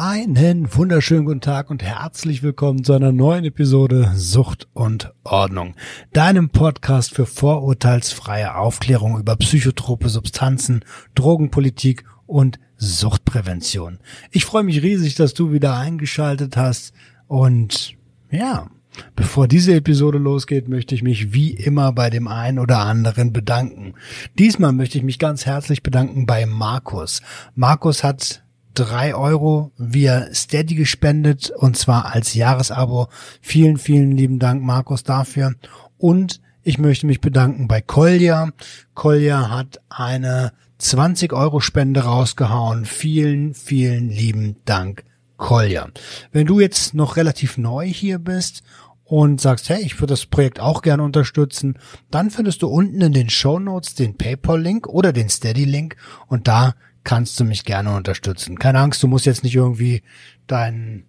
Einen 0.00 0.72
wunderschönen 0.76 1.24
guten 1.24 1.40
Tag 1.40 1.70
und 1.70 1.82
herzlich 1.82 2.44
willkommen 2.44 2.84
zu 2.84 2.92
einer 2.92 3.10
neuen 3.10 3.44
Episode 3.44 4.12
Sucht 4.14 4.68
und 4.72 5.12
Ordnung, 5.24 5.74
deinem 6.12 6.50
Podcast 6.50 7.12
für 7.12 7.26
vorurteilsfreie 7.26 8.54
Aufklärung 8.54 9.18
über 9.18 9.34
psychotrope 9.34 10.08
Substanzen, 10.08 10.84
Drogenpolitik 11.16 12.04
und 12.28 12.60
Suchtprävention. 12.76 13.98
Ich 14.30 14.44
freue 14.44 14.62
mich 14.62 14.84
riesig, 14.84 15.16
dass 15.16 15.34
du 15.34 15.50
wieder 15.50 15.76
eingeschaltet 15.76 16.56
hast 16.56 16.94
und 17.26 17.94
ja, 18.30 18.68
Bevor 19.14 19.46
diese 19.46 19.74
Episode 19.74 20.18
losgeht, 20.18 20.68
möchte 20.68 20.94
ich 20.94 21.02
mich 21.02 21.32
wie 21.32 21.50
immer 21.50 21.92
bei 21.92 22.10
dem 22.10 22.26
einen 22.26 22.58
oder 22.58 22.78
anderen 22.78 23.32
bedanken. 23.32 23.94
Diesmal 24.38 24.72
möchte 24.72 24.98
ich 24.98 25.04
mich 25.04 25.20
ganz 25.20 25.46
herzlich 25.46 25.84
bedanken 25.84 26.26
bei 26.26 26.46
Markus. 26.46 27.22
Markus 27.54 28.02
hat 28.02 28.42
drei 28.78 29.14
Euro 29.14 29.72
via 29.76 30.32
Steady 30.32 30.76
gespendet 30.76 31.50
und 31.50 31.76
zwar 31.76 32.14
als 32.14 32.34
Jahresabo. 32.34 33.08
Vielen, 33.40 33.76
vielen 33.76 34.12
lieben 34.12 34.38
Dank, 34.38 34.62
Markus, 34.62 35.02
dafür. 35.02 35.54
Und 35.96 36.40
ich 36.62 36.78
möchte 36.78 37.06
mich 37.06 37.20
bedanken 37.20 37.66
bei 37.66 37.80
Kolja. 37.80 38.50
Kolja 38.94 39.50
hat 39.50 39.80
eine 39.88 40.52
20 40.78 41.32
Euro 41.32 41.60
Spende 41.60 42.04
rausgehauen. 42.04 42.84
Vielen, 42.84 43.54
vielen 43.54 44.10
lieben 44.10 44.56
Dank, 44.64 45.04
Kolja. 45.36 45.88
Wenn 46.30 46.46
du 46.46 46.60
jetzt 46.60 46.94
noch 46.94 47.16
relativ 47.16 47.58
neu 47.58 47.86
hier 47.86 48.20
bist 48.20 48.62
und 49.02 49.40
sagst, 49.40 49.70
hey, 49.70 49.80
ich 49.82 49.96
würde 49.96 50.12
das 50.12 50.26
Projekt 50.26 50.60
auch 50.60 50.82
gerne 50.82 51.02
unterstützen, 51.02 51.78
dann 52.10 52.30
findest 52.30 52.62
du 52.62 52.68
unten 52.68 53.00
in 53.00 53.12
den 53.12 53.30
Show 53.30 53.58
Notes 53.58 53.94
den 53.94 54.16
PayPal-Link 54.16 54.86
oder 54.86 55.12
den 55.12 55.28
Steady-Link 55.28 55.96
und 56.26 56.46
da 56.46 56.74
kannst 57.08 57.40
du 57.40 57.44
mich 57.44 57.64
gerne 57.64 57.96
unterstützen. 57.96 58.58
Keine 58.58 58.80
Angst, 58.80 59.02
du 59.02 59.08
musst 59.08 59.24
jetzt 59.24 59.42
nicht 59.42 59.54
irgendwie 59.54 60.02
dein 60.46 61.04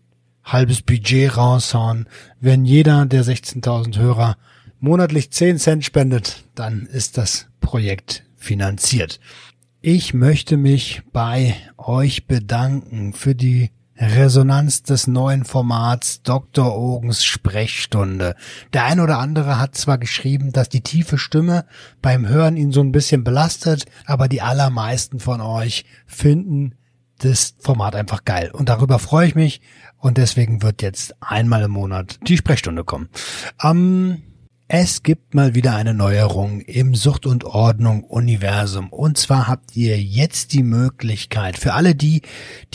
halbes 0.45 0.81
Budget 0.81 1.36
raushauen. 1.36 2.08
Wenn 2.39 2.64
jeder 2.64 3.05
der 3.05 3.25
16.000 3.25 3.97
Hörer 3.97 4.38
monatlich 4.80 5.30
10 5.30 5.58
Cent 5.58 5.83
spendet, 5.83 6.45
dann 6.55 6.86
ist 6.86 7.17
das 7.17 7.47
Projekt 7.59 8.23
finanziert. 8.38 9.20
Ich 9.81 10.14
möchte 10.14 10.55
mich 10.55 11.02
bei 11.11 11.58
euch 11.77 12.27
bedanken 12.27 13.11
für 13.11 13.36
die 13.36 13.70
Resonanz 14.00 14.83
des 14.83 15.08
neuen 15.08 15.44
Formats 15.44 16.22
Dr. 16.23 16.78
Ogens 16.78 17.25
Sprechstunde. 17.25 18.36
Der 18.73 18.86
ein 18.86 19.02
oder 19.02 19.19
andere 19.19 19.59
hat 19.59 19.75
zwar 19.75 19.97
geschrieben, 19.97 20.53
dass 20.53 20.69
die 20.69 20.81
tiefe 20.81 21.17
Stimme 21.17 21.66
beim 22.02 22.27
Hören 22.27 22.55
ihn 22.55 22.72
so 22.72 22.81
ein 22.81 22.94
bisschen 22.94 23.25
belastet, 23.25 23.86
aber 24.05 24.30
die 24.30 24.42
allermeisten 24.42 25.20
von 25.20 25.42
euch 25.42 25.86
finden 26.05 26.75
das 27.17 27.55
Format 27.59 27.95
einfach 27.95 28.23
geil. 28.23 28.52
Und 28.52 28.70
darüber 28.70 29.00
freue 29.00 29.27
ich 29.27 29.36
mich. 29.36 29.61
Und 29.97 30.17
deswegen 30.17 30.61
wird 30.61 30.81
jetzt 30.81 31.14
einmal 31.20 31.64
im 31.64 31.72
Monat 31.72 32.20
die 32.25 32.38
Sprechstunde 32.38 32.86
kommen. 32.86 33.09
Am 33.58 34.22
es 34.72 35.02
gibt 35.02 35.34
mal 35.34 35.56
wieder 35.56 35.75
eine 35.75 35.95
Neuerung 35.95 36.62
im 36.62 36.94
Sucht 36.94 37.25
und 37.25 37.44
Ordnung 37.44 38.03
Universum. 38.03 38.89
Und 38.89 39.17
zwar 39.17 39.48
habt 39.48 39.76
ihr 39.76 40.00
jetzt 40.00 40.53
die 40.53 40.61
Möglichkeit 40.61 41.58
für 41.58 41.73
alle 41.73 41.95
die, 41.95 42.21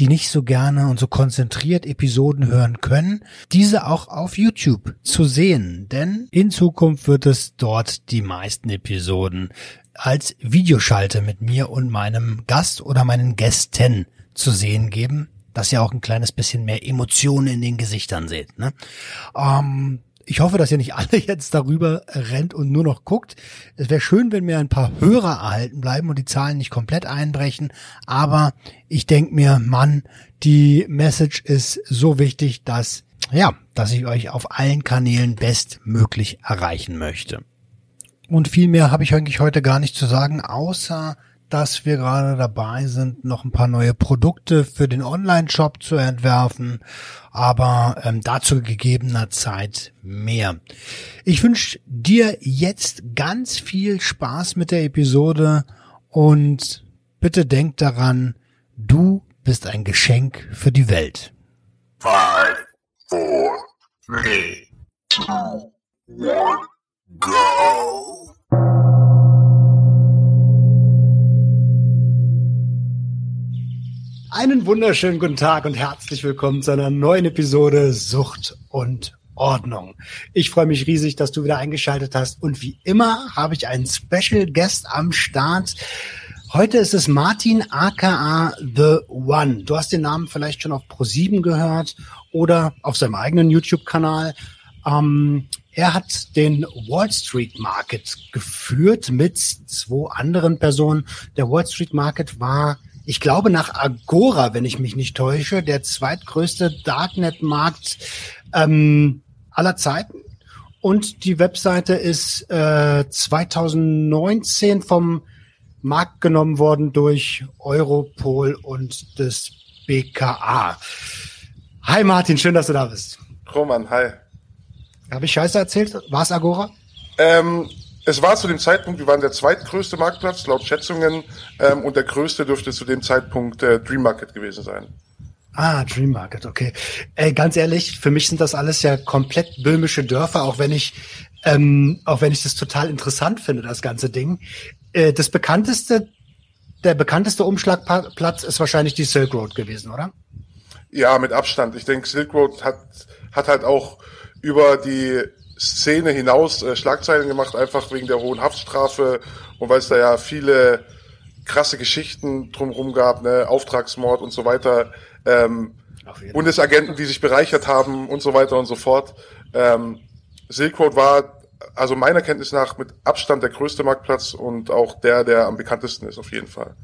die 0.00 0.08
nicht 0.08 0.28
so 0.28 0.42
gerne 0.42 0.88
und 0.88 0.98
so 0.98 1.06
konzentriert 1.06 1.86
Episoden 1.86 2.48
hören 2.48 2.80
können, 2.80 3.24
diese 3.52 3.86
auch 3.86 4.08
auf 4.08 4.36
YouTube 4.36 4.96
zu 5.04 5.22
sehen. 5.22 5.86
Denn 5.88 6.26
in 6.32 6.50
Zukunft 6.50 7.06
wird 7.06 7.26
es 7.26 7.54
dort 7.54 8.10
die 8.10 8.22
meisten 8.22 8.70
Episoden 8.70 9.50
als 9.94 10.34
Videoschalte 10.40 11.22
mit 11.22 11.42
mir 11.42 11.70
und 11.70 11.90
meinem 11.90 12.42
Gast 12.48 12.80
oder 12.80 13.04
meinen 13.04 13.36
Gästen 13.36 14.06
zu 14.34 14.50
sehen 14.50 14.90
geben, 14.90 15.28
dass 15.52 15.72
ihr 15.72 15.80
auch 15.80 15.92
ein 15.92 16.00
kleines 16.00 16.32
bisschen 16.32 16.64
mehr 16.64 16.84
Emotionen 16.84 17.46
in 17.46 17.62
den 17.62 17.76
Gesichtern 17.76 18.26
seht. 18.26 18.58
Ne? 18.58 18.72
Ähm, 19.36 20.00
ich 20.26 20.40
hoffe, 20.40 20.58
dass 20.58 20.70
ihr 20.70 20.78
nicht 20.78 20.94
alle 20.94 21.18
jetzt 21.26 21.54
darüber 21.54 22.02
rennt 22.08 22.54
und 22.54 22.70
nur 22.70 22.84
noch 22.84 23.04
guckt. 23.04 23.36
Es 23.76 23.90
wäre 23.90 24.00
schön, 24.00 24.32
wenn 24.32 24.44
mir 24.44 24.58
ein 24.58 24.68
paar 24.68 24.92
Hörer 25.00 25.32
erhalten 25.32 25.80
bleiben 25.80 26.08
und 26.08 26.18
die 26.18 26.24
Zahlen 26.24 26.58
nicht 26.58 26.70
komplett 26.70 27.06
einbrechen. 27.06 27.72
Aber 28.06 28.52
ich 28.88 29.06
denke 29.06 29.34
mir, 29.34 29.58
Mann, 29.58 30.02
die 30.42 30.86
Message 30.88 31.42
ist 31.42 31.80
so 31.86 32.18
wichtig, 32.18 32.64
dass, 32.64 33.04
ja, 33.32 33.54
dass 33.74 33.92
ich 33.92 34.06
euch 34.06 34.30
auf 34.30 34.58
allen 34.58 34.84
Kanälen 34.84 35.36
bestmöglich 35.36 36.38
erreichen 36.42 36.98
möchte. 36.98 37.42
Und 38.28 38.48
viel 38.48 38.68
mehr 38.68 38.90
habe 38.90 39.02
ich 39.02 39.14
eigentlich 39.14 39.40
heute 39.40 39.62
gar 39.62 39.78
nicht 39.78 39.96
zu 39.96 40.06
sagen, 40.06 40.40
außer 40.40 41.16
dass 41.54 41.84
wir 41.84 41.98
gerade 41.98 42.36
dabei 42.36 42.86
sind, 42.86 43.24
noch 43.24 43.44
ein 43.44 43.52
paar 43.52 43.68
neue 43.68 43.94
Produkte 43.94 44.64
für 44.64 44.88
den 44.88 45.02
Online-Shop 45.02 45.82
zu 45.82 45.94
entwerfen, 45.94 46.80
aber 47.34 47.96
ähm, 48.04 48.20
dazu 48.20 48.62
gegebener 48.62 49.28
Zeit 49.28 49.92
mehr. 50.02 50.60
Ich 51.24 51.42
wünsche 51.42 51.80
dir 51.84 52.38
jetzt 52.40 53.02
ganz 53.16 53.58
viel 53.58 54.00
Spaß 54.00 54.54
mit 54.54 54.70
der 54.70 54.84
Episode 54.84 55.64
und 56.10 56.84
bitte 57.18 57.44
denk 57.44 57.76
daran, 57.78 58.36
du 58.76 59.20
bist 59.42 59.66
ein 59.66 59.82
Geschenk 59.82 60.48
für 60.52 60.70
die 60.70 60.88
Welt. 60.88 61.34
Five, 61.98 62.66
four, 63.08 63.50
three, 64.06 64.68
two, 65.08 65.72
one, 66.06 66.58
go! 67.18 68.03
Einen 74.36 74.66
wunderschönen 74.66 75.20
guten 75.20 75.36
Tag 75.36 75.64
und 75.64 75.74
herzlich 75.74 76.24
willkommen 76.24 76.60
zu 76.60 76.72
einer 76.72 76.90
neuen 76.90 77.24
Episode 77.24 77.92
Sucht 77.92 78.58
und 78.68 79.16
Ordnung. 79.36 79.94
Ich 80.32 80.50
freue 80.50 80.66
mich 80.66 80.88
riesig, 80.88 81.14
dass 81.14 81.30
du 81.30 81.44
wieder 81.44 81.58
eingeschaltet 81.58 82.16
hast 82.16 82.42
und 82.42 82.60
wie 82.60 82.80
immer 82.82 83.32
habe 83.36 83.54
ich 83.54 83.68
einen 83.68 83.86
Special 83.86 84.50
Guest 84.50 84.88
am 84.90 85.12
Start. 85.12 85.76
Heute 86.52 86.78
ist 86.78 86.94
es 86.94 87.06
Martin 87.06 87.62
aka 87.70 88.52
The 88.58 88.98
One. 89.06 89.62
Du 89.62 89.76
hast 89.76 89.92
den 89.92 90.00
Namen 90.00 90.26
vielleicht 90.26 90.62
schon 90.62 90.72
auf 90.72 90.82
Pro7 90.88 91.40
gehört 91.40 91.94
oder 92.32 92.74
auf 92.82 92.96
seinem 92.96 93.14
eigenen 93.14 93.50
YouTube-Kanal. 93.50 94.34
Ähm, 94.84 95.46
er 95.70 95.94
hat 95.94 96.34
den 96.34 96.64
Wall 96.88 97.12
Street 97.12 97.56
Market 97.60 98.16
geführt 98.32 99.12
mit 99.12 99.38
zwei 99.38 100.10
anderen 100.10 100.58
Personen. 100.58 101.06
Der 101.36 101.48
Wall 101.48 101.68
Street 101.68 101.94
Market 101.94 102.40
war 102.40 102.80
ich 103.04 103.20
glaube 103.20 103.50
nach 103.50 103.74
Agora, 103.74 104.54
wenn 104.54 104.64
ich 104.64 104.78
mich 104.78 104.96
nicht 104.96 105.16
täusche, 105.16 105.62
der 105.62 105.82
zweitgrößte 105.82 106.74
Darknet-Markt 106.84 107.98
ähm, 108.52 109.22
aller 109.50 109.76
Zeiten. 109.76 110.18
Und 110.80 111.24
die 111.24 111.38
Webseite 111.38 111.94
ist 111.94 112.50
äh, 112.50 113.08
2019 113.08 114.82
vom 114.82 115.22
Markt 115.82 116.20
genommen 116.20 116.58
worden 116.58 116.92
durch 116.92 117.44
Europol 117.58 118.54
und 118.62 119.18
das 119.18 119.50
BKA. 119.86 120.78
Hi 121.82 122.04
Martin, 122.04 122.38
schön, 122.38 122.54
dass 122.54 122.66
du 122.68 122.72
da 122.72 122.86
bist. 122.86 123.18
Roman, 123.54 123.88
hi. 123.90 124.10
Habe 125.10 125.26
ich 125.26 125.32
Scheiße 125.32 125.58
erzählt? 125.58 125.94
War 126.10 126.22
es 126.22 126.32
Agora? 126.32 126.70
Ähm, 127.18 127.68
es 128.04 128.20
war 128.22 128.36
zu 128.36 128.48
dem 128.48 128.58
Zeitpunkt, 128.58 128.98
wir 128.98 129.06
waren 129.06 129.20
der 129.20 129.32
zweitgrößte 129.32 129.96
Marktplatz 129.96 130.46
laut 130.46 130.62
Schätzungen 130.64 131.24
ähm, 131.58 131.84
und 131.84 131.96
der 131.96 132.04
größte 132.04 132.44
dürfte 132.44 132.72
zu 132.72 132.84
dem 132.84 133.02
Zeitpunkt 133.02 133.62
äh, 133.62 133.80
Dream 133.80 134.02
Market 134.02 134.34
gewesen 134.34 134.62
sein. 134.62 134.86
Ah, 135.54 135.84
Dream 135.84 136.10
Market, 136.10 136.46
okay. 136.46 136.72
Ey, 137.14 137.32
ganz 137.32 137.56
ehrlich, 137.56 137.98
für 138.00 138.10
mich 138.10 138.28
sind 138.28 138.40
das 138.40 138.54
alles 138.54 138.82
ja 138.82 138.96
komplett 138.96 139.62
böhmische 139.62 140.04
Dörfer, 140.04 140.42
auch 140.42 140.58
wenn 140.58 140.72
ich, 140.72 140.94
ähm, 141.44 142.00
auch 142.04 142.20
wenn 142.20 142.32
ich 142.32 142.42
das 142.42 142.56
total 142.56 142.90
interessant 142.90 143.40
finde, 143.40 143.62
das 143.62 143.80
ganze 143.80 144.10
Ding. 144.10 144.40
Äh, 144.92 145.12
das 145.12 145.30
bekannteste, 145.30 146.08
der 146.82 146.94
bekannteste 146.94 147.44
Umschlagplatz 147.44 148.42
ist 148.42 148.60
wahrscheinlich 148.60 148.94
die 148.94 149.04
Silk 149.04 149.32
Road 149.32 149.54
gewesen, 149.54 149.92
oder? 149.92 150.12
Ja, 150.90 151.18
mit 151.18 151.32
Abstand. 151.32 151.76
Ich 151.76 151.84
denke, 151.84 152.08
Silk 152.08 152.34
Road 152.34 152.62
hat, 152.64 152.78
hat 153.32 153.48
halt 153.48 153.64
auch 153.64 153.98
über 154.42 154.76
die 154.76 155.22
Szene 155.64 156.10
hinaus 156.10 156.62
äh, 156.62 156.76
Schlagzeilen 156.76 157.28
gemacht, 157.28 157.56
einfach 157.56 157.90
wegen 157.92 158.06
der 158.06 158.20
hohen 158.20 158.40
Haftstrafe 158.40 159.20
und 159.58 159.68
weil 159.68 159.78
es 159.78 159.88
da 159.88 159.96
ja 159.96 160.16
viele 160.16 160.84
krasse 161.44 161.78
Geschichten 161.78 162.52
drumherum 162.52 162.92
gab, 162.92 163.22
ne, 163.22 163.46
Auftragsmord 163.48 164.22
und 164.22 164.32
so 164.32 164.44
weiter, 164.44 164.92
ähm, 165.26 165.74
Bundesagenten, 166.32 166.96
die 166.96 167.04
sich 167.04 167.20
bereichert 167.20 167.66
haben 167.66 168.08
und 168.08 168.22
so 168.22 168.34
weiter 168.34 168.58
und 168.58 168.66
so 168.66 168.76
fort. 168.76 169.14
Ähm, 169.52 170.00
Silk 170.48 170.78
Road 170.78 170.96
war 170.96 171.40
also 171.74 171.96
meiner 171.96 172.20
Kenntnis 172.20 172.52
nach 172.52 172.76
mit 172.78 172.88
Abstand 173.04 173.42
der 173.42 173.50
größte 173.50 173.84
Marktplatz 173.84 174.34
und 174.34 174.70
auch 174.70 175.00
der, 175.00 175.24
der 175.24 175.46
am 175.46 175.56
bekanntesten 175.56 176.06
ist, 176.06 176.18
auf 176.18 176.30
jeden 176.32 176.46
Fall. 176.46 176.74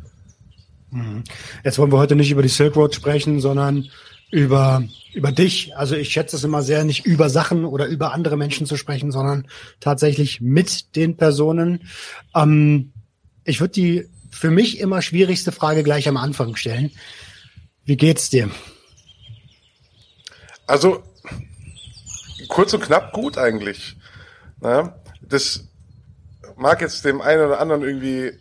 Mhm. 0.90 1.24
Jetzt 1.64 1.78
wollen 1.78 1.92
wir 1.92 1.98
heute 1.98 2.16
nicht 2.16 2.30
über 2.30 2.42
die 2.42 2.48
Silk 2.48 2.76
Road 2.76 2.94
sprechen, 2.94 3.40
sondern 3.40 3.88
über, 4.30 4.84
über 5.12 5.32
dich. 5.32 5.76
Also 5.76 5.96
ich 5.96 6.10
schätze 6.10 6.36
es 6.36 6.44
immer 6.44 6.62
sehr, 6.62 6.84
nicht 6.84 7.04
über 7.06 7.28
Sachen 7.30 7.64
oder 7.64 7.86
über 7.86 8.12
andere 8.12 8.36
Menschen 8.36 8.66
zu 8.66 8.76
sprechen, 8.76 9.10
sondern 9.10 9.46
tatsächlich 9.80 10.40
mit 10.40 10.96
den 10.96 11.16
Personen. 11.16 11.88
Ähm, 12.34 12.92
ich 13.44 13.60
würde 13.60 13.72
die 13.72 14.08
für 14.30 14.50
mich 14.50 14.78
immer 14.78 15.02
schwierigste 15.02 15.52
Frage 15.52 15.82
gleich 15.82 16.08
am 16.08 16.16
Anfang 16.16 16.56
stellen. 16.56 16.92
Wie 17.84 17.96
geht's 17.96 18.30
dir? 18.30 18.50
Also 20.66 21.02
kurz 22.48 22.72
und 22.74 22.84
knapp 22.84 23.12
gut 23.12 23.38
eigentlich. 23.38 23.96
Na, 24.60 24.94
das 25.20 25.64
mag 26.56 26.80
jetzt 26.80 27.04
dem 27.04 27.20
einen 27.20 27.46
oder 27.46 27.58
anderen 27.58 27.82
irgendwie 27.82 28.32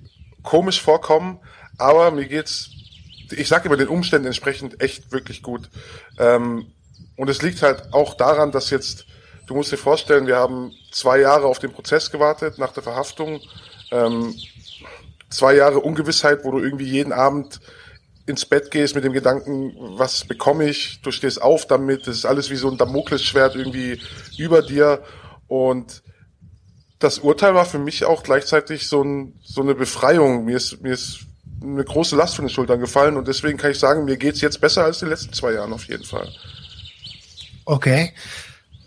komisch 0.44 0.82
vorkommen, 0.82 1.40
aber 1.78 2.12
mir 2.12 2.28
geht's, 2.28 2.70
ich 3.34 3.48
sage 3.48 3.68
immer 3.68 3.78
den 3.78 3.88
Umständen 3.88 4.28
entsprechend 4.28 4.82
echt 4.82 5.12
wirklich 5.12 5.42
gut. 5.42 5.70
Ähm, 6.18 6.74
und 7.16 7.30
es 7.30 7.42
liegt 7.42 7.62
halt 7.62 7.94
auch 7.94 8.14
daran, 8.14 8.52
dass 8.52 8.70
jetzt, 8.70 9.06
du 9.48 9.54
musst 9.54 9.72
dir 9.72 9.78
vorstellen, 9.78 10.28
wir 10.28 10.38
haben 10.38 10.72
zwei 10.92 11.20
Jahre 11.20 11.48
auf 11.48 11.60
den 11.60 11.72
Prozess 11.72 12.12
gewartet 12.12 12.58
nach 12.58 12.72
der 12.72 12.84
Verhaftung. 12.84 13.42
Ähm, 13.92 14.36
zwei 15.30 15.56
Jahre 15.56 15.80
Ungewissheit, 15.80 16.44
wo 16.44 16.52
du 16.52 16.60
irgendwie 16.60 16.88
jeden 16.88 17.14
Abend 17.14 17.60
ins 18.26 18.46
Bett 18.46 18.70
gehst 18.70 18.96
mit 18.96 19.04
dem 19.04 19.14
Gedanken, 19.14 19.74
was 19.98 20.24
bekomme 20.24 20.70
ich? 20.70 21.02
Du 21.02 21.12
stehst 21.12 21.42
auf 21.42 21.66
damit, 21.66 22.08
das 22.08 22.18
ist 22.18 22.26
alles 22.26 22.52
wie 22.52 22.56
so 22.56 22.70
ein 22.70 22.78
Damoklesschwert 22.78 23.56
irgendwie 23.56 24.00
über 24.38 24.62
dir. 24.62 25.04
Und 25.48 26.04
das 27.00 27.20
Urteil 27.20 27.56
war 27.56 27.66
für 27.66 27.80
mich 27.80 28.06
auch 28.06 28.22
gleichzeitig 28.24 28.88
so, 28.88 29.02
ein, 29.04 29.40
so 29.44 29.62
eine 29.62 29.74
Befreiung. 29.74 30.46
Mir 30.46 30.58
ist, 30.58 30.82
mir 30.82 30.94
ist 30.94 31.26
eine 31.62 31.84
große 31.84 32.16
Last 32.16 32.36
von 32.36 32.46
den 32.46 32.54
Schultern 32.54 32.80
gefallen 32.80 33.18
und 33.18 33.28
deswegen 33.28 33.58
kann 33.58 33.72
ich 33.72 33.80
sagen, 33.80 34.06
mir 34.06 34.18
geht's 34.18 34.42
jetzt 34.42 34.62
besser 34.62 34.84
als 34.84 35.00
die 35.00 35.06
letzten 35.06 35.34
zwei 35.34 35.54
Jahren 35.54 35.74
auf 35.74 35.88
jeden 35.88 36.04
Fall. 36.04 36.30
Okay. 37.66 38.14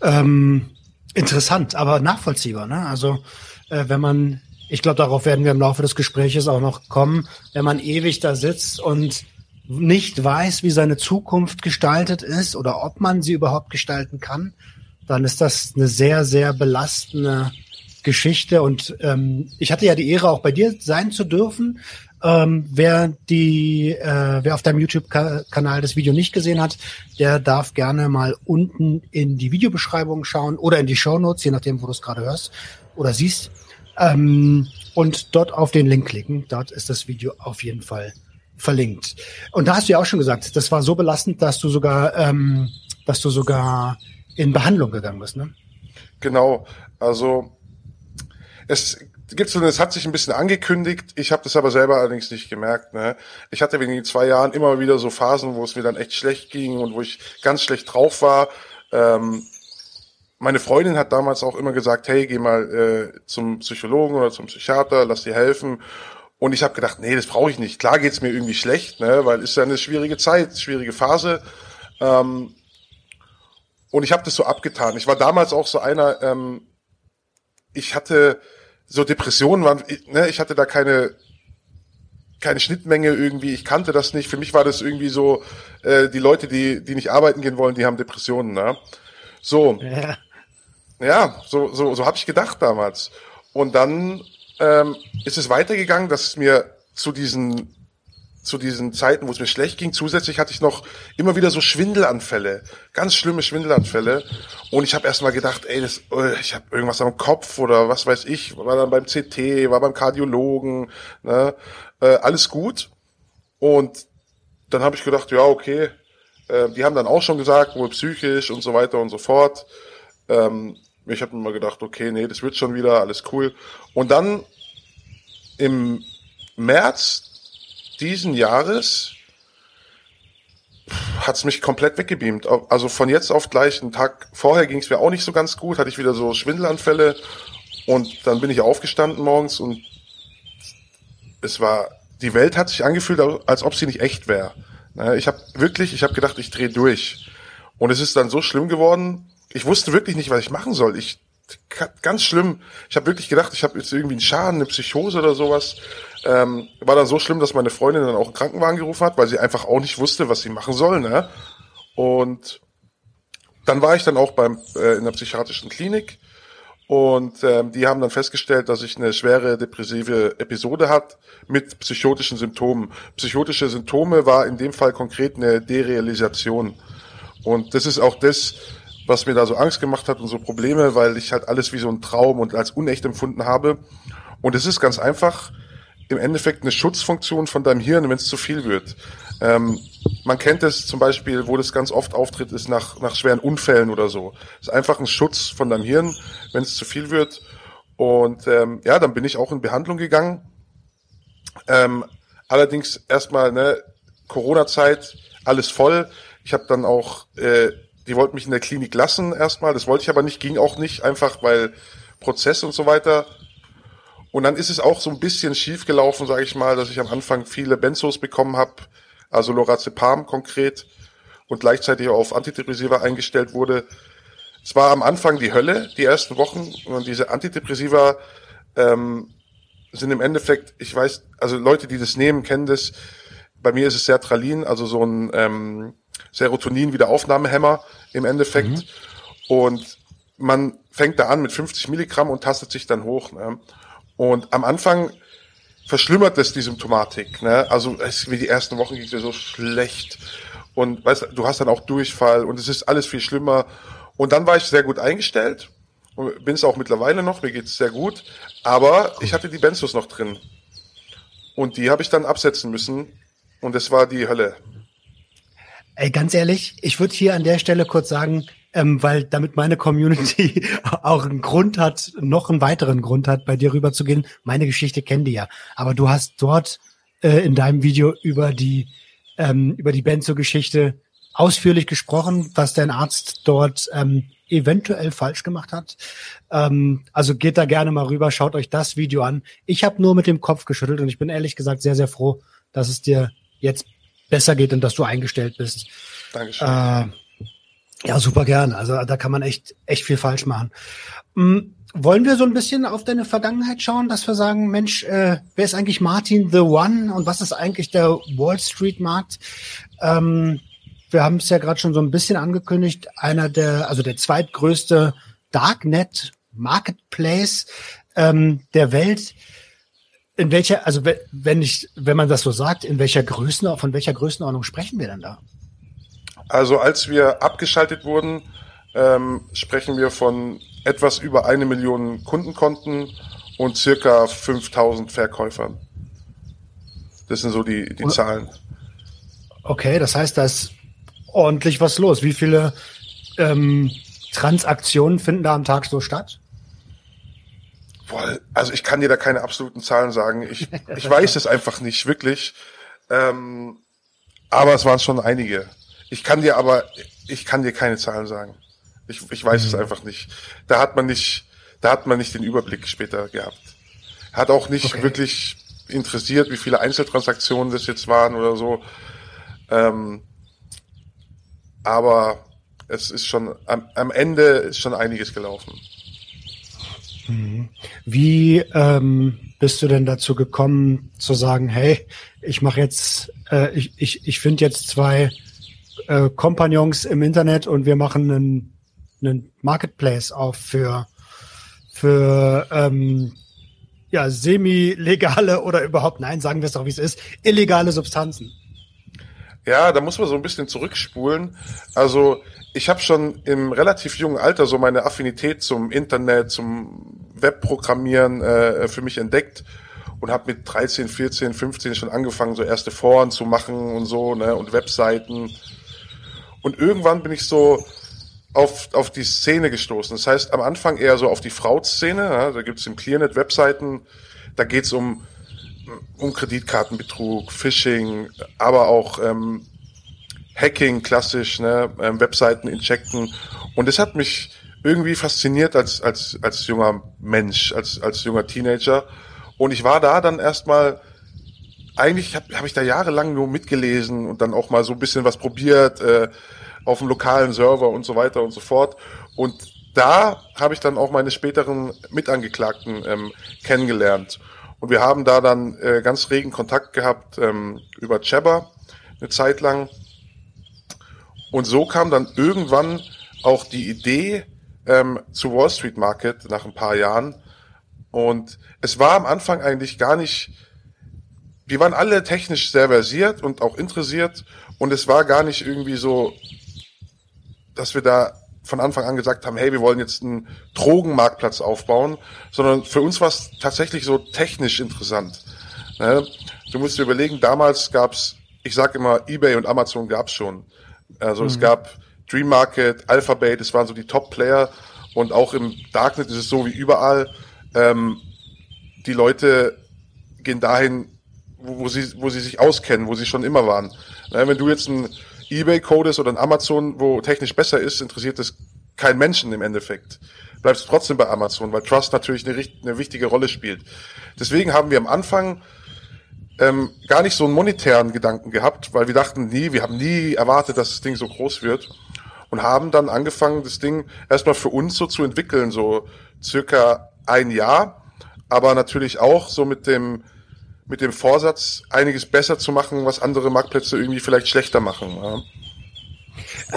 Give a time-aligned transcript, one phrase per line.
[0.01, 0.71] Ähm,
[1.13, 2.67] interessant, aber nachvollziehbar.
[2.67, 2.85] Ne?
[2.85, 3.23] Also
[3.69, 7.27] äh, wenn man, ich glaube, darauf werden wir im Laufe des Gespräches auch noch kommen,
[7.53, 9.25] wenn man ewig da sitzt und
[9.67, 14.53] nicht weiß, wie seine Zukunft gestaltet ist oder ob man sie überhaupt gestalten kann,
[15.07, 17.51] dann ist das eine sehr, sehr belastende
[18.03, 18.61] Geschichte.
[18.61, 21.79] Und ähm, ich hatte ja die Ehre, auch bei dir sein zu dürfen.
[22.23, 26.77] Ähm, wer die, äh, wer auf deinem YouTube-Kanal das Video nicht gesehen hat,
[27.19, 31.51] der darf gerne mal unten in die Videobeschreibung schauen oder in die Show Notes, je
[31.51, 32.51] nachdem, wo du es gerade hörst
[32.95, 33.51] oder siehst.
[33.97, 36.45] Ähm, und dort auf den Link klicken.
[36.47, 38.13] Dort ist das Video auf jeden Fall
[38.55, 39.15] verlinkt.
[39.51, 42.15] Und da hast du ja auch schon gesagt, das war so belastend, dass du sogar,
[42.15, 42.69] ähm,
[43.05, 43.97] dass du sogar
[44.35, 45.53] in Behandlung gegangen bist, ne?
[46.19, 46.65] Genau.
[46.99, 47.57] Also
[48.67, 48.97] es
[49.27, 51.11] gibt so, es hat sich ein bisschen angekündigt.
[51.15, 52.93] Ich habe das aber selber allerdings nicht gemerkt.
[52.93, 53.15] Ne?
[53.51, 56.13] Ich hatte wegen den zwei Jahren immer wieder so Phasen, wo es mir dann echt
[56.13, 58.49] schlecht ging und wo ich ganz schlecht drauf war.
[58.91, 59.43] Ähm,
[60.39, 64.47] meine Freundin hat damals auch immer gesagt, hey, geh mal äh, zum Psychologen oder zum
[64.47, 65.81] Psychiater, lass dir helfen.
[66.37, 67.79] Und ich habe gedacht, nee, das brauche ich nicht.
[67.79, 71.41] Klar geht's mir irgendwie schlecht, ne, weil ist ja eine schwierige Zeit, schwierige Phase.
[72.01, 72.53] Ähm,
[73.91, 74.97] und ich habe das so abgetan.
[74.97, 76.67] Ich war damals auch so einer, ähm,
[77.73, 78.41] ich hatte
[78.87, 81.15] so Depressionen waren, ne, ich hatte da keine
[82.43, 84.29] keine Schnittmenge irgendwie, ich kannte das nicht.
[84.29, 85.43] Für mich war das irgendwie so,
[85.81, 88.77] äh, die Leute, die, die nicht arbeiten gehen wollen, die haben Depressionen, ne?
[89.41, 89.79] So.
[89.81, 90.17] Ja,
[90.99, 93.11] ja so, so, so habe ich gedacht damals.
[93.53, 94.21] Und dann
[94.59, 97.82] ähm, ist es weitergegangen, dass es mir zu diesen
[98.43, 99.93] zu diesen Zeiten, wo es mir schlecht ging.
[99.93, 100.85] Zusätzlich hatte ich noch
[101.17, 104.23] immer wieder so Schwindelanfälle, ganz schlimme Schwindelanfälle.
[104.69, 107.89] Und ich habe erst mal gedacht, ey, das, äh, ich habe irgendwas am Kopf oder
[107.89, 108.55] was weiß ich.
[108.57, 110.91] War dann beim CT, war beim Kardiologen,
[111.23, 111.55] ne?
[112.01, 112.89] äh, alles gut.
[113.59, 114.05] Und
[114.69, 115.89] dann habe ich gedacht, ja okay.
[116.49, 119.65] Äh, die haben dann auch schon gesagt, wohl psychisch und so weiter und so fort.
[120.27, 123.53] Ähm, ich habe mir mal gedacht, okay, nee, das wird schon wieder, alles cool.
[123.93, 124.43] Und dann
[125.57, 126.03] im
[126.55, 127.32] März
[128.03, 129.13] diesen Jahres
[131.21, 132.45] hat's mich komplett weggebeamt.
[132.69, 135.55] Also von jetzt auf gleich, einen Tag vorher ging es mir auch nicht so ganz
[135.55, 137.15] gut, hatte ich wieder so Schwindelanfälle
[137.85, 139.81] und dann bin ich aufgestanden morgens und
[141.41, 141.87] es war,
[142.21, 144.53] die Welt hat sich angefühlt, als ob sie nicht echt wäre.
[145.15, 147.29] Ich habe wirklich, ich habe gedacht, ich drehe durch.
[147.77, 150.97] Und es ist dann so schlimm geworden, ich wusste wirklich nicht, was ich machen soll.
[150.97, 151.19] Ich
[152.01, 152.61] ganz schlimm.
[152.89, 155.75] Ich habe wirklich gedacht, ich habe jetzt irgendwie einen Schaden, eine Psychose oder sowas.
[156.25, 159.27] Ähm, war dann so schlimm, dass meine Freundin dann auch einen Krankenwagen gerufen hat, weil
[159.27, 161.01] sie einfach auch nicht wusste, was sie machen soll.
[161.01, 161.27] Ne?
[161.95, 162.61] Und
[163.65, 166.19] dann war ich dann auch beim äh, in der psychiatrischen Klinik
[166.87, 172.37] und ähm, die haben dann festgestellt, dass ich eine schwere depressive Episode hat mit psychotischen
[172.37, 172.91] Symptomen.
[173.15, 176.75] Psychotische Symptome war in dem Fall konkret eine Derealisation.
[177.43, 178.55] Und das ist auch das,
[179.07, 181.79] was mir da so Angst gemacht hat und so Probleme, weil ich halt alles wie
[181.79, 183.79] so ein Traum und als unecht empfunden habe.
[184.41, 185.51] Und es ist ganz einfach
[186.09, 188.95] im Endeffekt eine Schutzfunktion von deinem Hirn, wenn es zu viel wird.
[189.41, 189.79] Ähm,
[190.23, 193.89] man kennt es zum Beispiel, wo das ganz oft auftritt, ist nach, nach schweren Unfällen
[193.89, 194.33] oder so.
[194.61, 196.15] Ist einfach ein Schutz von deinem Hirn,
[196.53, 197.41] wenn es zu viel wird.
[197.95, 200.41] Und ähm, ja, dann bin ich auch in Behandlung gegangen.
[201.67, 202.05] Ähm,
[202.47, 203.83] allerdings erstmal ne,
[204.27, 206.09] Corona-Zeit, alles voll.
[206.43, 207.71] Ich habe dann auch äh,
[208.07, 209.73] die wollten mich in der Klinik lassen erstmal.
[209.73, 211.73] Das wollte ich aber nicht, ging auch nicht, einfach weil
[212.19, 213.25] Prozess und so weiter.
[214.33, 216.99] Und dann ist es auch so ein bisschen schief gelaufen, sage ich mal, dass ich
[216.99, 218.73] am Anfang viele Benzos bekommen habe,
[219.29, 220.87] also Lorazepam konkret,
[221.47, 223.85] und gleichzeitig auf Antidepressiva eingestellt wurde.
[224.63, 226.73] es war am Anfang die Hölle, die ersten Wochen.
[226.85, 228.17] Und diese Antidepressiva
[228.75, 229.35] ähm,
[229.91, 232.93] sind im Endeffekt, ich weiß, also Leute, die das nehmen, kennen das.
[233.61, 235.93] Bei mir ist es Sertralin, also so ein ähm,
[236.31, 238.69] Serotonin-Wiederaufnahmehemmer im Endeffekt.
[238.69, 238.83] Mhm.
[239.47, 239.99] Und
[240.37, 243.31] man fängt da an mit 50 Milligramm und tastet sich dann hoch.
[243.31, 243.59] Ne?
[244.31, 245.11] Und am Anfang
[245.87, 247.41] verschlimmert es die Symptomatik.
[247.41, 247.69] Ne?
[247.69, 250.17] Also es, wie die ersten Wochen ging es dir so schlecht.
[250.75, 253.65] Und weißt du, hast dann auch Durchfall und es ist alles viel schlimmer.
[254.15, 255.69] Und dann war ich sehr gut eingestellt
[256.15, 258.23] bin es auch mittlerweile noch, mir geht es sehr gut.
[258.63, 260.37] Aber ich hatte die Benzos noch drin.
[261.55, 263.19] Und die habe ich dann absetzen müssen.
[263.61, 264.55] Und es war die Hölle.
[265.95, 269.77] Ey, ganz ehrlich, ich würde hier an der Stelle kurz sagen, ähm, weil damit meine
[269.77, 270.65] Community
[271.03, 274.25] auch einen Grund hat, noch einen weiteren Grund hat, bei dir rüberzugehen.
[274.43, 275.47] Meine Geschichte kennen die ja.
[275.75, 276.79] Aber du hast dort
[277.21, 278.87] äh, in deinem Video über die,
[279.37, 280.99] ähm, über die Benzo-Geschichte
[281.33, 285.97] ausführlich gesprochen, was dein Arzt dort ähm, eventuell falsch gemacht hat.
[286.51, 289.41] Ähm, also geht da gerne mal rüber, schaut euch das Video an.
[289.65, 292.41] Ich habe nur mit dem Kopf geschüttelt und ich bin ehrlich gesagt sehr, sehr froh,
[292.71, 293.85] dass es dir jetzt
[294.29, 295.87] besser geht und dass du eingestellt bist.
[296.33, 296.67] Dankeschön.
[296.67, 297.07] Äh,
[298.03, 298.73] ja, super gern.
[298.73, 300.71] Also da kann man echt, echt viel falsch machen.
[301.35, 301.75] Mhm.
[301.95, 305.65] Wollen wir so ein bisschen auf deine Vergangenheit schauen, dass wir sagen, Mensch, äh, wer
[305.65, 309.37] ist eigentlich Martin the One und was ist eigentlich der Wall Street Markt?
[310.01, 310.59] Ähm,
[311.11, 315.13] wir haben es ja gerade schon so ein bisschen angekündigt, einer der, also der zweitgrößte
[315.51, 317.67] Darknet Marketplace
[318.15, 319.35] ähm, der Welt.
[320.35, 324.13] In welcher, also wenn ich, wenn man das so sagt, in welcher Größenordnung, von welcher
[324.13, 325.39] Größenordnung sprechen wir denn da?
[326.49, 328.41] Also als wir abgeschaltet wurden,
[328.95, 333.09] ähm, sprechen wir von etwas über eine Million Kundenkonten
[333.57, 335.77] und circa 5000 Verkäufern.
[337.29, 338.49] Das sind so die, die Zahlen.
[339.63, 340.71] Okay, das heißt, da ist
[341.27, 342.21] ordentlich was los.
[342.21, 342.73] Wie viele
[343.37, 343.89] ähm,
[344.33, 346.39] Transaktionen finden da am Tag so statt?
[348.07, 350.43] Boah, also ich kann dir da keine absoluten Zahlen sagen.
[350.43, 352.53] Ich, ich weiß es einfach nicht, wirklich.
[353.09, 353.77] Ähm,
[354.49, 355.67] aber es waren schon einige.
[356.13, 356.85] Ich kann dir aber,
[357.27, 358.53] ich kann dir keine Zahlen sagen.
[359.07, 359.67] Ich, ich weiß mhm.
[359.67, 360.29] es einfach nicht.
[360.67, 361.45] Da hat man nicht,
[361.81, 363.57] da hat man nicht den Überblick später gehabt.
[364.31, 365.01] Hat auch nicht okay.
[365.01, 368.83] wirklich interessiert, wie viele Einzeltransaktionen das jetzt waren oder so.
[369.71, 370.21] Ähm,
[371.81, 372.45] aber
[372.87, 375.73] es ist schon am, am Ende ist schon einiges gelaufen.
[377.27, 377.69] Mhm.
[378.05, 382.05] Wie ähm, bist du denn dazu gekommen zu sagen, hey,
[382.43, 385.31] ich mache jetzt, äh, ich, ich, ich finde jetzt zwei
[386.07, 388.73] äh, Kompagnons im Internet und wir machen einen,
[389.21, 391.07] einen Marketplace auf für,
[391.91, 393.33] für ähm,
[394.09, 398.51] ja, semi-legale oder überhaupt, nein, sagen wir es doch, wie es ist, illegale Substanzen.
[399.65, 401.55] Ja, da muss man so ein bisschen zurückspulen.
[401.95, 408.41] Also ich habe schon im relativ jungen Alter so meine Affinität zum Internet, zum Webprogrammieren
[408.41, 409.63] äh, für mich entdeckt
[410.19, 414.35] und habe mit 13, 14, 15 schon angefangen, so erste Foren zu machen und so,
[414.35, 415.49] ne, und Webseiten.
[416.63, 417.85] Und irgendwann bin ich so
[418.55, 420.15] auf, auf die Szene gestoßen.
[420.15, 422.23] Das heißt, am Anfang eher so auf die Fraud-Szene.
[422.23, 424.01] Ja, da gibt's im Clearnet Webseiten,
[424.55, 425.23] da geht's um
[426.17, 429.65] um Kreditkartenbetrug, Phishing, aber auch ähm,
[430.55, 433.33] Hacking, klassisch, ne, ähm, Webseiten injecten.
[433.75, 434.51] Und das hat mich
[434.83, 439.05] irgendwie fasziniert als, als, als junger Mensch, als, als junger Teenager.
[439.57, 441.01] Und ich war da dann erstmal,
[441.95, 445.23] eigentlich habe hab ich da jahrelang nur mitgelesen und dann auch mal so ein bisschen
[445.23, 446.29] was probiert, äh,
[446.85, 448.97] auf dem lokalen Server und so weiter und so fort.
[449.35, 449.53] Und
[449.93, 453.31] da habe ich dann auch meine späteren Mitangeklagten ähm,
[453.63, 454.39] kennengelernt.
[454.79, 458.71] Und wir haben da dann äh, ganz regen Kontakt gehabt ähm, über Jabber
[459.19, 459.87] eine Zeit lang.
[461.51, 462.99] Und so kam dann irgendwann
[463.43, 464.45] auch die Idee
[464.85, 467.35] ähm, zu Wall Street Market nach ein paar Jahren.
[468.11, 470.51] Und es war am Anfang eigentlich gar nicht,
[471.65, 474.45] wir waren alle technisch sehr versiert und auch interessiert.
[474.79, 476.33] Und es war gar nicht irgendwie so,
[477.75, 482.17] dass wir da von Anfang an gesagt haben, hey, wir wollen jetzt einen Drogenmarktplatz aufbauen,
[482.51, 485.43] sondern für uns war es tatsächlich so technisch interessant.
[485.99, 486.25] Ne?
[486.71, 490.65] Du musst dir überlegen, damals gab's, ich sag immer, eBay und Amazon gab's schon.
[491.19, 491.49] Also mhm.
[491.49, 491.89] es gab
[492.29, 494.69] Dream Market, Alphabet, das waren so die Top-Player
[495.13, 497.29] und auch im Darknet ist es so wie überall.
[497.75, 498.17] Ähm,
[499.05, 499.77] die Leute
[500.41, 501.12] gehen dahin,
[501.63, 503.87] wo, wo, sie, wo sie sich auskennen, wo sie schon immer waren.
[504.31, 504.47] Ne?
[504.47, 505.09] Wenn du jetzt ein
[505.49, 508.57] eBay-Code ist oder ein Amazon, wo technisch besser ist, interessiert es
[508.95, 510.19] keinen Menschen im Endeffekt.
[510.61, 513.81] Bleibst trotzdem bei Amazon, weil Trust natürlich eine, eine wichtige Rolle spielt.
[514.39, 515.61] Deswegen haben wir am Anfang
[516.59, 520.35] ähm, gar nicht so einen monetären Gedanken gehabt, weil wir dachten nie, wir haben nie
[520.35, 521.89] erwartet, dass das Ding so groß wird.
[522.53, 526.07] und haben dann angefangen, das Ding erstmal für uns so zu entwickeln, so
[526.39, 528.03] circa ein Jahr,
[528.47, 530.23] aber natürlich auch so mit dem
[530.85, 535.17] mit dem Vorsatz, einiges besser zu machen, was andere Marktplätze irgendwie vielleicht schlechter machen.
[535.21, 535.41] Ja.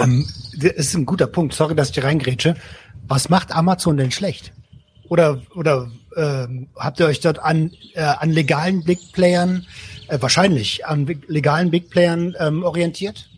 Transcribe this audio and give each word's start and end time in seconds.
Ähm, 0.03 0.27
das 0.57 0.73
ist 0.73 0.93
ein 0.95 1.05
guter 1.05 1.27
Punkt. 1.27 1.53
Sorry, 1.53 1.75
dass 1.75 1.89
ich 1.89 1.95
hier 1.95 2.03
reingrätsche. 2.03 2.55
Was 3.07 3.29
macht 3.29 3.51
Amazon 3.51 3.97
denn 3.97 4.11
schlecht? 4.11 4.53
Oder 5.09 5.41
oder 5.55 5.89
ähm, 6.15 6.67
habt 6.75 6.99
ihr 6.99 7.05
euch 7.05 7.21
dort 7.21 7.39
an 7.39 7.71
äh, 7.93 8.01
an 8.01 8.31
legalen 8.31 8.83
Big 8.83 9.13
Playern 9.13 9.65
äh, 10.09 10.17
wahrscheinlich 10.19 10.85
an 10.85 11.05
legalen 11.27 11.71
Big 11.71 11.89
Playern 11.89 12.35
ähm, 12.39 12.63
orientiert? 12.63 13.29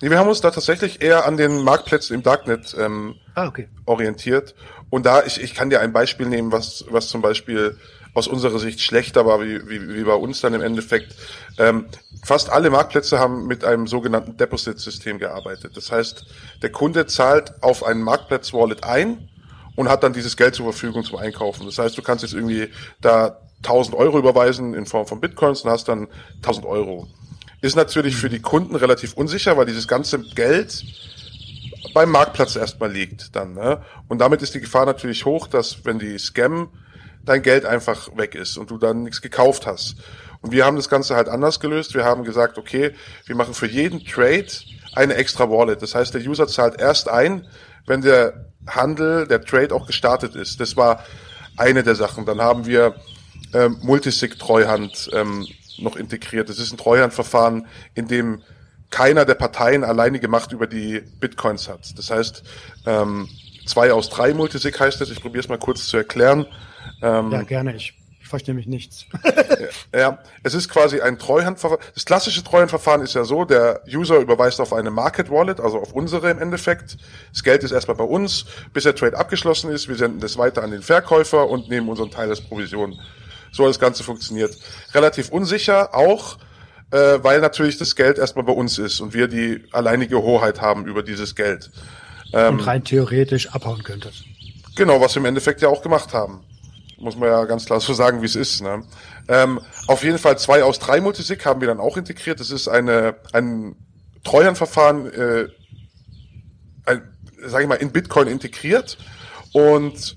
Nee, 0.00 0.10
wir 0.10 0.18
haben 0.18 0.28
uns 0.28 0.40
da 0.42 0.50
tatsächlich 0.50 1.02
eher 1.02 1.26
an 1.26 1.36
den 1.36 1.62
Marktplätzen 1.62 2.14
im 2.14 2.22
Darknet 2.22 2.76
ähm, 2.78 3.14
ah, 3.34 3.46
okay. 3.46 3.68
orientiert. 3.86 4.54
Und 4.90 5.06
da, 5.06 5.24
ich, 5.24 5.42
ich 5.42 5.54
kann 5.54 5.70
dir 5.70 5.80
ein 5.80 5.92
Beispiel 5.92 6.26
nehmen, 6.26 6.52
was, 6.52 6.84
was 6.90 7.08
zum 7.08 7.22
Beispiel 7.22 7.78
aus 8.16 8.28
unserer 8.28 8.58
Sicht 8.58 8.80
schlechter 8.80 9.26
war, 9.26 9.42
wie, 9.42 9.68
wie, 9.68 9.94
wie 9.94 10.04
bei 10.04 10.14
uns 10.14 10.40
dann 10.40 10.54
im 10.54 10.62
Endeffekt. 10.62 11.14
Ähm, 11.58 11.86
fast 12.24 12.48
alle 12.48 12.70
Marktplätze 12.70 13.18
haben 13.18 13.46
mit 13.46 13.62
einem 13.62 13.86
sogenannten 13.86 14.38
Deposit-System 14.38 15.18
gearbeitet. 15.18 15.76
Das 15.76 15.92
heißt, 15.92 16.24
der 16.62 16.72
Kunde 16.72 17.06
zahlt 17.06 17.62
auf 17.62 17.84
einen 17.84 18.00
Marktplatz-Wallet 18.00 18.84
ein 18.84 19.28
und 19.76 19.90
hat 19.90 20.02
dann 20.02 20.14
dieses 20.14 20.38
Geld 20.38 20.54
zur 20.54 20.64
Verfügung 20.64 21.04
zum 21.04 21.18
Einkaufen. 21.18 21.66
Das 21.66 21.78
heißt, 21.78 21.96
du 21.98 22.02
kannst 22.02 22.22
jetzt 22.22 22.32
irgendwie 22.32 22.70
da 23.02 23.38
1000 23.58 23.94
Euro 23.94 24.18
überweisen 24.18 24.72
in 24.72 24.86
Form 24.86 25.06
von 25.06 25.20
Bitcoins 25.20 25.60
und 25.60 25.70
hast 25.70 25.88
dann 25.88 26.08
1000 26.36 26.64
Euro. 26.64 27.06
Ist 27.60 27.76
natürlich 27.76 28.16
für 28.16 28.30
die 28.30 28.40
Kunden 28.40 28.76
relativ 28.76 29.12
unsicher, 29.12 29.58
weil 29.58 29.66
dieses 29.66 29.88
ganze 29.88 30.20
Geld 30.20 30.84
beim 31.92 32.10
Marktplatz 32.10 32.56
erstmal 32.56 32.90
liegt 32.90 33.36
dann. 33.36 33.52
Ne? 33.52 33.82
Und 34.08 34.20
damit 34.20 34.40
ist 34.40 34.54
die 34.54 34.60
Gefahr 34.60 34.86
natürlich 34.86 35.26
hoch, 35.26 35.48
dass 35.48 35.84
wenn 35.84 35.98
die 35.98 36.18
scammen, 36.18 36.68
dein 37.26 37.42
Geld 37.42 37.66
einfach 37.66 38.16
weg 38.16 38.34
ist 38.34 38.56
und 38.56 38.70
du 38.70 38.78
dann 38.78 39.02
nichts 39.02 39.20
gekauft 39.20 39.66
hast. 39.66 39.96
Und 40.40 40.52
wir 40.52 40.64
haben 40.64 40.76
das 40.76 40.88
Ganze 40.88 41.16
halt 41.16 41.28
anders 41.28 41.60
gelöst. 41.60 41.94
Wir 41.94 42.04
haben 42.04 42.24
gesagt, 42.24 42.56
okay, 42.56 42.92
wir 43.26 43.36
machen 43.36 43.52
für 43.52 43.66
jeden 43.66 44.04
Trade 44.04 44.46
eine 44.94 45.14
extra 45.14 45.50
Wallet. 45.50 45.82
Das 45.82 45.94
heißt, 45.94 46.14
der 46.14 46.22
User 46.22 46.46
zahlt 46.46 46.80
erst 46.80 47.08
ein, 47.08 47.46
wenn 47.86 48.00
der 48.00 48.46
Handel, 48.66 49.26
der 49.26 49.44
Trade 49.44 49.74
auch 49.74 49.86
gestartet 49.86 50.34
ist. 50.34 50.60
Das 50.60 50.76
war 50.76 51.04
eine 51.56 51.82
der 51.82 51.94
Sachen. 51.94 52.26
Dann 52.26 52.40
haben 52.40 52.66
wir 52.66 52.94
ähm, 53.52 53.78
Multisig-Treuhand 53.82 55.10
ähm, 55.12 55.46
noch 55.78 55.96
integriert. 55.96 56.48
Das 56.48 56.58
ist 56.58 56.72
ein 56.72 56.78
Treuhandverfahren, 56.78 57.66
in 57.94 58.08
dem 58.08 58.42
keiner 58.90 59.24
der 59.24 59.34
Parteien 59.34 59.84
alleinige 59.84 60.28
Macht 60.28 60.52
über 60.52 60.66
die 60.66 61.00
Bitcoins 61.20 61.68
hat. 61.68 61.98
Das 61.98 62.10
heißt, 62.10 62.42
ähm, 62.86 63.28
zwei 63.66 63.92
aus 63.92 64.08
drei 64.08 64.32
Multisig 64.32 64.78
heißt 64.78 65.00
es. 65.00 65.10
Ich 65.10 65.20
probiere 65.20 65.40
es 65.40 65.48
mal 65.48 65.58
kurz 65.58 65.86
zu 65.86 65.96
erklären. 65.96 66.46
Ähm, 67.02 67.30
ja, 67.30 67.42
gerne. 67.42 67.74
Ich, 67.74 67.94
ich 68.20 68.28
verstehe 68.28 68.54
mich 68.54 68.66
nichts. 68.66 69.06
ja, 69.94 70.18
es 70.42 70.54
ist 70.54 70.68
quasi 70.68 71.00
ein 71.00 71.16
Treuhandverfahren. 71.16 71.84
Das 71.94 72.04
klassische 72.04 72.42
Treuhandverfahren 72.42 73.02
ist 73.02 73.14
ja 73.14 73.24
so, 73.24 73.44
der 73.44 73.82
User 73.88 74.18
überweist 74.18 74.60
auf 74.60 74.72
eine 74.72 74.90
Market 74.90 75.30
Wallet, 75.30 75.60
also 75.60 75.78
auf 75.78 75.92
unsere 75.92 76.30
im 76.30 76.40
Endeffekt. 76.40 76.96
Das 77.32 77.44
Geld 77.44 77.62
ist 77.62 77.70
erstmal 77.70 77.96
bei 77.96 78.04
uns, 78.04 78.46
bis 78.72 78.82
der 78.82 78.96
Trade 78.96 79.16
abgeschlossen 79.16 79.70
ist. 79.70 79.88
Wir 79.88 79.94
senden 79.94 80.18
das 80.18 80.36
weiter 80.38 80.64
an 80.64 80.72
den 80.72 80.82
Verkäufer 80.82 81.48
und 81.48 81.68
nehmen 81.68 81.88
unseren 81.88 82.10
Teil 82.10 82.28
des 82.28 82.40
Provision. 82.40 82.98
So 83.52 83.64
das 83.66 83.78
Ganze 83.78 84.02
funktioniert. 84.02 84.58
Relativ 84.92 85.28
unsicher 85.28 85.94
auch, 85.94 86.38
äh, 86.90 87.18
weil 87.22 87.40
natürlich 87.40 87.78
das 87.78 87.94
Geld 87.94 88.18
erstmal 88.18 88.44
bei 88.44 88.52
uns 88.52 88.78
ist 88.78 89.00
und 89.00 89.14
wir 89.14 89.28
die 89.28 89.62
alleinige 89.70 90.20
Hoheit 90.20 90.60
haben 90.60 90.86
über 90.86 91.04
dieses 91.04 91.36
Geld. 91.36 91.70
Ähm, 92.32 92.54
und 92.54 92.66
rein 92.66 92.82
theoretisch 92.82 93.50
abhauen 93.50 93.84
könntet. 93.84 94.24
Genau, 94.74 95.00
was 95.00 95.14
wir 95.14 95.20
im 95.20 95.26
Endeffekt 95.26 95.62
ja 95.62 95.68
auch 95.68 95.80
gemacht 95.80 96.12
haben 96.12 96.44
muss 96.98 97.16
man 97.16 97.28
ja 97.28 97.44
ganz 97.44 97.66
klar 97.66 97.80
so 97.80 97.92
sagen, 97.92 98.22
wie 98.22 98.26
es 98.26 98.36
ist. 98.36 98.62
Ne? 98.62 98.82
Ähm, 99.28 99.60
auf 99.86 100.02
jeden 100.02 100.18
Fall 100.18 100.38
zwei 100.38 100.62
aus 100.62 100.78
drei 100.78 101.00
Multisig 101.00 101.44
haben 101.44 101.60
wir 101.60 101.68
dann 101.68 101.80
auch 101.80 101.96
integriert. 101.96 102.40
Das 102.40 102.50
ist 102.50 102.68
eine, 102.68 103.16
ein 103.32 103.76
Treuhandverfahren, 104.24 105.12
äh, 105.12 105.48
ein, 106.86 107.02
sag 107.44 107.62
ich 107.62 107.68
mal, 107.68 107.74
in 107.74 107.92
Bitcoin 107.92 108.28
integriert. 108.28 108.98
Und 109.52 110.16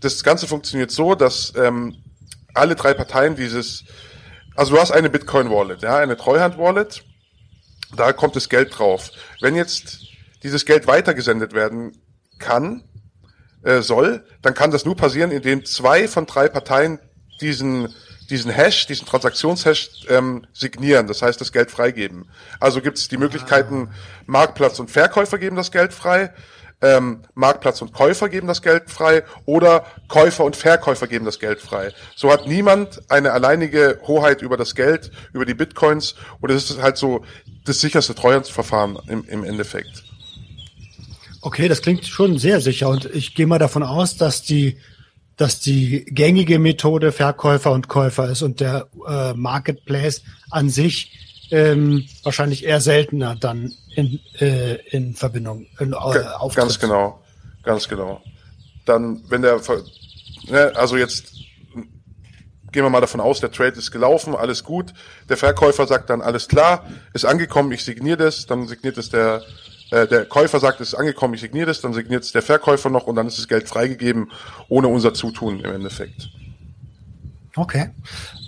das 0.00 0.22
Ganze 0.22 0.46
funktioniert 0.46 0.90
so, 0.90 1.14
dass 1.14 1.52
ähm, 1.56 1.96
alle 2.54 2.74
drei 2.74 2.94
Parteien 2.94 3.36
dieses, 3.36 3.84
also 4.54 4.74
du 4.74 4.80
hast 4.80 4.90
eine 4.90 5.10
Bitcoin-Wallet, 5.10 5.82
ja, 5.82 5.96
eine 5.96 6.16
Treuhand-Wallet, 6.16 7.04
da 7.96 8.12
kommt 8.12 8.36
das 8.36 8.48
Geld 8.48 8.76
drauf. 8.78 9.10
Wenn 9.40 9.54
jetzt 9.54 10.00
dieses 10.42 10.64
Geld 10.66 10.86
weitergesendet 10.86 11.52
werden 11.52 11.96
kann, 12.38 12.84
äh, 13.62 13.80
soll, 13.80 14.24
dann 14.42 14.54
kann 14.54 14.70
das 14.70 14.84
nur 14.84 14.96
passieren, 14.96 15.30
indem 15.30 15.64
zwei 15.64 16.08
von 16.08 16.26
drei 16.26 16.48
Parteien 16.48 16.98
diesen 17.40 17.88
diesen 18.30 18.50
Hash, 18.50 18.86
diesen 18.86 19.06
Transaktionshash 19.06 20.06
ähm, 20.08 20.46
signieren, 20.54 21.06
das 21.06 21.20
heißt 21.20 21.40
das 21.40 21.52
Geld 21.52 21.70
freigeben. 21.70 22.30
Also 22.60 22.80
gibt 22.80 22.96
es 22.96 23.08
die 23.08 23.18
Möglichkeiten, 23.18 23.90
Marktplatz 24.24 24.78
und 24.78 24.90
Verkäufer 24.90 25.36
geben 25.36 25.56
das 25.56 25.70
Geld 25.70 25.92
frei, 25.92 26.32
ähm, 26.80 27.22
Marktplatz 27.34 27.82
und 27.82 27.92
Käufer 27.92 28.28
geben 28.28 28.48
das 28.48 28.62
Geld 28.62 28.90
frei 28.90 29.22
oder 29.44 29.84
Käufer 30.08 30.44
und 30.44 30.56
Verkäufer 30.56 31.06
geben 31.06 31.24
das 31.24 31.38
Geld 31.38 31.60
frei. 31.60 31.92
So 32.16 32.32
hat 32.32 32.46
niemand 32.46 33.02
eine 33.10 33.32
alleinige 33.32 34.00
Hoheit 34.06 34.42
über 34.42 34.56
das 34.56 34.74
Geld, 34.74 35.10
über 35.32 35.44
die 35.44 35.54
Bitcoins 35.54 36.14
und 36.40 36.50
das 36.50 36.70
ist 36.70 36.82
halt 36.82 36.96
so 36.96 37.24
das 37.64 37.80
sicherste 37.80 38.14
Treuhandsverfahren 38.14 38.98
im, 39.08 39.24
im 39.26 39.44
Endeffekt. 39.44 40.01
Okay, 41.42 41.68
das 41.68 41.82
klingt 41.82 42.06
schon 42.06 42.38
sehr 42.38 42.60
sicher 42.60 42.88
und 42.88 43.04
ich 43.04 43.34
gehe 43.34 43.46
mal 43.46 43.58
davon 43.58 43.82
aus, 43.82 44.16
dass 44.16 44.42
die 44.42 44.78
dass 45.36 45.58
die 45.60 46.04
gängige 46.04 46.58
Methode 46.58 47.10
Verkäufer 47.10 47.72
und 47.72 47.88
Käufer 47.88 48.30
ist 48.30 48.42
und 48.42 48.60
der 48.60 48.86
äh, 49.08 49.32
Marketplace 49.34 50.22
an 50.50 50.68
sich 50.68 51.46
ähm, 51.50 52.06
wahrscheinlich 52.22 52.64
eher 52.64 52.80
seltener 52.80 53.34
dann 53.34 53.72
in, 53.94 54.20
äh, 54.38 54.76
in 54.90 55.14
Verbindung 55.14 55.66
in, 55.80 55.92
äh, 55.92 55.96
auftritt. 55.96 56.56
Ganz 56.56 56.78
genau, 56.78 57.22
ganz 57.62 57.88
genau. 57.88 58.22
Dann, 58.84 59.22
wenn 59.28 59.42
der, 59.42 59.60
ne, 60.48 60.72
also 60.76 60.96
jetzt 60.96 61.32
gehen 62.70 62.84
wir 62.84 62.90
mal 62.90 63.00
davon 63.00 63.20
aus, 63.20 63.40
der 63.40 63.50
Trade 63.50 63.78
ist 63.78 63.90
gelaufen, 63.90 64.34
alles 64.34 64.64
gut. 64.64 64.94
Der 65.28 65.36
Verkäufer 65.36 65.86
sagt 65.86 66.08
dann, 66.08 66.22
alles 66.22 66.48
klar, 66.48 66.86
ist 67.12 67.24
angekommen, 67.24 67.72
ich 67.72 67.84
signiere 67.84 68.16
das, 68.16 68.46
dann 68.46 68.66
signiert 68.66 68.96
es 68.96 69.10
der 69.10 69.42
äh, 69.92 70.08
der 70.08 70.24
Käufer 70.24 70.58
sagt, 70.58 70.80
es 70.80 70.88
ist 70.88 70.94
angekommen, 70.94 71.34
ich 71.34 71.40
signiere 71.40 71.66
das, 71.66 71.80
dann 71.80 71.92
signiert 71.92 72.24
es 72.24 72.32
der 72.32 72.42
Verkäufer 72.42 72.90
noch 72.90 73.06
und 73.06 73.14
dann 73.14 73.26
ist 73.26 73.38
das 73.38 73.46
Geld 73.46 73.68
freigegeben, 73.68 74.32
ohne 74.68 74.88
unser 74.88 75.14
Zutun 75.14 75.60
im 75.60 75.70
Endeffekt. 75.70 76.30
Okay, 77.54 77.90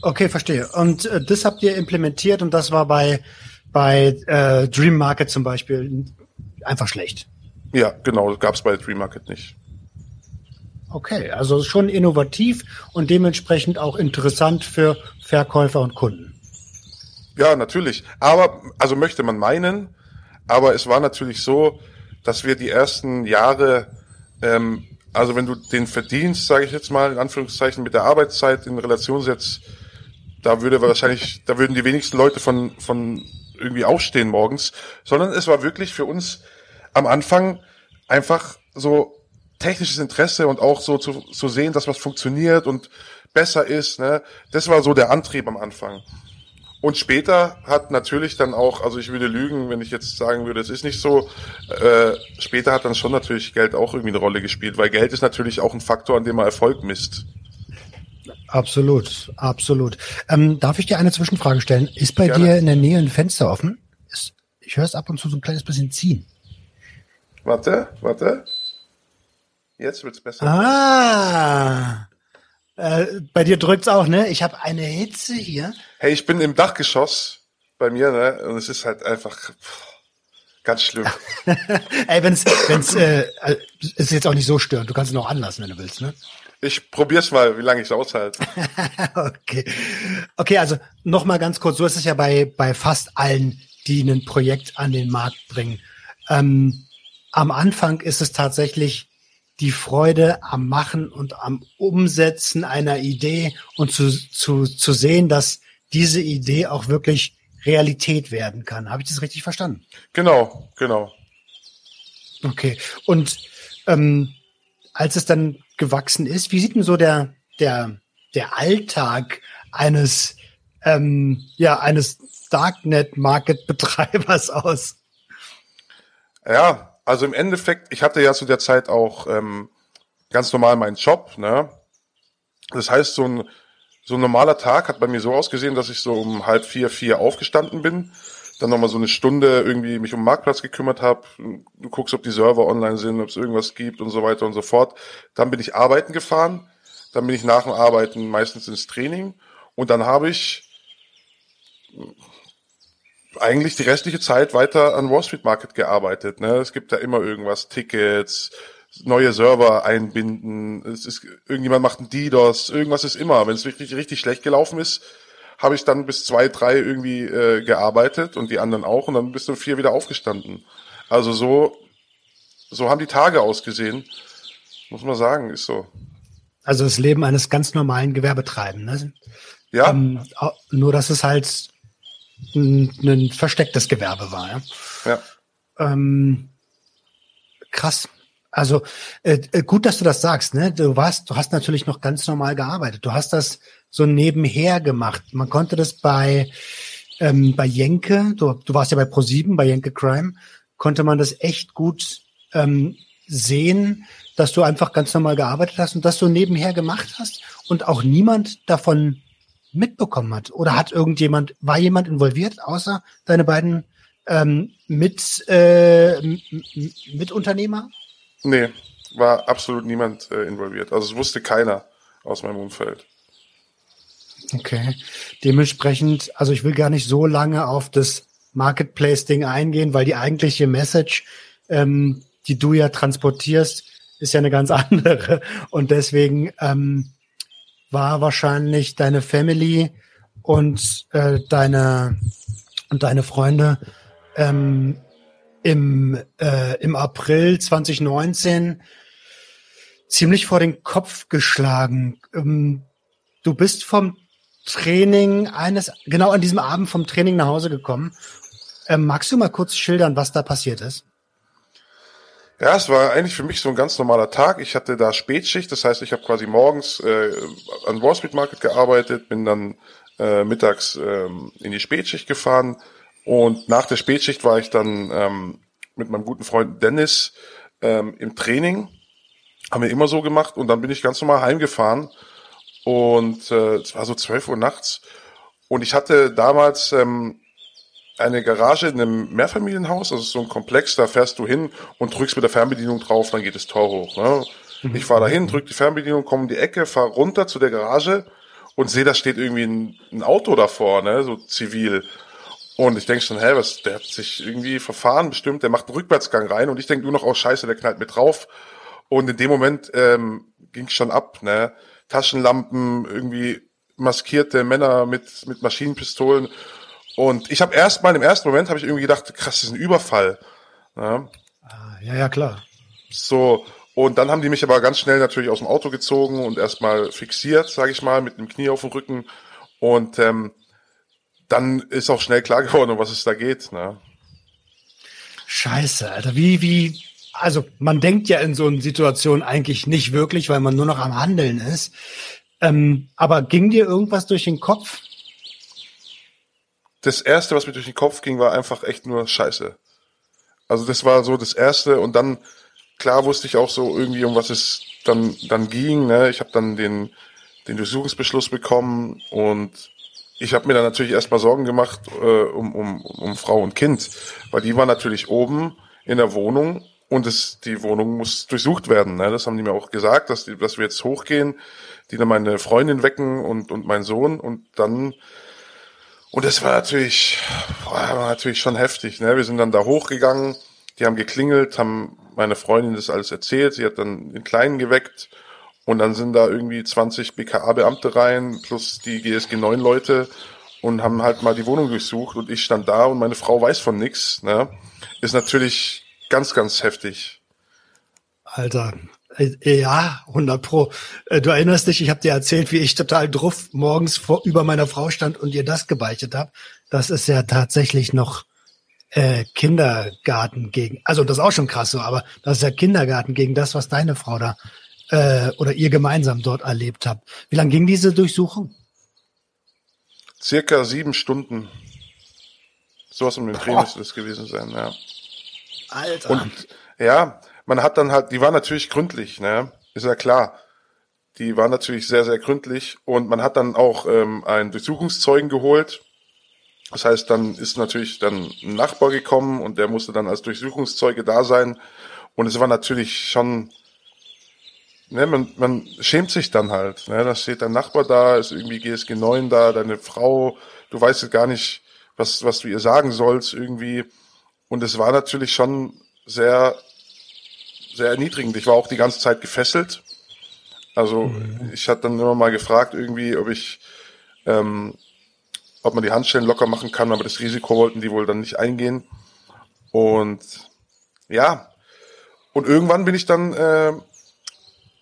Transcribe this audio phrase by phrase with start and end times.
[0.02, 0.66] okay, verstehe.
[0.68, 3.20] Und äh, das habt ihr implementiert und das war bei
[3.74, 6.06] bei äh, Dream Market zum Beispiel
[6.64, 7.26] einfach schlecht.
[7.74, 9.56] Ja, genau, das gab es bei Dream Market nicht.
[10.88, 16.40] Okay, also schon innovativ und dementsprechend auch interessant für Verkäufer und Kunden.
[17.36, 18.04] Ja, natürlich.
[18.20, 19.88] Aber, also möchte man meinen,
[20.46, 21.80] aber es war natürlich so,
[22.22, 23.86] dass wir die ersten Jahre,
[24.42, 28.66] ähm, also wenn du den Verdienst, sage ich jetzt mal in Anführungszeichen, mit der Arbeitszeit
[28.66, 29.60] in Relation setzt,
[30.42, 33.22] da würde wahrscheinlich, da würden die wenigsten Leute von von
[33.58, 34.72] irgendwie aufstehen morgens,
[35.04, 36.40] sondern es war wirklich für uns
[36.92, 37.60] am Anfang
[38.08, 39.14] einfach so
[39.58, 42.90] technisches Interesse und auch so zu, zu sehen, dass was funktioniert und
[43.32, 43.98] besser ist.
[43.98, 44.22] Ne?
[44.50, 46.02] Das war so der Antrieb am Anfang.
[46.84, 50.60] Und später hat natürlich dann auch, also ich würde lügen, wenn ich jetzt sagen würde,
[50.60, 51.30] es ist nicht so,
[51.70, 55.22] äh, später hat dann schon natürlich Geld auch irgendwie eine Rolle gespielt, weil Geld ist
[55.22, 57.24] natürlich auch ein Faktor, an dem man Erfolg misst.
[58.48, 59.96] Absolut, absolut.
[60.28, 61.88] Ähm, darf ich dir eine Zwischenfrage stellen?
[61.94, 62.44] Ist bei Gerne.
[62.44, 63.78] dir in der Nähe ein Fenster offen?
[64.10, 66.26] Ist, ich höre es ab und zu so ein kleines bisschen ziehen.
[67.44, 68.44] Warte, warte.
[69.78, 70.44] Jetzt wird's besser.
[70.46, 72.08] Ah,
[72.76, 74.28] äh, bei dir drückt's auch, ne?
[74.28, 75.72] Ich habe eine Hitze hier.
[75.98, 77.40] Hey, ich bin im Dachgeschoss
[77.78, 78.42] bei mir, ne?
[78.44, 79.52] Und es ist halt einfach.
[80.64, 81.06] Ganz schlimm.
[82.08, 83.56] Ey, wenn's, wenn's, äh, äh,
[83.96, 84.88] ist jetzt auch nicht so störend.
[84.88, 86.14] Du kannst es noch anlassen, wenn du willst, ne?
[86.62, 88.38] Ich probier's mal, wie lange ich es aushalte.
[89.14, 89.70] okay.
[90.38, 91.76] Okay, also noch mal ganz kurz.
[91.76, 95.80] So ist es ja bei, bei fast allen, die ein Projekt an den Markt bringen.
[96.30, 96.86] Ähm,
[97.32, 99.10] am Anfang ist es tatsächlich
[99.60, 105.60] die Freude am Machen und am Umsetzen einer Idee und zu, zu, zu sehen, dass
[105.92, 108.90] diese Idee auch wirklich Realität werden kann.
[108.90, 109.86] Habe ich das richtig verstanden?
[110.12, 111.12] Genau, genau.
[112.42, 112.78] Okay.
[113.06, 113.38] Und
[113.86, 114.34] ähm,
[114.92, 117.98] als es dann gewachsen ist, wie sieht denn so der, der,
[118.34, 119.40] der Alltag
[119.72, 120.36] eines,
[120.82, 122.18] ähm, ja, eines
[122.50, 124.96] Darknet-Market-Betreibers aus?
[126.46, 129.68] Ja, also im Endeffekt, ich hatte ja zu der Zeit auch ähm,
[130.30, 131.70] ganz normal meinen Job, ne?
[132.70, 133.48] Das heißt, so ein,
[134.04, 136.90] so ein normaler Tag hat bei mir so ausgesehen, dass ich so um halb vier,
[136.90, 138.12] vier aufgestanden bin,
[138.58, 142.22] dann nochmal so eine Stunde irgendwie mich um den Marktplatz gekümmert habe, du guckst, ob
[142.22, 144.98] die Server online sind, ob es irgendwas gibt und so weiter und so fort.
[145.34, 146.68] Dann bin ich arbeiten gefahren,
[147.12, 149.34] dann bin ich nach dem Arbeiten meistens ins Training
[149.74, 150.68] und dann habe ich
[153.40, 156.40] eigentlich die restliche Zeit weiter an Wall Street Market gearbeitet.
[156.40, 156.56] Ne?
[156.56, 158.50] Es gibt da immer irgendwas, Tickets,
[159.02, 163.46] neue Server einbinden, es ist, irgendjemand macht ein DDoS, irgendwas ist immer.
[163.46, 165.02] Wenn es richtig, richtig schlecht gelaufen ist,
[165.58, 169.32] habe ich dann bis zwei, drei irgendwie äh, gearbeitet und die anderen auch und dann
[169.32, 170.64] bist du vier wieder aufgestanden.
[171.08, 171.76] Also so,
[172.70, 174.04] so haben die Tage ausgesehen,
[174.90, 175.86] muss man sagen, ist so.
[176.62, 178.86] Also das Leben eines ganz normalen Gewerbetreibenden.
[178.86, 179.12] Ne?
[179.70, 179.90] Ja.
[179.90, 180.24] Ähm,
[180.70, 181.68] nur, dass es halt
[182.54, 184.48] ein, ein verstecktes Gewerbe war.
[184.48, 184.62] Ja.
[185.04, 185.22] ja.
[185.78, 186.50] Ähm,
[187.70, 188.08] krass.
[188.50, 188.82] Also
[189.24, 190.54] äh, äh, gut, dass du das sagst.
[190.54, 190.72] Ne?
[190.72, 193.04] Du warst, du hast natürlich noch ganz normal gearbeitet.
[193.04, 193.58] Du hast das
[193.90, 195.22] so nebenher gemacht.
[195.32, 196.50] Man konnte das bei
[197.20, 198.32] ähm, bei Jenke.
[198.36, 200.34] Du, du warst ja bei Pro7 bei Jenke Crime.
[200.76, 202.20] Konnte man das echt gut
[202.52, 204.04] ähm, sehen,
[204.36, 208.02] dass du einfach ganz normal gearbeitet hast und das so nebenher gemacht hast und auch
[208.02, 209.22] niemand davon
[209.74, 210.50] mitbekommen hat?
[210.50, 213.84] Oder hat irgendjemand, war jemand involviert, außer deine beiden
[214.26, 216.20] ähm, mit, äh,
[217.12, 217.90] Mitunternehmer?
[218.42, 218.68] Nee,
[219.16, 220.92] war absolut niemand äh, involviert.
[220.92, 221.84] Also es wusste keiner
[222.24, 223.06] aus meinem Umfeld.
[224.52, 224.94] Okay.
[225.42, 230.66] Dementsprechend, also ich will gar nicht so lange auf das Marketplace-Ding eingehen, weil die eigentliche
[230.66, 231.24] Message,
[231.68, 233.84] ähm, die du ja transportierst,
[234.20, 235.40] ist ja eine ganz andere.
[235.70, 237.10] Und deswegen ähm,
[237.94, 239.90] war wahrscheinlich deine Family
[240.42, 242.18] und äh, deine
[242.90, 243.78] und deine Freunde
[244.36, 245.00] ähm,
[245.62, 248.82] im, äh, im April 2019
[250.08, 252.20] ziemlich vor den Kopf geschlagen.
[252.34, 252.82] Ähm,
[253.42, 254.16] du bist vom
[254.66, 258.14] Training eines, genau an diesem Abend vom Training nach Hause gekommen.
[258.86, 261.04] Ähm, magst du mal kurz schildern, was da passiert ist?
[262.60, 264.60] Ja, es war eigentlich für mich so ein ganz normaler Tag.
[264.60, 267.32] Ich hatte da Spätschicht, das heißt, ich habe quasi morgens äh,
[267.86, 269.76] an Wall Street Market gearbeitet, bin dann
[270.20, 272.76] äh, mittags ähm, in die Spätschicht gefahren
[273.24, 275.60] und nach der Spätschicht war ich dann ähm,
[275.96, 277.32] mit meinem guten Freund Dennis
[277.82, 278.88] ähm, im Training.
[279.72, 282.08] Haben wir immer so gemacht und dann bin ich ganz normal heimgefahren
[282.84, 285.00] und äh, es war so 12 Uhr nachts
[285.66, 287.40] und ich hatte damals ähm,
[288.18, 292.36] eine Garage in einem Mehrfamilienhaus, also so ein Komplex, da fährst du hin und drückst
[292.36, 294.16] mit der Fernbedienung drauf, dann geht das Tor hoch.
[294.16, 294.44] Ne?
[294.82, 294.96] Mhm.
[294.96, 297.70] Ich fahre da hin, drück die Fernbedienung, komme in die Ecke, fahre runter zu der
[297.70, 298.24] Garage
[298.76, 302.04] und sehe, da steht irgendwie ein, ein, Auto davor, ne, so zivil.
[302.76, 305.96] Und ich denke schon, hä, was, der hat sich irgendwie verfahren bestimmt, der macht einen
[305.96, 308.48] Rückwärtsgang rein und ich denke nur noch, oh scheiße, der knallt mit drauf.
[309.08, 311.72] Und in dem Moment ähm, ging schon ab, ne?
[312.08, 313.60] Taschenlampen, irgendwie
[313.96, 316.48] maskierte Männer mit, mit Maschinenpistolen
[317.16, 319.72] und ich habe erst mal im ersten Moment habe ich irgendwie gedacht, krass, das ist
[319.72, 320.38] ein Überfall.
[320.96, 321.28] Ja.
[321.62, 322.62] Ah, ja, ja, klar.
[323.10, 326.58] So, und dann haben die mich aber ganz schnell natürlich aus dem Auto gezogen und
[326.58, 329.24] erstmal fixiert, sage ich mal, mit dem Knie auf dem Rücken.
[329.78, 330.52] Und ähm,
[331.48, 333.70] dann ist auch schnell klar geworden, um was es da geht.
[333.70, 333.96] Ne?
[335.46, 336.34] Scheiße, Alter.
[336.34, 340.74] Wie, wie, also man denkt ja in so einer Situation eigentlich nicht wirklich, weil man
[340.74, 341.94] nur noch am Handeln ist.
[342.60, 345.00] Ähm, aber ging dir irgendwas durch den Kopf?
[347.06, 349.76] Das erste, was mir durch den Kopf ging, war einfach echt nur Scheiße.
[350.68, 352.38] Also das war so das erste und dann
[352.98, 356.06] klar wusste ich auch so irgendwie um was es dann dann ging.
[356.06, 356.30] Ne?
[356.30, 357.10] Ich habe dann den
[357.68, 359.90] den Durchsuchungsbeschluss bekommen und
[360.38, 364.10] ich habe mir dann natürlich erstmal Sorgen gemacht äh, um, um, um Frau und Kind,
[364.50, 369.16] weil die war natürlich oben in der Wohnung und es, die Wohnung muss durchsucht werden.
[369.16, 369.30] Ne?
[369.30, 371.58] Das haben die mir auch gesagt, dass, die, dass wir jetzt hochgehen,
[372.10, 375.14] die dann meine Freundin wecken und, und mein Sohn und dann
[376.34, 377.38] Und das war natürlich,
[377.84, 379.20] war natürlich schon heftig.
[379.20, 379.36] Ne?
[379.36, 380.56] Wir sind dann da hochgegangen,
[380.98, 385.28] die haben geklingelt, haben meine Freundin das alles erzählt, sie hat dann den Kleinen geweckt
[385.84, 390.28] und dann sind da irgendwie 20 BKA-Beamte rein, plus die GSG 9 Leute
[390.82, 393.78] und haben halt mal die Wohnung durchsucht und ich stand da und meine Frau weiß
[393.78, 394.42] von nix.
[394.42, 394.68] Ne?
[395.20, 397.42] Ist natürlich ganz, ganz heftig.
[398.42, 398.92] Alter,
[399.38, 400.92] ja, 100 pro.
[401.26, 404.64] Äh, du erinnerst dich, ich habe dir erzählt, wie ich total druff morgens vor, über
[404.64, 406.52] meiner Frau stand und ihr das gebeichtet habe.
[406.90, 408.44] Das ist ja tatsächlich noch
[409.10, 413.34] äh, Kindergarten gegen, also das ist auch schon krass so, aber das ist ja Kindergarten
[413.34, 414.56] gegen das, was deine Frau da
[415.10, 417.28] äh, oder ihr gemeinsam dort erlebt habt.
[417.48, 418.74] Wie lange ging diese Durchsuchung?
[420.40, 421.68] Circa sieben Stunden.
[423.10, 424.92] Sowas um den Dreh müsste das gewesen sein, ja.
[425.88, 426.30] Alter.
[426.30, 426.68] Und
[426.98, 429.72] ja, man hat dann halt, die war natürlich gründlich, ne?
[429.94, 430.58] Ist ja klar.
[431.38, 436.00] Die war natürlich sehr, sehr gründlich und man hat dann auch ähm, einen Durchsuchungszeugen geholt.
[436.90, 441.24] Das heißt, dann ist natürlich dann ein Nachbar gekommen und der musste dann als Durchsuchungszeuge
[441.24, 441.80] da sein.
[442.36, 443.72] Und es war natürlich schon,
[445.08, 447.08] ne, man, man schämt sich dann halt.
[447.08, 447.24] Ne?
[447.24, 450.56] Da steht dein Nachbar da, ist irgendwie GSG 9 da, deine Frau,
[450.90, 451.82] du weißt jetzt gar nicht,
[452.16, 454.04] was, was du ihr sagen sollst irgendwie.
[454.68, 456.76] Und es war natürlich schon sehr
[457.96, 458.56] sehr erniedrigend.
[458.56, 460.02] Ich war auch die ganze Zeit gefesselt.
[460.94, 461.70] Also mhm.
[461.72, 463.80] ich hatte dann immer mal gefragt irgendwie, ob ich,
[464.46, 464.94] ähm,
[465.82, 468.58] ob man die Handschellen locker machen kann, aber das Risiko wollten die wohl dann nicht
[468.58, 469.04] eingehen.
[469.90, 470.70] Und
[471.28, 471.68] ja,
[472.52, 473.92] und irgendwann bin ich dann äh,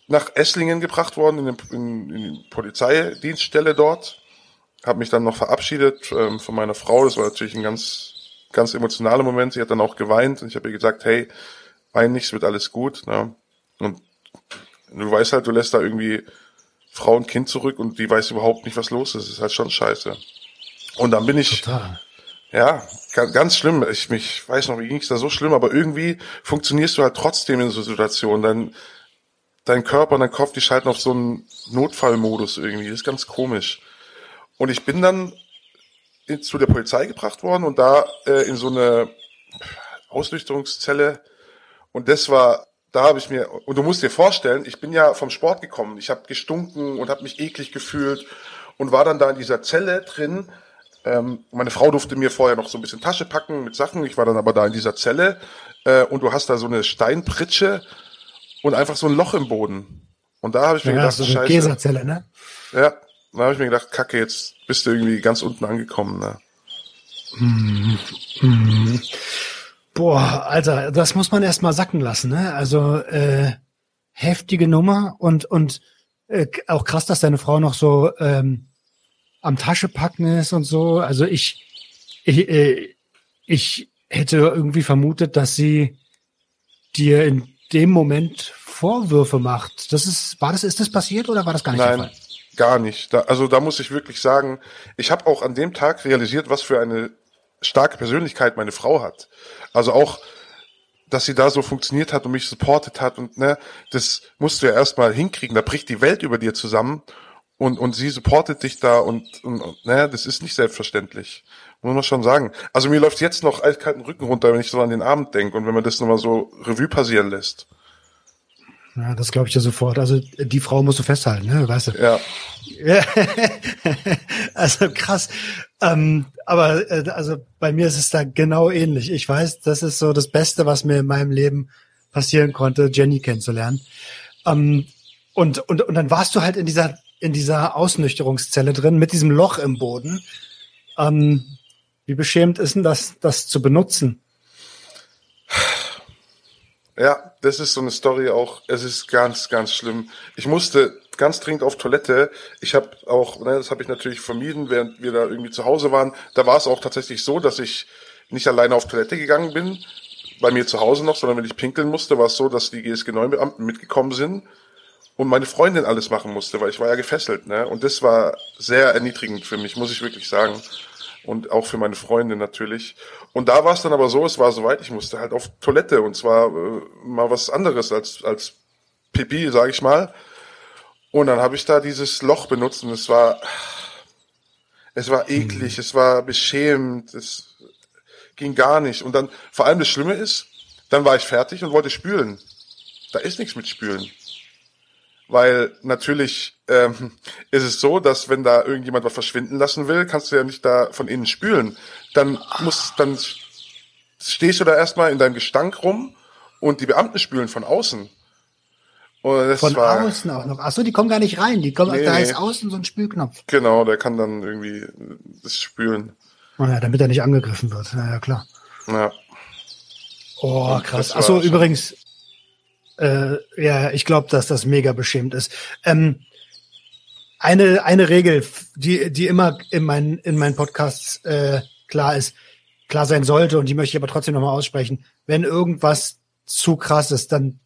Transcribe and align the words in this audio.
nach 0.09 0.31
Esslingen 0.35 0.81
gebracht 0.81 1.17
worden, 1.17 1.39
in, 1.39 1.45
den, 1.47 1.57
in, 1.71 2.11
in 2.11 2.35
die 2.35 2.45
Polizeidienststelle 2.51 3.75
dort. 3.75 4.23
Habe 4.85 4.99
mich 4.99 5.11
dann 5.11 5.23
noch 5.23 5.37
verabschiedet 5.37 6.11
ähm, 6.13 6.41
von 6.41 6.55
meiner 6.55 6.75
Frau. 6.75 7.05
Das 7.05 7.17
war 7.17 7.25
natürlich 7.25 7.55
ein 7.55 7.63
ganz, 7.63 8.15
ganz 8.53 8.75
emotionaler 8.75 9.23
Moment. 9.23 9.53
Sie 9.53 9.61
hat 9.61 9.71
dann 9.71 9.81
auch 9.81 9.97
geweint 9.97 10.43
und 10.43 10.49
ich 10.49 10.57
habe 10.57 10.69
ihr 10.69 10.75
gesagt, 10.75 11.05
hey, 11.05 11.29
es 11.93 12.33
wird 12.33 12.45
alles 12.45 12.73
gut. 12.73 13.07
Ne? 13.07 13.35
Und 13.79 14.03
du 14.93 15.11
weißt 15.11 15.33
halt, 15.33 15.47
du 15.47 15.51
lässt 15.51 15.75
da 15.75 15.81
irgendwie 15.81 16.23
Frau 16.91 17.17
und 17.17 17.29
Kind 17.29 17.49
zurück 17.49 17.79
und 17.79 17.99
die 17.99 18.09
weiß 18.09 18.31
überhaupt 18.31 18.65
nicht, 18.65 18.77
was 18.77 18.91
los 18.91 19.15
ist. 19.15 19.27
Das 19.27 19.35
ist 19.35 19.41
halt 19.41 19.53
schon 19.53 19.71
scheiße. 19.71 20.17
Und 20.97 21.11
dann 21.11 21.25
bin 21.25 21.39
ich, 21.39 21.63
Total. 21.63 22.01
ja, 22.53 22.87
ganz 23.15 23.57
schlimm. 23.57 23.85
Ich 23.91 24.11
mich 24.11 24.47
weiß 24.49 24.69
noch, 24.69 24.79
wie 24.79 24.89
ging 24.89 24.99
es 24.99 25.09
da 25.09 25.17
so 25.17 25.31
schlimm, 25.31 25.55
aber 25.55 25.73
irgendwie 25.73 26.19
funktionierst 26.43 26.99
du 26.99 27.03
halt 27.03 27.17
trotzdem 27.17 27.61
in 27.61 27.71
so 27.71 27.83
Situationen. 27.83 28.43
Dein, 28.43 28.75
dein 29.65 29.85
Körper 29.85 30.17
und 30.17 30.21
dein 30.21 30.31
Kopf, 30.31 30.53
die 30.53 30.61
schalten 30.61 30.89
auf 30.89 31.01
so 31.01 31.13
einen 31.13 31.47
Notfallmodus 31.71 32.59
irgendwie. 32.59 32.89
Das 32.89 32.97
ist 32.97 33.05
ganz 33.05 33.27
komisch. 33.27 33.81
Und 34.59 34.69
ich 34.69 34.85
bin 34.85 35.01
dann 35.01 35.33
zu 36.43 36.59
der 36.59 36.67
Polizei 36.67 37.07
gebracht 37.07 37.43
worden 37.43 37.65
und 37.65 37.79
da 37.79 38.07
äh, 38.27 38.49
in 38.49 38.57
so 38.57 38.69
eine 38.69 39.11
Auslüchterungszelle 40.09 41.23
und 41.93 42.09
das 42.09 42.29
war, 42.29 42.67
da 42.91 43.05
habe 43.05 43.19
ich 43.19 43.31
mir, 43.31 43.49
und 43.67 43.77
du 43.77 43.83
musst 43.83 44.03
dir 44.03 44.11
vorstellen, 44.11 44.65
ich 44.67 44.81
bin 44.81 44.93
ja 44.93 45.15
vom 45.15 45.31
Sport 45.31 45.61
gekommen. 45.61 45.99
Ich 45.99 46.11
habe 46.11 46.23
gestunken 46.27 46.99
und 46.99 47.09
habe 47.09 47.23
mich 47.23 47.39
eklig 47.39 47.73
gefühlt 47.73 48.27
und 48.79 48.93
war 48.93 49.05
dann 49.05 49.19
da 49.19 49.31
in 49.31 49.39
dieser 49.39 49.63
Zelle 49.63 50.03
drin. 50.03 50.51
Ähm, 51.05 51.45
meine 51.51 51.71
Frau 51.71 51.91
durfte 51.91 52.17
mir 52.17 52.31
vorher 52.31 52.57
noch 52.57 52.69
so 52.69 52.79
ein 52.79 52.81
bisschen 52.81 53.01
Tasche 53.01 53.25
packen 53.25 53.65
mit 53.65 53.75
Sachen. 53.75 54.05
Ich 54.05 54.17
war 54.17 54.25
dann 54.25 54.37
aber 54.37 54.53
da 54.53 54.67
in 54.67 54.73
dieser 54.73 54.95
Zelle 54.95 55.41
äh, 55.85 56.03
und 56.05 56.23
du 56.23 56.33
hast 56.33 56.49
da 56.49 56.57
so 56.57 56.67
eine 56.67 56.85
Steinpritsche 56.85 57.83
und 58.63 58.75
einfach 58.75 58.97
so 58.97 59.07
ein 59.09 59.17
Loch 59.17 59.35
im 59.35 59.49
Boden. 59.49 60.09
Und 60.41 60.55
da 60.55 60.67
habe 60.67 60.79
ich 60.79 60.85
mir 60.85 60.93
ja, 60.93 60.99
gedacht, 60.99 61.17
so 61.17 61.25
eine 61.25 61.33
Scheiße. 61.33 61.47
ne? 62.05 62.25
Ja, 62.73 62.95
da 63.33 63.39
habe 63.39 63.53
ich 63.53 63.59
mir 63.59 63.67
gedacht, 63.67 63.91
Kacke, 63.91 64.19
jetzt 64.19 64.55
bist 64.67 64.87
du 64.87 64.91
irgendwie 64.91 65.21
ganz 65.21 65.43
unten 65.43 65.65
angekommen. 65.65 66.19
Ne? 66.19 66.39
Mm, 67.39 67.99
mm. 68.41 69.01
Boah, 69.95 70.47
Alter, 70.47 70.91
das 70.91 71.15
muss 71.15 71.31
man 71.33 71.43
erst 71.43 71.63
mal 71.63 71.73
sacken 71.73 72.01
lassen, 72.01 72.31
ne? 72.31 72.55
Also 72.55 72.97
äh, 72.97 73.53
heftige 74.13 74.69
Nummer 74.69 75.17
und 75.19 75.45
und 75.45 75.81
äh, 76.29 76.47
auch 76.67 76.85
krass, 76.85 77.07
dass 77.07 77.21
deine 77.21 77.39
Frau 77.39 77.61
noch 77.61 77.75
so 77.75 78.11
ähm, 78.19 78.69
am 79.43 79.57
Tasche 79.57 79.89
packen 79.89 80.27
ist 80.39 80.53
und 80.53 80.65
so. 80.65 81.01
Also 81.01 81.25
ich 81.27 81.69
ich, 82.25 82.49
äh, 82.49 82.95
ich 83.47 83.91
hätte 84.09 84.39
irgendwie 84.39 84.83
vermutet, 84.83 85.37
dass 85.37 85.57
sie 85.57 85.99
dir 86.97 87.25
in 87.25 87.49
dem 87.73 87.91
Moment 87.91 88.53
Vorwürfe 88.57 89.39
macht. 89.39 89.93
Das 89.93 90.07
ist 90.07 90.41
war 90.41 90.53
das 90.53 90.65
ist 90.65 90.81
das 90.81 90.91
passiert 90.91 91.29
oder 91.29 91.45
war 91.45 91.53
das 91.53 91.65
gar 91.65 91.73
nicht 91.73 91.81
Nein. 91.81 91.99
der 91.99 92.09
Fall? 92.09 92.17
Gar 92.57 92.79
nicht. 92.79 93.13
Da, 93.13 93.21
also 93.21 93.47
da 93.47 93.61
muss 93.61 93.81
ich 93.81 93.91
wirklich 93.91 94.21
sagen, 94.21 94.61
ich 94.97 95.11
habe 95.11 95.27
auch 95.27 95.43
an 95.43 95.55
dem 95.55 95.73
Tag 95.73 96.05
realisiert, 96.05 96.51
was 96.51 96.63
für 96.63 96.81
eine 96.81 97.11
starke 97.63 97.97
Persönlichkeit 97.97 98.57
meine 98.57 98.73
Frau 98.73 99.03
hat. 99.03 99.29
Also 99.73 99.93
auch, 99.93 100.21
dass 101.09 101.25
sie 101.27 101.35
da 101.35 101.51
so 101.51 101.63
funktioniert 101.63 102.13
hat 102.13 102.25
und 102.27 102.33
mich 102.33 102.49
supportet 102.49 103.01
hat 103.01 103.19
und 103.19 103.37
ne, 103.37 103.59
das 103.91 104.23
musst 104.39 104.63
du 104.63 104.67
ja 104.67 104.73
erstmal 104.73 105.13
hinkriegen. 105.13 105.55
Da 105.55 105.63
bricht 105.63 105.89
die 105.89 106.01
Welt 106.01 106.23
über 106.23 106.39
dir 106.39 106.55
zusammen 106.55 107.03
und, 107.59 107.79
und 107.79 107.95
sie 107.95 108.11
supportet 108.11 108.63
dich 108.63 108.81
da 108.81 108.99
und, 108.99 109.45
und, 109.45 109.61
und 109.61 109.87
ne, 109.87 110.09
das 110.09 110.27
ist 110.27 110.43
nicht 110.43 110.55
selbstverständlich. 110.55 111.45
Muss 111.83 111.95
man 111.95 112.03
schon 112.03 112.23
sagen. 112.23 112.53
Also 112.73 112.89
mir 112.89 113.01
läuft 113.01 113.21
jetzt 113.21 113.43
noch 113.43 113.63
eiskalten 113.63 114.03
Rücken 114.03 114.25
runter, 114.25 114.53
wenn 114.53 114.61
ich 114.61 114.71
so 114.71 114.81
an 114.81 114.91
den 114.91 115.03
Abend 115.03 115.35
denke 115.35 115.57
und 115.57 115.67
wenn 115.67 115.75
man 115.75 115.85
das 115.85 116.01
nochmal 116.01 116.19
so 116.19 116.53
Revue 116.65 116.89
passieren 116.89 117.31
lässt. 117.31 117.67
Ja, 118.95 119.15
das 119.15 119.33
glaube 119.33 119.49
ich 119.49 119.55
ja 119.55 119.61
sofort. 119.61 119.99
Also 119.99 120.21
die 120.39 120.61
Frau 120.61 120.83
musst 120.83 120.99
du 120.99 121.03
festhalten, 121.03 121.47
ne? 121.47 121.67
Weißt 121.67 121.89
du? 121.89 121.93
Ja. 121.93 122.21
also 124.55 124.91
krass. 124.91 125.29
Ähm, 125.83 126.27
aber 126.47 126.91
äh, 126.91 127.11
also 127.11 127.45
bei 127.59 127.73
mir 127.73 127.89
ist 127.89 127.99
es 127.99 128.09
da 128.09 128.23
genau 128.25 128.71
ähnlich. 128.71 129.11
Ich 129.11 129.29
weiß, 129.29 129.61
das 129.61 129.83
ist 129.83 129.99
so 129.99 130.13
das 130.13 130.29
Beste, 130.29 130.65
was 130.65 130.85
mir 130.85 130.99
in 130.99 131.07
meinem 131.07 131.33
Leben 131.33 131.69
passieren 132.13 132.53
konnte, 132.53 132.91
Jenny 132.93 133.21
kennenzulernen. 133.21 133.81
Ähm, 134.47 134.87
und, 135.35 135.59
und, 135.59 135.83
und 135.83 135.95
dann 135.95 136.11
warst 136.11 136.35
du 136.37 136.43
halt 136.43 136.57
in 136.57 136.67
dieser, 136.67 136.99
in 137.21 137.33
dieser 137.33 137.77
Ausnüchterungszelle 137.77 138.73
drin 138.73 138.99
mit 138.99 139.13
diesem 139.13 139.31
Loch 139.31 139.59
im 139.59 139.79
Boden. 139.79 140.23
Ähm, 140.99 141.45
wie 142.07 142.15
beschämt 142.15 142.59
ist 142.59 142.77
denn 142.77 142.83
das, 142.83 143.15
das 143.21 143.49
zu 143.49 143.61
benutzen? 143.61 144.21
Ja, 146.97 147.33
das 147.41 147.59
ist 147.59 147.73
so 147.73 147.81
eine 147.81 147.91
Story 147.91 148.29
auch. 148.29 148.63
Es 148.69 148.85
ist 148.85 149.09
ganz, 149.09 149.49
ganz 149.49 149.73
schlimm. 149.73 150.11
Ich 150.37 150.47
musste 150.47 151.01
ganz 151.17 151.41
dringend 151.41 151.63
auf 151.63 151.77
Toilette. 151.77 152.31
Ich 152.61 152.75
habe 152.75 152.91
auch, 153.07 153.41
ne, 153.41 153.55
das 153.55 153.71
habe 153.71 153.83
ich 153.83 153.89
natürlich 153.89 154.21
vermieden, 154.21 154.69
während 154.69 155.03
wir 155.03 155.13
da 155.13 155.25
irgendwie 155.25 155.51
zu 155.51 155.65
Hause 155.65 155.91
waren. 155.91 156.15
Da 156.35 156.47
war 156.47 156.57
es 156.57 156.67
auch 156.67 156.81
tatsächlich 156.81 157.25
so, 157.25 157.41
dass 157.41 157.59
ich 157.59 157.87
nicht 158.29 158.47
alleine 158.47 158.75
auf 158.75 158.87
Toilette 158.87 159.17
gegangen 159.17 159.55
bin, 159.55 159.79
bei 160.41 160.51
mir 160.51 160.67
zu 160.67 160.81
Hause 160.81 161.05
noch, 161.05 161.17
sondern 161.17 161.39
wenn 161.39 161.45
ich 161.45 161.57
pinkeln 161.57 161.89
musste, 161.89 162.19
war 162.19 162.27
es 162.27 162.37
so, 162.37 162.49
dass 162.49 162.71
die 162.71 162.83
GSG 162.83 163.13
9 163.13 163.31
Beamten 163.31 163.65
mitgekommen 163.65 164.13
sind 164.13 164.43
und 165.17 165.29
meine 165.29 165.47
Freundin 165.47 165.85
alles 165.85 166.11
machen 166.11 166.33
musste, 166.33 166.61
weil 166.61 166.71
ich 166.71 166.81
war 166.81 166.89
ja 166.89 166.95
gefesselt, 166.95 167.47
ne? 167.47 167.67
Und 167.67 167.85
das 167.85 168.03
war 168.03 168.37
sehr 168.59 168.93
erniedrigend 168.95 169.47
für 169.47 169.57
mich, 169.57 169.77
muss 169.77 169.93
ich 169.93 170.03
wirklich 170.03 170.29
sagen 170.29 170.61
und 171.25 171.51
auch 171.51 171.67
für 171.67 171.79
meine 171.79 171.95
Freunde 171.95 172.37
natürlich. 172.37 172.97
Und 173.33 173.49
da 173.49 173.65
war 173.65 173.75
es 173.75 173.83
dann 173.83 173.93
aber 173.93 174.09
so, 174.09 174.25
es 174.25 174.39
war 174.39 174.53
soweit, 174.53 174.81
ich 174.81 174.91
musste 174.91 175.19
halt 175.19 175.33
auf 175.33 175.51
Toilette 175.61 176.03
und 176.03 176.17
zwar 176.17 176.49
äh, 176.49 176.81
mal 177.05 177.31
was 177.31 177.51
anderes 177.51 177.93
als 177.93 178.25
als 178.25 178.55
Pipi, 179.13 179.51
sage 179.51 179.71
ich 179.71 179.83
mal. 179.83 180.15
Und 181.11 181.27
dann 181.27 181.41
habe 181.41 181.57
ich 181.57 181.65
da 181.65 181.81
dieses 181.81 182.23
Loch 182.23 182.47
benutzt 182.47 182.85
und 182.85 182.91
es 182.91 183.09
war 183.09 183.41
es 184.95 185.09
war 185.11 185.29
eklig, 185.31 185.79
es 185.79 185.95
war 185.95 186.23
beschämend, 186.23 187.15
es 187.15 187.57
ging 188.37 188.55
gar 188.55 188.81
nicht. 188.81 189.03
Und 189.03 189.13
dann 189.15 189.31
vor 189.51 189.67
allem 189.67 189.79
das 189.79 189.89
Schlimme 189.89 190.15
ist, 190.15 190.47
dann 190.91 191.05
war 191.05 191.17
ich 191.17 191.25
fertig 191.25 191.65
und 191.65 191.73
wollte 191.73 191.91
spülen. 191.91 192.39
Da 193.13 193.19
ist 193.21 193.39
nichts 193.39 193.57
mit 193.57 193.69
spülen. 193.69 194.11
weil 195.29 195.77
natürlich 195.83 196.59
ähm, 196.73 197.13
ist 197.51 197.63
es 197.63 197.81
so, 197.81 198.01
dass 198.01 198.29
wenn 198.29 198.43
da 198.43 198.65
irgendjemand 198.65 199.05
was 199.05 199.13
verschwinden 199.13 199.59
lassen 199.59 199.89
will, 199.89 200.07
kannst 200.07 200.33
du 200.33 200.37
ja 200.37 200.45
nicht 200.45 200.65
da 200.65 200.89
von 200.93 201.09
innen 201.09 201.27
spülen. 201.27 201.77
Dann 202.15 202.39
muss, 202.61 202.95
dann 202.97 203.19
stehst 204.21 204.61
du 204.61 204.65
da 204.65 204.75
erstmal 204.75 205.13
in 205.13 205.19
deinem 205.19 205.35
Gestank 205.35 205.83
rum 205.83 206.15
und 206.61 206.81
die 206.81 206.87
Beamten 206.87 207.19
spülen 207.19 207.49
von 207.49 207.65
außen. 207.65 208.09
Und 209.23 209.57
von 209.57 209.77
war, 209.77 210.05
außen 210.05 210.31
auch 210.31 210.47
noch. 210.47 210.59
Ach 210.59 210.73
so, 210.73 210.83
die 210.83 210.91
kommen 210.91 211.09
gar 211.09 211.21
nicht 211.21 211.39
rein. 211.39 211.63
Die 211.63 211.73
kommen, 211.73 211.93
nee, 211.93 212.05
da 212.05 212.15
nee. 212.15 212.23
ist 212.23 212.37
außen 212.37 212.71
so 212.71 212.77
ein 212.77 212.85
Spülknopf. 212.85 213.45
Genau, 213.47 213.85
der 213.85 213.97
kann 213.97 214.17
dann 214.17 214.43
irgendwie 214.43 214.85
das 215.43 215.57
spülen. 215.59 216.13
Oh 216.59 216.65
ja, 216.65 216.81
damit 216.81 217.01
er 217.01 217.09
nicht 217.09 217.23
angegriffen 217.23 217.71
wird. 217.71 217.93
Ja, 217.93 218.11
ja 218.11 218.19
klar. 218.19 218.47
Ja. 218.89 219.13
Oh, 220.41 220.81
krass. 220.83 221.13
Ach 221.15 221.23
so, 221.23 221.41
übrigens, 221.41 221.95
äh, 222.99 223.37
ja, 223.57 223.91
ich 223.91 224.05
glaube, 224.05 224.29
dass 224.29 224.49
das 224.49 224.67
mega 224.67 224.93
beschämt 224.93 225.35
ist. 225.35 225.53
Ähm, 225.85 226.21
eine, 227.43 227.85
eine 227.85 228.09
Regel, 228.09 228.47
die, 228.77 229.13
die 229.13 229.27
immer 229.27 229.59
in 229.71 229.83
meinen, 229.85 230.19
in 230.19 230.39
meinen 230.39 230.55
Podcasts 230.55 231.23
äh, 231.25 231.61
klar 231.89 232.17
ist, 232.17 232.35
klar 232.89 233.05
sein 233.05 233.25
sollte, 233.25 233.59
und 233.59 233.69
die 233.69 233.75
möchte 233.75 233.97
ich 233.97 234.03
aber 234.03 234.11
trotzdem 234.11 234.35
nochmal 234.35 234.57
aussprechen. 234.57 235.05
Wenn 235.27 235.43
irgendwas 235.43 236.19
zu 236.47 236.77
krass 236.77 237.11
ist, 237.11 237.33
dann 237.33 237.59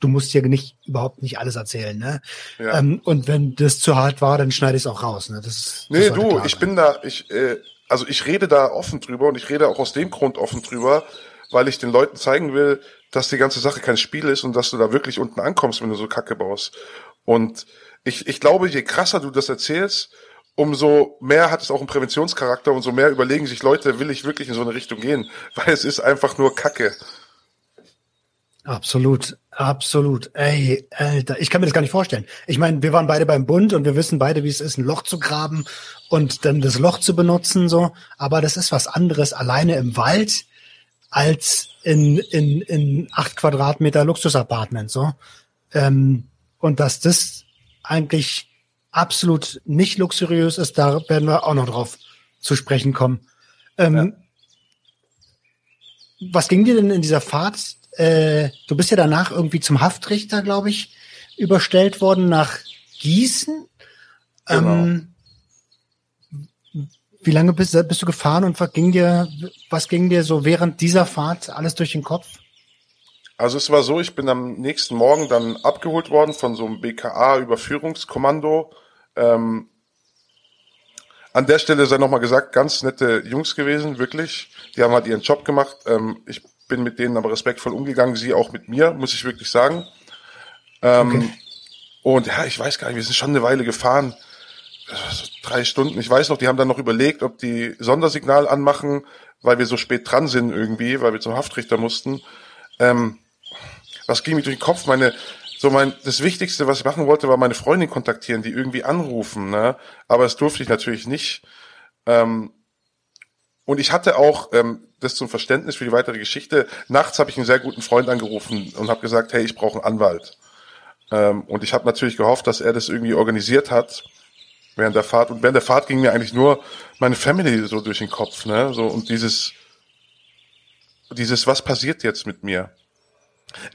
du 0.00 0.08
musst 0.08 0.32
hier 0.32 0.42
nicht 0.42 0.76
überhaupt 0.84 1.22
nicht 1.22 1.38
alles 1.38 1.56
erzählen, 1.56 1.96
ne? 1.96 2.20
Ja. 2.58 2.78
Ähm, 2.78 3.00
und 3.04 3.26
wenn 3.26 3.54
das 3.54 3.80
zu 3.80 3.96
hart 3.96 4.20
war, 4.20 4.36
dann 4.36 4.52
schneide 4.52 4.76
ich 4.76 4.82
es 4.82 4.86
auch 4.86 5.02
raus. 5.02 5.30
Ne? 5.30 5.40
Das, 5.42 5.46
das 5.54 5.86
nee, 5.88 6.10
du, 6.10 6.42
ich 6.44 6.58
bin 6.58 6.76
da, 6.76 6.98
ich, 7.02 7.30
äh, 7.30 7.56
also 7.88 8.06
ich 8.06 8.26
rede 8.26 8.46
da 8.46 8.66
offen 8.66 9.00
drüber 9.00 9.28
und 9.28 9.36
ich 9.36 9.48
rede 9.48 9.66
auch 9.68 9.78
aus 9.78 9.94
dem 9.94 10.10
Grund 10.10 10.36
offen 10.36 10.62
drüber, 10.62 11.04
weil 11.50 11.68
ich 11.68 11.78
den 11.78 11.90
Leuten 11.90 12.16
zeigen 12.16 12.52
will, 12.52 12.82
dass 13.12 13.30
die 13.30 13.38
ganze 13.38 13.60
Sache 13.60 13.80
kein 13.80 13.96
Spiel 13.96 14.28
ist 14.28 14.44
und 14.44 14.54
dass 14.54 14.70
du 14.70 14.76
da 14.76 14.92
wirklich 14.92 15.18
unten 15.18 15.40
ankommst, 15.40 15.80
wenn 15.80 15.88
du 15.88 15.94
so 15.94 16.08
Kacke 16.08 16.36
baust. 16.36 16.76
Und 17.24 17.64
ich, 18.04 18.26
ich 18.28 18.40
glaube, 18.40 18.68
je 18.68 18.82
krasser 18.82 19.20
du 19.20 19.30
das 19.30 19.48
erzählst, 19.48 20.10
umso 20.54 21.18
mehr 21.20 21.50
hat 21.50 21.62
es 21.62 21.70
auch 21.70 21.78
einen 21.78 21.86
Präventionscharakter 21.86 22.72
und 22.72 22.82
so 22.82 22.92
mehr 22.92 23.10
überlegen 23.10 23.46
sich 23.46 23.62
Leute, 23.62 23.98
will 23.98 24.10
ich 24.10 24.24
wirklich 24.24 24.48
in 24.48 24.54
so 24.54 24.60
eine 24.60 24.74
Richtung 24.74 25.00
gehen? 25.00 25.28
Weil 25.54 25.72
es 25.72 25.84
ist 25.84 26.00
einfach 26.00 26.38
nur 26.38 26.54
Kacke. 26.54 26.94
Absolut, 28.64 29.36
absolut. 29.50 30.30
Ey, 30.32 30.88
Alter, 30.90 31.38
ich 31.38 31.50
kann 31.50 31.60
mir 31.60 31.66
das 31.66 31.74
gar 31.74 31.82
nicht 31.82 31.90
vorstellen. 31.90 32.24
Ich 32.46 32.56
meine, 32.56 32.82
wir 32.82 32.94
waren 32.94 33.06
beide 33.06 33.26
beim 33.26 33.44
Bund 33.44 33.74
und 33.74 33.84
wir 33.84 33.94
wissen 33.94 34.18
beide, 34.18 34.42
wie 34.42 34.48
es 34.48 34.62
ist, 34.62 34.78
ein 34.78 34.84
Loch 34.84 35.02
zu 35.02 35.18
graben 35.18 35.66
und 36.08 36.46
dann 36.46 36.62
das 36.62 36.78
Loch 36.78 36.98
zu 36.98 37.14
benutzen, 37.14 37.68
so. 37.68 37.92
Aber 38.16 38.40
das 38.40 38.56
ist 38.56 38.72
was 38.72 38.86
anderes 38.86 39.34
alleine 39.34 39.76
im 39.76 39.98
Wald 39.98 40.46
als 41.10 41.68
in, 41.82 42.16
in, 42.16 42.62
in 42.62 43.08
acht 43.12 43.36
Quadratmeter 43.36 44.02
Luxusapartment, 44.06 44.90
so. 44.90 45.12
Ähm, 45.74 46.28
und 46.58 46.80
dass 46.80 47.00
das 47.00 47.43
eigentlich 47.84 48.50
absolut 48.90 49.60
nicht 49.64 49.98
luxuriös 49.98 50.58
ist, 50.58 50.78
da 50.78 51.00
werden 51.08 51.28
wir 51.28 51.44
auch 51.44 51.54
noch 51.54 51.66
drauf 51.66 51.98
zu 52.40 52.56
sprechen 52.56 52.92
kommen. 52.92 53.20
Ähm, 53.78 53.96
ja. 53.96 54.06
Was 56.32 56.48
ging 56.48 56.64
dir 56.64 56.74
denn 56.74 56.90
in 56.90 57.02
dieser 57.02 57.20
Fahrt? 57.20 57.76
Äh, 57.92 58.50
du 58.66 58.76
bist 58.76 58.90
ja 58.90 58.96
danach 58.96 59.30
irgendwie 59.30 59.60
zum 59.60 59.80
Haftrichter, 59.80 60.42
glaube 60.42 60.70
ich, 60.70 60.94
überstellt 61.36 62.00
worden 62.00 62.28
nach 62.28 62.58
Gießen. 62.98 63.66
Genau. 64.46 64.72
Ähm, 64.72 65.14
wie 67.22 67.30
lange 67.30 67.52
bist, 67.52 67.76
bist 67.88 68.02
du 68.02 68.06
gefahren 68.06 68.44
und 68.44 68.60
was 68.60 68.72
ging 68.72 68.92
dir, 68.92 69.28
was 69.70 69.88
ging 69.88 70.10
dir 70.10 70.24
so 70.24 70.44
während 70.44 70.80
dieser 70.80 71.06
Fahrt 71.06 71.50
alles 71.50 71.74
durch 71.74 71.92
den 71.92 72.02
Kopf? 72.02 72.38
Also 73.36 73.56
es 73.56 73.70
war 73.70 73.82
so, 73.82 74.00
ich 74.00 74.14
bin 74.14 74.28
am 74.28 74.54
nächsten 74.54 74.94
Morgen 74.94 75.28
dann 75.28 75.56
abgeholt 75.58 76.10
worden 76.10 76.34
von 76.34 76.54
so 76.54 76.66
einem 76.66 76.80
BKA-Überführungskommando. 76.80 78.72
Ähm, 79.16 79.68
an 81.32 81.46
der 81.46 81.58
Stelle 81.58 81.86
sei 81.86 81.98
nochmal 81.98 82.20
gesagt, 82.20 82.52
ganz 82.52 82.82
nette 82.82 83.22
Jungs 83.26 83.56
gewesen, 83.56 83.98
wirklich. 83.98 84.50
Die 84.76 84.82
haben 84.82 84.92
halt 84.92 85.06
ihren 85.06 85.20
Job 85.20 85.44
gemacht. 85.44 85.76
Ähm, 85.86 86.22
ich 86.26 86.42
bin 86.68 86.82
mit 86.82 86.98
denen 86.98 87.16
aber 87.16 87.32
respektvoll 87.32 87.72
umgegangen, 87.72 88.14
sie 88.16 88.34
auch 88.34 88.52
mit 88.52 88.68
mir, 88.68 88.92
muss 88.92 89.14
ich 89.14 89.24
wirklich 89.24 89.50
sagen. 89.50 89.86
Ähm, 90.82 91.16
okay. 91.16 91.30
Und 92.02 92.26
ja, 92.28 92.44
ich 92.44 92.58
weiß 92.58 92.78
gar 92.78 92.88
nicht, 92.88 92.96
wir 92.96 93.02
sind 93.02 93.16
schon 93.16 93.30
eine 93.30 93.42
Weile 93.42 93.64
gefahren 93.64 94.14
so 94.86 95.26
drei 95.42 95.64
Stunden. 95.64 95.98
Ich 95.98 96.10
weiß 96.10 96.28
noch, 96.28 96.38
die 96.38 96.48
haben 96.48 96.56
dann 96.56 96.68
noch 96.68 96.78
überlegt, 96.78 97.22
ob 97.22 97.38
die 97.38 97.74
Sondersignal 97.78 98.48
anmachen, 98.48 99.06
weil 99.42 99.58
wir 99.58 99.66
so 99.66 99.76
spät 99.76 100.10
dran 100.10 100.28
sind 100.28 100.50
irgendwie, 100.50 101.00
weil 101.00 101.12
wir 101.12 101.20
zum 101.20 101.36
Haftrichter 101.36 101.76
mussten. 101.76 102.20
Ähm, 102.78 103.18
was 104.06 104.22
ging 104.22 104.36
mir 104.36 104.42
durch 104.42 104.56
den 104.56 104.60
Kopf? 104.60 104.86
Meine, 104.86 105.14
so 105.58 105.70
mein, 105.70 105.94
das 106.04 106.22
Wichtigste, 106.22 106.66
was 106.66 106.78
ich 106.78 106.84
machen 106.84 107.06
wollte, 107.06 107.28
war 107.28 107.36
meine 107.36 107.54
Freundin 107.54 107.88
kontaktieren, 107.88 108.42
die 108.42 108.50
irgendwie 108.50 108.84
anrufen, 108.84 109.50
ne? 109.50 109.76
Aber 110.08 110.24
das 110.24 110.36
durfte 110.36 110.62
ich 110.62 110.68
natürlich 110.68 111.06
nicht. 111.06 111.42
Ähm, 112.06 112.52
und 113.64 113.80
ich 113.80 113.92
hatte 113.92 114.18
auch 114.18 114.50
ähm, 114.52 114.86
das 115.00 115.14
zum 115.14 115.28
Verständnis 115.28 115.76
für 115.76 115.84
die 115.84 115.92
weitere 115.92 116.18
Geschichte. 116.18 116.66
Nachts 116.88 117.18
habe 117.18 117.30
ich 117.30 117.36
einen 117.36 117.46
sehr 117.46 117.60
guten 117.60 117.82
Freund 117.82 118.08
angerufen 118.08 118.72
und 118.76 118.90
habe 118.90 119.00
gesagt, 119.00 119.32
hey, 119.32 119.44
ich 119.44 119.54
brauche 119.54 119.78
einen 119.78 119.94
Anwalt. 119.94 120.38
Ähm, 121.10 121.42
und 121.42 121.62
ich 121.64 121.72
habe 121.72 121.86
natürlich 121.86 122.16
gehofft, 122.16 122.46
dass 122.46 122.60
er 122.60 122.72
das 122.72 122.88
irgendwie 122.88 123.14
organisiert 123.14 123.70
hat 123.70 124.04
während 124.76 124.96
der 124.96 125.04
Fahrt. 125.04 125.30
Und 125.30 125.42
während 125.42 125.54
der 125.54 125.62
Fahrt 125.62 125.86
ging 125.86 126.00
mir 126.00 126.12
eigentlich 126.12 126.32
nur 126.32 126.62
meine 126.98 127.14
Family 127.14 127.66
so 127.66 127.80
durch 127.80 127.98
den 127.98 128.10
Kopf, 128.10 128.44
ne? 128.44 128.74
So, 128.74 128.86
und 128.86 129.08
dieses, 129.08 129.52
dieses, 131.10 131.46
was 131.46 131.62
passiert 131.62 132.02
jetzt 132.02 132.26
mit 132.26 132.42
mir? 132.42 132.70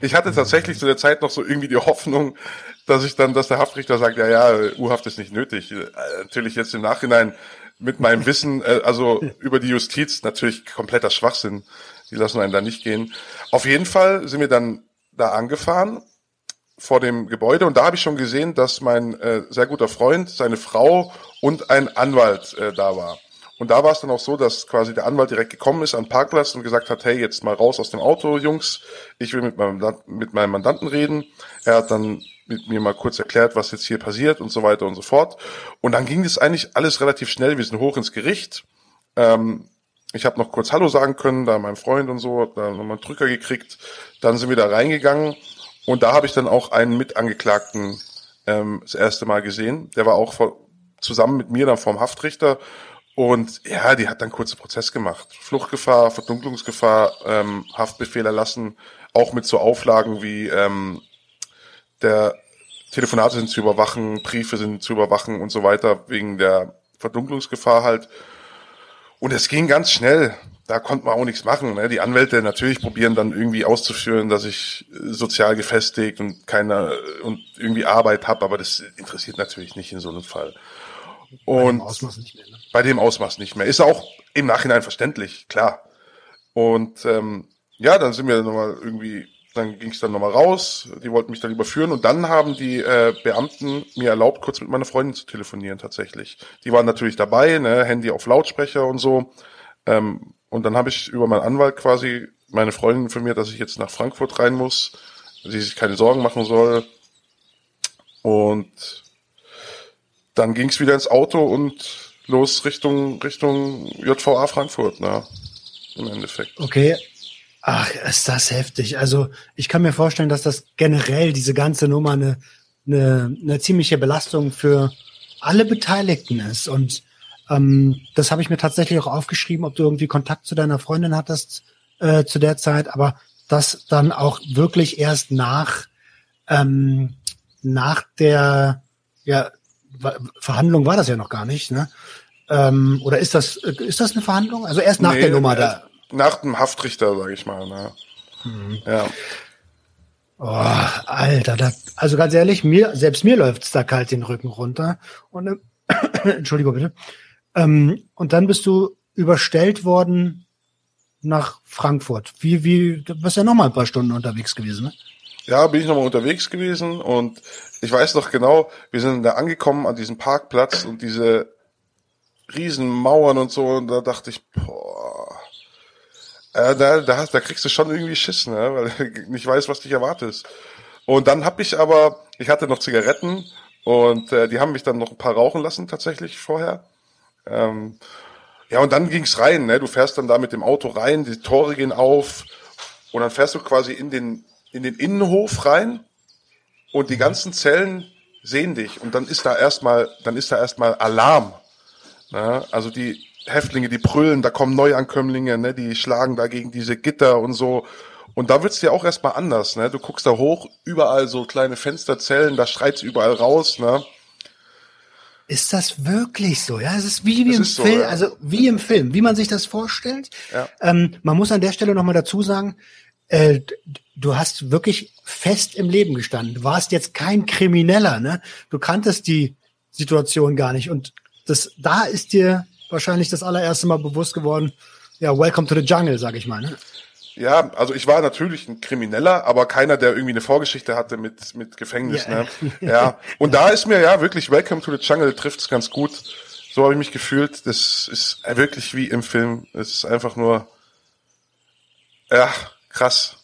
Ich 0.00 0.14
hatte 0.14 0.32
tatsächlich 0.32 0.78
zu 0.78 0.86
der 0.86 0.96
Zeit 0.96 1.22
noch 1.22 1.30
so 1.30 1.44
irgendwie 1.44 1.68
die 1.68 1.76
Hoffnung, 1.76 2.36
dass 2.86 3.04
ich 3.04 3.16
dann, 3.16 3.34
dass 3.34 3.48
der 3.48 3.58
Haftrichter 3.58 3.98
sagt, 3.98 4.16
ja, 4.16 4.28
ja, 4.28 4.72
U-Haft 4.78 5.06
ist 5.06 5.18
nicht 5.18 5.32
nötig. 5.32 5.72
Äh, 5.72 5.86
natürlich 6.18 6.54
jetzt 6.54 6.74
im 6.74 6.82
Nachhinein 6.82 7.34
mit 7.78 7.98
meinem 7.98 8.26
Wissen, 8.26 8.62
äh, 8.62 8.80
also 8.84 9.22
über 9.38 9.60
die 9.60 9.68
Justiz, 9.68 10.22
natürlich 10.22 10.66
kompletter 10.66 11.10
Schwachsinn. 11.10 11.64
Die 12.10 12.16
lassen 12.16 12.40
einen 12.40 12.52
da 12.52 12.60
nicht 12.60 12.82
gehen. 12.82 13.14
Auf 13.50 13.64
jeden 13.64 13.86
Fall 13.86 14.28
sind 14.28 14.40
wir 14.40 14.48
dann 14.48 14.84
da 15.12 15.30
angefahren 15.30 16.02
vor 16.78 16.98
dem 16.98 17.26
Gebäude 17.26 17.66
und 17.66 17.76
da 17.76 17.84
habe 17.84 17.96
ich 17.96 18.02
schon 18.02 18.16
gesehen, 18.16 18.54
dass 18.54 18.80
mein 18.80 19.18
äh, 19.20 19.42
sehr 19.50 19.66
guter 19.66 19.86
Freund, 19.86 20.30
seine 20.30 20.56
Frau 20.56 21.12
und 21.42 21.70
ein 21.70 21.94
Anwalt 21.94 22.54
äh, 22.54 22.72
da 22.72 22.96
war. 22.96 23.18
Und 23.60 23.70
da 23.70 23.84
war 23.84 23.92
es 23.92 24.00
dann 24.00 24.08
auch 24.08 24.18
so, 24.18 24.38
dass 24.38 24.66
quasi 24.66 24.94
der 24.94 25.06
Anwalt 25.06 25.30
direkt 25.30 25.50
gekommen 25.50 25.82
ist 25.82 25.94
an 25.94 26.08
Parkplatz 26.08 26.54
und 26.54 26.62
gesagt 26.62 26.88
hat, 26.88 27.04
hey, 27.04 27.20
jetzt 27.20 27.44
mal 27.44 27.52
raus 27.52 27.78
aus 27.78 27.90
dem 27.90 28.00
Auto, 28.00 28.38
Jungs, 28.38 28.80
ich 29.18 29.34
will 29.34 29.42
mit 29.42 29.58
meinem, 29.58 29.96
mit 30.06 30.32
meinem 30.32 30.52
Mandanten 30.52 30.88
reden. 30.88 31.26
Er 31.66 31.74
hat 31.76 31.90
dann 31.90 32.22
mit 32.46 32.68
mir 32.68 32.80
mal 32.80 32.94
kurz 32.94 33.18
erklärt, 33.18 33.56
was 33.56 33.70
jetzt 33.70 33.84
hier 33.84 33.98
passiert 33.98 34.40
und 34.40 34.50
so 34.50 34.62
weiter 34.62 34.86
und 34.86 34.94
so 34.94 35.02
fort. 35.02 35.36
Und 35.82 35.92
dann 35.92 36.06
ging 36.06 36.22
das 36.22 36.38
eigentlich 36.38 36.74
alles 36.74 37.02
relativ 37.02 37.28
schnell. 37.28 37.58
Wir 37.58 37.64
sind 37.66 37.78
hoch 37.78 37.98
ins 37.98 38.12
Gericht. 38.12 38.64
Ähm, 39.16 39.68
ich 40.14 40.24
habe 40.24 40.38
noch 40.38 40.52
kurz 40.52 40.72
Hallo 40.72 40.88
sagen 40.88 41.16
können, 41.16 41.44
da 41.44 41.58
meinem 41.58 41.76
Freund 41.76 42.08
und 42.08 42.18
so, 42.18 42.46
da 42.46 42.70
nochmal 42.70 42.92
einen 42.92 43.00
Drücker 43.02 43.28
gekriegt. 43.28 43.76
Dann 44.22 44.38
sind 44.38 44.48
wir 44.48 44.56
da 44.56 44.68
reingegangen 44.68 45.36
und 45.84 46.02
da 46.02 46.12
habe 46.12 46.24
ich 46.24 46.32
dann 46.32 46.48
auch 46.48 46.72
einen 46.72 46.96
Mitangeklagten 46.96 48.00
ähm, 48.46 48.80
das 48.84 48.94
erste 48.94 49.26
Mal 49.26 49.42
gesehen. 49.42 49.90
Der 49.96 50.06
war 50.06 50.14
auch 50.14 50.32
vor, 50.32 50.56
zusammen 51.02 51.36
mit 51.36 51.50
mir 51.50 51.66
dann 51.66 51.76
vorm 51.76 52.00
Haftrichter. 52.00 52.58
Und 53.14 53.60
ja, 53.64 53.94
die 53.94 54.08
hat 54.08 54.22
dann 54.22 54.30
kurzen 54.30 54.56
Prozess 54.56 54.92
gemacht. 54.92 55.36
Fluchtgefahr, 55.38 56.10
Verdunklungsgefahr, 56.10 57.12
ähm, 57.26 57.66
Haftbefehl 57.74 58.24
erlassen, 58.24 58.76
auch 59.12 59.32
mit 59.32 59.44
so 59.44 59.58
Auflagen 59.58 60.22
wie 60.22 60.48
ähm, 60.48 61.02
der 62.02 62.34
Telefonate 62.92 63.36
sind 63.36 63.48
zu 63.48 63.60
überwachen, 63.60 64.22
Briefe 64.22 64.56
sind 64.56 64.82
zu 64.82 64.92
überwachen 64.92 65.40
und 65.40 65.50
so 65.50 65.62
weiter, 65.62 66.04
wegen 66.08 66.38
der 66.38 66.74
Verdunklungsgefahr 66.98 67.82
halt. 67.82 68.08
Und 69.18 69.32
es 69.32 69.48
ging 69.48 69.68
ganz 69.68 69.90
schnell 69.90 70.34
da 70.70 70.78
konnte 70.78 71.04
man 71.04 71.14
auch 71.14 71.24
nichts 71.24 71.44
machen. 71.44 71.74
Ne? 71.74 71.88
Die 71.88 72.00
Anwälte 72.00 72.40
natürlich 72.42 72.80
probieren 72.80 73.16
dann 73.16 73.32
irgendwie 73.32 73.64
auszuführen, 73.64 74.28
dass 74.28 74.44
ich 74.44 74.86
sozial 74.92 75.56
gefestigt 75.56 76.20
und 76.20 76.46
keine 76.46 76.92
und 77.22 77.40
irgendwie 77.58 77.86
Arbeit 77.86 78.28
habe, 78.28 78.44
aber 78.44 78.56
das 78.56 78.80
interessiert 78.96 79.36
natürlich 79.36 79.74
nicht 79.74 79.92
in 79.92 79.98
so 79.98 80.10
einem 80.10 80.22
Fall. 80.22 80.54
Und 81.44 81.64
bei 81.64 81.72
dem 81.72 81.80
Ausmaß 81.80 82.16
nicht 82.18 82.34
mehr. 82.34 82.46
Ne? 82.46 82.58
Bei 82.72 82.82
dem 82.82 82.98
Ausmaß 82.98 83.38
nicht 83.38 83.56
mehr. 83.56 83.66
Ist 83.66 83.80
auch 83.80 84.04
im 84.34 84.46
Nachhinein 84.46 84.82
verständlich, 84.82 85.48
klar. 85.48 85.82
Und 86.52 87.04
ähm, 87.04 87.48
ja, 87.78 87.98
dann 87.98 88.12
sind 88.12 88.26
wir 88.26 88.42
nochmal 88.42 88.76
irgendwie, 88.82 89.26
dann 89.54 89.78
ging 89.78 89.90
es 89.90 90.00
dann 90.00 90.12
nochmal 90.12 90.32
raus, 90.32 90.88
die 91.02 91.10
wollten 91.10 91.30
mich 91.30 91.40
dann 91.40 91.52
überführen 91.52 91.92
und 91.92 92.04
dann 92.04 92.28
haben 92.28 92.54
die 92.54 92.78
äh, 92.78 93.14
Beamten 93.24 93.84
mir 93.96 94.10
erlaubt, 94.10 94.42
kurz 94.42 94.60
mit 94.60 94.68
meiner 94.68 94.84
Freundin 94.84 95.14
zu 95.14 95.26
telefonieren 95.26 95.78
tatsächlich. 95.78 96.38
Die 96.64 96.72
waren 96.72 96.86
natürlich 96.86 97.16
dabei, 97.16 97.58
ne, 97.58 97.84
Handy 97.84 98.10
auf 98.10 98.26
Lautsprecher 98.26 98.86
und 98.86 98.98
so. 98.98 99.32
Ähm, 99.86 100.34
und 100.50 100.64
dann 100.64 100.76
habe 100.76 100.88
ich 100.88 101.08
über 101.08 101.26
meinen 101.26 101.42
Anwalt 101.42 101.76
quasi 101.76 102.28
meine 102.48 102.72
Freundin 102.72 103.04
informiert, 103.04 103.38
dass 103.38 103.50
ich 103.50 103.58
jetzt 103.58 103.78
nach 103.78 103.90
Frankfurt 103.90 104.38
rein 104.38 104.54
muss, 104.54 104.92
sie 105.42 105.60
sich 105.60 105.76
keine 105.76 105.96
Sorgen 105.96 106.22
machen 106.22 106.44
soll. 106.44 106.84
Und 108.22 109.04
dann 110.40 110.54
ging 110.54 110.68
es 110.68 110.80
wieder 110.80 110.94
ins 110.94 111.06
Auto 111.06 111.40
und 111.44 111.74
los 112.26 112.64
Richtung 112.64 113.20
Richtung 113.22 113.86
JVA 113.86 114.46
Frankfurt, 114.46 115.00
ne? 115.00 115.24
Im 115.96 116.08
Endeffekt. 116.08 116.58
Okay. 116.58 116.96
Ach, 117.62 117.90
ist 118.08 118.26
das 118.28 118.50
heftig. 118.50 118.98
Also 118.98 119.28
ich 119.54 119.68
kann 119.68 119.82
mir 119.82 119.92
vorstellen, 119.92 120.30
dass 120.30 120.42
das 120.42 120.64
generell 120.76 121.32
diese 121.32 121.52
ganze 121.52 121.88
Nummer 121.88 122.12
eine 122.12 122.38
eine, 122.86 123.36
eine 123.42 123.58
ziemliche 123.60 123.98
Belastung 123.98 124.52
für 124.52 124.92
alle 125.40 125.64
Beteiligten 125.64 126.40
ist. 126.40 126.68
Und 126.68 127.02
ähm, 127.48 128.00
das 128.14 128.30
habe 128.30 128.42
ich 128.42 128.50
mir 128.50 128.56
tatsächlich 128.56 128.98
auch 128.98 129.06
aufgeschrieben, 129.06 129.64
ob 129.64 129.76
du 129.76 129.82
irgendwie 129.84 130.06
Kontakt 130.06 130.46
zu 130.46 130.54
deiner 130.54 130.78
Freundin 130.78 131.16
hattest 131.16 131.64
äh, 131.98 132.24
zu 132.24 132.38
der 132.38 132.56
Zeit, 132.56 132.92
aber 132.92 133.16
das 133.48 133.86
dann 133.88 134.12
auch 134.12 134.40
wirklich 134.48 134.98
erst 134.98 135.30
nach 135.32 135.86
ähm, 136.48 137.14
nach 137.62 138.04
der 138.18 138.82
ja, 139.24 139.50
Verhandlung 140.40 140.86
war 140.86 140.96
das 140.96 141.08
ja 141.08 141.16
noch 141.16 141.28
gar 141.28 141.44
nicht, 141.44 141.70
ne? 141.70 141.88
Ähm, 142.48 143.00
oder 143.04 143.18
ist 143.18 143.34
das 143.34 143.56
ist 143.56 144.00
das 144.00 144.12
eine 144.12 144.22
Verhandlung? 144.22 144.66
Also 144.66 144.80
erst 144.80 145.00
nach 145.00 145.14
nee, 145.14 145.20
der 145.20 145.30
Nummer 145.30 145.54
da. 145.54 145.84
Nach 146.12 146.40
dem 146.40 146.58
Haftrichter, 146.58 147.16
sage 147.16 147.32
ich 147.32 147.46
mal. 147.46 147.68
Ne? 147.68 147.92
Mhm. 148.44 148.78
Ja. 148.84 149.06
Oh, 150.38 150.46
Alter, 151.06 151.56
da, 151.56 151.70
also 151.96 152.16
ganz 152.16 152.34
ehrlich, 152.34 152.64
mir, 152.64 152.96
selbst 152.96 153.24
mir 153.24 153.36
läuft's 153.36 153.70
da 153.70 153.84
kalt 153.84 154.10
den 154.10 154.22
Rücken 154.22 154.48
runter. 154.48 154.98
Und 155.30 155.60
äh, 155.86 155.94
Entschuldigung 156.28 156.74
bitte. 156.74 156.92
Ähm, 157.54 158.04
und 158.14 158.32
dann 158.32 158.46
bist 158.46 158.66
du 158.66 158.96
überstellt 159.14 159.84
worden 159.84 160.46
nach 161.20 161.60
Frankfurt. 161.64 162.32
Wie, 162.40 162.64
wie, 162.64 163.02
du 163.02 163.14
bist 163.20 163.36
ja 163.36 163.44
noch 163.44 163.54
mal 163.54 163.66
ein 163.66 163.72
paar 163.72 163.86
Stunden 163.86 164.12
unterwegs 164.12 164.54
gewesen, 164.54 164.84
ne? 164.86 164.92
Ja, 165.44 165.66
bin 165.66 165.80
ich 165.80 165.86
nochmal 165.86 166.06
unterwegs 166.06 166.48
gewesen 166.48 167.00
und 167.00 167.42
ich 167.80 167.90
weiß 167.90 168.14
noch 168.14 168.30
genau, 168.30 168.70
wir 168.90 169.00
sind 169.00 169.22
da 169.22 169.32
angekommen 169.32 169.86
an 169.86 169.96
diesem 169.96 170.18
Parkplatz 170.18 170.84
und 170.84 171.02
diese 171.02 171.54
riesen 172.54 172.88
Mauern 172.88 173.38
und 173.38 173.50
so 173.50 173.66
und 173.66 173.88
da 173.88 174.00
dachte 174.00 174.30
ich, 174.30 174.42
boah, 174.50 175.40
äh, 176.52 176.74
da, 176.74 177.00
da, 177.00 177.26
da 177.26 177.40
kriegst 177.40 177.64
du 177.64 177.68
schon 177.68 177.90
irgendwie 177.90 178.16
Schiss, 178.16 178.46
ne? 178.46 178.74
weil 178.74 178.90
du 178.90 179.20
nicht 179.30 179.46
weißt, 179.46 179.68
was 179.68 179.80
dich 179.80 179.92
erwartet. 179.92 180.42
Und 181.06 181.26
dann 181.26 181.44
habe 181.44 181.62
ich 181.62 181.78
aber, 181.78 182.24
ich 182.38 182.48
hatte 182.48 182.66
noch 182.66 182.78
Zigaretten 182.78 183.44
und 183.84 184.32
äh, 184.32 184.48
die 184.48 184.60
haben 184.60 184.72
mich 184.72 184.82
dann 184.82 184.98
noch 184.98 185.10
ein 185.10 185.18
paar 185.18 185.34
rauchen 185.34 185.62
lassen 185.62 185.88
tatsächlich 185.88 186.38
vorher. 186.38 186.84
Ähm, 187.46 187.98
ja, 188.68 188.80
und 188.80 188.92
dann 188.92 189.08
ging's 189.08 189.38
rein, 189.38 189.66
ne? 189.66 189.80
Du 189.80 189.86
fährst 189.86 190.18
dann 190.18 190.28
da 190.28 190.38
mit 190.38 190.52
dem 190.52 190.62
Auto 190.62 190.88
rein, 190.88 191.24
die 191.24 191.40
Tore 191.40 191.74
gehen 191.74 191.92
auf 191.92 192.44
und 193.12 193.22
dann 193.22 193.30
fährst 193.30 193.54
du 193.54 193.60
quasi 193.60 193.92
in 193.92 194.10
den, 194.10 194.44
in 194.70 194.82
den 194.82 194.94
Innenhof 194.96 195.64
rein 195.66 196.04
und 196.92 197.10
die 197.10 197.16
ganzen 197.16 197.52
Zellen 197.52 198.10
sehen 198.42 198.74
dich 198.74 199.00
und 199.00 199.14
dann 199.14 199.26
ist 199.26 199.44
da 199.46 199.56
erstmal, 199.56 200.08
dann 200.24 200.36
ist 200.36 200.50
da 200.50 200.58
erstmal 200.58 200.94
Alarm. 200.94 201.52
Ne? 202.30 202.64
Also 202.70 202.90
die 202.90 203.24
Häftlinge, 203.46 203.88
die 203.88 203.98
brüllen, 203.98 204.42
da 204.42 204.50
kommen 204.50 204.74
Neuankömmlinge, 204.74 205.58
ne, 205.58 205.74
die 205.74 205.94
schlagen 205.94 206.36
da 206.36 206.46
gegen 206.46 206.70
diese 206.70 206.96
Gitter 206.96 207.38
und 207.38 207.54
so. 207.54 207.86
Und 208.34 208.50
da 208.50 208.62
wird's 208.62 208.80
dir 208.80 208.92
auch 208.92 209.04
erstmal 209.04 209.32
anders, 209.32 209.76
ne? 209.76 209.90
Du 209.90 209.98
guckst 209.98 210.24
da 210.24 210.30
hoch, 210.30 210.68
überall 210.84 211.26
so 211.26 211.44
kleine 211.44 211.76
Fensterzellen, 211.76 212.56
da 212.56 212.66
schreit's 212.66 213.02
überall 213.02 213.32
raus, 213.32 213.78
ne? 213.78 214.04
Ist 215.48 215.72
das 215.72 216.04
wirklich 216.04 216.62
so? 216.62 216.78
Ja, 216.78 216.96
es 216.96 217.04
ist 217.04 217.24
wie, 217.24 217.44
wie 217.44 217.56
im 217.56 217.64
so, 217.64 217.82
Film, 217.82 218.02
ja. 218.02 218.06
also 218.06 218.36
wie 218.40 218.68
im 218.68 218.78
Film, 218.78 219.14
wie 219.14 219.20
man 219.20 219.34
sich 219.34 219.48
das 219.48 219.66
vorstellt. 219.66 220.30
Ja. 220.52 220.68
Ähm, 220.80 221.16
man 221.24 221.36
muss 221.36 221.50
an 221.50 221.60
der 221.60 221.72
Stelle 221.72 221.92
nochmal 221.92 222.14
dazu 222.14 222.40
sagen, 222.40 222.76
äh, 223.30 223.60
du 224.16 224.36
hast 224.36 224.70
wirklich 224.70 225.14
fest 225.24 225.76
im 225.76 225.88
Leben 225.88 226.14
gestanden. 226.14 226.54
Du 226.54 226.64
warst 226.64 226.92
jetzt 226.92 227.14
kein 227.14 227.46
Krimineller, 227.46 228.20
ne? 228.20 228.42
Du 228.68 228.78
kanntest 228.78 229.26
die 229.26 229.56
Situation 229.90 230.56
gar 230.56 230.72
nicht. 230.72 230.90
Und 230.90 231.14
das, 231.46 231.72
da 231.78 232.02
ist 232.02 232.32
dir 232.32 232.66
wahrscheinlich 232.90 233.28
das 233.28 233.42
allererste 233.42 233.86
Mal 233.86 233.98
bewusst 233.98 234.34
geworden, 234.34 234.72
ja, 235.20 235.36
welcome 235.36 235.66
to 235.66 235.74
the 235.74 235.80
jungle, 235.80 236.18
sag 236.18 236.34
ich 236.34 236.46
mal. 236.46 236.60
Ne? 236.60 236.76
Ja, 237.34 237.70
also 237.74 237.94
ich 237.94 238.06
war 238.06 238.20
natürlich 238.20 238.68
ein 238.68 238.80
Krimineller, 238.80 239.44
aber 239.44 239.66
keiner, 239.66 239.96
der 239.96 240.10
irgendwie 240.10 240.32
eine 240.32 240.40
Vorgeschichte 240.40 240.96
hatte 240.96 241.16
mit, 241.16 241.54
mit 241.54 241.76
Gefängnis. 241.76 242.26
Ja. 242.26 242.42
Ne? 242.42 242.48
ja. 242.80 243.20
Und 243.38 243.54
da 243.54 243.68
ist 243.68 243.86
mir 243.86 244.00
ja 244.00 244.20
wirklich 244.20 244.50
Welcome 244.50 244.80
to 244.80 244.96
the 244.96 245.02
Jungle 245.02 245.34
trifft's 245.34 245.68
ganz 245.68 245.90
gut. 245.90 246.10
So 246.72 246.82
habe 246.82 246.94
ich 246.94 246.98
mich 246.98 247.12
gefühlt. 247.12 247.66
Das 247.66 248.08
ist 248.10 248.42
wirklich 248.46 248.94
wie 248.94 249.06
im 249.06 249.22
Film. 249.22 249.66
Es 249.72 249.94
ist 249.94 250.04
einfach 250.04 250.36
nur, 250.36 250.66
ja, 252.30 252.52
krass. 252.90 253.36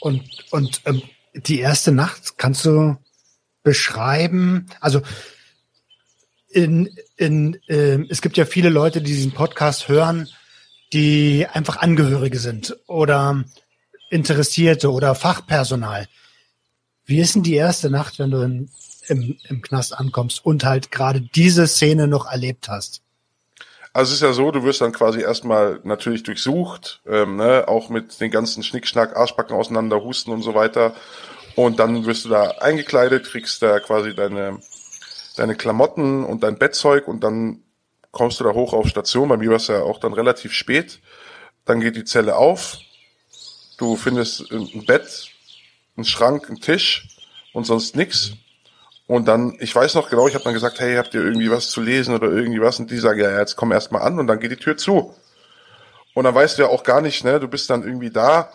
Und, 0.00 0.24
und 0.50 0.80
ähm, 0.86 1.02
die 1.34 1.60
erste 1.60 1.92
Nacht 1.92 2.38
kannst 2.38 2.64
du 2.64 2.96
beschreiben? 3.62 4.66
Also 4.80 5.02
in, 6.48 6.88
in, 7.16 7.60
äh, 7.66 7.98
es 8.08 8.22
gibt 8.22 8.36
ja 8.36 8.46
viele 8.46 8.70
Leute, 8.70 9.02
die 9.02 9.12
diesen 9.12 9.32
Podcast 9.32 9.88
hören, 9.88 10.28
die 10.92 11.46
einfach 11.52 11.76
Angehörige 11.76 12.38
sind 12.38 12.76
oder 12.86 13.44
Interessierte 14.08 14.90
oder 14.92 15.14
Fachpersonal. 15.14 16.08
Wie 17.04 17.18
ist 17.18 17.34
denn 17.34 17.42
die 17.42 17.54
erste 17.54 17.90
Nacht, 17.90 18.18
wenn 18.18 18.30
du 18.30 18.42
in, 18.42 18.70
im, 19.08 19.36
im 19.48 19.62
Knast 19.62 19.94
ankommst 19.94 20.44
und 20.44 20.64
halt 20.64 20.90
gerade 20.90 21.20
diese 21.20 21.66
Szene 21.66 22.06
noch 22.06 22.30
erlebt 22.30 22.68
hast? 22.68 23.02
Also 23.96 24.10
es 24.10 24.16
ist 24.16 24.22
ja 24.22 24.34
so, 24.34 24.50
du 24.50 24.62
wirst 24.62 24.82
dann 24.82 24.92
quasi 24.92 25.22
erstmal 25.22 25.80
natürlich 25.82 26.22
durchsucht, 26.22 27.00
ähm, 27.06 27.36
ne, 27.36 27.64
auch 27.66 27.88
mit 27.88 28.20
den 28.20 28.30
ganzen 28.30 28.62
Schnickschnack, 28.62 29.16
Arschbacken 29.16 29.56
auseinander, 29.56 30.04
Husten 30.04 30.32
und 30.32 30.42
so 30.42 30.54
weiter. 30.54 30.94
Und 31.54 31.78
dann 31.78 32.04
wirst 32.04 32.26
du 32.26 32.28
da 32.28 32.42
eingekleidet, 32.60 33.24
kriegst 33.24 33.62
da 33.62 33.80
quasi 33.80 34.14
deine 34.14 34.60
deine 35.36 35.54
Klamotten 35.54 36.24
und 36.24 36.42
dein 36.42 36.58
Bettzeug 36.58 37.08
und 37.08 37.24
dann 37.24 37.62
kommst 38.10 38.38
du 38.38 38.44
da 38.44 38.52
hoch 38.52 38.74
auf 38.74 38.86
Station. 38.86 39.30
Bei 39.30 39.38
mir 39.38 39.48
war 39.48 39.56
es 39.56 39.68
ja 39.68 39.80
auch 39.80 39.98
dann 39.98 40.12
relativ 40.12 40.52
spät. 40.52 41.00
Dann 41.64 41.80
geht 41.80 41.96
die 41.96 42.04
Zelle 42.04 42.36
auf. 42.36 42.76
Du 43.78 43.96
findest 43.96 44.52
ein 44.52 44.84
Bett, 44.84 45.30
einen 45.96 46.04
Schrank, 46.04 46.50
einen 46.50 46.60
Tisch 46.60 47.08
und 47.54 47.64
sonst 47.64 47.96
nix. 47.96 48.32
Und 49.06 49.28
dann, 49.28 49.56
ich 49.60 49.74
weiß 49.74 49.94
noch 49.94 50.10
genau, 50.10 50.26
ich 50.26 50.34
habe 50.34 50.44
dann 50.44 50.54
gesagt, 50.54 50.80
hey, 50.80 50.96
habt 50.96 51.14
ihr 51.14 51.22
irgendwie 51.22 51.50
was 51.50 51.70
zu 51.70 51.80
lesen 51.80 52.14
oder 52.14 52.28
irgendwie 52.28 52.60
was? 52.60 52.78
Und 52.80 52.90
die 52.90 52.98
sagen, 52.98 53.20
ja, 53.20 53.38
jetzt 53.38 53.56
komm 53.56 53.72
erst 53.72 53.92
mal 53.92 54.00
an 54.00 54.18
und 54.18 54.26
dann 54.26 54.40
geht 54.40 54.50
die 54.50 54.56
Tür 54.56 54.76
zu. 54.76 55.14
Und 56.14 56.24
dann 56.24 56.34
weißt 56.34 56.58
du 56.58 56.62
ja 56.62 56.68
auch 56.68 56.82
gar 56.82 57.00
nicht, 57.00 57.24
ne, 57.24 57.38
du 57.38 57.46
bist 57.46 57.70
dann 57.70 57.84
irgendwie 57.84 58.10
da, 58.10 58.50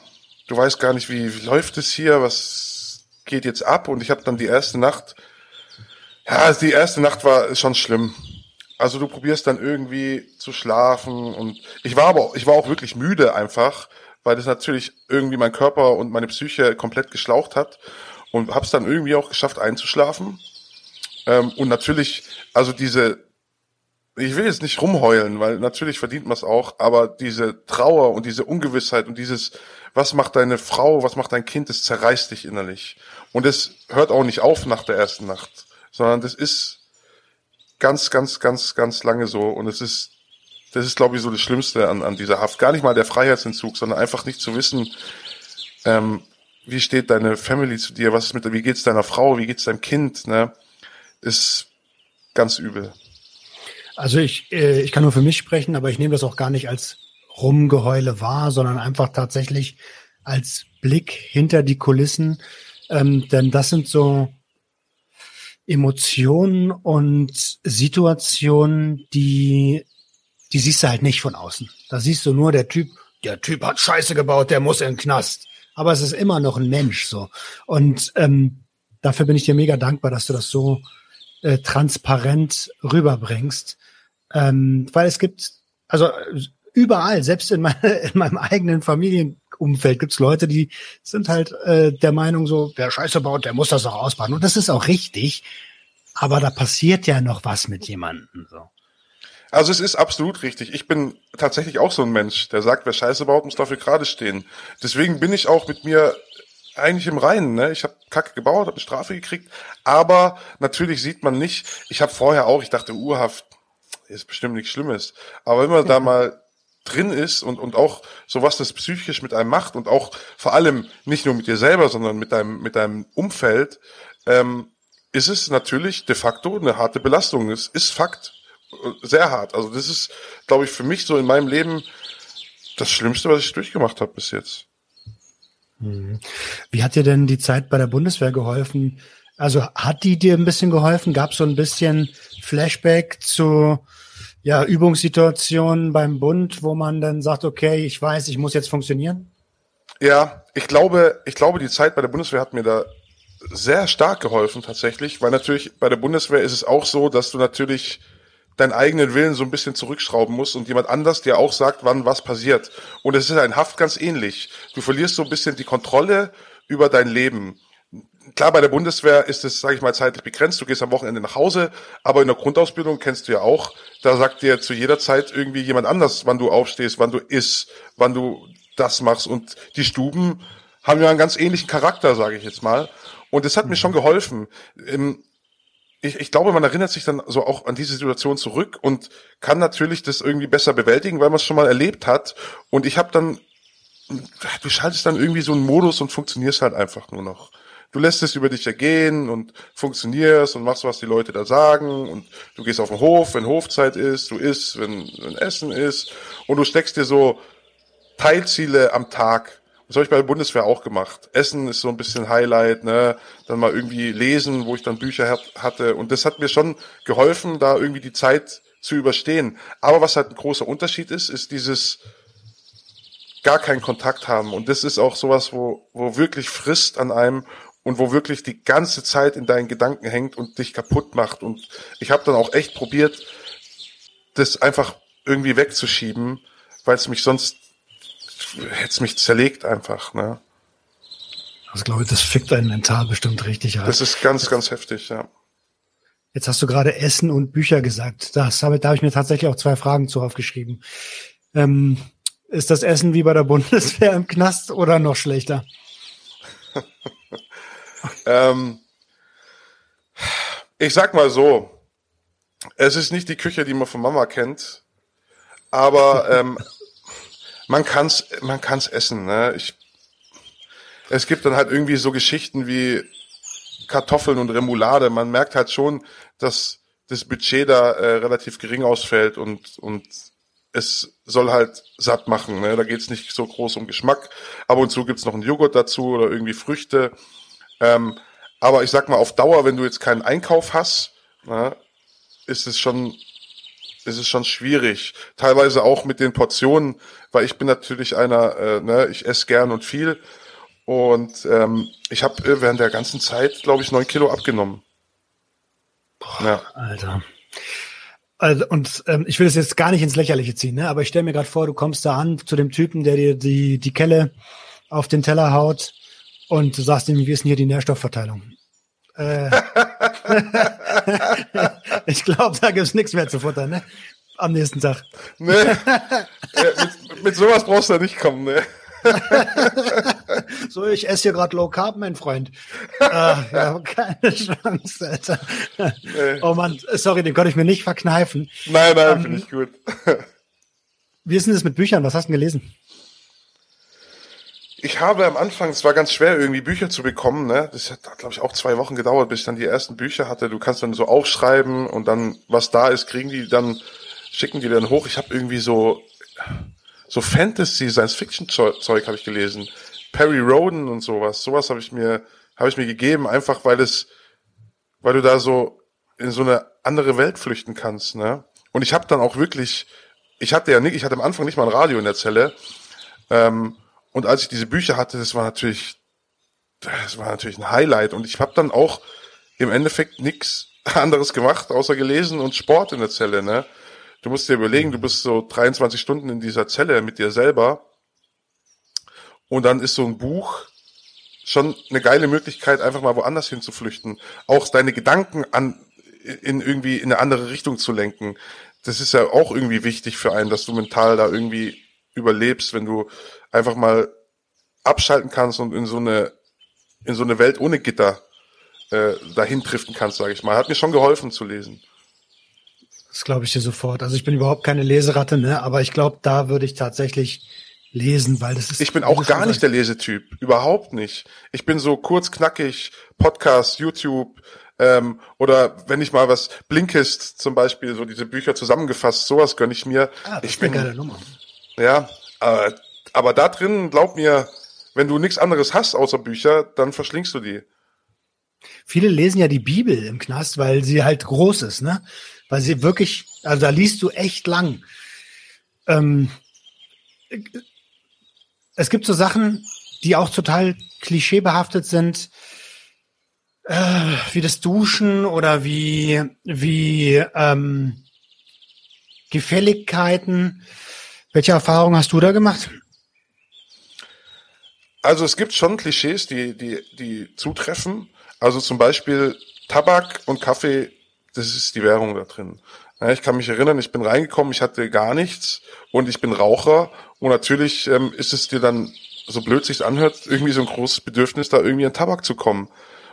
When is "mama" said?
264.01-264.25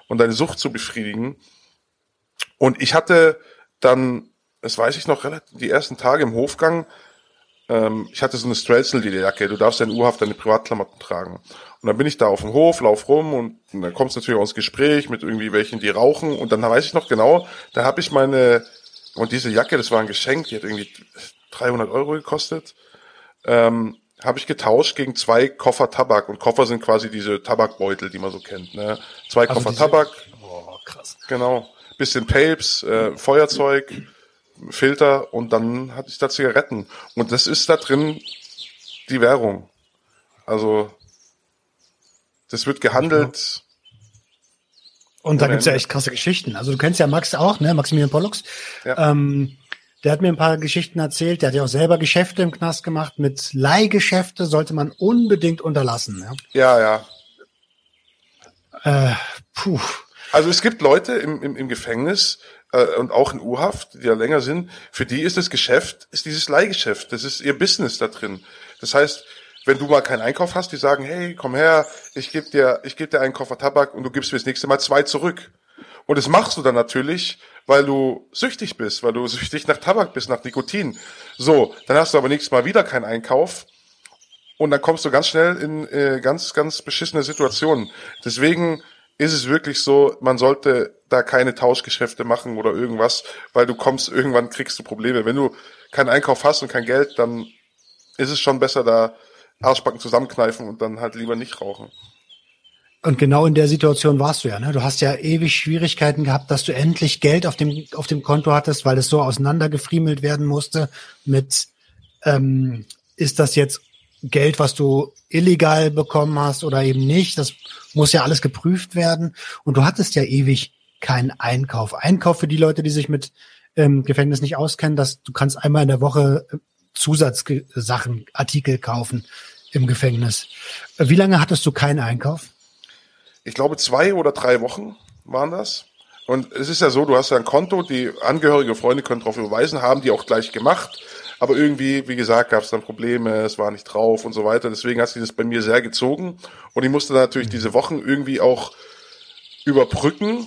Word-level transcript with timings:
und 0.09 0.19
deine 0.19 0.33
Sucht 0.33 0.59
zu 0.59 0.71
befriedigen. 0.71 1.37
Und 2.59 2.83
ich 2.83 2.93
hatte 2.93 3.41
dann, 3.81 4.29
das 4.61 4.77
weiß 4.77 4.97
ich 4.97 5.07
noch, 5.07 5.25
relativ, 5.25 5.59
die 5.59 5.71
ersten 5.71 5.97
Tage 5.97 6.23
im 6.23 6.35
Hofgang, 6.35 6.87
ähm, 7.69 8.09
ich 8.13 8.23
hatte 8.23 8.37
so 8.37 8.47
eine 8.47 8.55
Strelzel-Jacke, 8.55 9.49
du 9.49 9.57
darfst 9.57 9.81
ja 9.81 9.87
in 9.87 9.93
Urhaft 9.93 10.23
deine 10.23 10.35
Privatklamotten 10.35 10.99
tragen. 10.99 11.35
Und 11.81 11.87
dann 11.87 11.97
bin 11.97 12.07
ich 12.07 12.17
da 12.17 12.27
auf 12.27 12.41
dem 12.41 12.53
Hof, 12.53 12.81
lauf 12.81 13.09
rum 13.09 13.35
und, 13.35 13.59
und 13.73 13.83
dann 13.83 13.95
kommst 13.95 14.17
du 14.17 14.21
natürlich 14.21 14.41
aus 14.41 14.55
Gespräch 14.55 15.09
mit 15.09 15.23
irgendwie 15.23 15.53
welchen, 15.53 15.79
die 15.81 15.89
rauchen. 15.91 16.37
Und 16.37 16.51
dann 16.53 16.63
weiß 16.63 16.85
ich 16.87 16.95
noch 16.95 17.09
genau, 17.09 17.47
da 17.75 17.85
habe 17.85 18.01
ich 18.01 18.11
meine, 18.11 18.65
und 19.15 19.33
diese 19.33 19.51
Jacke, 19.51 19.77
das 19.77 19.91
war 19.91 20.01
ein 20.01 20.07
Geschenk, 20.07 20.49
die 20.49 20.57
hat 20.57 20.65
irgendwie 20.65 20.89
300 21.53 21.89
Euro 21.91 22.13
gekostet, 22.13 22.75
ähm, 23.45 23.97
habe 24.25 24.39
ich 24.39 24.47
getauscht 24.49 24.97
gegen 24.97 25.15
zwei 25.15 25.49
Koffer 25.49 25.91
Tabak. 25.91 26.29
Und 26.29 26.41
Koffer 26.41 26.67
sind 26.67 26.83
quasi 26.83 27.09
diese 27.11 27.41
Tabakbeutel, 27.43 28.11
die 28.11 28.19
man 28.19 28.33
so 28.33 28.41
kennt. 28.41 28.75
Ne? 28.75 28.99
Zwei 29.29 29.43
Also 29.43 29.55
Koffer 29.55 29.71
diese- 29.71 29.81
Tabak, 29.83 30.09
Oh, 30.43 30.77
krass. 30.85 31.17
genau. 31.29 31.69
Bisschen 31.99 32.27
Tapes, 32.27 32.83
äh, 32.83 33.17
Feuerzeug, 33.17 33.93
Filter 34.71 35.33
und 35.33 35.53
dann 35.53 35.95
hatte 35.95 36.09
ich 36.11 36.19
da 36.19 36.29
Zigaretten. 36.29 36.87
Und 37.15 37.33
das 37.33 37.47
ist 37.47 37.69
da 37.69 37.77
drin 37.77 38.21
die 39.09 39.21
Währung. 39.21 39.69
Also 40.47 40.91
das 42.51 42.67
wird 42.67 42.81
gehandelt. 42.81 43.63
Und 45.23 45.41
da 45.41 45.47
Ohne 45.47 45.55
gibt's 45.55 45.67
ja 45.67 45.75
echt 45.75 45.89
krasse 45.89 46.11
Geschichten. 46.11 46.57
Also 46.57 46.73
du 46.73 46.79
kennst 46.79 47.01
ja 47.01 47.07
Max 47.07 47.35
auch, 47.35 47.61
ne? 47.61 47.75
Maximilian 47.75 48.11
Pollux. 48.11 48.45
Ja. 48.85 49.11
Ähm, 49.11 49.59
der 50.05 50.13
hat 50.13 50.23
mir 50.23 50.29
ein 50.29 50.37
paar 50.37 50.59
Geschichten 50.59 51.01
erzählt. 51.01 51.43
Der 51.43 51.49
hat 51.49 51.55
ja 51.55 51.65
auch 51.65 51.69
selber 51.69 51.99
Geschäfte 51.99 52.43
im 52.43 52.53
Knast 52.53 52.85
gemacht. 52.85 53.19
Mit 53.19 53.53
Leihgeschäfte 53.53 54.47
sollte 54.47 54.73
man 54.73 54.93
unbedingt 54.93 55.61
unterlassen. 55.61 56.25
Ja, 56.53 56.79
ja. 56.79 57.07
Ja? 58.85 59.11
Äh, 59.11 59.15
puh. 59.55 59.81
Also 60.31 60.51
es 60.51 60.63
gibt 60.63 60.83
Leute 60.83 61.15
im, 61.15 61.43
im, 61.43 61.57
im 61.57 61.69
Gefängnis 61.69 62.39
äh, 62.73 62.97
und 62.97 63.11
auch 63.11 63.33
in 63.33 63.41
U-Haft, 63.41 63.95
die 63.95 64.07
ja 64.07 64.15
länger 64.15 64.41
sind, 64.41 64.71
für 64.93 65.07
die 65.07 65.23
ist 65.23 65.37
das 65.37 65.51
Geschäft, 65.51 66.09
ist 66.11 66.27
dieses 66.27 66.49
Leihgeschäft. 66.49 67.13
Das 67.13 67.25
ist 67.25 67.41
ihr 67.41 67.59
Business 67.59 67.99
da 67.99 68.09
drin. 68.09 68.45
Das 68.81 68.95
heißt, 68.95 69.25
wenn 69.65 69.79
du 69.79 69.87
mal 69.87 70.01
keinen 70.01 70.23
Einkauf 70.23 70.55
hast, 70.55 70.73
die 70.73 70.77
sagen, 70.77 71.05
hey, 71.05 71.35
komm 71.35 71.55
her, 71.55 71.87
ich 72.15 72.31
gebe 72.31 72.49
dir, 72.51 72.81
ich 72.85 72.97
gebe 72.97 73.11
dir 73.11 73.21
einen 73.21 73.35
Koffer 73.35 73.59
Tabak 73.59 73.95
und 73.95 74.03
du 74.03 74.11
gibst 74.11 74.33
mir 74.33 74.39
das 74.39 74.47
nächste 74.47 74.67
Mal 74.67 74.79
zwei 74.79 75.03
zurück. 75.03 75.51
Und 76.07 76.17
das 76.17 76.29
machst 76.29 76.57
du 76.57 76.63
dann 76.63 76.75
natürlich, 76.75 77.39
weil 77.67 77.85
du 77.85 78.29
süchtig 78.33 78.77
bist, 78.77 79.03
weil 79.03 79.13
du 79.13 79.27
süchtig 79.29 79.67
nach 79.67 79.77
Tabak 79.77 80.15
bist, 80.15 80.29
nach 80.29 80.43
Nikotin. 80.43 80.99
So, 81.37 81.75
dann 81.87 81.97
hast 81.97 82.15
du 82.15 82.19
aber 82.19 82.29
nächstes 82.29 82.51
Mal 82.51 82.65
wieder 82.65 82.83
keinen 82.83 83.05
Einkauf 83.05 83.67
und 84.57 84.71
dann 84.71 84.81
kommst 84.81 85.05
du 85.05 85.11
ganz 85.11 85.29
schnell 85.29 85.57
in 85.57 85.87
äh, 85.89 86.21
ganz, 86.23 86.55
ganz 86.55 86.83
beschissene 86.83 87.23
Situationen. 87.23 87.91
Deswegen 88.25 88.83
ist 89.19 89.33
es 89.33 89.49
wirklich 89.49 89.83
so, 89.83 90.17
man 90.21 90.39
sollte 90.39 90.98
da 91.09 91.23
keine 91.23 91.55
Tauschgeschäfte 91.55 92.25
machen 92.25 92.57
oder 92.57 92.73
irgendwas, 92.73 93.25
weil 93.53 93.67
du 93.67 93.75
kommst, 93.75 94.09
irgendwann 94.09 94.51
kriegst 94.51 94.79
du 94.79 94.83
Probleme. 94.83 95.25
Wenn 95.25 95.37
du 95.37 95.55
keinen 95.91 96.09
Einkauf 96.09 96.45
hast 96.45 96.63
und 96.63 96.69
kein 96.69 96.85
Geld, 96.85 97.19
dann 97.19 97.47
ist 98.17 98.31
es 98.31 98.41
schon 98.41 98.59
besser, 98.59 98.85
da 98.85 99.15
Arschbacken 99.61 100.01
zusammenkneifen 100.01 100.69
und 100.69 100.83
dann 100.83 101.01
halt 101.01 101.15
lieber 101.15 101.37
nicht 101.37 101.61
rauchen. 101.61 101.91
Und 103.03 103.17
genau 103.17 103.47
in 103.47 103.55
der 103.55 103.69
Situation 103.69 104.19
warst 104.19 104.43
du 104.43 104.49
ja. 104.49 104.59
Ne? 104.59 104.73
Du 104.73 104.83
hast 104.83 105.01
ja 105.01 105.15
ewig 105.15 105.55
Schwierigkeiten 105.55 106.25
gehabt, 106.25 106.51
dass 106.51 106.65
du 106.65 106.75
endlich 106.75 107.21
Geld 107.21 107.47
auf 107.47 107.55
dem 107.55 107.87
auf 107.95 108.09
dem 108.09 108.23
Konto 108.23 108.53
hattest, 108.53 108.85
weil 108.85 108.99
es 108.99 109.09
so 109.09 109.23
auseinandergefriemelt 109.23 110.23
werden 110.23 110.47
musste. 110.47 110.91
Mit 111.25 111.69
ähm, 112.25 112.87
ist 113.15 113.39
das 113.39 113.55
jetzt 113.55 113.81
Geld, 114.23 114.59
was 114.59 114.75
du 114.75 115.13
illegal 115.29 115.93
bekommen 115.93 116.39
hast 116.41 116.65
oder 116.65 116.83
eben 116.83 117.07
nicht? 117.07 117.39
Das 117.39 117.53
muss 117.95 118.13
ja 118.13 118.25
alles 118.25 118.43
geprüft 118.43 118.97
werden. 118.97 119.37
Und 119.63 119.77
du 119.77 119.85
hattest 119.85 120.17
ja 120.17 120.25
ewig 120.25 120.73
keinen 121.01 121.33
Einkauf. 121.33 121.95
Einkauf 121.95 122.41
für 122.41 122.49
die 122.49 122.57
Leute, 122.57 122.83
die 122.83 122.91
sich 122.91 123.09
mit 123.09 123.33
ähm, 123.77 124.05
Gefängnis 124.05 124.41
nicht 124.41 124.57
auskennen, 124.57 124.97
dass 124.97 125.23
du 125.23 125.33
kannst 125.33 125.57
einmal 125.57 125.83
in 125.83 125.89
der 125.89 126.01
Woche 126.01 126.47
äh, 126.53 126.57
Zusatzsachen, 126.95 128.27
Artikel 128.33 128.79
kaufen 128.79 129.25
im 129.73 129.87
Gefängnis. 129.87 130.49
Äh, 130.97 131.09
Wie 131.09 131.17
lange 131.17 131.41
hattest 131.41 131.65
du 131.67 131.73
keinen 131.73 132.01
Einkauf? 132.01 132.51
ich 133.49 133.55
glaube, 133.55 133.77
zwei 133.77 134.15
oder 134.15 134.33
drei 134.33 134.61
Wochen 134.61 134.97
waren 135.25 135.51
das. 135.51 135.87
Und 136.27 136.53
es 136.53 136.69
ist 136.69 136.83
ja 136.83 136.91
so, 136.91 137.07
du 137.07 137.17
hast 137.17 137.31
ja 137.31 137.39
ein 137.39 137.45
Konto, 137.45 137.83
die 137.83 138.11
Angehörige 138.21 138.75
Freunde 138.75 139.03
können 139.03 139.21
darauf 139.21 139.39
überweisen, 139.39 139.81
haben 139.81 140.03
die 140.03 140.11
auch 140.11 140.27
gleich 140.27 140.53
gemacht. 140.53 141.01
Aber 141.41 141.57
irgendwie, 141.57 142.07
wie 142.09 142.17
gesagt, 142.17 142.51
gab 142.51 142.65
es 142.65 142.71
dann 142.71 142.83
Probleme, 142.83 143.31
es 143.43 143.59
war 143.59 143.71
nicht 143.71 143.85
drauf 143.85 144.25
und 144.25 144.35
so 144.35 144.45
weiter. 144.45 144.69
Deswegen 144.69 145.01
hat 145.01 145.09
sich 145.09 145.23
das 145.23 145.33
bei 145.33 145.45
mir 145.45 145.63
sehr 145.63 145.81
gezogen. 145.81 146.37
Und 146.75 146.85
ich 146.85 146.91
musste 146.91 147.15
natürlich 147.15 147.49
diese 147.49 147.73
Wochen 147.73 147.99
irgendwie 147.99 148.41
auch 148.41 148.73
überbrücken. 149.65 150.47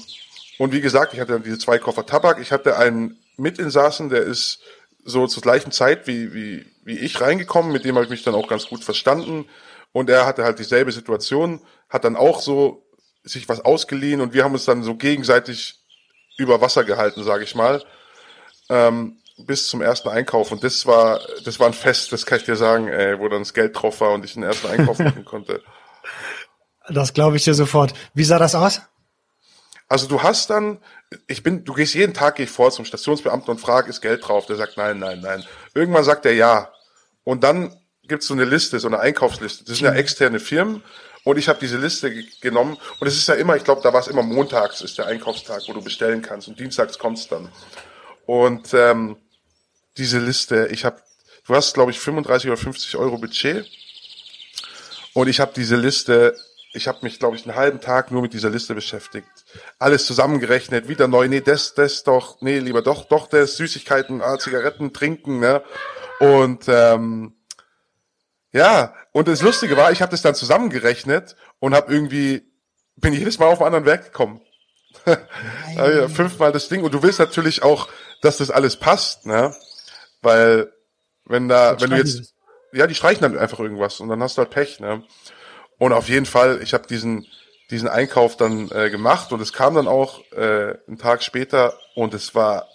Und 0.61 0.73
wie 0.73 0.81
gesagt, 0.81 1.15
ich 1.15 1.19
hatte 1.19 1.31
dann 1.31 1.41
diese 1.41 1.57
zwei 1.57 1.79
Koffer 1.79 2.05
Tabak. 2.05 2.39
Ich 2.39 2.51
hatte 2.51 2.77
einen 2.77 3.17
Mitinsassen, 3.35 4.09
der 4.09 4.21
ist 4.21 4.59
so 5.03 5.25
zur 5.25 5.41
gleichen 5.41 5.71
Zeit 5.71 6.05
wie, 6.05 6.35
wie, 6.35 6.67
wie 6.83 6.99
ich 6.99 7.19
reingekommen. 7.19 7.71
Mit 7.71 7.83
dem 7.83 7.95
habe 7.95 8.05
ich 8.05 8.11
mich 8.11 8.21
dann 8.21 8.35
auch 8.35 8.47
ganz 8.47 8.67
gut 8.67 8.83
verstanden. 8.83 9.49
Und 9.91 10.07
er 10.07 10.27
hatte 10.27 10.43
halt 10.43 10.59
dieselbe 10.59 10.91
Situation, 10.91 11.61
hat 11.89 12.03
dann 12.03 12.15
auch 12.15 12.41
so 12.41 12.85
sich 13.23 13.49
was 13.49 13.61
ausgeliehen 13.61 14.21
und 14.21 14.35
wir 14.35 14.43
haben 14.43 14.53
uns 14.53 14.65
dann 14.65 14.83
so 14.83 14.93
gegenseitig 14.93 15.79
über 16.37 16.61
Wasser 16.61 16.83
gehalten, 16.83 17.23
sage 17.23 17.43
ich 17.43 17.55
mal, 17.55 17.83
ähm, 18.69 19.17
bis 19.39 19.67
zum 19.67 19.81
ersten 19.81 20.09
Einkauf. 20.09 20.51
Und 20.51 20.63
das 20.63 20.85
war, 20.85 21.21
das 21.43 21.59
war 21.59 21.65
ein 21.65 21.73
Fest, 21.73 22.11
das 22.11 22.27
kann 22.27 22.37
ich 22.37 22.45
dir 22.45 22.55
sagen, 22.55 22.87
ey, 22.87 23.17
wo 23.17 23.27
dann 23.29 23.41
das 23.41 23.55
Geld 23.55 23.81
drauf 23.81 23.99
war 23.99 24.11
und 24.11 24.25
ich 24.25 24.35
den 24.35 24.43
ersten 24.43 24.67
Einkauf 24.67 24.99
machen 24.99 25.25
konnte. 25.25 25.63
Das 26.87 27.13
glaube 27.13 27.37
ich 27.37 27.45
dir 27.45 27.55
sofort. 27.55 27.95
Wie 28.13 28.25
sah 28.25 28.37
das 28.37 28.53
aus? 28.53 28.81
Also 29.91 30.07
du 30.07 30.23
hast 30.23 30.49
dann, 30.49 30.79
ich 31.27 31.43
bin, 31.43 31.65
du 31.65 31.73
gehst 31.73 31.95
jeden 31.95 32.13
Tag 32.13 32.35
geh 32.37 32.43
ich 32.43 32.49
vor 32.49 32.71
zum 32.71 32.85
Stationsbeamten 32.85 33.49
und 33.51 33.59
frag, 33.59 33.89
ist 33.89 33.99
Geld 33.99 34.25
drauf? 34.25 34.45
Der 34.45 34.55
sagt 34.55 34.77
nein, 34.77 34.99
nein, 34.99 35.19
nein. 35.19 35.43
Irgendwann 35.73 36.05
sagt 36.05 36.25
er 36.25 36.33
ja. 36.33 36.71
Und 37.25 37.43
dann 37.43 37.75
gibt's 38.07 38.27
so 38.27 38.33
eine 38.33 38.45
Liste, 38.45 38.79
so 38.79 38.87
eine 38.87 39.01
Einkaufsliste. 39.01 39.65
Das 39.65 39.77
sind 39.77 39.85
ja 39.87 39.93
externe 39.93 40.39
Firmen. 40.39 40.81
Und 41.25 41.37
ich 41.37 41.49
habe 41.49 41.59
diese 41.59 41.77
Liste 41.77 42.09
ge- 42.09 42.25
genommen. 42.39 42.77
Und 43.01 43.07
es 43.07 43.17
ist 43.17 43.27
ja 43.27 43.33
immer, 43.35 43.57
ich 43.57 43.65
glaube, 43.65 43.81
da 43.83 43.91
war 43.91 43.99
es 43.99 44.07
immer 44.07 44.23
montags, 44.23 44.79
ist 44.79 44.97
der 44.97 45.07
Einkaufstag, 45.07 45.61
wo 45.67 45.73
du 45.73 45.81
bestellen 45.81 46.21
kannst. 46.21 46.47
Und 46.47 46.57
dienstags 46.57 46.97
kommt's 46.97 47.27
dann. 47.27 47.49
Und 48.25 48.73
ähm, 48.73 49.17
diese 49.97 50.19
Liste, 50.19 50.69
ich 50.71 50.85
habe, 50.85 51.01
du 51.45 51.53
hast, 51.53 51.73
glaube 51.73 51.91
ich, 51.91 51.99
35 51.99 52.49
oder 52.49 52.55
50 52.57 52.95
Euro 52.95 53.17
Budget. 53.17 53.69
Und 55.13 55.27
ich 55.27 55.41
habe 55.41 55.51
diese 55.53 55.75
Liste, 55.75 56.33
ich 56.73 56.87
habe 56.87 56.99
mich, 57.01 57.19
glaube 57.19 57.35
ich, 57.35 57.45
einen 57.45 57.55
halben 57.55 57.81
Tag 57.81 58.11
nur 58.11 58.21
mit 58.21 58.33
dieser 58.33 58.49
Liste 58.49 58.73
beschäftigt. 58.73 59.27
Alles 59.79 60.05
zusammengerechnet, 60.05 60.87
wieder 60.87 61.07
neu, 61.07 61.27
nee, 61.27 61.41
das, 61.41 61.73
das 61.73 62.03
doch, 62.03 62.41
nee, 62.41 62.59
lieber 62.59 62.81
doch, 62.81 63.05
doch 63.05 63.27
das, 63.27 63.57
Süßigkeiten, 63.57 64.21
ah, 64.21 64.37
Zigaretten, 64.37 64.93
Trinken, 64.93 65.39
ne? 65.39 65.63
Und 66.19 66.65
ähm, 66.67 67.35
ja, 68.53 68.93
und 69.11 69.27
das 69.27 69.41
Lustige 69.41 69.75
war, 69.77 69.91
ich 69.91 70.01
habe 70.01 70.11
das 70.11 70.21
dann 70.21 70.35
zusammengerechnet 70.35 71.35
und 71.59 71.73
habe 71.73 71.91
irgendwie 71.91 72.51
bin 72.95 73.13
jedes 73.13 73.39
Mal 73.39 73.47
auf 73.47 73.59
einen 73.59 73.67
anderen 73.67 73.85
Werk 73.85 74.05
gekommen. 74.05 74.41
ja, 75.75 76.07
fünfmal 76.07 76.51
das 76.51 76.69
Ding. 76.69 76.83
Und 76.83 76.93
du 76.93 77.01
willst 77.01 77.19
natürlich 77.19 77.63
auch, 77.63 77.89
dass 78.21 78.37
das 78.37 78.51
alles 78.51 78.77
passt, 78.77 79.25
ne? 79.25 79.55
Weil, 80.21 80.71
wenn 81.25 81.47
da, 81.47 81.79
wenn 81.79 81.89
du 81.89 81.97
jetzt, 81.97 82.33
ja, 82.71 82.87
die 82.87 82.95
streichen 82.95 83.21
dann 83.21 83.37
einfach 83.37 83.59
irgendwas 83.59 83.99
und 83.99 84.09
dann 84.09 84.21
hast 84.21 84.37
du 84.37 84.43
halt 84.43 84.51
Pech, 84.51 84.79
ne? 84.79 85.03
Und 85.81 85.93
auf 85.93 86.09
jeden 86.09 86.27
Fall, 86.27 86.61
ich 86.61 86.75
habe 86.75 86.85
diesen, 86.85 87.25
diesen 87.71 87.87
Einkauf 87.87 88.37
dann 88.37 88.69
äh, 88.69 88.91
gemacht 88.91 89.31
und 89.31 89.41
es 89.41 89.51
kam 89.51 89.73
dann 89.73 89.87
auch 89.87 90.21
äh, 90.31 90.75
einen 90.87 90.99
Tag 90.99 91.23
später 91.23 91.73
und 91.95 92.13
es 92.13 92.35
war, 92.35 92.67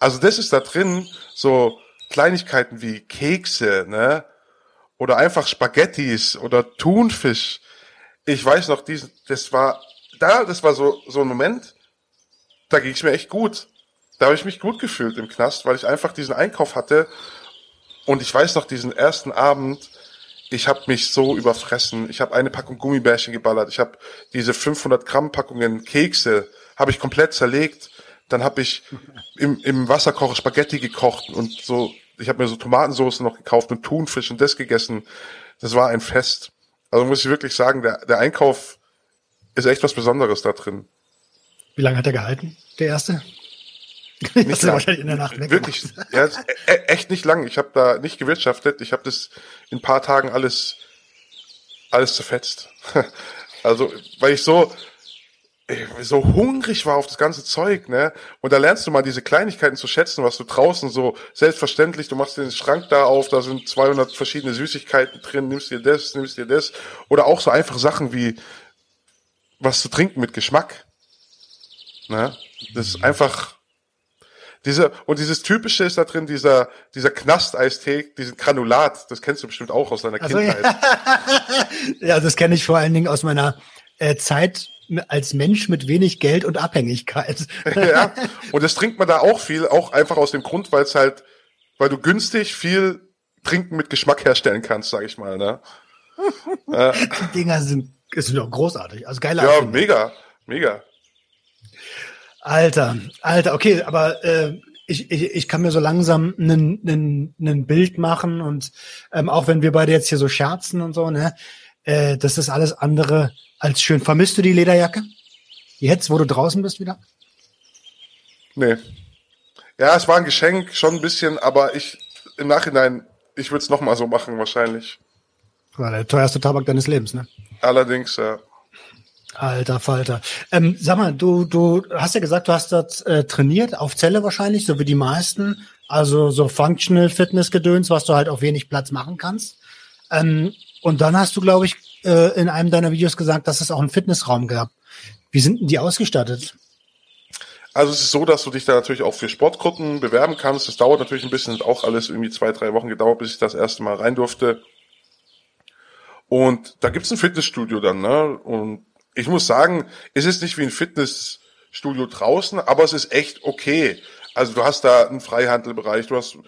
also 0.00 0.18
das 0.18 0.40
ist 0.40 0.52
da 0.52 0.58
drin, 0.58 1.08
so 1.32 1.78
Kleinigkeiten 2.10 2.82
wie 2.82 3.02
Kekse, 3.02 3.84
ne? 3.86 4.24
Oder 4.98 5.16
einfach 5.16 5.46
Spaghettis 5.46 6.36
oder 6.36 6.74
Thunfisch. 6.76 7.60
Ich 8.24 8.44
weiß 8.44 8.66
noch, 8.66 8.82
diesen, 8.82 9.12
das 9.28 9.52
war, 9.52 9.80
da, 10.18 10.42
das 10.42 10.64
war 10.64 10.74
so, 10.74 11.00
so 11.06 11.20
ein 11.20 11.28
Moment, 11.28 11.76
da 12.68 12.80
ging 12.80 12.94
es 12.94 13.02
mir 13.04 13.12
echt 13.12 13.28
gut. 13.28 13.68
Da 14.18 14.26
habe 14.26 14.34
ich 14.34 14.44
mich 14.44 14.58
gut 14.58 14.80
gefühlt 14.80 15.18
im 15.18 15.28
Knast, 15.28 15.64
weil 15.64 15.76
ich 15.76 15.86
einfach 15.86 16.12
diesen 16.12 16.34
Einkauf 16.34 16.74
hatte. 16.74 17.06
Und 18.06 18.22
ich 18.22 18.34
weiß 18.34 18.56
noch, 18.56 18.64
diesen 18.64 18.90
ersten 18.90 19.30
Abend, 19.30 19.88
ich 20.50 20.68
habe 20.68 20.82
mich 20.86 21.10
so 21.10 21.36
überfressen. 21.36 22.08
Ich 22.10 22.20
habe 22.20 22.34
eine 22.34 22.50
Packung 22.50 22.78
Gummibärchen 22.78 23.32
geballert. 23.32 23.68
Ich 23.68 23.78
habe 23.78 23.98
diese 24.32 24.54
500 24.54 25.04
Gramm 25.04 25.32
Packungen 25.32 25.84
Kekse, 25.84 26.48
habe 26.76 26.90
ich 26.90 26.98
komplett 26.98 27.32
zerlegt. 27.32 27.90
Dann 28.28 28.42
habe 28.42 28.60
ich 28.60 28.82
im, 29.36 29.58
im 29.60 29.88
Wasserkocher 29.88 30.36
Spaghetti 30.36 30.78
gekocht 30.78 31.30
und 31.30 31.52
so. 31.52 31.92
Ich 32.18 32.28
habe 32.28 32.42
mir 32.42 32.48
so 32.48 32.56
Tomatensauce 32.56 33.20
noch 33.20 33.36
gekauft 33.36 33.70
und 33.70 33.82
Thunfisch 33.82 34.30
und 34.30 34.40
das 34.40 34.56
gegessen. 34.56 35.02
Das 35.60 35.74
war 35.74 35.88
ein 35.88 36.00
Fest. 36.00 36.52
Also 36.90 37.04
muss 37.04 37.20
ich 37.20 37.30
wirklich 37.30 37.54
sagen, 37.54 37.82
der, 37.82 38.04
der 38.06 38.18
Einkauf 38.18 38.78
ist 39.54 39.66
echt 39.66 39.82
was 39.82 39.94
Besonderes 39.94 40.42
da 40.42 40.52
drin. 40.52 40.88
Wie 41.74 41.82
lange 41.82 41.98
hat 41.98 42.06
er 42.06 42.12
gehalten, 42.12 42.56
der 42.78 42.88
erste? 42.88 43.22
Nicht 44.34 44.62
lang. 44.62 44.72
wahrscheinlich 44.74 45.00
in 45.00 45.08
der 45.08 45.16
Nacht 45.16 45.38
Wirklich, 45.50 45.84
ja, 46.12 46.24
e-, 46.24 46.30
e 46.66 46.74
echt 46.86 47.10
nicht 47.10 47.24
lang. 47.24 47.46
Ich 47.46 47.58
habe 47.58 47.70
da 47.74 47.98
nicht 47.98 48.18
gewirtschaftet. 48.18 48.80
Ich 48.80 48.92
habe 48.92 49.02
das 49.02 49.30
in 49.68 49.78
ein 49.78 49.82
paar 49.82 50.00
Tagen 50.00 50.30
alles, 50.30 50.76
alles 51.90 52.16
zerfetzt. 52.16 52.70
also, 53.62 53.92
weil 54.20 54.32
ich 54.32 54.42
so, 54.42 54.72
so 56.00 56.24
hungrig 56.24 56.86
war 56.86 56.96
auf 56.96 57.06
das 57.06 57.18
ganze 57.18 57.44
Zeug, 57.44 57.88
ne? 57.88 58.12
Und 58.40 58.52
da 58.52 58.58
lernst 58.58 58.86
du 58.86 58.90
mal 58.90 59.02
diese 59.02 59.20
Kleinigkeiten 59.20 59.76
zu 59.76 59.88
schätzen, 59.88 60.22
was 60.22 60.36
du 60.36 60.44
draußen 60.44 60.90
so 60.90 61.16
selbstverständlich, 61.34 62.08
du 62.08 62.14
machst 62.14 62.36
den 62.36 62.52
Schrank 62.52 62.86
da 62.88 63.04
auf, 63.04 63.28
da 63.28 63.42
sind 63.42 63.68
200 63.68 64.12
verschiedene 64.12 64.54
Süßigkeiten 64.54 65.20
drin, 65.22 65.48
nimmst 65.48 65.70
dir 65.70 65.80
das, 65.80 66.14
nimmst 66.14 66.38
dir 66.38 66.46
das. 66.46 66.72
Oder 67.08 67.26
auch 67.26 67.40
so 67.40 67.50
einfach 67.50 67.78
Sachen 67.78 68.12
wie 68.12 68.36
was 69.58 69.82
zu 69.82 69.88
trinken 69.88 70.20
mit 70.20 70.32
Geschmack. 70.32 70.86
Ne? 72.08 72.36
Das 72.74 72.86
ist 72.88 73.02
einfach, 73.02 73.55
diese, 74.66 74.90
und 75.06 75.20
dieses 75.20 75.42
Typische 75.42 75.84
ist 75.84 75.96
da 75.96 76.04
drin, 76.04 76.26
dieser, 76.26 76.68
dieser 76.94 77.10
Knast-Eistee, 77.10 78.12
diesen 78.18 78.36
Granulat, 78.36 79.10
das 79.10 79.22
kennst 79.22 79.42
du 79.44 79.46
bestimmt 79.46 79.70
auch 79.70 79.92
aus 79.92 80.02
deiner 80.02 80.20
also, 80.20 80.38
Kindheit. 80.38 80.62
Ja. 80.62 81.68
ja, 82.08 82.20
das 82.20 82.34
kenne 82.34 82.56
ich 82.56 82.64
vor 82.64 82.76
allen 82.76 82.92
Dingen 82.92 83.06
aus 83.06 83.22
meiner 83.22 83.56
äh, 83.98 84.16
Zeit 84.16 84.68
als 85.08 85.34
Mensch 85.34 85.68
mit 85.68 85.86
wenig 85.86 86.18
Geld 86.18 86.44
und 86.44 86.58
Abhängigkeit. 86.58 87.46
ja, 87.76 88.12
und 88.52 88.62
das 88.62 88.74
trinkt 88.74 88.98
man 88.98 89.06
da 89.06 89.20
auch 89.20 89.38
viel, 89.38 89.66
auch 89.68 89.92
einfach 89.92 90.16
aus 90.16 90.32
dem 90.32 90.42
Grund, 90.42 90.72
weil 90.72 90.82
es 90.82 90.96
halt, 90.96 91.22
weil 91.78 91.88
du 91.88 91.98
günstig 91.98 92.56
viel 92.56 93.00
Trinken 93.44 93.76
mit 93.76 93.88
Geschmack 93.88 94.24
herstellen 94.24 94.62
kannst, 94.62 94.90
sag 94.90 95.04
ich 95.04 95.16
mal, 95.16 95.38
ne? 95.38 95.60
Die 96.66 97.32
Dinger 97.34 97.62
sind, 97.62 97.94
sind 98.14 98.36
doch 98.36 98.50
großartig. 98.50 99.06
Also 99.06 99.20
geile 99.20 99.42
Ja, 99.42 99.60
mega, 99.60 100.12
mega. 100.46 100.82
Alter, 102.46 102.96
Alter, 103.22 103.54
okay, 103.54 103.82
aber 103.82 104.22
äh, 104.22 104.60
ich, 104.86 105.10
ich, 105.10 105.34
ich 105.34 105.48
kann 105.48 105.62
mir 105.62 105.72
so 105.72 105.80
langsam 105.80 106.32
ein 106.38 107.66
Bild 107.66 107.98
machen 107.98 108.40
und 108.40 108.70
ähm, 109.12 109.28
auch 109.28 109.48
wenn 109.48 109.62
wir 109.62 109.72
beide 109.72 109.90
jetzt 109.90 110.08
hier 110.08 110.18
so 110.18 110.28
scherzen 110.28 110.80
und 110.80 110.92
so, 110.92 111.10
ne, 111.10 111.34
äh, 111.82 112.16
das 112.16 112.38
ist 112.38 112.48
alles 112.48 112.72
andere 112.72 113.32
als 113.58 113.82
schön. 113.82 114.00
Vermisst 114.00 114.38
du 114.38 114.42
die 114.42 114.52
Lederjacke? 114.52 115.02
Jetzt, 115.78 116.08
wo 116.08 116.18
du 116.18 116.24
draußen 116.24 116.62
bist 116.62 116.78
wieder? 116.78 117.00
Nee. 118.54 118.76
Ja, 119.80 119.96
es 119.96 120.06
war 120.06 120.16
ein 120.16 120.24
Geschenk, 120.24 120.72
schon 120.72 120.94
ein 120.94 121.00
bisschen, 121.00 121.40
aber 121.40 121.74
ich 121.74 121.98
im 122.38 122.46
Nachhinein, 122.46 123.04
ich 123.34 123.50
würde 123.50 123.64
es 123.64 123.70
nochmal 123.70 123.96
so 123.96 124.06
machen 124.06 124.38
wahrscheinlich. 124.38 125.00
War 125.76 125.90
der 125.90 126.06
teuerste 126.06 126.38
Tabak 126.38 126.64
deines 126.64 126.86
Lebens, 126.86 127.12
ne? 127.12 127.26
Allerdings, 127.60 128.14
ja. 128.14 128.38
Alter 129.38 129.80
Falter. 129.80 130.20
Ähm, 130.50 130.76
sag 130.80 130.98
mal, 130.98 131.12
du, 131.12 131.44
du 131.44 131.82
hast 131.94 132.14
ja 132.14 132.20
gesagt, 132.20 132.48
du 132.48 132.52
hast 132.52 132.72
dort 132.72 133.06
äh, 133.06 133.24
trainiert, 133.24 133.78
auf 133.78 133.96
Zelle 133.96 134.22
wahrscheinlich, 134.22 134.66
so 134.66 134.78
wie 134.78 134.84
die 134.84 134.94
meisten. 134.94 135.66
Also 135.88 136.30
so 136.30 136.48
Functional 136.48 137.10
Fitness 137.10 137.50
Gedöns, 137.50 137.90
was 137.90 138.04
du 138.04 138.14
halt 138.14 138.28
auf 138.28 138.40
wenig 138.40 138.68
Platz 138.68 138.90
machen 138.90 139.18
kannst. 139.18 139.58
Ähm, 140.10 140.52
und 140.82 141.00
dann 141.00 141.16
hast 141.16 141.36
du, 141.36 141.40
glaube 141.40 141.66
ich, 141.66 141.76
äh, 142.04 142.38
in 142.40 142.48
einem 142.48 142.70
deiner 142.70 142.92
Videos 142.92 143.16
gesagt, 143.16 143.46
dass 143.46 143.60
es 143.60 143.70
auch 143.70 143.80
einen 143.80 143.90
Fitnessraum 143.90 144.48
gab. 144.48 144.70
Wie 145.30 145.40
sind 145.40 145.60
denn 145.60 145.68
die 145.68 145.78
ausgestattet? 145.78 146.54
Also 147.74 147.92
es 147.92 148.00
ist 148.00 148.10
so, 148.10 148.24
dass 148.24 148.42
du 148.42 148.50
dich 148.50 148.64
da 148.64 148.74
natürlich 148.74 149.02
auch 149.02 149.12
für 149.12 149.28
Sportgruppen 149.28 150.00
bewerben 150.00 150.38
kannst. 150.38 150.66
Das 150.66 150.78
dauert 150.78 150.98
natürlich 150.98 151.24
ein 151.24 151.30
bisschen, 151.30 151.52
hat 151.52 151.62
auch 151.62 151.84
alles 151.84 152.08
irgendwie 152.08 152.30
zwei, 152.30 152.52
drei 152.52 152.72
Wochen 152.72 152.88
gedauert, 152.88 153.18
bis 153.18 153.32
ich 153.32 153.38
das 153.38 153.54
erste 153.54 153.82
Mal 153.82 153.96
rein 153.96 154.14
durfte. 154.14 154.62
Und 156.28 156.76
da 156.80 156.88
gibt's 156.88 157.10
ein 157.10 157.18
Fitnessstudio 157.18 157.80
dann, 157.80 158.00
ne? 158.00 158.38
Und 158.38 158.86
ich 159.16 159.28
muss 159.28 159.46
sagen, 159.46 159.86
es 160.14 160.26
ist 160.26 160.42
nicht 160.42 160.58
wie 160.58 160.62
ein 160.62 160.70
Fitnessstudio 160.70 162.06
draußen, 162.06 162.60
aber 162.60 162.84
es 162.84 162.92
ist 162.92 163.12
echt 163.12 163.42
okay. 163.42 164.00
Also 164.34 164.52
du 164.52 164.62
hast 164.62 164.84
da 164.84 165.08
einen 165.08 165.20
Freihandelbereich, 165.20 166.06
du 166.06 166.16
hast 166.16 166.38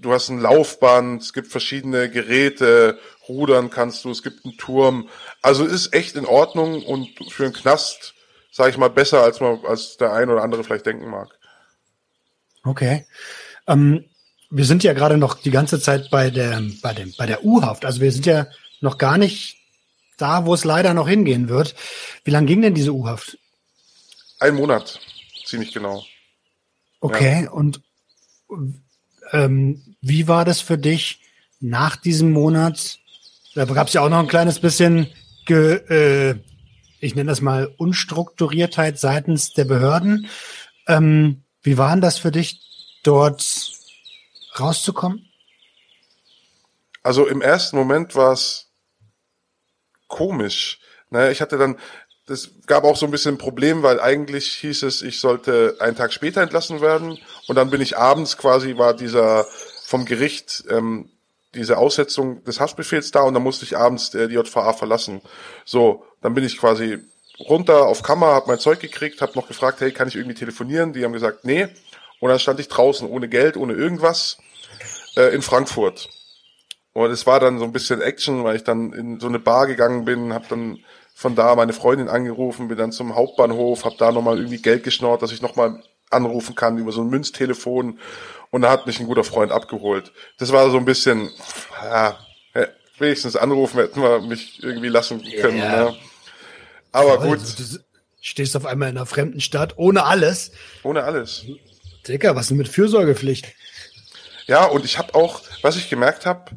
du 0.00 0.12
hast 0.12 0.30
ein 0.30 0.40
Laufband, 0.40 1.22
es 1.22 1.32
gibt 1.32 1.48
verschiedene 1.48 2.10
Geräte, 2.10 2.98
rudern 3.28 3.70
kannst 3.70 4.04
du, 4.04 4.10
es 4.10 4.22
gibt 4.22 4.44
einen 4.44 4.56
Turm. 4.56 5.08
Also 5.42 5.64
ist 5.64 5.94
echt 5.94 6.16
in 6.16 6.26
Ordnung 6.26 6.82
und 6.82 7.08
für 7.30 7.44
einen 7.44 7.52
Knast, 7.52 8.14
sage 8.50 8.70
ich 8.70 8.78
mal, 8.78 8.90
besser 8.90 9.22
als 9.22 9.40
man 9.40 9.64
als 9.64 9.98
der 9.98 10.12
ein 10.12 10.30
oder 10.30 10.42
andere 10.42 10.64
vielleicht 10.64 10.86
denken 10.86 11.08
mag. 11.08 11.28
Okay. 12.64 13.06
Ähm, 13.68 14.06
wir 14.50 14.64
sind 14.64 14.82
ja 14.82 14.94
gerade 14.94 15.18
noch 15.18 15.34
die 15.34 15.50
ganze 15.50 15.78
Zeit 15.78 16.10
bei 16.10 16.30
der 16.30 16.60
bei 16.82 16.94
dem 16.94 17.14
bei 17.16 17.26
der 17.26 17.44
U-Haft. 17.44 17.84
Also 17.84 18.00
wir 18.00 18.12
sind 18.12 18.26
ja 18.26 18.46
noch 18.80 18.98
gar 18.98 19.18
nicht 19.18 19.61
da, 20.22 20.46
wo 20.46 20.54
es 20.54 20.64
leider 20.64 20.94
noch 20.94 21.08
hingehen 21.08 21.48
wird. 21.48 21.74
Wie 22.24 22.30
lange 22.30 22.46
ging 22.46 22.62
denn 22.62 22.74
diese 22.74 22.92
U-Haft? 22.92 23.38
Ein 24.38 24.54
Monat, 24.54 25.00
ziemlich 25.44 25.72
genau. 25.72 26.04
Okay, 27.00 27.44
ja. 27.44 27.50
und 27.50 27.80
ähm, 29.32 29.96
wie 30.00 30.28
war 30.28 30.44
das 30.44 30.60
für 30.60 30.78
dich 30.78 31.20
nach 31.60 31.96
diesem 31.96 32.32
Monat? 32.32 32.98
Da 33.54 33.64
gab 33.64 33.88
es 33.88 33.92
ja 33.92 34.00
auch 34.00 34.08
noch 34.08 34.18
ein 34.18 34.28
kleines 34.28 34.60
bisschen, 34.60 35.08
ge, 35.46 35.80
äh, 35.88 36.36
ich 37.00 37.14
nenne 37.14 37.30
das 37.30 37.40
mal 37.40 37.72
Unstrukturiertheit 37.76 38.98
seitens 38.98 39.52
der 39.52 39.64
Behörden. 39.64 40.28
Ähm, 40.86 41.42
wie 41.62 41.78
war 41.78 41.90
denn 41.90 42.00
das 42.00 42.18
für 42.18 42.30
dich, 42.30 42.60
dort 43.02 43.72
rauszukommen? 44.58 45.28
Also 47.02 47.26
im 47.26 47.42
ersten 47.42 47.76
Moment 47.76 48.14
war 48.14 48.32
es 48.32 48.71
komisch. 50.12 50.78
Ne, 51.10 51.32
ich 51.32 51.40
hatte 51.40 51.58
dann, 51.58 51.76
das 52.26 52.50
gab 52.66 52.84
auch 52.84 52.96
so 52.96 53.06
ein 53.06 53.10
bisschen 53.10 53.34
ein 53.34 53.38
Problem, 53.38 53.82
weil 53.82 54.00
eigentlich 54.00 54.52
hieß 54.52 54.84
es, 54.84 55.02
ich 55.02 55.18
sollte 55.18 55.76
einen 55.80 55.96
Tag 55.96 56.12
später 56.12 56.40
entlassen 56.40 56.80
werden 56.80 57.18
und 57.48 57.56
dann 57.56 57.70
bin 57.70 57.80
ich 57.80 57.98
abends 57.98 58.36
quasi, 58.36 58.78
war 58.78 58.94
dieser 58.94 59.44
vom 59.84 60.04
Gericht 60.04 60.64
ähm, 60.70 61.10
diese 61.54 61.76
Aussetzung 61.76 62.44
des 62.44 62.60
Haftbefehls 62.60 63.10
da 63.10 63.22
und 63.22 63.34
dann 63.34 63.42
musste 63.42 63.64
ich 63.64 63.76
abends 63.76 64.14
äh, 64.14 64.28
die 64.28 64.34
JVA 64.34 64.72
verlassen. 64.72 65.20
So, 65.64 66.04
dann 66.22 66.34
bin 66.34 66.44
ich 66.44 66.58
quasi 66.58 66.98
runter 67.40 67.86
auf 67.86 68.02
Kammer, 68.02 68.28
habe 68.28 68.46
mein 68.48 68.58
Zeug 68.58 68.80
gekriegt, 68.80 69.20
habe 69.20 69.32
noch 69.34 69.48
gefragt, 69.48 69.80
hey, 69.80 69.92
kann 69.92 70.08
ich 70.08 70.16
irgendwie 70.16 70.36
telefonieren? 70.36 70.92
Die 70.92 71.04
haben 71.04 71.12
gesagt, 71.12 71.44
nee. 71.44 71.68
Und 72.20 72.30
dann 72.30 72.38
stand 72.38 72.60
ich 72.60 72.68
draußen 72.68 73.08
ohne 73.08 73.28
Geld, 73.28 73.56
ohne 73.56 73.74
irgendwas 73.74 74.38
äh, 75.16 75.34
in 75.34 75.42
Frankfurt. 75.42 76.08
Und 76.92 77.10
es 77.10 77.26
war 77.26 77.40
dann 77.40 77.58
so 77.58 77.64
ein 77.64 77.72
bisschen 77.72 78.00
Action, 78.02 78.44
weil 78.44 78.56
ich 78.56 78.64
dann 78.64 78.92
in 78.92 79.20
so 79.20 79.28
eine 79.28 79.38
Bar 79.38 79.66
gegangen 79.66 80.04
bin, 80.04 80.32
habe 80.32 80.46
dann 80.48 80.78
von 81.14 81.34
da 81.34 81.54
meine 81.54 81.72
Freundin 81.72 82.08
angerufen, 82.08 82.68
bin 82.68 82.78
dann 82.78 82.92
zum 82.92 83.14
Hauptbahnhof, 83.14 83.84
habe 83.84 83.96
da 83.98 84.12
nochmal 84.12 84.38
irgendwie 84.38 84.60
Geld 84.60 84.84
geschnort, 84.84 85.22
dass 85.22 85.32
ich 85.32 85.42
nochmal 85.42 85.82
anrufen 86.10 86.54
kann 86.54 86.78
über 86.78 86.92
so 86.92 87.00
ein 87.00 87.08
Münztelefon. 87.08 87.98
Und 88.50 88.62
da 88.62 88.70
hat 88.70 88.86
mich 88.86 89.00
ein 89.00 89.06
guter 89.06 89.24
Freund 89.24 89.52
abgeholt. 89.52 90.12
Das 90.38 90.52
war 90.52 90.70
so 90.70 90.76
ein 90.76 90.84
bisschen, 90.84 91.30
ja, 91.82 92.18
wenigstens 92.98 93.36
anrufen 93.36 93.80
hätten 93.80 94.02
wir 94.02 94.20
mich 94.20 94.62
irgendwie 94.62 94.88
lassen 94.88 95.22
können. 95.40 95.58
Yeah. 95.58 95.84
Ne? 95.84 95.96
Aber 96.92 97.20
Voll, 97.20 97.36
gut. 97.36 97.58
Du 97.58 97.78
stehst 98.20 98.56
auf 98.56 98.66
einmal 98.66 98.90
in 98.90 98.96
einer 98.96 99.06
fremden 99.06 99.40
Stadt 99.40 99.78
ohne 99.78 100.04
alles. 100.04 100.52
Ohne 100.82 101.02
alles. 101.04 101.44
Dicker, 102.06 102.36
was 102.36 102.48
denn 102.48 102.56
mit 102.56 102.68
Fürsorgepflicht? 102.68 103.52
Ja, 104.46 104.64
und 104.64 104.84
ich 104.84 104.98
habe 104.98 105.14
auch, 105.14 105.40
was 105.62 105.76
ich 105.76 105.88
gemerkt 105.88 106.26
habe, 106.26 106.52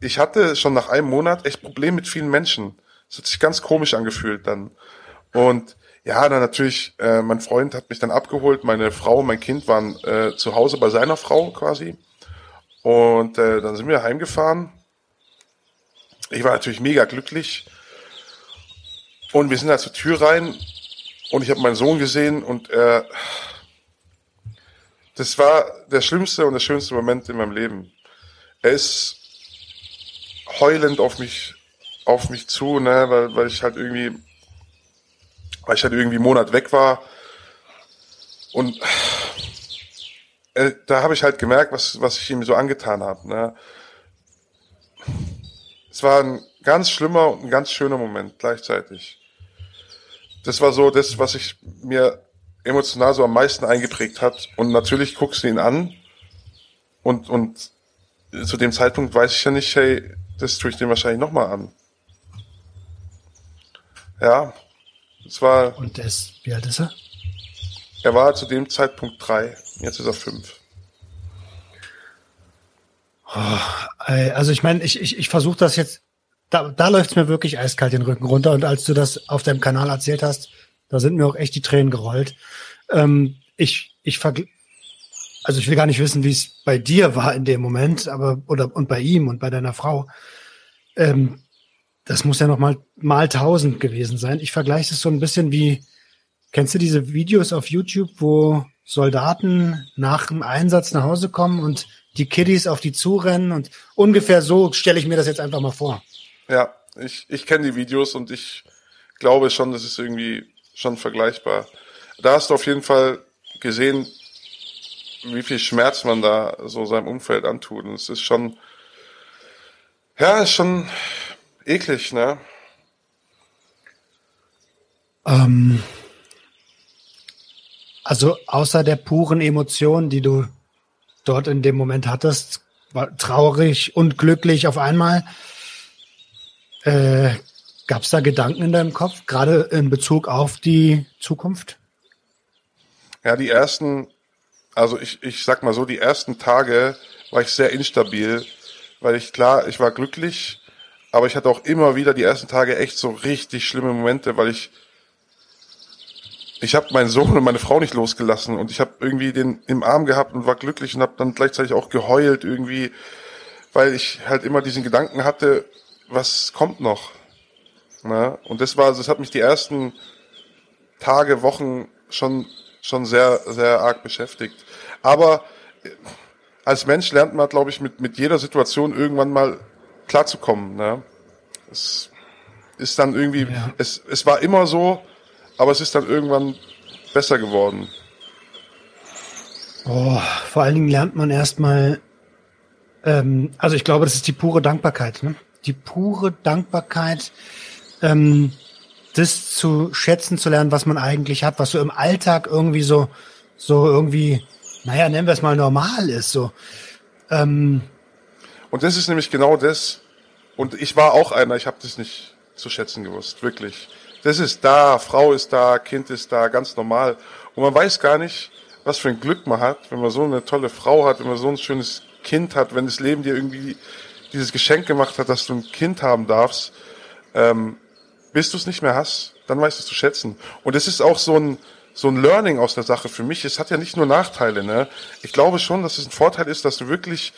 ich 0.00 0.18
hatte 0.18 0.56
schon 0.56 0.74
nach 0.74 0.88
einem 0.88 1.08
Monat 1.08 1.46
echt 1.46 1.62
Probleme 1.62 1.96
mit 1.96 2.08
vielen 2.08 2.30
Menschen. 2.30 2.78
Es 3.08 3.18
hat 3.18 3.26
sich 3.26 3.38
ganz 3.38 3.60
komisch 3.60 3.94
angefühlt 3.94 4.46
dann. 4.46 4.70
Und 5.32 5.76
ja, 6.04 6.28
dann 6.28 6.40
natürlich, 6.40 6.94
äh, 6.98 7.20
mein 7.22 7.40
Freund 7.40 7.74
hat 7.74 7.90
mich 7.90 7.98
dann 7.98 8.10
abgeholt, 8.10 8.64
meine 8.64 8.90
Frau 8.90 9.18
und 9.18 9.26
mein 9.26 9.40
Kind 9.40 9.68
waren 9.68 9.96
äh, 10.04 10.34
zu 10.36 10.54
Hause 10.54 10.78
bei 10.78 10.88
seiner 10.88 11.16
Frau 11.16 11.50
quasi. 11.50 11.96
Und 12.82 13.36
äh, 13.36 13.60
dann 13.60 13.76
sind 13.76 13.88
wir 13.88 14.02
heimgefahren. 14.02 14.72
Ich 16.30 16.42
war 16.44 16.52
natürlich 16.52 16.80
mega 16.80 17.04
glücklich. 17.04 17.66
Und 19.32 19.50
wir 19.50 19.58
sind 19.58 19.68
da 19.68 19.78
zur 19.78 19.92
Tür 19.92 20.20
rein 20.20 20.56
und 21.30 21.42
ich 21.42 21.50
habe 21.50 21.60
meinen 21.60 21.76
Sohn 21.76 21.98
gesehen 21.98 22.42
und 22.42 22.70
äh, 22.70 23.02
das 25.14 25.38
war 25.38 25.70
der 25.88 26.00
schlimmste 26.00 26.46
und 26.46 26.54
der 26.54 26.60
schönste 26.60 26.94
Moment 26.94 27.28
in 27.28 27.36
meinem 27.36 27.52
Leben. 27.52 27.92
Er 28.62 28.72
ist 28.72 29.19
heulend 30.58 31.00
auf 31.00 31.18
mich 31.18 31.54
auf 32.06 32.30
mich 32.30 32.48
zu, 32.48 32.80
ne, 32.80 33.06
weil, 33.08 33.34
weil 33.36 33.46
ich 33.46 33.62
halt 33.62 33.76
irgendwie 33.76 34.18
weil 35.66 35.76
ich 35.76 35.82
halt 35.84 35.92
irgendwie 35.92 36.16
einen 36.16 36.24
Monat 36.24 36.52
weg 36.52 36.72
war 36.72 37.02
und 38.52 38.80
äh, 40.54 40.72
da 40.86 41.02
habe 41.02 41.14
ich 41.14 41.22
halt 41.22 41.38
gemerkt, 41.38 41.72
was 41.72 42.00
was 42.00 42.18
ich 42.18 42.30
ihm 42.30 42.42
so 42.42 42.54
angetan 42.54 43.02
habe, 43.02 43.28
ne. 43.28 43.54
Es 45.90 46.02
war 46.02 46.22
ein 46.22 46.40
ganz 46.62 46.90
schlimmer 46.90 47.32
und 47.32 47.44
ein 47.44 47.50
ganz 47.50 47.70
schöner 47.70 47.98
Moment 47.98 48.38
gleichzeitig 48.38 49.20
das 50.44 50.60
war 50.60 50.72
so 50.72 50.90
das, 50.90 51.18
was 51.18 51.34
ich 51.34 51.56
mir 51.82 52.22
emotional 52.64 53.14
so 53.14 53.24
am 53.24 53.32
meisten 53.32 53.64
eingeprägt 53.64 54.22
hat. 54.22 54.48
Und 54.56 54.70
natürlich 54.70 55.14
guckst 55.14 55.42
du 55.42 55.48
ihn 55.48 55.58
an 55.58 55.94
und, 57.02 57.28
und 57.28 57.70
zu 58.44 58.56
dem 58.56 58.72
Zeitpunkt 58.72 59.14
weiß 59.14 59.32
ich 59.32 59.44
ja 59.44 59.50
nicht, 59.50 59.74
hey, 59.74 60.14
das 60.40 60.58
tue 60.58 60.70
ich 60.70 60.76
dem 60.76 60.88
wahrscheinlich 60.88 61.20
nochmal 61.20 61.46
an. 61.46 61.72
Ja, 64.20 64.52
es 65.26 65.40
war. 65.40 65.76
Und 65.78 65.96
der 65.96 66.06
ist, 66.06 66.34
wie 66.44 66.52
alt 66.52 66.66
ist 66.66 66.80
er? 66.80 66.92
Er 68.02 68.14
war 68.14 68.34
zu 68.34 68.46
dem 68.46 68.68
Zeitpunkt 68.68 69.16
drei, 69.18 69.56
jetzt 69.80 70.00
ist 70.00 70.06
er 70.06 70.14
fünf. 70.14 70.54
Oh, 73.34 73.58
also 73.98 74.50
ich 74.50 74.62
meine, 74.62 74.82
ich, 74.82 75.00
ich, 75.00 75.18
ich 75.18 75.28
versuche 75.28 75.58
das 75.58 75.76
jetzt 75.76 76.02
da, 76.50 76.68
da 76.68 76.88
läuft's 76.88 77.16
mir 77.16 77.28
wirklich 77.28 77.58
eiskalt 77.58 77.92
den 77.92 78.02
Rücken 78.02 78.26
runter. 78.26 78.52
Und 78.52 78.64
als 78.64 78.84
du 78.84 78.92
das 78.92 79.28
auf 79.28 79.42
deinem 79.42 79.60
Kanal 79.60 79.88
erzählt 79.88 80.22
hast, 80.22 80.50
da 80.88 80.98
sind 80.98 81.14
mir 81.14 81.26
auch 81.26 81.36
echt 81.36 81.54
die 81.54 81.62
Tränen 81.62 81.90
gerollt. 81.90 82.34
Ähm, 82.90 83.36
ich, 83.56 83.96
ich 84.02 84.18
vergl 84.18 84.46
also 85.44 85.60
ich 85.60 85.68
will 85.68 85.76
gar 85.76 85.86
nicht 85.86 86.00
wissen, 86.00 86.24
wie 86.24 86.30
es 86.30 86.62
bei 86.64 86.78
dir 86.78 87.16
war 87.16 87.34
in 87.34 87.44
dem 87.44 87.60
Moment, 87.60 88.08
aber 88.08 88.42
oder 88.46 88.74
und 88.74 88.88
bei 88.88 89.00
ihm 89.00 89.28
und 89.28 89.38
bei 89.38 89.50
deiner 89.50 89.72
Frau. 89.72 90.08
Ähm, 90.96 91.42
das 92.04 92.24
muss 92.24 92.40
ja 92.40 92.46
noch 92.46 92.58
mal 92.58 92.78
mal 92.96 93.28
tausend 93.28 93.80
gewesen 93.80 94.18
sein. 94.18 94.40
Ich 94.40 94.52
vergleiche 94.52 94.94
es 94.94 95.00
so 95.00 95.08
ein 95.08 95.20
bisschen 95.20 95.52
wie, 95.52 95.84
kennst 96.52 96.74
du 96.74 96.78
diese 96.78 97.12
Videos 97.12 97.52
auf 97.52 97.70
YouTube, 97.70 98.10
wo 98.16 98.66
Soldaten 98.84 99.88
nach 99.96 100.26
dem 100.26 100.42
Einsatz 100.42 100.92
nach 100.92 101.04
Hause 101.04 101.28
kommen 101.28 101.62
und 101.62 101.86
die 102.16 102.28
Kiddies 102.28 102.66
auf 102.66 102.80
die 102.80 102.92
zurennen 102.92 103.52
und 103.52 103.70
ungefähr 103.94 104.42
so 104.42 104.72
stelle 104.72 104.98
ich 104.98 105.06
mir 105.06 105.16
das 105.16 105.28
jetzt 105.28 105.40
einfach 105.40 105.60
mal 105.60 105.70
vor. 105.70 106.02
Ja, 106.48 106.74
ich, 106.96 107.26
ich 107.28 107.46
kenne 107.46 107.70
die 107.70 107.76
Videos 107.76 108.14
und 108.16 108.32
ich 108.32 108.64
glaube 109.20 109.50
schon, 109.50 109.70
das 109.70 109.84
ist 109.84 109.98
irgendwie 109.98 110.52
schon 110.74 110.96
vergleichbar. 110.96 111.68
Da 112.18 112.32
hast 112.32 112.50
du 112.50 112.54
auf 112.54 112.66
jeden 112.66 112.82
Fall 112.82 113.20
gesehen, 113.60 114.08
wie 115.22 115.42
viel 115.42 115.58
Schmerz 115.58 116.04
man 116.04 116.22
da 116.22 116.56
so 116.64 116.84
seinem 116.84 117.08
Umfeld 117.08 117.44
antut. 117.44 117.84
Und 117.84 117.94
es 117.94 118.08
ist 118.08 118.20
schon, 118.20 118.56
ja, 120.18 120.42
ist 120.42 120.52
schon 120.52 120.88
eklig, 121.64 122.12
ne? 122.12 122.38
Ähm, 125.26 125.82
also 128.04 128.36
außer 128.46 128.82
der 128.82 128.96
puren 128.96 129.40
Emotion, 129.40 130.10
die 130.10 130.20
du 130.20 130.46
dort 131.24 131.46
in 131.48 131.62
dem 131.62 131.76
Moment 131.76 132.06
hattest, 132.06 132.62
war 132.92 133.16
traurig 133.16 133.96
und 133.96 134.18
glücklich 134.18 134.66
auf 134.66 134.78
einmal, 134.78 135.24
äh, 136.84 137.34
Gab 137.90 138.02
es 138.02 138.10
da 138.10 138.20
Gedanken 138.20 138.62
in 138.62 138.70
deinem 138.70 138.92
Kopf, 138.92 139.26
gerade 139.26 139.62
in 139.72 139.90
Bezug 139.90 140.28
auf 140.28 140.58
die 140.58 141.06
Zukunft? 141.18 141.76
Ja, 143.24 143.34
die 143.34 143.48
ersten, 143.50 144.06
also 144.74 144.98
ich, 144.98 145.22
ich 145.22 145.44
sag 145.44 145.62
mal 145.62 145.74
so, 145.74 145.84
die 145.84 145.98
ersten 145.98 146.38
Tage 146.38 146.96
war 147.30 147.42
ich 147.42 147.48
sehr 147.48 147.70
instabil, 147.70 148.44
weil 149.00 149.16
ich 149.16 149.32
klar, 149.32 149.68
ich 149.68 149.80
war 149.80 149.90
glücklich, 149.90 150.60
aber 151.12 151.26
ich 151.26 151.36
hatte 151.36 151.48
auch 151.48 151.64
immer 151.64 151.96
wieder 151.96 152.14
die 152.14 152.22
ersten 152.22 152.48
Tage 152.48 152.76
echt 152.76 152.98
so 152.98 153.10
richtig 153.10 153.66
schlimme 153.66 153.92
Momente, 153.92 154.36
weil 154.36 154.48
ich 154.48 154.70
ich 156.62 156.74
habe 156.74 156.88
meinen 156.92 157.08
Sohn 157.08 157.36
und 157.36 157.42
meine 157.42 157.58
Frau 157.58 157.80
nicht 157.80 157.94
losgelassen 157.94 158.58
und 158.58 158.70
ich 158.70 158.80
habe 158.80 158.92
irgendwie 159.00 159.32
den 159.32 159.62
im 159.66 159.82
Arm 159.82 160.04
gehabt 160.04 160.34
und 160.34 160.44
war 160.46 160.56
glücklich 160.56 160.94
und 160.94 161.00
habe 161.00 161.14
dann 161.16 161.34
gleichzeitig 161.34 161.72
auch 161.72 161.88
geheult 161.88 162.44
irgendwie, 162.44 162.92
weil 163.72 163.94
ich 163.94 164.20
halt 164.26 164.44
immer 164.44 164.60
diesen 164.60 164.82
Gedanken 164.82 165.24
hatte, 165.24 165.64
was 166.08 166.52
kommt 166.52 166.80
noch? 166.80 167.12
Na? 168.02 168.38
Und 168.44 168.60
das 168.60 168.76
war, 168.76 168.92
das 168.92 169.08
hat 169.08 169.20
mich 169.20 169.30
die 169.30 169.40
ersten 169.40 169.94
Tage, 170.98 171.40
Wochen 171.40 171.88
schon, 172.10 172.46
schon 172.80 173.06
sehr, 173.06 173.40
sehr 173.46 173.80
arg 173.80 174.02
beschäftigt. 174.02 174.64
Aber 175.02 175.44
äh, 175.82 175.90
als 176.64 176.86
Mensch 176.86 177.12
lernt 177.12 177.34
man, 177.34 177.48
glaube 177.48 177.70
ich, 177.70 177.80
mit, 177.80 178.00
mit 178.00 178.18
jeder 178.18 178.38
Situation 178.38 178.96
irgendwann 178.96 179.30
mal 179.30 179.58
klarzukommen. 180.06 180.76
Ne? 180.76 181.02
Es 181.70 182.10
ist 182.78 182.98
dann 182.98 183.14
irgendwie, 183.14 183.42
ja. 183.42 183.72
es, 183.78 184.02
es 184.10 184.26
war 184.26 184.40
immer 184.40 184.66
so, 184.66 185.02
aber 185.58 185.72
es 185.72 185.80
ist 185.80 185.94
dann 185.94 186.08
irgendwann 186.08 186.54
besser 187.12 187.38
geworden. 187.38 187.88
Oh, 189.86 190.20
vor 190.50 190.62
allen 190.62 190.74
Dingen 190.74 190.88
lernt 190.88 191.16
man 191.16 191.30
erstmal, 191.30 192.00
ähm, 193.04 193.52
also 193.58 193.76
ich 193.76 193.84
glaube, 193.84 194.04
das 194.04 194.14
ist 194.14 194.26
die 194.26 194.32
pure 194.32 194.60
Dankbarkeit. 194.62 195.22
Ne? 195.22 195.34
die 195.66 195.72
pure 195.72 196.32
Dankbarkeit, 196.42 197.32
ähm, 198.02 198.52
das 199.14 199.54
zu 199.54 199.92
schätzen 199.92 200.38
zu 200.38 200.48
lernen, 200.50 200.72
was 200.72 200.86
man 200.86 200.98
eigentlich 200.98 201.44
hat, 201.44 201.58
was 201.58 201.72
so 201.72 201.80
im 201.80 201.90
Alltag 201.90 202.46
irgendwie 202.46 202.82
so, 202.82 203.08
so 203.56 203.86
irgendwie, 203.86 204.46
naja, 204.84 205.08
nennen 205.08 205.26
wir 205.26 205.34
es 205.34 205.42
mal 205.42 205.56
normal 205.56 206.08
ist, 206.08 206.32
so. 206.32 206.52
Ähm, 207.30 207.82
und 208.70 208.82
das 208.82 208.96
ist 208.96 209.08
nämlich 209.08 209.30
genau 209.30 209.56
das. 209.56 210.00
Und 210.56 210.74
ich 210.74 210.96
war 210.96 211.14
auch 211.14 211.32
einer, 211.32 211.56
ich 211.56 211.66
habe 211.66 211.78
das 211.82 211.98
nicht 211.98 212.34
zu 212.54 212.68
schätzen 212.70 213.04
gewusst, 213.04 213.42
wirklich. 213.42 213.88
Das 214.22 214.38
ist 214.38 214.64
da, 214.64 214.98
Frau 214.98 215.32
ist 215.32 215.52
da, 215.52 215.78
Kind 215.78 216.10
ist 216.10 216.30
da, 216.30 216.48
ganz 216.48 216.76
normal. 216.76 217.16
Und 217.54 217.62
man 217.62 217.74
weiß 217.74 217.98
gar 218.00 218.18
nicht, 218.18 218.50
was 218.84 218.98
für 218.98 219.08
ein 219.08 219.20
Glück 219.20 219.46
man 219.46 219.60
hat, 219.60 219.90
wenn 219.90 220.00
man 220.00 220.10
so 220.10 220.24
eine 220.24 220.44
tolle 220.44 220.68
Frau 220.68 221.06
hat, 221.06 221.20
wenn 221.20 221.28
man 221.28 221.36
so 221.36 221.48
ein 221.48 221.56
schönes 221.56 222.02
Kind 222.22 222.54
hat, 222.54 222.74
wenn 222.74 222.86
das 222.86 223.00
Leben 223.00 223.22
dir 223.22 223.34
irgendwie 223.34 223.76
dieses 224.32 224.52
Geschenk 224.52 224.86
gemacht 224.86 225.18
hat, 225.18 225.28
dass 225.28 225.46
du 225.46 225.54
ein 225.54 225.62
Kind 225.62 226.02
haben 226.02 226.26
darfst, 226.26 226.72
ähm, 227.34 227.76
bis 228.32 228.50
du 228.50 228.56
es 228.56 228.66
nicht 228.66 228.82
mehr 228.82 228.94
hast, 228.94 229.34
dann 229.46 229.60
weißt 229.60 229.78
du 229.78 229.82
es 229.82 229.86
zu 229.86 229.94
schätzen. 229.94 230.36
Und 230.62 230.76
es 230.76 230.86
ist 230.86 231.00
auch 231.00 231.18
so 231.18 231.36
ein, 231.36 231.58
so 231.94 232.08
ein 232.08 232.22
Learning 232.22 232.58
aus 232.58 232.74
der 232.74 232.84
Sache 232.84 233.08
für 233.08 233.22
mich. 233.22 233.44
Es 233.44 233.58
hat 233.58 233.70
ja 233.70 233.76
nicht 233.76 233.96
nur 233.96 234.06
Nachteile. 234.06 234.62
Ne? 234.62 234.88
Ich 235.22 235.32
glaube 235.32 235.58
schon, 235.58 235.82
dass 235.82 235.98
es 235.98 236.06
ein 236.06 236.12
Vorteil 236.12 236.46
ist, 236.48 236.64
dass 236.64 236.76
du 236.76 236.88
wirklich 236.88 237.32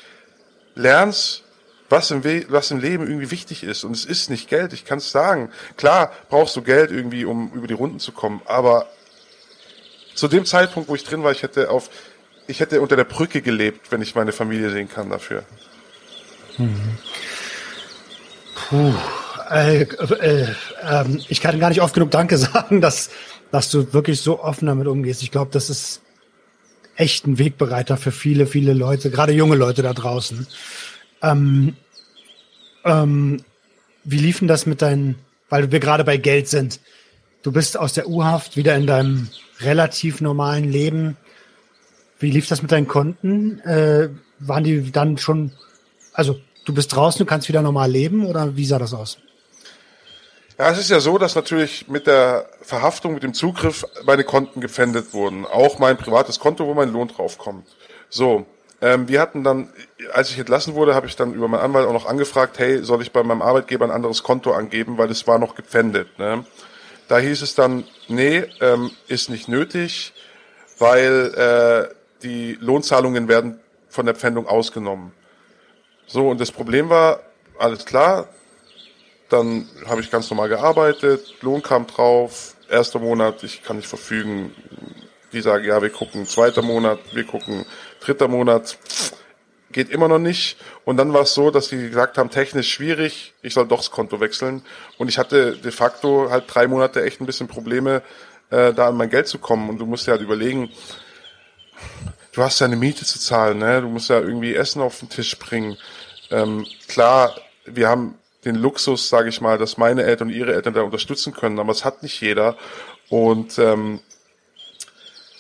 lernst, 0.74 1.43
was 1.88 2.11
im, 2.11 2.24
was 2.49 2.70
im 2.70 2.80
Leben 2.80 3.07
irgendwie 3.07 3.30
wichtig 3.30 3.64
ist. 3.64 3.84
Und 3.84 3.93
es 3.93 4.05
ist 4.05 4.30
nicht 4.30 4.49
Geld, 4.49 4.72
ich 4.72 4.84
kann 4.84 4.99
es 4.99 5.11
sagen. 5.11 5.51
Klar 5.76 6.12
brauchst 6.30 6.57
du 6.57 6.62
Geld 6.62 6.90
irgendwie, 6.90 7.24
um 7.24 7.53
über 7.53 7.66
die 7.66 7.74
Runden 7.74 7.99
zu 7.99 8.12
kommen. 8.12 8.40
Aber 8.47 8.88
zu 10.14 10.28
dem 10.28 10.45
Zeitpunkt, 10.45 10.88
wo 10.88 10.95
ich 10.95 11.05
drin 11.05 11.22
war, 11.22 11.32
ich 11.32 11.43
hätte 11.43 11.70
auf, 11.70 11.90
ich 12.47 12.61
hätte 12.61 12.80
unter 12.80 12.97
der 12.97 13.05
Brücke 13.05 13.43
gelebt, 13.43 13.90
wenn 13.90 14.03
ich 14.03 14.14
meine 14.14 14.32
Familie 14.32 14.70
sehen 14.70 14.88
kann 14.88 15.11
dafür. 15.11 15.45
Mhm. 16.59 16.99
Puh. 18.55 18.95
Äh, 19.53 19.82
äh, 19.82 20.46
äh, 20.82 21.05
ich 21.28 21.40
kann 21.40 21.61
gar 21.61 21.68
nicht 21.68 21.82
oft 21.82 21.94
genug 21.94 22.11
Danke 22.11 22.38
sagen, 22.38 22.80
dass, 22.80 23.11
dass 23.50 23.70
du 23.70 23.92
wirklich 23.92 24.20
so 24.20 24.40
offen 24.40 24.66
damit 24.66 24.86
umgehst. 24.86 25.22
Ich 25.22 25.30
glaube, 25.30 25.50
das 25.53 25.70
ist 25.70 26.00
echt 26.96 27.26
ein 27.26 27.38
Wegbereiter 27.38 27.96
für 27.96 28.12
viele, 28.12 28.46
viele 28.46 28.72
Leute, 28.72 29.11
gerade 29.11 29.32
junge 29.32 29.57
Leute 29.57 29.82
da 29.82 29.92
draußen. 29.92 30.46
Ähm, 31.22 31.76
ähm, 32.84 33.42
wie 34.05 34.18
liefen 34.18 34.48
das 34.48 34.66
mit 34.66 34.82
deinen, 34.82 35.16
weil 35.48 35.70
wir 35.70 35.80
gerade 35.80 36.05
bei 36.05 36.16
Geld 36.16 36.48
sind? 36.48 36.80
Du 37.42 37.53
bist 37.53 37.78
aus 37.78 37.92
der 37.92 38.09
U-Haft 38.09 38.57
wieder 38.57 38.74
in 38.76 38.86
deinem 38.86 39.28
relativ 39.61 40.20
normalen 40.20 40.70
Leben. 40.70 41.16
Wie 42.18 42.30
lief 42.30 42.48
das 42.48 42.62
mit 42.62 42.72
deinen 42.72 42.88
Konten? 42.88 43.59
Äh, 43.61 44.11
waren 44.38 44.64
die 44.64 44.90
dann 44.92 45.18
schon 45.18 45.53
also 46.12 46.38
du 46.64 46.74
bist 46.74 46.94
draußen, 46.94 47.18
du 47.18 47.24
kannst 47.24 47.48
wieder 47.48 47.62
normal 47.62 47.90
leben 47.90 48.26
oder 48.26 48.57
wie 48.57 48.66
sah 48.66 48.78
das 48.78 48.94
aus? 48.94 49.18
Ja, 50.62 50.70
es 50.70 50.78
ist 50.78 50.90
ja 50.90 51.00
so, 51.00 51.18
dass 51.18 51.34
natürlich 51.34 51.88
mit 51.88 52.06
der 52.06 52.46
Verhaftung, 52.60 53.14
mit 53.14 53.24
dem 53.24 53.34
Zugriff 53.34 53.84
meine 54.04 54.22
Konten 54.22 54.60
gefändet 54.60 55.12
wurden. 55.12 55.44
Auch 55.44 55.80
mein 55.80 55.96
privates 55.96 56.38
Konto, 56.38 56.68
wo 56.68 56.72
mein 56.72 56.92
Lohn 56.92 57.08
draufkommt. 57.08 57.66
So, 58.08 58.46
Ähm, 58.80 59.08
wir 59.08 59.20
hatten 59.20 59.42
dann, 59.42 59.72
als 60.12 60.30
ich 60.30 60.38
entlassen 60.38 60.76
wurde, 60.76 60.94
habe 60.94 61.08
ich 61.08 61.16
dann 61.16 61.34
über 61.34 61.48
meinen 61.48 61.62
Anwalt 61.62 61.88
auch 61.88 61.92
noch 61.92 62.06
angefragt, 62.06 62.60
hey, 62.60 62.84
soll 62.84 63.02
ich 63.02 63.10
bei 63.10 63.24
meinem 63.24 63.42
Arbeitgeber 63.42 63.84
ein 63.84 63.90
anderes 63.90 64.22
Konto 64.22 64.52
angeben, 64.52 64.98
weil 64.98 65.10
es 65.10 65.26
war 65.26 65.40
noch 65.40 65.56
gepfändet. 65.56 66.16
Ne? 66.20 66.44
Da 67.08 67.18
hieß 67.18 67.42
es 67.42 67.56
dann, 67.56 67.82
nee, 68.06 68.44
ähm, 68.60 68.92
ist 69.08 69.30
nicht 69.30 69.48
nötig, 69.48 70.12
weil 70.78 71.34
äh, 71.90 71.94
die 72.22 72.56
Lohnzahlungen 72.60 73.26
werden 73.26 73.58
von 73.88 74.06
der 74.06 74.14
Pfändung 74.14 74.46
ausgenommen. 74.46 75.10
So, 76.06 76.28
und 76.28 76.40
das 76.40 76.52
Problem 76.52 76.88
war, 76.88 77.18
alles 77.58 77.84
klar, 77.84 78.28
dann 79.33 79.68
habe 79.87 80.01
ich 80.01 80.11
ganz 80.11 80.30
normal 80.30 80.49
gearbeitet, 80.49 81.35
Lohn 81.41 81.62
kam 81.62 81.87
drauf, 81.87 82.55
erster 82.68 82.99
Monat, 82.99 83.43
ich 83.43 83.62
kann 83.62 83.76
nicht 83.76 83.89
verfügen. 83.89 84.55
Die 85.33 85.41
sagen, 85.41 85.64
ja, 85.64 85.80
wir 85.80 85.91
gucken 85.91 86.26
zweiter 86.26 86.62
Monat, 86.62 86.99
wir 87.12 87.24
gucken 87.24 87.64
dritter 88.01 88.28
Monat. 88.28 88.78
Geht 89.70 89.89
immer 89.89 90.09
noch 90.09 90.18
nicht. 90.18 90.59
Und 90.85 90.99
dann 90.99 91.14
war 91.14 91.22
es 91.22 91.33
so, 91.33 91.51
dass 91.51 91.68
sie 91.68 91.89
gesagt 91.89 92.18
haben, 92.18 92.28
technisch 92.28 92.70
schwierig, 92.70 93.33
ich 93.41 93.55
soll 93.55 93.66
doch 93.66 93.78
das 93.78 93.91
Konto 93.91 94.20
wechseln. 94.20 94.62
Und 94.99 95.09
ich 95.09 95.16
hatte 95.16 95.57
de 95.57 95.72
facto 95.72 96.30
halt 96.30 96.45
drei 96.49 96.66
Monate 96.66 97.03
echt 97.03 97.22
ein 97.22 97.26
bisschen 97.26 97.49
Probleme, 97.49 98.03
äh, 98.51 98.74
da 98.74 98.89
an 98.89 98.97
mein 98.99 99.09
Geld 99.09 99.28
zu 99.28 99.39
kommen. 99.39 99.70
Und 99.70 99.78
du 99.78 99.87
musst 99.87 100.07
dir 100.07 100.12
halt 100.12 100.20
überlegen, 100.20 100.70
du 102.33 102.43
hast 102.43 102.61
ja 102.61 102.66
eine 102.66 102.76
Miete 102.76 103.07
zu 103.07 103.18
zahlen, 103.18 103.59
ne? 103.59 103.80
Du 103.80 103.89
musst 103.89 104.11
ja 104.11 104.20
irgendwie 104.20 104.55
Essen 104.55 104.83
auf 104.83 104.99
den 104.99 105.09
Tisch 105.09 105.39
bringen. 105.39 105.78
Ähm, 106.30 106.66
klar, 106.89 107.35
wir 107.64 107.89
haben 107.89 108.18
den 108.45 108.57
Luxus, 108.57 109.09
sage 109.09 109.28
ich 109.28 109.40
mal, 109.40 109.59
dass 109.59 109.78
meine 109.78 110.03
Eltern 110.03 110.28
und 110.28 110.34
ihre 110.34 110.55
Eltern 110.55 110.74
da 110.74 110.82
unterstützen 110.82 111.32
können, 111.32 111.59
aber 111.59 111.72
es 111.72 111.84
hat 111.84 112.03
nicht 112.03 112.20
jeder. 112.20 112.57
Und 113.09 113.59
ähm, 113.59 114.01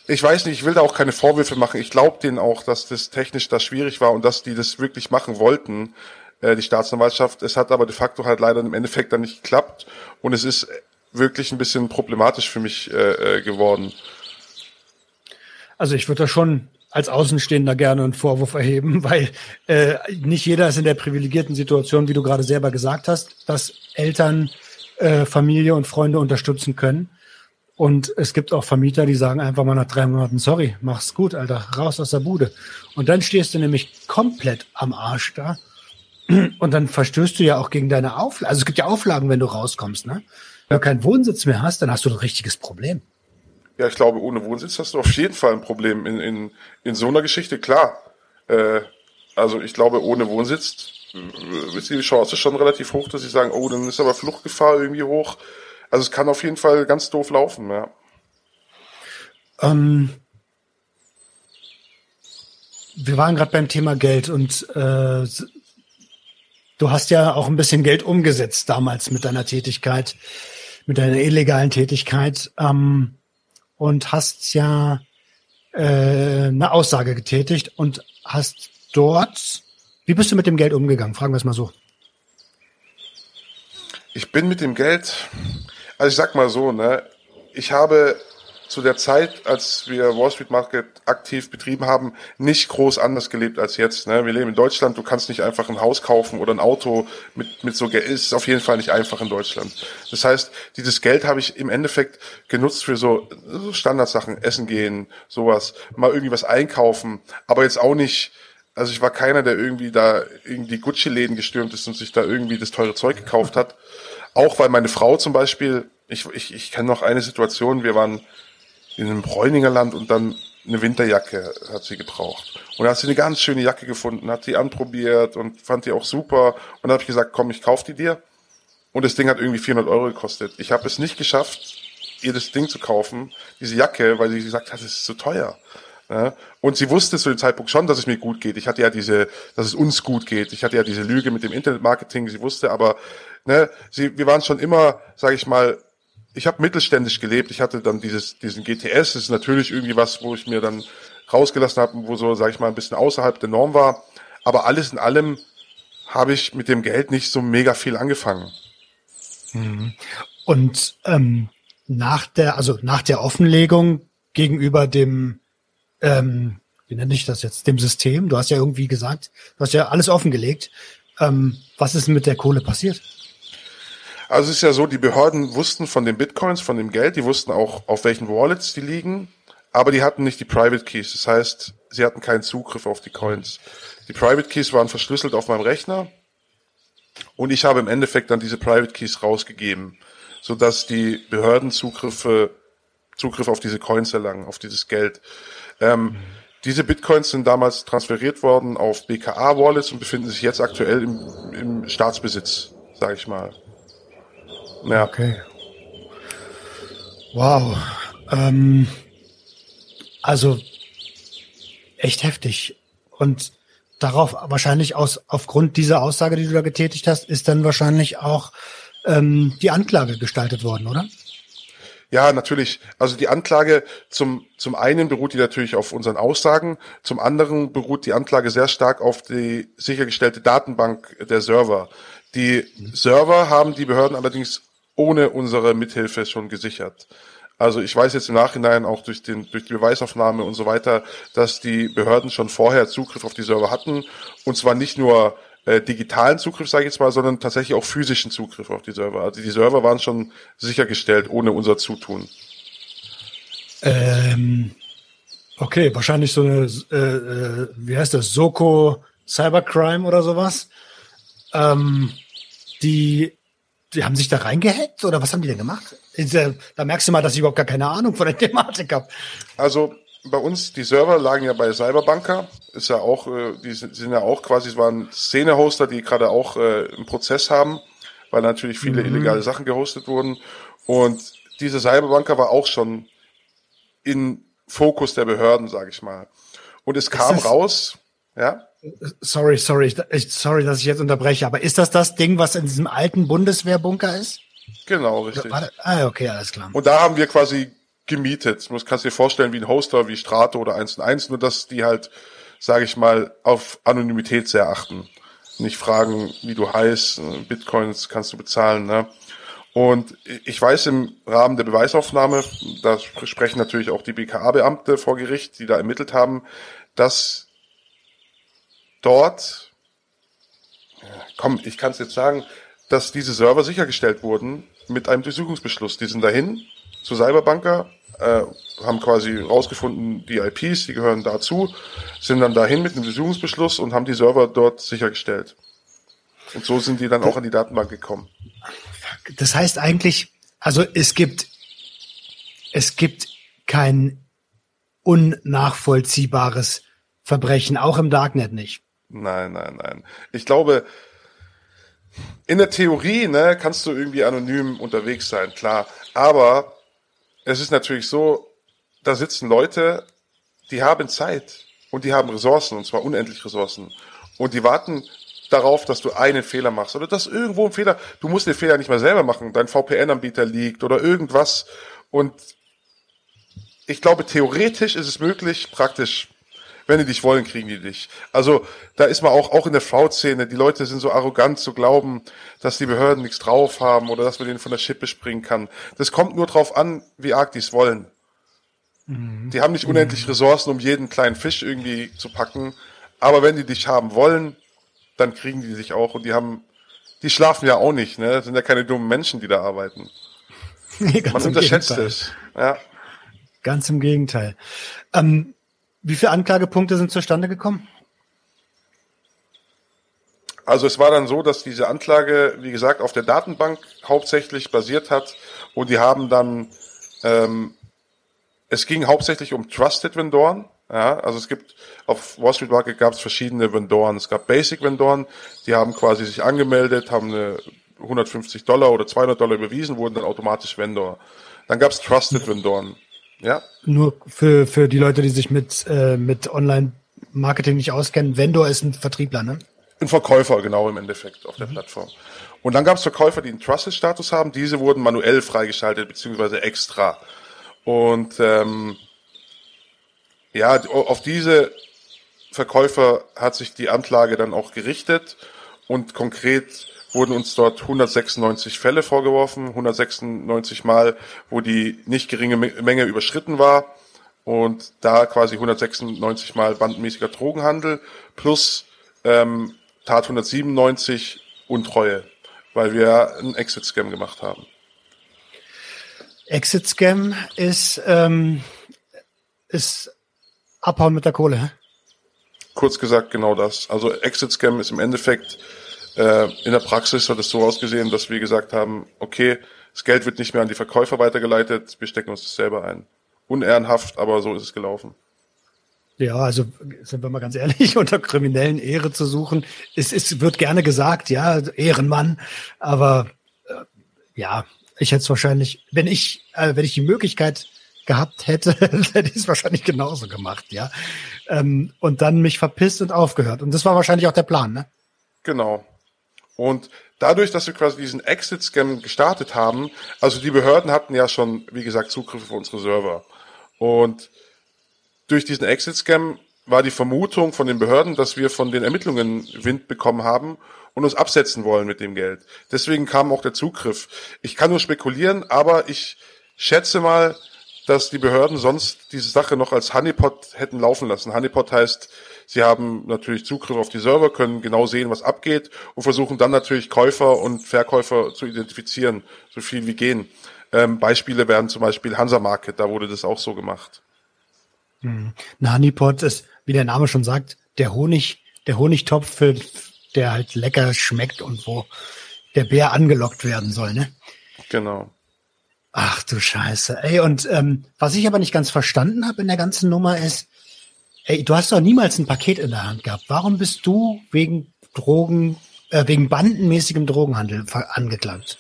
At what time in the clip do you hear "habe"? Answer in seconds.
87.72-88.20, 101.24-101.38, 126.92-127.02, 130.70-130.86, 146.46-146.62, 151.82-151.92, 156.06-156.32, 187.66-187.80, 268.92-269.08, 569.26-569.40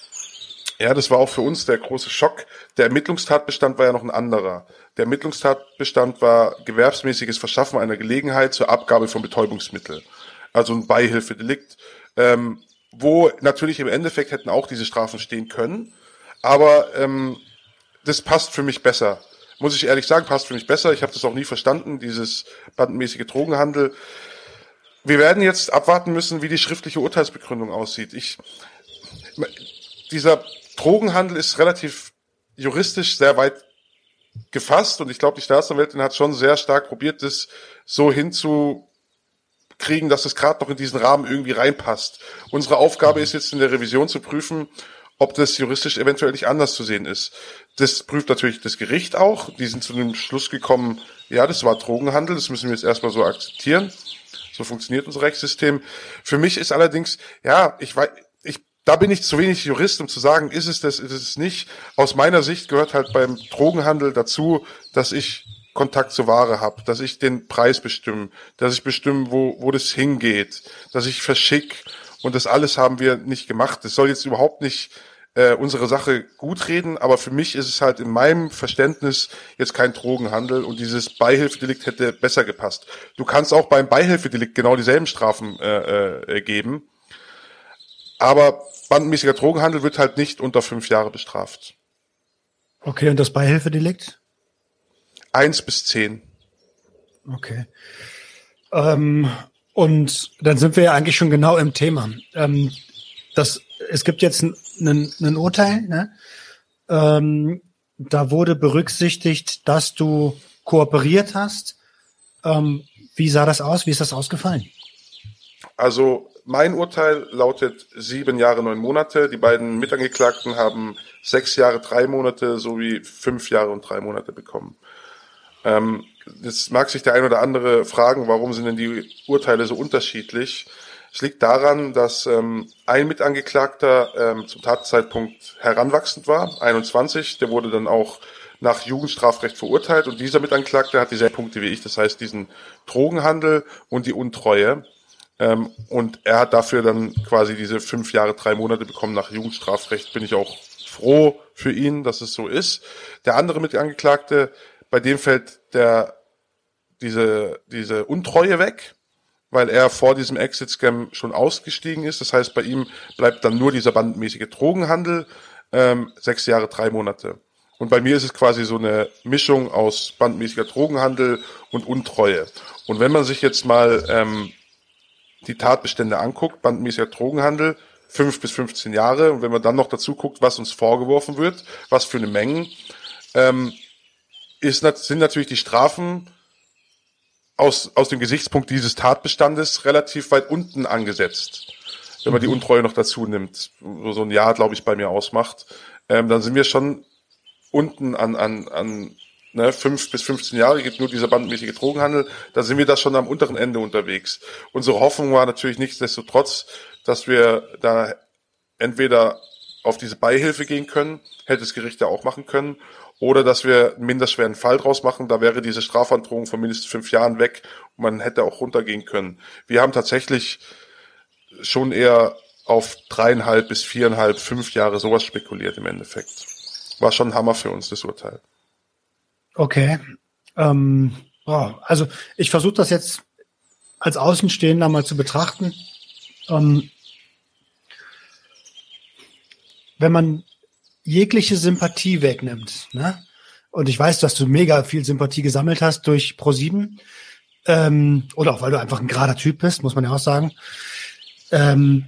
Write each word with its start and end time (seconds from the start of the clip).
Ja, 0.78 0.94
das 0.94 1.10
war 1.10 1.18
auch 1.18 1.28
für 1.28 1.42
uns 1.42 1.64
der 1.66 1.78
große 1.78 2.10
Schock. 2.10 2.46
Der 2.76 2.86
Ermittlungstatbestand 2.86 3.78
war 3.78 3.86
ja 3.86 3.92
noch 3.92 4.02
ein 4.02 4.10
anderer. 4.10 4.66
Der 4.96 5.04
Ermittlungstatbestand 5.04 6.20
war 6.20 6.56
gewerbsmäßiges 6.64 7.38
Verschaffen 7.38 7.78
einer 7.78 7.96
Gelegenheit 7.96 8.54
zur 8.54 8.68
Abgabe 8.68 9.06
von 9.06 9.22
Betäubungsmittel. 9.22 10.02
Also 10.52 10.74
ein 10.74 10.86
Beihilfedelikt, 10.86 11.76
ähm, 12.16 12.62
wo 12.90 13.30
natürlich 13.40 13.78
im 13.80 13.88
Endeffekt 13.88 14.32
hätten 14.32 14.50
auch 14.50 14.66
diese 14.66 14.84
Strafen 14.84 15.18
stehen 15.18 15.48
können 15.48 15.94
aber 16.42 16.94
ähm, 16.96 17.38
das 18.04 18.20
passt 18.20 18.50
für 18.50 18.64
mich 18.64 18.82
besser. 18.82 19.20
Muss 19.62 19.76
ich 19.76 19.86
ehrlich 19.86 20.08
sagen, 20.08 20.26
passt 20.26 20.48
für 20.48 20.54
mich 20.54 20.66
besser. 20.66 20.92
Ich 20.92 21.04
habe 21.04 21.12
das 21.12 21.24
auch 21.24 21.34
nie 21.34 21.44
verstanden, 21.44 22.00
dieses 22.00 22.46
bandenmäßige 22.74 23.24
Drogenhandel. 23.28 23.94
Wir 25.04 25.20
werden 25.20 25.40
jetzt 25.40 25.72
abwarten 25.72 26.12
müssen, 26.12 26.42
wie 26.42 26.48
die 26.48 26.58
schriftliche 26.58 26.98
Urteilsbegründung 26.98 27.70
aussieht. 27.70 28.12
Ich, 28.12 28.38
dieser 30.10 30.44
Drogenhandel 30.76 31.36
ist 31.36 31.60
relativ 31.60 32.12
juristisch 32.56 33.16
sehr 33.16 33.36
weit 33.36 33.64
gefasst 34.50 35.00
und 35.00 35.12
ich 35.12 35.20
glaube, 35.20 35.36
die 35.36 35.42
Staatsanwältin 35.42 36.02
hat 36.02 36.16
schon 36.16 36.34
sehr 36.34 36.56
stark 36.56 36.88
probiert, 36.88 37.22
das 37.22 37.46
so 37.84 38.10
hinzukriegen, 38.10 40.08
dass 40.08 40.24
es 40.24 40.34
gerade 40.34 40.64
noch 40.64 40.70
in 40.70 40.76
diesen 40.76 40.98
Rahmen 40.98 41.30
irgendwie 41.30 41.52
reinpasst. 41.52 42.18
Unsere 42.50 42.78
Aufgabe 42.78 43.20
ist 43.20 43.32
jetzt 43.32 43.52
in 43.52 43.60
der 43.60 43.70
Revision 43.70 44.08
zu 44.08 44.18
prüfen, 44.18 44.68
ob 45.18 45.34
das 45.34 45.56
juristisch 45.56 45.98
eventuell 45.98 46.32
nicht 46.32 46.48
anders 46.48 46.74
zu 46.74 46.82
sehen 46.82 47.06
ist. 47.06 47.32
Das 47.76 48.02
prüft 48.02 48.28
natürlich 48.28 48.60
das 48.60 48.76
Gericht 48.76 49.16
auch. 49.16 49.54
Die 49.56 49.66
sind 49.66 49.82
zu 49.82 49.94
dem 49.94 50.14
Schluss 50.14 50.50
gekommen, 50.50 51.00
ja, 51.28 51.46
das 51.46 51.64
war 51.64 51.78
Drogenhandel, 51.78 52.34
das 52.34 52.50
müssen 52.50 52.68
wir 52.68 52.74
jetzt 52.74 52.84
erstmal 52.84 53.12
so 53.12 53.24
akzeptieren. 53.24 53.92
So 54.52 54.64
funktioniert 54.64 55.06
unser 55.06 55.22
Rechtssystem. 55.22 55.80
Für 56.22 56.36
mich 56.36 56.58
ist 56.58 56.72
allerdings, 56.72 57.16
ja, 57.42 57.76
ich 57.80 57.96
weiß, 57.96 58.10
ich, 58.42 58.60
da 58.84 58.96
bin 58.96 59.10
ich 59.10 59.22
zu 59.22 59.38
wenig 59.38 59.64
Jurist, 59.64 60.00
um 60.00 60.08
zu 60.08 60.20
sagen, 60.20 60.50
ist 60.50 60.66
es 60.66 60.80
das, 60.80 60.98
ist 60.98 61.12
es 61.12 61.38
nicht. 61.38 61.68
Aus 61.96 62.14
meiner 62.14 62.42
Sicht 62.42 62.68
gehört 62.68 62.92
halt 62.92 63.12
beim 63.14 63.38
Drogenhandel 63.50 64.12
dazu, 64.12 64.66
dass 64.92 65.12
ich 65.12 65.46
Kontakt 65.72 66.12
zur 66.12 66.26
Ware 66.26 66.60
habe, 66.60 66.82
dass 66.84 67.00
ich 67.00 67.18
den 67.18 67.48
Preis 67.48 67.80
bestimme, 67.80 68.28
dass 68.58 68.74
ich 68.74 68.82
bestimme, 68.82 69.30
wo, 69.30 69.56
wo 69.58 69.70
das 69.70 69.90
hingeht, 69.90 70.62
dass 70.92 71.06
ich 71.06 71.22
verschick 71.22 71.84
und 72.22 72.34
das 72.34 72.46
alles 72.46 72.76
haben 72.76 72.98
wir 72.98 73.16
nicht 73.16 73.48
gemacht. 73.48 73.80
Das 73.82 73.94
soll 73.94 74.08
jetzt 74.08 74.26
überhaupt 74.26 74.60
nicht 74.60 74.90
äh, 75.34 75.54
unsere 75.54 75.88
Sache 75.88 76.24
gut 76.36 76.68
reden, 76.68 76.98
aber 76.98 77.16
für 77.16 77.30
mich 77.30 77.54
ist 77.54 77.68
es 77.68 77.80
halt 77.80 78.00
in 78.00 78.10
meinem 78.10 78.50
Verständnis 78.50 79.30
jetzt 79.56 79.72
kein 79.72 79.92
Drogenhandel 79.92 80.64
und 80.64 80.78
dieses 80.78 81.16
Beihilfedelikt 81.16 81.86
hätte 81.86 82.12
besser 82.12 82.44
gepasst. 82.44 82.86
Du 83.16 83.24
kannst 83.24 83.52
auch 83.52 83.68
beim 83.68 83.88
Beihilfedelikt 83.88 84.54
genau 84.54 84.76
dieselben 84.76 85.06
Strafen 85.06 85.58
äh, 85.58 86.36
äh, 86.36 86.40
geben, 86.42 86.82
aber 88.18 88.62
bandenmäßiger 88.90 89.32
Drogenhandel 89.32 89.82
wird 89.82 89.98
halt 89.98 90.18
nicht 90.18 90.40
unter 90.40 90.60
fünf 90.60 90.88
Jahre 90.90 91.10
bestraft. 91.10 91.74
Okay, 92.80 93.08
und 93.08 93.18
das 93.18 93.30
Beihilfedelikt? 93.30 94.20
Eins 95.32 95.62
bis 95.62 95.86
zehn. 95.86 96.20
Okay. 97.26 97.66
Ähm, 98.72 99.30
und 99.72 100.32
dann 100.42 100.58
sind 100.58 100.76
wir 100.76 100.84
ja 100.84 100.92
eigentlich 100.92 101.16
schon 101.16 101.30
genau 101.30 101.56
im 101.56 101.72
Thema. 101.72 102.10
Ähm, 102.34 102.70
das 103.34 103.62
es 103.90 104.04
gibt 104.04 104.22
jetzt 104.22 104.42
ein, 104.42 104.54
ein, 104.82 105.12
ein 105.20 105.36
Urteil, 105.36 105.82
ne? 105.82 106.12
ähm, 106.88 107.62
da 107.98 108.30
wurde 108.30 108.54
berücksichtigt, 108.54 109.68
dass 109.68 109.94
du 109.94 110.36
kooperiert 110.64 111.34
hast. 111.34 111.76
Ähm, 112.44 112.84
wie 113.14 113.28
sah 113.28 113.46
das 113.46 113.60
aus? 113.60 113.86
Wie 113.86 113.90
ist 113.90 114.00
das 114.00 114.12
ausgefallen? 114.12 114.66
Also 115.76 116.30
mein 116.44 116.74
Urteil 116.74 117.26
lautet 117.30 117.86
sieben 117.96 118.38
Jahre, 118.38 118.62
neun 118.62 118.78
Monate. 118.78 119.28
Die 119.28 119.36
beiden 119.36 119.78
Mitangeklagten 119.78 120.56
haben 120.56 120.96
sechs 121.22 121.56
Jahre, 121.56 121.80
drei 121.80 122.06
Monate 122.06 122.58
sowie 122.58 123.00
fünf 123.04 123.50
Jahre 123.50 123.70
und 123.70 123.88
drei 123.88 124.00
Monate 124.00 124.32
bekommen. 124.32 124.76
Ähm, 125.64 126.04
jetzt 126.42 126.72
mag 126.72 126.90
sich 126.90 127.02
der 127.02 127.14
ein 127.14 127.24
oder 127.24 127.40
andere 127.40 127.84
fragen, 127.84 128.26
warum 128.26 128.52
sind 128.52 128.64
denn 128.64 128.76
die 128.76 129.08
Urteile 129.28 129.66
so 129.66 129.76
unterschiedlich? 129.76 130.66
Es 131.12 131.20
liegt 131.20 131.42
daran, 131.42 131.92
dass 131.92 132.24
ähm, 132.26 132.68
ein 132.86 133.06
Mitangeklagter 133.06 134.12
ähm, 134.16 134.48
zum 134.48 134.62
Tatzeitpunkt 134.62 135.56
heranwachsend 135.60 136.26
war, 136.26 136.62
21. 136.62 137.38
Der 137.38 137.50
wurde 137.50 137.70
dann 137.70 137.86
auch 137.86 138.20
nach 138.60 138.82
Jugendstrafrecht 138.86 139.58
verurteilt 139.58 140.06
und 140.06 140.20
dieser 140.20 140.40
Mitangeklagte 140.40 140.98
hat 141.00 141.10
dieselben 141.10 141.34
Punkte 141.34 141.60
wie 141.60 141.68
ich, 141.68 141.82
das 141.82 141.98
heißt 141.98 142.20
diesen 142.20 142.48
Drogenhandel 142.86 143.64
und 143.88 144.06
die 144.06 144.12
Untreue. 144.12 144.86
Ähm, 145.38 145.70
und 145.88 146.20
er 146.24 146.38
hat 146.38 146.54
dafür 146.54 146.82
dann 146.82 147.12
quasi 147.28 147.56
diese 147.56 147.80
fünf 147.80 148.12
Jahre, 148.12 148.34
drei 148.34 148.54
Monate 148.54 148.86
bekommen 148.86 149.12
nach 149.12 149.30
Jugendstrafrecht. 149.30 150.14
Bin 150.14 150.22
ich 150.22 150.34
auch 150.34 150.56
froh 150.86 151.38
für 151.52 151.72
ihn, 151.72 152.04
dass 152.04 152.20
es 152.22 152.32
so 152.32 152.48
ist. 152.48 152.84
Der 153.26 153.36
andere 153.36 153.60
Mitangeklagte, 153.60 154.52
bei 154.90 155.00
dem 155.00 155.18
fällt 155.18 155.60
der 155.74 156.16
diese, 157.02 157.60
diese 157.66 158.04
Untreue 158.04 158.58
weg 158.58 158.94
weil 159.52 159.68
er 159.68 159.90
vor 159.90 160.16
diesem 160.16 160.36
Exit-Scam 160.36 161.10
schon 161.12 161.32
ausgestiegen 161.32 162.04
ist. 162.04 162.20
Das 162.20 162.32
heißt, 162.32 162.54
bei 162.54 162.62
ihm 162.62 162.86
bleibt 163.16 163.44
dann 163.44 163.58
nur 163.58 163.70
dieser 163.70 163.92
bandmäßige 163.92 164.48
Drogenhandel, 164.50 165.26
ähm, 165.70 166.10
sechs 166.18 166.46
Jahre, 166.46 166.66
drei 166.66 166.90
Monate. 166.90 167.38
Und 167.78 167.90
bei 167.90 168.00
mir 168.00 168.16
ist 168.16 168.24
es 168.24 168.32
quasi 168.32 168.64
so 168.64 168.78
eine 168.78 169.08
Mischung 169.24 169.70
aus 169.70 170.12
bandmäßiger 170.18 170.64
Drogenhandel 170.64 171.40
und 171.70 171.86
Untreue. 171.86 172.46
Und 172.86 172.98
wenn 172.98 173.12
man 173.12 173.24
sich 173.24 173.42
jetzt 173.42 173.64
mal 173.66 174.04
ähm, 174.08 174.52
die 175.46 175.56
Tatbestände 175.56 176.18
anguckt, 176.18 176.62
bandmäßiger 176.62 177.06
Drogenhandel, 177.06 177.76
fünf 178.08 178.40
bis 178.40 178.52
15 178.52 178.92
Jahre, 178.94 179.32
und 179.32 179.42
wenn 179.42 179.52
man 179.52 179.62
dann 179.62 179.76
noch 179.76 179.88
dazu 179.88 180.14
guckt, 180.14 180.40
was 180.40 180.58
uns 180.58 180.72
vorgeworfen 180.72 181.36
wird, 181.36 181.64
was 181.90 182.04
für 182.04 182.18
eine 182.18 182.26
Mengen, 182.26 182.68
ähm, 183.34 183.72
ist, 184.60 184.80
sind 184.80 185.18
natürlich 185.18 185.48
die 185.48 185.56
Strafen 185.56 186.30
aus, 187.56 187.92
aus 187.94 188.08
dem 188.08 188.18
Gesichtspunkt 188.18 188.70
dieses 188.70 188.94
Tatbestandes 188.94 189.84
relativ 189.84 190.30
weit 190.30 190.50
unten 190.50 190.86
angesetzt. 190.86 191.72
Wenn 192.24 192.32
man 192.32 192.40
die 192.40 192.46
mhm. 192.46 192.54
Untreue 192.54 192.82
noch 192.82 192.92
dazu 192.92 193.26
nimmt, 193.26 193.70
wo 193.80 194.12
so 194.12 194.22
ein 194.22 194.30
Jahr, 194.30 194.54
glaube 194.54 194.74
ich, 194.74 194.84
bei 194.84 194.96
mir 194.96 195.08
ausmacht, 195.08 195.66
ähm, 196.08 196.28
dann 196.28 196.42
sind 196.42 196.54
wir 196.54 196.64
schon 196.64 197.04
unten 197.70 198.14
an, 198.14 198.36
an, 198.36 198.68
an 198.68 199.16
ne, 199.52 199.72
fünf 199.72 200.10
bis 200.10 200.22
15 200.22 200.58
Jahre 200.58 200.82
gibt 200.82 201.00
nur 201.00 201.08
dieser 201.08 201.28
bandmäßige 201.28 201.74
Drogenhandel, 201.74 202.28
da 202.52 202.62
sind 202.62 202.78
wir 202.78 202.86
da 202.86 202.96
schon 202.96 203.16
am 203.16 203.26
unteren 203.26 203.56
Ende 203.56 203.78
unterwegs. 203.78 204.40
Unsere 204.72 205.00
Hoffnung 205.00 205.32
war 205.32 205.46
natürlich 205.46 205.78
nichtsdestotrotz, 205.78 206.66
dass 207.04 207.26
wir 207.26 207.68
da 207.80 208.14
entweder 208.78 209.40
auf 209.82 209.98
diese 209.98 210.16
Beihilfe 210.16 210.64
gehen 210.64 210.86
können, 210.86 211.20
hätte 211.46 211.60
das 211.60 211.74
Gericht 211.74 212.00
ja 212.00 212.06
auch 212.06 212.24
machen 212.24 212.46
können, 212.46 212.76
oder 213.22 213.44
dass 213.44 213.62
wir 213.62 213.94
einen 213.94 214.06
minderschweren 214.06 214.56
Fall 214.56 214.78
draus 214.78 215.04
machen, 215.04 215.28
da 215.28 215.40
wäre 215.40 215.62
diese 215.62 215.80
Strafandrohung 215.80 216.46
von 216.46 216.58
mindestens 216.58 216.90
fünf 216.90 217.12
Jahren 217.12 217.38
weg 217.38 217.62
und 217.96 218.02
man 218.02 218.18
hätte 218.18 218.42
auch 218.42 218.60
runtergehen 218.60 219.04
können. 219.04 219.38
Wir 219.68 219.80
haben 219.80 219.92
tatsächlich 219.92 220.58
schon 221.60 221.92
eher 221.92 222.36
auf 222.64 222.96
dreieinhalb 223.08 223.68
bis 223.68 223.84
viereinhalb, 223.84 224.40
fünf 224.40 224.74
Jahre 224.74 224.98
sowas 224.98 225.22
spekuliert 225.22 225.78
im 225.78 225.86
Endeffekt. 225.86 226.46
War 226.98 227.12
schon 227.12 227.28
ein 227.28 227.34
Hammer 227.34 227.54
für 227.54 227.70
uns, 227.70 227.88
das 227.88 228.02
Urteil. 228.02 228.40
Okay. 229.54 230.00
Ähm, 230.56 231.14
also 231.46 232.08
ich 232.36 232.50
versuche 232.50 232.74
das 232.74 232.90
jetzt 232.90 233.22
als 234.00 234.16
Außenstehender 234.16 234.88
mal 234.88 235.04
zu 235.04 235.16
betrachten. 235.16 235.72
Ähm, 236.48 236.90
wenn 240.00 240.10
man 240.10 240.42
jegliche 241.04 241.56
Sympathie 241.56 242.22
wegnimmt. 242.22 242.88
Ne? 242.92 243.22
Und 243.70 243.88
ich 243.88 243.98
weiß, 243.98 244.20
dass 244.20 244.34
du 244.34 244.46
mega 244.46 244.84
viel 244.84 245.04
Sympathie 245.04 245.42
gesammelt 245.42 245.82
hast 245.82 246.06
durch 246.06 246.36
Pro7. 246.38 246.98
Ähm, 247.66 248.28
oder 248.34 248.54
auch 248.54 248.60
weil 248.60 248.72
du 248.72 248.80
einfach 248.80 249.00
ein 249.00 249.08
gerader 249.08 249.36
Typ 249.36 249.58
bist, 249.60 249.82
muss 249.82 249.94
man 249.94 250.04
ja 250.04 250.10
auch 250.10 250.18
sagen. 250.18 250.52
Ähm, 251.50 252.06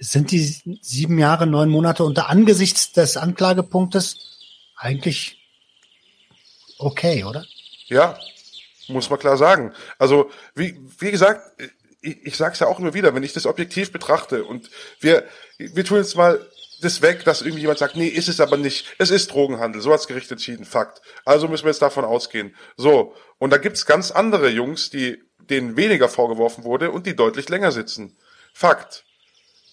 sind 0.00 0.30
die 0.30 0.38
sieben 0.80 1.18
Jahre, 1.18 1.46
neun 1.46 1.68
Monate 1.68 2.04
unter 2.04 2.28
angesichts 2.28 2.92
des 2.92 3.16
Anklagepunktes 3.16 4.16
eigentlich 4.76 5.38
okay, 6.78 7.24
oder? 7.24 7.44
Ja, 7.86 8.18
muss 8.88 9.10
man 9.10 9.18
klar 9.18 9.36
sagen. 9.36 9.72
Also, 9.98 10.30
wie, 10.54 10.78
wie 10.98 11.10
gesagt, 11.10 11.42
ich, 12.00 12.26
ich 12.26 12.36
sage 12.36 12.54
es 12.54 12.60
ja 12.60 12.68
auch 12.68 12.78
immer 12.78 12.94
wieder, 12.94 13.14
wenn 13.14 13.22
ich 13.22 13.32
das 13.32 13.46
objektiv 13.46 13.92
betrachte 13.92 14.44
und 14.44 14.70
wir, 15.00 15.24
wir 15.58 15.84
tun 15.84 15.98
jetzt 15.98 16.16
mal 16.16 16.46
das 16.80 17.02
weg, 17.02 17.24
dass 17.24 17.42
irgendwie 17.42 17.62
jemand 17.62 17.78
sagt, 17.78 17.96
nee, 17.96 18.08
ist 18.08 18.28
es 18.28 18.40
aber 18.40 18.56
nicht. 18.56 18.94
Es 18.98 19.10
ist 19.10 19.32
Drogenhandel. 19.32 19.80
So 19.80 19.92
hat's 19.92 20.06
Gericht 20.06 20.30
entschieden. 20.30 20.64
Fakt. 20.64 21.02
Also 21.24 21.48
müssen 21.48 21.64
wir 21.64 21.70
jetzt 21.70 21.82
davon 21.82 22.04
ausgehen. 22.04 22.54
So. 22.76 23.14
Und 23.38 23.50
da 23.50 23.58
gibt's 23.58 23.86
ganz 23.86 24.10
andere 24.10 24.48
Jungs, 24.48 24.90
die 24.90 25.22
denen 25.38 25.76
weniger 25.76 26.08
vorgeworfen 26.08 26.64
wurde 26.64 26.90
und 26.90 27.06
die 27.06 27.16
deutlich 27.16 27.48
länger 27.48 27.72
sitzen. 27.72 28.16
Fakt. 28.52 29.04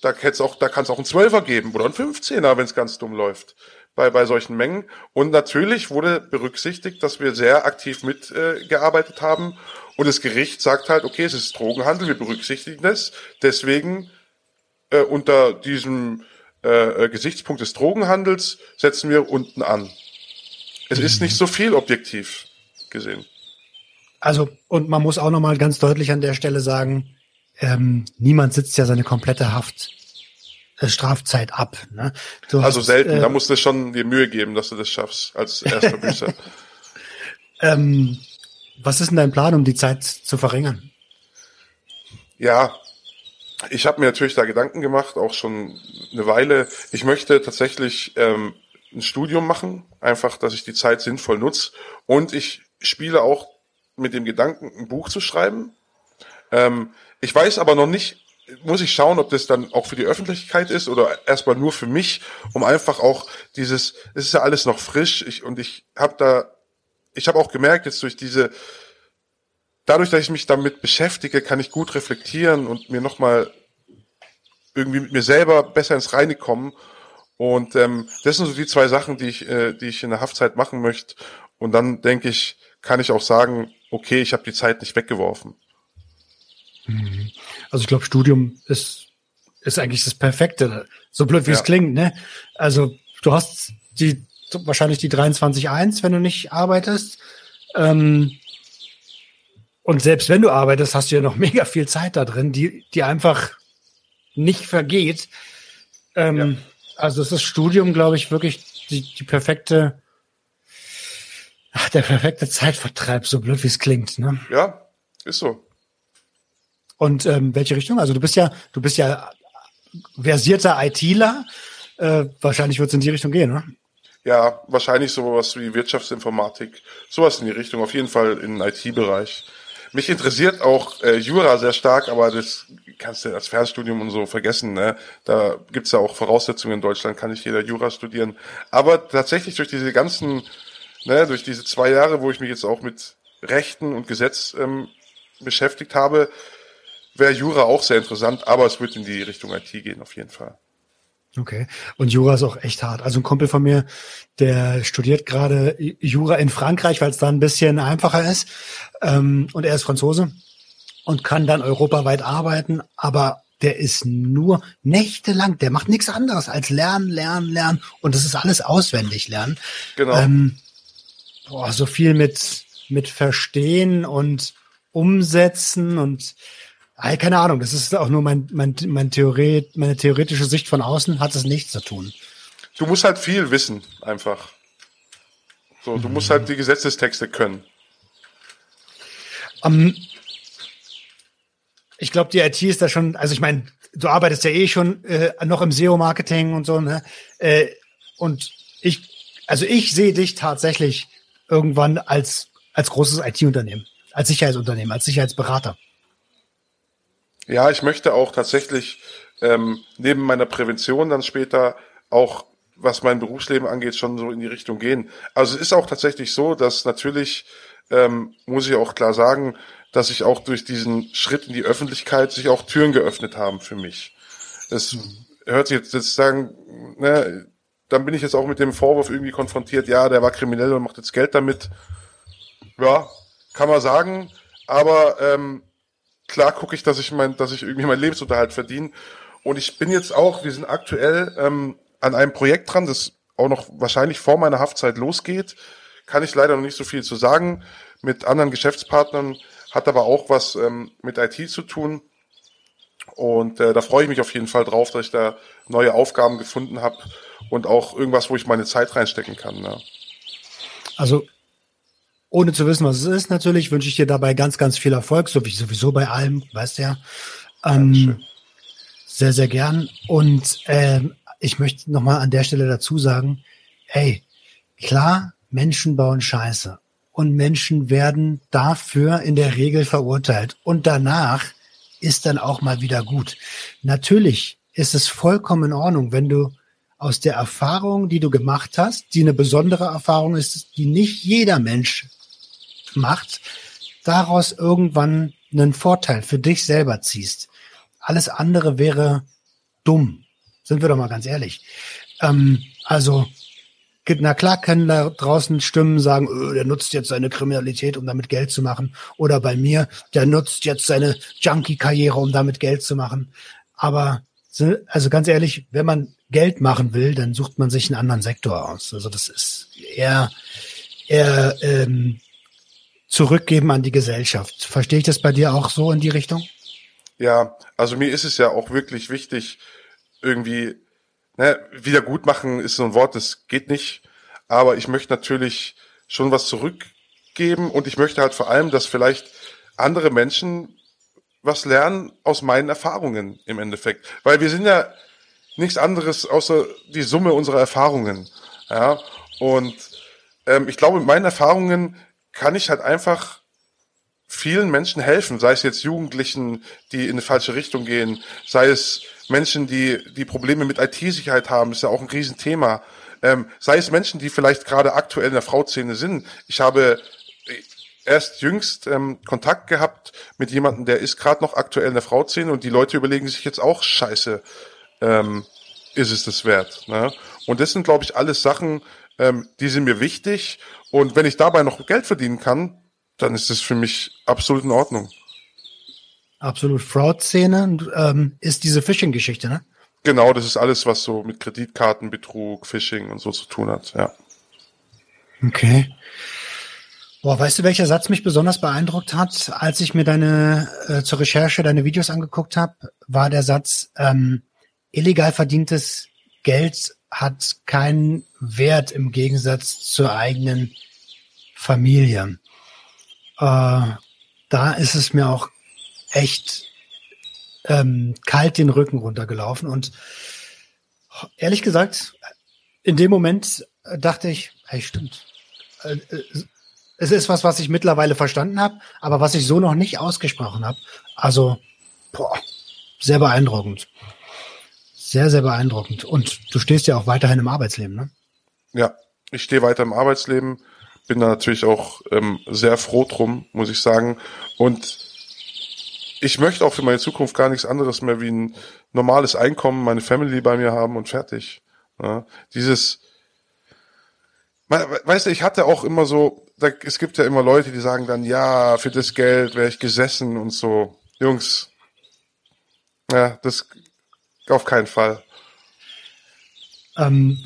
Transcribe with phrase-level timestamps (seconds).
[0.02, 2.76] Da, hätt's auch, da kann es auch einen Zwölfer geben oder einen 15er, wenn es
[2.76, 3.56] ganz dumm läuft
[3.96, 4.86] bei, bei solchen Mengen.
[5.14, 9.58] Und natürlich wurde berücksichtigt, dass wir sehr aktiv mitgearbeitet äh, haben.
[9.98, 13.14] Und das Gericht sagt halt, okay, es ist Drogenhandel, wir berücksichtigen es.
[13.42, 14.12] Deswegen
[14.90, 16.24] äh, unter diesem
[16.66, 19.90] äh, äh Gesichtspunkt des Drogenhandels setzen wir unten an.
[20.90, 22.46] Es ist nicht so viel objektiv
[22.90, 23.26] gesehen.
[24.20, 27.16] Also, und man muss auch nochmal ganz deutlich an der Stelle sagen,
[27.60, 29.92] ähm, niemand sitzt ja seine komplette Haft
[30.80, 31.78] äh, Strafzeit ab.
[31.92, 32.12] Ne?
[32.50, 34.90] Du also hast, selten, äh, da musst du schon dir Mühe geben, dass du das
[34.90, 36.34] schaffst als erster Büßer.
[37.62, 38.20] ähm,
[38.84, 40.92] was ist denn dein Plan, um die Zeit zu verringern?
[42.38, 42.76] Ja,
[43.70, 45.80] ich habe mir natürlich da Gedanken gemacht, auch schon
[46.12, 46.68] eine Weile.
[46.92, 48.54] Ich möchte tatsächlich ähm,
[48.94, 51.72] ein Studium machen, einfach, dass ich die Zeit sinnvoll nutze.
[52.06, 53.50] Und ich spiele auch
[53.96, 55.74] mit dem Gedanken, ein Buch zu schreiben.
[56.52, 58.26] Ähm, ich weiß aber noch nicht,
[58.64, 61.88] muss ich schauen, ob das dann auch für die Öffentlichkeit ist oder erstmal nur für
[61.88, 62.22] mich,
[62.54, 66.52] um einfach auch dieses, es ist ja alles noch frisch ich, und ich habe da,
[67.14, 68.52] ich habe auch gemerkt jetzt durch diese,
[69.86, 73.52] dadurch, dass ich mich damit beschäftige, kann ich gut reflektieren und mir nochmal
[74.74, 76.74] irgendwie mit mir selber besser ins Reine kommen.
[77.38, 80.22] Und ähm, das sind so die zwei Sachen, die ich, äh, die ich in der
[80.22, 81.16] Haftzeit machen möchte.
[81.58, 85.56] Und dann denke ich, kann ich auch sagen, okay, ich habe die Zeit nicht weggeworfen.
[86.86, 87.32] Mhm.
[87.72, 89.08] Also ich glaube, Studium ist,
[89.62, 90.88] ist eigentlich das Perfekte.
[91.12, 91.58] So blöd wie ja.
[91.58, 92.14] es klingt, ne?
[92.56, 97.18] Also du hast die wahrscheinlich die 23.1, wenn du nicht arbeitest.
[97.76, 98.32] Ähm,
[99.86, 102.86] und selbst wenn du arbeitest, hast du ja noch mega viel Zeit da drin, die,
[102.94, 103.52] die einfach
[104.34, 105.30] nicht vergeht.
[106.16, 106.58] Ähm, ja.
[106.98, 110.02] Also ist das Studium, glaube ich, wirklich die, die perfekte,
[111.72, 114.18] ach, der perfekte Zeitvertreib, so blöd wie es klingt.
[114.18, 114.40] Ne?
[114.50, 114.88] Ja,
[115.24, 115.68] ist so.
[116.98, 118.00] Und ähm, welche Richtung?
[118.00, 119.30] Also du bist ja, du bist ja
[120.20, 121.46] versierter ITler.
[121.98, 123.64] Äh, wahrscheinlich wird es in die Richtung gehen, oder?
[124.24, 129.46] Ja, wahrscheinlich sowas wie Wirtschaftsinformatik, sowas in die Richtung, auf jeden Fall im IT-Bereich.
[129.96, 132.66] Mich interessiert auch äh, Jura sehr stark, aber das
[132.98, 134.74] kannst du als Fernstudium und so vergessen.
[134.74, 134.98] Ne?
[135.24, 138.38] Da gibt's ja auch Voraussetzungen in Deutschland, kann nicht jeder Jura studieren.
[138.72, 140.44] Aber tatsächlich durch diese ganzen,
[141.06, 144.90] ne, durch diese zwei Jahre, wo ich mich jetzt auch mit Rechten und Gesetz ähm,
[145.40, 146.30] beschäftigt habe,
[147.14, 150.30] wäre Jura auch sehr interessant, aber es wird in die Richtung IT gehen, auf jeden
[150.30, 150.58] Fall.
[151.38, 151.68] Okay.
[151.98, 153.02] Und Jura ist auch echt hart.
[153.02, 153.86] Also ein Kumpel von mir,
[154.40, 158.48] der studiert gerade Jura in Frankreich, weil es da ein bisschen einfacher ist.
[159.02, 160.32] Ähm, und er ist Franzose
[161.04, 166.70] und kann dann europaweit arbeiten, aber der ist nur nächtelang, der macht nichts anderes als
[166.70, 167.82] lernen, lernen, lernen.
[168.02, 169.58] Und das ist alles auswendig lernen.
[169.96, 170.18] Genau.
[170.18, 170.58] Ähm,
[171.48, 174.54] boah, so viel mit, mit Verstehen und
[174.92, 176.36] Umsetzen und
[176.96, 181.20] keine Ahnung, das ist auch nur mein, mein, mein Theorie, meine theoretische Sicht von außen,
[181.20, 182.14] hat es nichts zu tun.
[182.78, 184.50] Du musst halt viel wissen, einfach.
[185.84, 186.16] So, du mhm.
[186.16, 187.64] musst halt die Gesetzestexte können.
[189.62, 189.96] Um, ähm,
[191.98, 195.04] ich glaube, die IT ist da schon, also ich meine, du arbeitest ja eh schon
[195.06, 197.04] äh, noch im SEO-Marketing und so, ne?
[197.38, 197.68] Äh,
[198.18, 198.52] und
[198.82, 201.08] ich, also ich sehe dich tatsächlich
[201.50, 205.78] irgendwann als, als großes IT-Unternehmen, als Sicherheitsunternehmen, als Sicherheitsberater.
[207.48, 209.02] Ja, ich möchte auch tatsächlich
[209.42, 211.76] ähm, neben meiner Prävention dann später
[212.10, 212.46] auch,
[212.76, 215.10] was mein Berufsleben angeht, schon so in die Richtung gehen.
[215.34, 217.46] Also es ist auch tatsächlich so, dass natürlich,
[217.90, 219.56] ähm, muss ich auch klar sagen,
[219.92, 223.76] dass sich auch durch diesen Schritt in die Öffentlichkeit sich auch Türen geöffnet haben für
[223.76, 224.16] mich.
[224.70, 224.98] Es
[225.46, 226.54] hört sich jetzt, jetzt sagen,
[226.98, 227.48] ne,
[227.88, 230.84] dann bin ich jetzt auch mit dem Vorwurf irgendwie konfrontiert, ja, der war kriminell und
[230.84, 231.70] macht jetzt Geld damit.
[232.78, 233.08] Ja,
[233.54, 234.32] kann man sagen,
[234.68, 235.64] aber ähm,
[236.28, 238.92] klar gucke ich, dass ich mein, dass ich irgendwie meinen Lebensunterhalt verdiene.
[239.44, 243.50] Und ich bin jetzt auch, wir sind aktuell ähm, an einem Projekt dran, das auch
[243.50, 245.56] noch wahrscheinlich vor meiner Haftzeit losgeht.
[246.06, 247.64] Kann ich leider noch nicht so viel zu sagen.
[248.02, 249.38] Mit anderen Geschäftspartnern
[249.72, 252.02] hat aber auch was ähm, mit IT zu tun.
[253.16, 255.38] Und äh, da freue ich mich auf jeden Fall drauf, dass ich da
[255.68, 256.98] neue Aufgaben gefunden habe
[257.50, 259.62] und auch irgendwas, wo ich meine Zeit reinstecken kann.
[259.62, 259.80] Ne?
[260.98, 261.26] Also
[262.36, 265.30] ohne zu wissen, was es ist, natürlich wünsche ich dir dabei ganz, ganz viel Erfolg,
[265.30, 266.98] so wie sowieso bei allem, weißt du ja.
[267.64, 268.18] Ähm,
[269.08, 269.88] sehr, sehr gern.
[270.10, 273.46] Und ähm, ich möchte nochmal an der Stelle dazu sagen,
[273.86, 274.22] hey,
[274.76, 276.78] klar, Menschen bauen Scheiße
[277.14, 281.46] und Menschen werden dafür in der Regel verurteilt und danach
[282.02, 283.38] ist dann auch mal wieder gut.
[283.82, 286.52] Natürlich ist es vollkommen in Ordnung, wenn du
[286.98, 291.60] aus der Erfahrung, die du gemacht hast, die eine besondere Erfahrung ist, die nicht jeder
[291.60, 292.10] Mensch
[292.96, 293.42] macht,
[294.04, 297.50] daraus irgendwann einen Vorteil für dich selber ziehst.
[298.00, 299.24] Alles andere wäre
[299.84, 300.24] dumm.
[300.64, 301.62] Sind wir doch mal ganz ehrlich.
[302.22, 303.26] Ähm, also,
[304.08, 308.30] na klar können da draußen Stimmen sagen, öh, der nutzt jetzt seine Kriminalität, um damit
[308.30, 308.96] Geld zu machen.
[309.18, 313.34] Oder bei mir, der nutzt jetzt seine Junkie-Karriere, um damit Geld zu machen.
[313.76, 314.24] Aber
[314.88, 318.70] also ganz ehrlich, wenn man Geld machen will, dann sucht man sich einen anderen Sektor
[318.70, 318.94] aus.
[318.94, 320.32] Also das ist eher,
[321.08, 322.20] eher ähm,
[323.08, 324.66] zurückgeben an die Gesellschaft.
[324.66, 326.48] Verstehe ich das bei dir auch so in die Richtung?
[327.18, 329.60] Ja, also mir ist es ja auch wirklich wichtig,
[330.22, 330.76] irgendwie,
[331.38, 334.02] ne, wiedergutmachen ist so ein Wort, das geht nicht,
[334.48, 335.76] aber ich möchte natürlich
[336.08, 339.32] schon was zurückgeben und ich möchte halt vor allem, dass vielleicht
[339.78, 340.78] andere Menschen
[341.42, 344.06] was lernen aus meinen Erfahrungen im Endeffekt.
[344.24, 344.92] Weil wir sind ja
[345.58, 348.28] nichts anderes außer die Summe unserer Erfahrungen.
[348.70, 349.00] Ja,
[349.40, 349.76] und
[350.48, 351.98] ähm, ich glaube, mit meinen Erfahrungen
[352.36, 353.40] kann ich halt einfach
[354.28, 359.02] vielen Menschen helfen, sei es jetzt Jugendlichen, die in eine falsche Richtung gehen, sei es
[359.30, 362.84] Menschen, die die Probleme mit IT-Sicherheit haben, ist ja auch ein Riesenthema.
[363.24, 366.28] Ähm, sei es Menschen, die vielleicht gerade aktuell in der Frauszene sind.
[366.48, 367.02] Ich habe
[368.04, 372.52] erst jüngst ähm, Kontakt gehabt mit jemandem, der ist gerade noch aktuell in der Frauszene
[372.52, 374.44] und die Leute überlegen sich jetzt auch, scheiße,
[375.02, 375.46] ähm,
[375.96, 376.88] ist es das wert.
[376.88, 377.12] Ne?
[377.48, 378.82] Und das sind, glaube ich, alles Sachen,
[379.18, 380.60] ähm, die sind mir wichtig.
[380.96, 382.82] Und wenn ich dabei noch Geld verdienen kann,
[383.18, 385.10] dann ist das für mich absolut in Ordnung.
[386.40, 386.82] Absolut.
[386.82, 389.62] Fraud-Szene ähm, ist diese Phishing-Geschichte, ne?
[390.04, 394.14] Genau, das ist alles, was so mit Kreditkartenbetrug, Phishing und so zu tun hat, ja.
[395.44, 395.94] Okay.
[397.22, 401.20] Boah, weißt du, welcher Satz mich besonders beeindruckt hat, als ich mir deine äh, zur
[401.20, 404.44] Recherche deine Videos angeguckt habe, war der Satz: ähm,
[404.92, 406.08] illegal verdientes
[406.44, 410.76] Geld hat keinen Wert im Gegensatz zur eigenen
[411.56, 412.40] Familie.
[413.40, 413.92] Äh,
[414.50, 415.50] da ist es mir auch
[416.12, 416.66] echt
[417.64, 419.94] ähm, kalt den Rücken runtergelaufen und
[421.38, 422.16] ehrlich gesagt,
[422.84, 423.66] in dem Moment
[423.98, 425.26] dachte ich, hey, stimmt.
[425.84, 426.24] Äh, äh,
[426.98, 430.66] es ist was, was ich mittlerweile verstanden habe, aber was ich so noch nicht ausgesprochen
[430.66, 430.78] habe.
[431.16, 431.60] Also,
[432.12, 432.38] boah,
[433.00, 433.88] sehr beeindruckend.
[435.08, 436.04] Sehr, sehr beeindruckend.
[436.04, 438.10] Und du stehst ja auch weiterhin im Arbeitsleben, ne?
[438.74, 438.96] Ja,
[439.30, 440.58] ich stehe weiter im Arbeitsleben,
[441.08, 444.18] bin da natürlich auch ähm, sehr froh drum, muss ich sagen.
[444.58, 444.98] Und
[446.22, 448.56] ich möchte auch für meine Zukunft gar nichts anderes mehr wie ein
[448.94, 451.62] normales Einkommen, meine Family bei mir haben und fertig.
[452.02, 452.26] Ja,
[452.56, 453.00] dieses,
[454.70, 458.08] weißt du, ich hatte auch immer so, da, es gibt ja immer Leute, die sagen
[458.08, 461.00] dann, ja, für das Geld wäre ich gesessen und so.
[461.20, 461.70] Jungs,
[463.12, 463.68] ja, das
[464.50, 465.24] auf keinen Fall.
[466.98, 467.38] Ähm,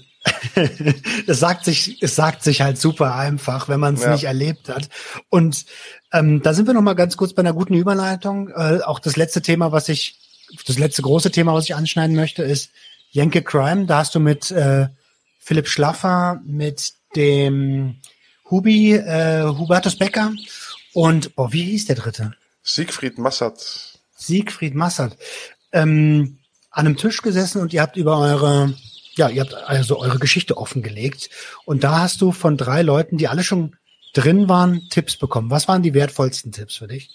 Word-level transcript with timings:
es 1.28 1.40
sagt 1.40 1.66
sich, 1.66 2.02
es 2.02 2.16
sagt 2.16 2.44
sich 2.44 2.62
halt 2.62 2.78
super 2.78 3.16
einfach, 3.16 3.70
wenn 3.70 3.80
man 3.80 3.96
es 3.96 4.04
ja. 4.04 4.12
nicht 4.12 4.26
erlebt 4.26 4.70
hat. 4.70 4.90
Und 5.30 5.66
ähm, 6.12 6.42
da 6.42 6.54
sind 6.54 6.68
wir 6.68 6.74
noch 6.74 6.82
mal 6.82 6.94
ganz 6.94 7.18
kurz 7.18 7.34
bei 7.34 7.42
einer 7.42 7.54
guten 7.54 7.74
Überleitung. 7.74 8.50
Äh, 8.50 8.82
auch 8.84 9.00
das 9.00 9.16
letzte 9.16 9.42
Thema, 9.42 9.72
was 9.72 9.90
ich, 9.90 10.20
das 10.66 10.78
letzte 10.78 11.02
große 11.02 11.32
Thema, 11.32 11.54
was 11.54 11.66
ich 11.66 11.76
anschneiden 11.76 12.16
möchte, 12.16 12.44
ist 12.44 12.72
Jenke 13.12 13.42
Crime. 13.42 13.86
Da 13.86 14.00
hast 14.00 14.16
du 14.16 14.20
mit 14.20 14.52
äh, 14.52 14.88
Philipp 15.40 15.68
Schlaffer, 15.68 16.42
mit 16.46 16.94
dem 17.16 17.98
Hubi, 18.50 18.94
äh, 18.94 19.44
Hubertus 19.46 19.98
Becker 19.98 20.34
und, 20.94 21.32
oh, 21.36 21.52
wie 21.52 21.64
hieß 21.64 21.86
der 21.86 21.96
dritte? 21.96 22.34
Siegfried 22.64 23.18
Massert. 23.18 24.00
Siegfried 24.16 24.76
Massert. 24.76 25.18
Ähm, 25.72 26.40
an 26.72 26.86
einem 26.86 26.98
Tisch 26.98 27.22
gesessen 27.22 27.62
und 27.62 27.74
ihr 27.74 27.82
habt 27.82 27.98
über 27.98 28.20
eure, 28.20 28.74
ja, 29.16 29.30
ihr 29.30 29.42
habt 29.42 29.54
also 29.54 30.00
eure 30.00 30.20
Geschichte 30.20 30.58
offengelegt. 30.58 31.30
Und 31.66 31.84
da 31.84 32.00
hast 32.00 32.22
du 32.22 32.32
von 32.32 32.58
drei 32.58 32.82
Leuten, 32.82 33.18
die 33.18 33.28
alle 33.28 33.44
schon 33.44 33.76
drin 34.14 34.50
waren, 34.50 34.88
Tipps 34.90 35.18
bekommen. 35.18 35.52
Was 35.52 35.68
waren 35.68 35.84
die 35.84 35.94
wertvollsten 35.94 36.52
Tipps 36.52 36.78
für 36.78 36.88
dich? 36.88 37.10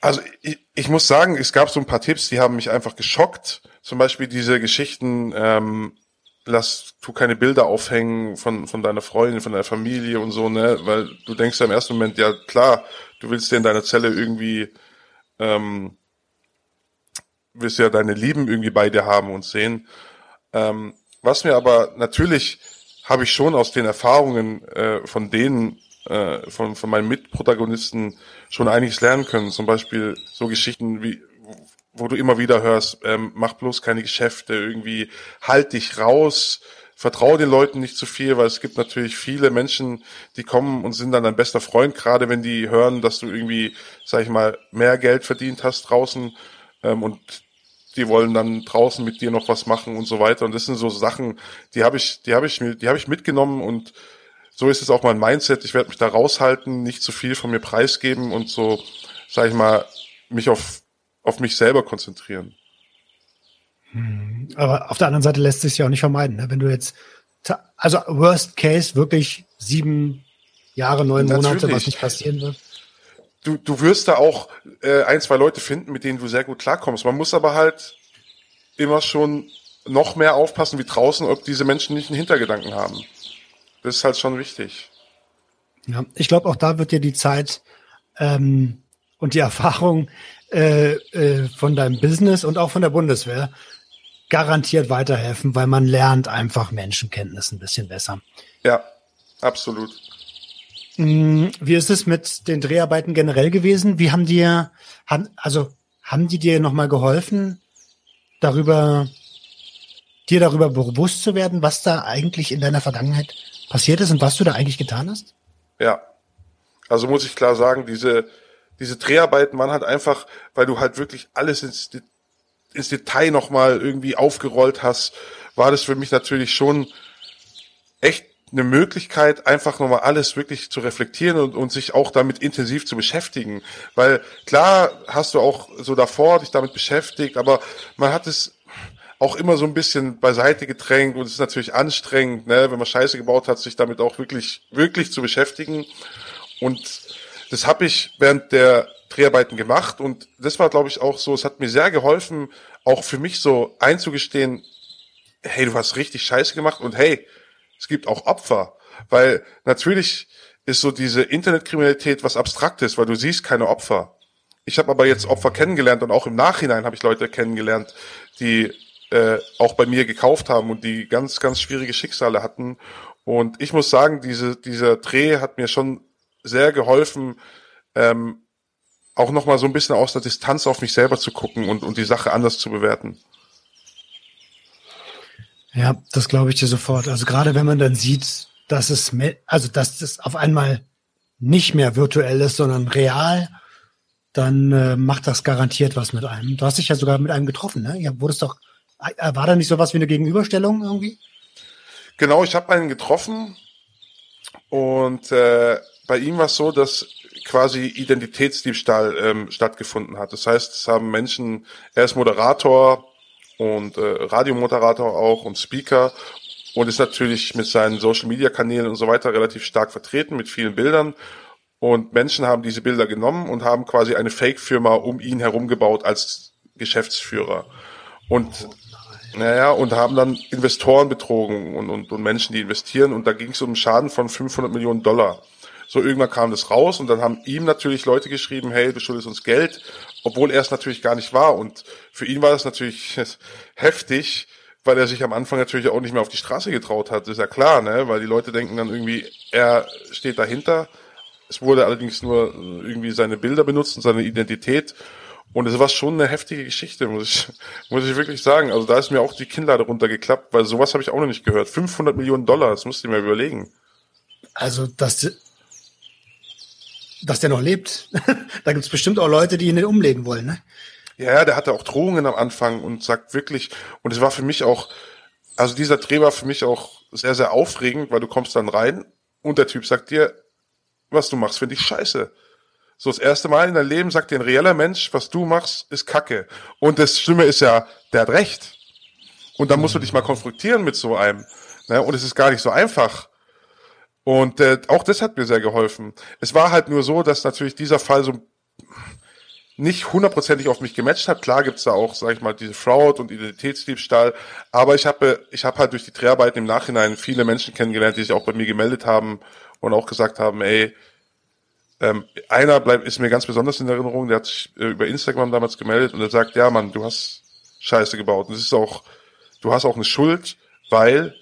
Also 0.00 0.20
ich, 0.42 0.58
ich 0.74 0.88
muss 0.88 1.06
sagen, 1.06 1.36
es 1.36 1.52
gab 1.52 1.70
so 1.70 1.80
ein 1.80 1.86
paar 1.86 2.00
Tipps, 2.00 2.28
die 2.28 2.40
haben 2.40 2.56
mich 2.56 2.70
einfach 2.70 2.94
geschockt. 2.94 3.62
Zum 3.82 3.98
Beispiel 3.98 4.28
diese 4.28 4.60
Geschichten, 4.60 5.32
ähm, 5.34 5.96
lass, 6.44 6.94
tu 7.00 7.12
keine 7.12 7.36
Bilder 7.36 7.66
aufhängen 7.66 8.36
von, 8.36 8.66
von 8.66 8.82
deiner 8.82 9.02
Freundin, 9.02 9.40
von 9.40 9.52
deiner 9.52 9.64
Familie 9.64 10.20
und 10.20 10.30
so, 10.30 10.48
ne, 10.48 10.78
weil 10.82 11.08
du 11.26 11.34
denkst 11.34 11.58
ja 11.58 11.66
im 11.66 11.72
ersten 11.72 11.94
Moment, 11.94 12.16
ja 12.18 12.32
klar, 12.46 12.84
du 13.20 13.30
willst 13.30 13.50
dir 13.50 13.56
in 13.56 13.62
deiner 13.62 13.82
Zelle 13.82 14.08
irgendwie, 14.08 14.68
ähm, 15.38 15.96
willst 17.60 17.78
ja 17.78 17.90
deine 17.90 18.14
Lieben 18.14 18.48
irgendwie 18.48 18.70
bei 18.70 18.90
dir 18.90 19.04
haben 19.04 19.32
und 19.32 19.44
sehen. 19.44 19.86
Ähm, 20.52 20.94
was 21.22 21.44
mir 21.44 21.54
aber 21.54 21.94
natürlich 21.96 22.58
habe 23.04 23.24
ich 23.24 23.32
schon 23.32 23.54
aus 23.54 23.72
den 23.72 23.86
Erfahrungen 23.86 24.62
äh, 24.68 25.06
von 25.06 25.30
denen, 25.30 25.80
äh, 26.06 26.50
von, 26.50 26.76
von 26.76 26.90
meinen 26.90 27.08
Mitprotagonisten 27.08 28.18
schon 28.50 28.68
einiges 28.68 29.00
lernen 29.00 29.24
können. 29.24 29.50
Zum 29.50 29.66
Beispiel 29.66 30.14
so 30.30 30.46
Geschichten 30.46 31.02
wie, 31.02 31.20
wo 31.92 32.06
du 32.08 32.16
immer 32.16 32.38
wieder 32.38 32.62
hörst, 32.62 32.98
ähm, 33.04 33.32
mach 33.34 33.54
bloß 33.54 33.82
keine 33.82 34.02
Geschäfte, 34.02 34.54
irgendwie 34.54 35.10
halt 35.40 35.72
dich 35.72 35.98
raus, 35.98 36.60
vertraue 36.94 37.38
den 37.38 37.50
Leuten 37.50 37.80
nicht 37.80 37.96
zu 37.96 38.06
viel, 38.06 38.36
weil 38.36 38.46
es 38.46 38.60
gibt 38.60 38.76
natürlich 38.76 39.16
viele 39.16 39.50
Menschen, 39.50 40.04
die 40.36 40.42
kommen 40.42 40.84
und 40.84 40.92
sind 40.92 41.12
dann 41.12 41.22
dein 41.22 41.36
bester 41.36 41.60
Freund, 41.60 41.94
gerade 41.94 42.28
wenn 42.28 42.42
die 42.42 42.68
hören, 42.68 43.00
dass 43.00 43.20
du 43.20 43.26
irgendwie, 43.28 43.74
sag 44.04 44.22
ich 44.22 44.28
mal, 44.28 44.58
mehr 44.72 44.98
Geld 44.98 45.24
verdient 45.24 45.64
hast 45.64 45.82
draußen 45.82 46.36
ähm, 46.82 47.02
und 47.02 47.20
die 47.98 48.08
wollen 48.08 48.32
dann 48.32 48.64
draußen 48.64 49.04
mit 49.04 49.20
dir 49.20 49.30
noch 49.30 49.48
was 49.48 49.66
machen 49.66 49.96
und 49.96 50.06
so 50.06 50.20
weiter. 50.20 50.46
Und 50.46 50.54
das 50.54 50.64
sind 50.64 50.76
so 50.76 50.88
Sachen, 50.88 51.38
die 51.74 51.84
habe 51.84 51.98
ich, 51.98 52.22
die 52.22 52.34
habe 52.34 52.46
ich 52.46 52.60
mir, 52.60 52.74
die 52.74 52.88
habe 52.88 52.96
ich 52.96 53.08
mitgenommen 53.08 53.60
und 53.60 53.92
so 54.50 54.70
ist 54.70 54.82
es 54.82 54.90
auch 54.90 55.02
mein 55.02 55.18
Mindset. 55.18 55.64
Ich 55.64 55.74
werde 55.74 55.88
mich 55.88 55.98
da 55.98 56.08
raushalten, 56.08 56.82
nicht 56.82 57.02
zu 57.02 57.12
viel 57.12 57.34
von 57.34 57.50
mir 57.50 57.60
preisgeben 57.60 58.32
und 58.32 58.48
so, 58.48 58.82
sag 59.28 59.48
ich 59.48 59.54
mal, 59.54 59.84
mich 60.30 60.48
auf 60.48 60.82
auf 61.28 61.40
mich 61.40 61.56
selber 61.56 61.84
konzentrieren. 61.84 62.54
Hm, 63.92 64.48
aber 64.56 64.90
auf 64.90 64.98
der 64.98 65.08
anderen 65.08 65.22
Seite 65.22 65.40
lässt 65.40 65.60
sich 65.60 65.78
ja 65.78 65.86
auch 65.86 65.90
nicht 65.90 66.00
vermeiden. 66.00 66.36
Ne? 66.36 66.46
Wenn 66.48 66.58
du 66.58 66.68
jetzt, 66.68 66.94
also 67.76 67.98
Worst 68.06 68.56
Case 68.56 68.94
wirklich 68.94 69.44
sieben 69.58 70.24
Jahre, 70.74 71.04
neun 71.04 71.26
Natürlich. 71.26 71.46
Monate, 71.46 71.72
was 71.72 71.86
nicht 71.86 72.00
passieren 72.00 72.40
wird. 72.40 72.56
Du, 73.44 73.56
du 73.56 73.80
wirst 73.80 74.08
da 74.08 74.16
auch 74.16 74.48
äh, 74.82 75.04
ein, 75.04 75.20
zwei 75.20 75.36
Leute 75.36 75.60
finden, 75.60 75.92
mit 75.92 76.04
denen 76.04 76.18
du 76.18 76.28
sehr 76.28 76.44
gut 76.44 76.58
klarkommst. 76.58 77.04
Man 77.04 77.16
muss 77.16 77.34
aber 77.34 77.54
halt 77.54 77.96
immer 78.76 79.00
schon 79.00 79.50
noch 79.86 80.16
mehr 80.16 80.34
aufpassen 80.34 80.78
wie 80.78 80.84
draußen, 80.84 81.26
ob 81.26 81.44
diese 81.44 81.64
Menschen 81.64 81.94
nicht 81.94 82.10
einen 82.10 82.16
Hintergedanken 82.16 82.74
haben. 82.74 83.04
Das 83.82 83.96
ist 83.96 84.04
halt 84.04 84.18
schon 84.18 84.38
wichtig. 84.38 84.90
Ja, 85.86 86.04
ich 86.14 86.28
glaube, 86.28 86.48
auch 86.48 86.56
da 86.56 86.78
wird 86.78 86.92
dir 86.92 87.00
die 87.00 87.12
Zeit 87.12 87.62
ähm, 88.18 88.82
und 89.18 89.34
die 89.34 89.38
Erfahrung 89.40 90.08
äh, 90.50 90.92
äh, 90.92 91.48
von 91.48 91.76
deinem 91.76 92.00
Business 92.00 92.44
und 92.44 92.58
auch 92.58 92.70
von 92.70 92.82
der 92.82 92.90
Bundeswehr 92.90 93.50
garantiert 94.28 94.90
weiterhelfen, 94.90 95.54
weil 95.54 95.66
man 95.66 95.86
lernt 95.86 96.28
einfach 96.28 96.70
Menschenkenntnis 96.70 97.52
ein 97.52 97.58
bisschen 97.58 97.88
besser. 97.88 98.20
Ja, 98.62 98.84
absolut. 99.40 99.90
Mm, 100.98 101.50
wie 101.60 101.74
ist 101.74 101.90
es 101.90 102.06
mit 102.06 102.48
den 102.48 102.60
Dreharbeiten 102.60 103.14
generell 103.14 103.50
gewesen? 103.50 103.98
Wie 103.98 104.10
haben 104.10 104.26
dir, 104.26 104.72
haben, 105.06 105.28
also 105.36 105.72
haben 106.02 106.26
die 106.26 106.40
dir 106.40 106.58
nochmal 106.58 106.88
geholfen, 106.88 107.60
darüber, 108.40 109.08
dir 110.28 110.40
darüber 110.40 110.70
bewusst 110.70 111.22
zu 111.22 111.36
werden, 111.36 111.62
was 111.62 111.82
da 111.82 112.02
eigentlich 112.02 112.50
in 112.50 112.60
deiner 112.60 112.80
Vergangenheit 112.80 113.32
passiert 113.70 114.00
ist 114.00 114.10
und 114.10 114.20
was 114.20 114.36
du 114.36 114.44
da 114.44 114.52
eigentlich 114.52 114.76
getan 114.76 115.08
hast? 115.08 115.34
Ja. 115.78 116.02
Also 116.88 117.06
muss 117.06 117.24
ich 117.24 117.36
klar 117.36 117.54
sagen, 117.54 117.86
diese, 117.86 118.28
diese 118.80 118.96
Dreharbeiten 118.96 119.56
waren 119.56 119.70
halt 119.70 119.84
einfach, 119.84 120.26
weil 120.54 120.66
du 120.66 120.80
halt 120.80 120.98
wirklich 120.98 121.28
alles 121.32 121.62
ins, 121.62 121.90
ins 122.74 122.88
Detail 122.88 123.30
nochmal 123.30 123.80
irgendwie 123.80 124.16
aufgerollt 124.16 124.82
hast, 124.82 125.12
war 125.54 125.70
das 125.70 125.82
für 125.82 125.94
mich 125.94 126.10
natürlich 126.10 126.54
schon 126.54 126.88
echt 128.00 128.24
eine 128.52 128.64
Möglichkeit, 128.64 129.46
einfach 129.46 129.78
nochmal 129.78 130.00
alles 130.00 130.36
wirklich 130.36 130.70
zu 130.70 130.80
reflektieren 130.80 131.38
und, 131.38 131.54
und 131.54 131.72
sich 131.72 131.94
auch 131.94 132.10
damit 132.10 132.38
intensiv 132.38 132.86
zu 132.86 132.96
beschäftigen. 132.96 133.62
Weil 133.94 134.22
klar 134.46 134.90
hast 135.06 135.34
du 135.34 135.40
auch 135.40 135.68
so 135.78 135.94
davor 135.94 136.40
dich 136.40 136.50
damit 136.50 136.72
beschäftigt, 136.72 137.36
aber 137.36 137.60
man 137.96 138.12
hat 138.12 138.26
es 138.26 138.58
auch 139.18 139.36
immer 139.36 139.56
so 139.56 139.64
ein 139.64 139.74
bisschen 139.74 140.20
beiseite 140.20 140.66
gedrängt 140.66 141.16
und 141.16 141.26
es 141.26 141.32
ist 141.32 141.40
natürlich 141.40 141.74
anstrengend, 141.74 142.46
ne, 142.46 142.70
wenn 142.70 142.78
man 142.78 142.86
Scheiße 142.86 143.18
gebaut 143.18 143.48
hat, 143.48 143.58
sich 143.58 143.74
damit 143.74 144.00
auch 144.00 144.18
wirklich, 144.18 144.62
wirklich 144.70 145.12
zu 145.12 145.22
beschäftigen. 145.22 145.84
Und 146.60 147.02
das 147.50 147.66
habe 147.66 147.84
ich 147.84 148.12
während 148.18 148.52
der 148.52 148.88
Dreharbeiten 149.08 149.56
gemacht 149.56 150.00
und 150.00 150.28
das 150.38 150.58
war, 150.58 150.68
glaube 150.68 150.88
ich, 150.88 151.00
auch 151.00 151.18
so, 151.18 151.34
es 151.34 151.44
hat 151.44 151.60
mir 151.60 151.68
sehr 151.68 151.90
geholfen, 151.90 152.48
auch 152.84 153.02
für 153.02 153.18
mich 153.18 153.40
so 153.40 153.76
einzugestehen, 153.80 154.62
hey, 155.42 155.66
du 155.66 155.74
hast 155.74 155.96
richtig 155.96 156.22
Scheiße 156.22 156.54
gemacht 156.54 156.80
und 156.80 156.96
hey, 156.96 157.26
es 157.78 157.88
gibt 157.88 158.06
auch 158.06 158.26
Opfer, 158.26 158.74
weil 159.08 159.44
natürlich 159.64 160.28
ist 160.66 160.80
so 160.80 160.90
diese 160.90 161.22
Internetkriminalität 161.22 162.24
was 162.24 162.36
Abstraktes, 162.36 162.98
weil 162.98 163.06
du 163.06 163.14
siehst 163.14 163.42
keine 163.42 163.68
Opfer. 163.68 164.18
Ich 164.64 164.78
habe 164.78 164.90
aber 164.90 165.06
jetzt 165.06 165.26
Opfer 165.26 165.50
kennengelernt 165.50 166.02
und 166.02 166.10
auch 166.10 166.26
im 166.26 166.34
Nachhinein 166.34 166.84
habe 166.84 166.94
ich 166.94 167.02
Leute 167.02 167.28
kennengelernt, 167.28 167.94
die 168.38 168.72
äh, 169.10 169.38
auch 169.58 169.72
bei 169.74 169.86
mir 169.86 170.04
gekauft 170.04 170.50
haben 170.50 170.70
und 170.70 170.84
die 170.84 171.08
ganz, 171.08 171.40
ganz 171.40 171.60
schwierige 171.60 171.94
Schicksale 171.94 172.42
hatten. 172.42 172.76
Und 173.24 173.60
ich 173.62 173.72
muss 173.72 173.88
sagen, 173.88 174.20
diese, 174.20 174.56
dieser 174.56 174.96
Dreh 174.96 175.38
hat 175.38 175.56
mir 175.56 175.68
schon 175.68 176.02
sehr 176.42 176.72
geholfen, 176.72 177.40
ähm, 177.94 178.42
auch 179.14 179.30
nochmal 179.30 179.58
so 179.58 179.66
ein 179.66 179.72
bisschen 179.72 179.96
aus 179.96 180.12
der 180.12 180.22
Distanz 180.22 180.66
auf 180.66 180.80
mich 180.80 180.92
selber 180.92 181.18
zu 181.18 181.32
gucken 181.32 181.68
und, 181.68 181.82
und 181.82 181.96
die 181.96 182.04
Sache 182.04 182.32
anders 182.32 182.58
zu 182.58 182.70
bewerten. 182.70 183.18
Ja, 185.78 185.94
das 186.10 186.28
glaube 186.28 186.50
ich 186.50 186.56
dir 186.56 186.66
sofort. 186.66 187.06
Also 187.06 187.24
gerade 187.24 187.54
wenn 187.54 187.64
man 187.64 187.78
dann 187.78 187.94
sieht, 187.94 188.48
dass 188.66 188.90
es, 188.90 189.12
also 189.46 189.68
dass 189.68 190.00
es 190.02 190.18
auf 190.18 190.34
einmal 190.34 190.84
nicht 191.38 191.76
mehr 191.76 191.94
virtuell 191.94 192.40
ist, 192.40 192.56
sondern 192.56 192.88
real, 192.88 193.48
dann 194.32 194.72
äh, 194.72 194.96
macht 194.96 195.28
das 195.28 195.44
garantiert 195.44 195.94
was 195.94 196.12
mit 196.12 196.24
einem. 196.24 196.56
Du 196.56 196.66
hast 196.66 196.78
dich 196.78 196.88
ja 196.88 196.96
sogar 196.96 197.18
mit 197.18 197.30
einem 197.30 197.46
getroffen, 197.46 197.84
ne? 197.84 197.96
Ja, 198.00 198.10
wurdest 198.20 198.42
doch, 198.42 198.56
äh, 198.98 199.34
war 199.36 199.46
da 199.46 199.54
nicht 199.54 199.68
sowas 199.68 199.94
wie 199.94 199.98
eine 199.98 200.08
Gegenüberstellung 200.08 200.82
irgendwie? 200.82 201.20
Genau, 202.16 202.42
ich 202.42 202.56
habe 202.56 202.70
einen 202.70 202.88
getroffen 202.88 203.56
und 204.70 205.30
äh, 205.30 205.78
bei 206.08 206.18
ihm 206.18 206.38
war 206.38 206.46
es 206.46 206.56
so, 206.56 206.72
dass 206.72 207.06
quasi 207.44 207.86
Identitätsdiebstahl 207.86 209.16
ähm, 209.16 209.50
stattgefunden 209.52 210.18
hat. 210.18 210.32
Das 210.32 210.48
heißt, 210.48 210.74
es 210.74 210.88
haben 210.88 211.12
Menschen, 211.12 211.66
er 211.94 212.04
ist 212.04 212.16
Moderator 212.16 213.04
und 213.58 213.98
äh, 213.98 214.00
Radiomoderator 214.00 215.14
auch 215.14 215.44
und 215.44 215.58
Speaker 215.58 216.12
und 216.74 216.88
ist 216.88 216.98
natürlich 216.98 217.54
mit 217.54 217.66
seinen 217.66 217.98
Social 217.98 218.28
Media 218.28 218.48
Kanälen 218.48 218.86
und 218.86 218.96
so 218.96 219.06
weiter 219.06 219.34
relativ 219.34 219.64
stark 219.64 219.92
vertreten 219.92 220.36
mit 220.36 220.48
vielen 220.48 220.74
Bildern. 220.74 221.14
Und 221.80 222.12
Menschen 222.12 222.46
haben 222.46 222.62
diese 222.62 222.80
Bilder 222.80 223.06
genommen 223.06 223.48
und 223.48 223.62
haben 223.62 223.84
quasi 223.84 224.14
eine 224.14 224.30
Fake-Firma 224.30 224.94
um 224.94 225.20
ihn 225.20 225.40
herum 225.40 225.68
gebaut 225.68 226.04
als 226.04 226.54
Geschäftsführer. 226.76 227.66
Und 228.28 228.68
naja, 229.36 229.70
und 229.70 229.92
haben 229.92 230.16
dann 230.16 230.38
Investoren 230.50 231.08
betrogen 231.08 231.76
und, 231.76 231.90
und, 231.90 232.10
und 232.10 232.22
Menschen, 232.22 232.54
die 232.54 232.60
investieren. 232.62 233.12
Und 233.12 233.26
da 233.26 233.32
ging 233.32 233.50
es 233.50 233.62
um 233.62 233.70
einen 233.70 233.76
Schaden 233.76 234.10
von 234.10 234.28
500 234.28 234.72
Millionen 234.72 235.02
Dollar. 235.02 235.42
So 235.86 236.02
irgendwann 236.02 236.30
kam 236.30 236.50
das 236.50 236.70
raus 236.70 237.00
und 237.00 237.06
dann 237.06 237.22
haben 237.22 237.40
ihm 237.46 237.64
natürlich 237.64 238.04
Leute 238.04 238.28
geschrieben, 238.28 238.70
hey, 238.70 238.92
du 238.92 239.00
schuldest 239.00 239.26
uns 239.26 239.42
Geld, 239.42 239.82
obwohl 240.28 240.50
er 240.50 240.60
es 240.60 240.70
natürlich 240.70 241.00
gar 241.02 241.14
nicht 241.14 241.32
war. 241.32 241.56
Und 241.56 241.84
für 242.12 242.26
ihn 242.26 242.42
war 242.42 242.50
das 242.50 242.64
natürlich 242.64 243.18
heftig, 243.74 244.46
weil 244.84 244.98
er 244.98 245.06
sich 245.06 245.22
am 245.22 245.32
Anfang 245.32 245.58
natürlich 245.58 245.88
auch 245.88 246.00
nicht 246.00 246.12
mehr 246.12 246.22
auf 246.22 246.28
die 246.28 246.36
Straße 246.36 246.70
getraut 246.70 247.10
hat. 247.10 247.28
Ist 247.28 247.38
ja 247.38 247.46
klar, 247.46 247.82
ne? 247.82 248.08
Weil 248.08 248.20
die 248.20 248.26
Leute 248.26 248.52
denken 248.52 248.76
dann 248.76 248.90
irgendwie, 248.90 249.26
er 249.50 249.86
steht 250.10 250.38
dahinter. 250.38 250.88
Es 251.48 251.62
wurde 251.62 251.86
allerdings 251.86 252.22
nur 252.22 252.54
irgendwie 252.54 253.10
seine 253.10 253.38
Bilder 253.38 253.64
benutzt 253.64 253.96
und 253.96 254.02
seine 254.02 254.22
Identität. 254.22 254.94
Und 255.54 255.66
es 255.66 255.78
war 255.78 255.88
schon 255.88 256.14
eine 256.14 256.28
heftige 256.28 256.64
Geschichte, 256.64 257.08
muss 257.08 257.22
ich, 257.24 257.48
muss 257.90 258.04
ich 258.04 258.16
wirklich 258.16 258.42
sagen. 258.42 258.70
Also 258.70 258.86
da 258.86 258.98
ist 258.98 259.10
mir 259.10 259.20
auch 259.20 259.32
die 259.32 259.46
Kinnlade 259.46 259.84
runtergeklappt, 259.84 260.52
weil 260.52 260.66
sowas 260.66 260.92
habe 260.92 261.02
ich 261.02 261.10
auch 261.10 261.20
noch 261.20 261.26
nicht 261.26 261.44
gehört. 261.44 261.68
500 261.68 262.16
Millionen 262.16 262.44
Dollar, 262.44 262.70
das 262.70 262.84
musst 262.84 263.02
du 263.02 263.08
mir 263.08 263.18
überlegen. 263.18 263.72
Also 264.54 264.86
das 264.86 265.24
dass 267.22 267.40
der 267.40 267.50
noch 267.50 267.60
lebt. 267.60 268.10
da 268.64 268.72
gibt's 268.72 268.88
bestimmt 268.88 269.18
auch 269.18 269.28
Leute, 269.28 269.58
die 269.58 269.68
ihn 269.68 269.84
umlegen 269.84 270.24
wollen, 270.24 270.46
ne? 270.46 270.62
Ja, 271.16 271.44
der 271.44 271.56
hatte 271.56 271.72
auch 271.72 271.82
Drohungen 271.82 272.26
am 272.26 272.34
Anfang 272.34 272.80
und 272.82 273.02
sagt 273.02 273.34
wirklich, 273.34 273.70
und 274.02 274.12
es 274.12 274.20
war 274.20 274.30
für 274.30 274.42
mich 274.42 274.62
auch, 274.62 274.88
also 275.56 275.74
dieser 275.74 275.96
Dreh 275.96 276.20
war 276.20 276.30
für 276.30 276.46
mich 276.46 276.62
auch 276.62 277.02
sehr, 277.10 277.34
sehr 277.34 277.52
aufregend, 277.52 278.12
weil 278.12 278.20
du 278.20 278.28
kommst 278.28 278.54
dann 278.54 278.68
rein 278.68 279.04
und 279.42 279.58
der 279.58 279.66
Typ 279.66 279.84
sagt 279.84 280.10
dir, 280.10 280.32
was 281.10 281.28
du 281.28 281.36
machst, 281.36 281.58
finde 281.58 281.74
ich 281.74 281.80
scheiße. 281.80 282.30
So 282.98 283.10
das 283.10 283.18
erste 283.18 283.48
Mal 283.48 283.68
in 283.68 283.74
deinem 283.74 283.88
Leben 283.88 284.10
sagt 284.10 284.30
dir 284.30 284.36
ein 284.36 284.42
reeller 284.42 284.74
Mensch, 284.74 285.12
was 285.12 285.30
du 285.30 285.44
machst, 285.44 285.90
ist 285.90 286.06
Kacke. 286.06 286.46
Und 286.78 286.98
das 286.98 287.20
Schlimme 287.20 287.44
ist 287.44 287.60
ja, 287.60 287.86
der 288.12 288.22
hat 288.22 288.30
recht. 288.30 288.76
Und 289.56 289.70
dann 289.70 289.80
musst 289.80 289.94
du 289.94 289.98
dich 289.98 290.12
mal 290.12 290.22
konfrontieren 290.22 290.84
mit 290.84 290.96
so 290.96 291.16
einem. 291.16 291.44
Ne? 291.88 292.02
Und 292.02 292.14
es 292.14 292.22
ist 292.22 292.34
gar 292.34 292.50
nicht 292.50 292.60
so 292.60 292.70
einfach. 292.70 293.27
Und 294.28 294.60
äh, 294.60 294.78
auch 294.88 295.04
das 295.04 295.22
hat 295.22 295.38
mir 295.38 295.46
sehr 295.46 295.62
geholfen. 295.62 296.12
Es 296.38 296.52
war 296.52 296.70
halt 296.70 296.90
nur 296.90 297.02
so, 297.02 297.22
dass 297.22 297.44
natürlich 297.44 297.76
dieser 297.76 297.98
Fall 297.98 298.24
so 298.24 298.46
nicht 299.78 300.12
hundertprozentig 300.12 300.68
auf 300.68 300.82
mich 300.82 300.92
gematcht 300.92 301.28
hat. 301.28 301.40
Klar 301.40 301.62
gibt's 301.62 301.84
da 301.84 301.92
auch, 301.92 302.14
sag 302.14 302.34
ich 302.34 302.42
mal, 302.42 302.52
diese 302.52 302.74
Fraud 302.74 303.20
und 303.20 303.30
Identitätsdiebstahl. 303.30 304.34
Aber 304.70 304.94
ich 304.96 305.06
habe 305.06 305.46
ich 305.50 305.64
hab 305.64 305.78
halt 305.78 305.92
durch 305.92 306.04
die 306.04 306.12
Dreharbeiten 306.12 306.58
im 306.58 306.66
Nachhinein 306.66 307.16
viele 307.16 307.46
Menschen 307.46 307.72
kennengelernt, 307.72 308.18
die 308.18 308.20
sich 308.20 308.32
auch 308.32 308.44
bei 308.44 308.52
mir 308.52 308.66
gemeldet 308.66 309.06
haben 309.06 309.40
und 309.80 309.94
auch 309.94 310.04
gesagt 310.04 310.38
haben, 310.38 310.60
ey, 310.60 310.94
ähm, 312.00 312.26
einer 312.50 312.80
bleibt, 312.80 313.06
ist 313.06 313.20
mir 313.20 313.30
ganz 313.30 313.46
besonders 313.46 313.80
in 313.80 313.88
Erinnerung, 313.88 314.28
der 314.28 314.36
hat 314.36 314.46
sich 314.46 314.70
äh, 314.76 314.88
über 314.88 315.06
Instagram 315.06 315.52
damals 315.52 315.78
gemeldet 315.78 316.12
und 316.12 316.20
er 316.20 316.28
sagt, 316.28 316.54
ja 316.54 316.68
Mann, 316.68 316.92
du 316.92 317.02
hast 317.02 317.44
Scheiße 317.80 318.18
gebaut. 318.18 318.48
Und 318.48 318.56
es 318.56 318.60
ist 318.60 318.74
auch, 318.74 319.04
du 319.62 319.72
hast 319.72 319.86
auch 319.86 319.94
eine 319.94 320.04
Schuld, 320.04 320.58
weil 320.90 321.34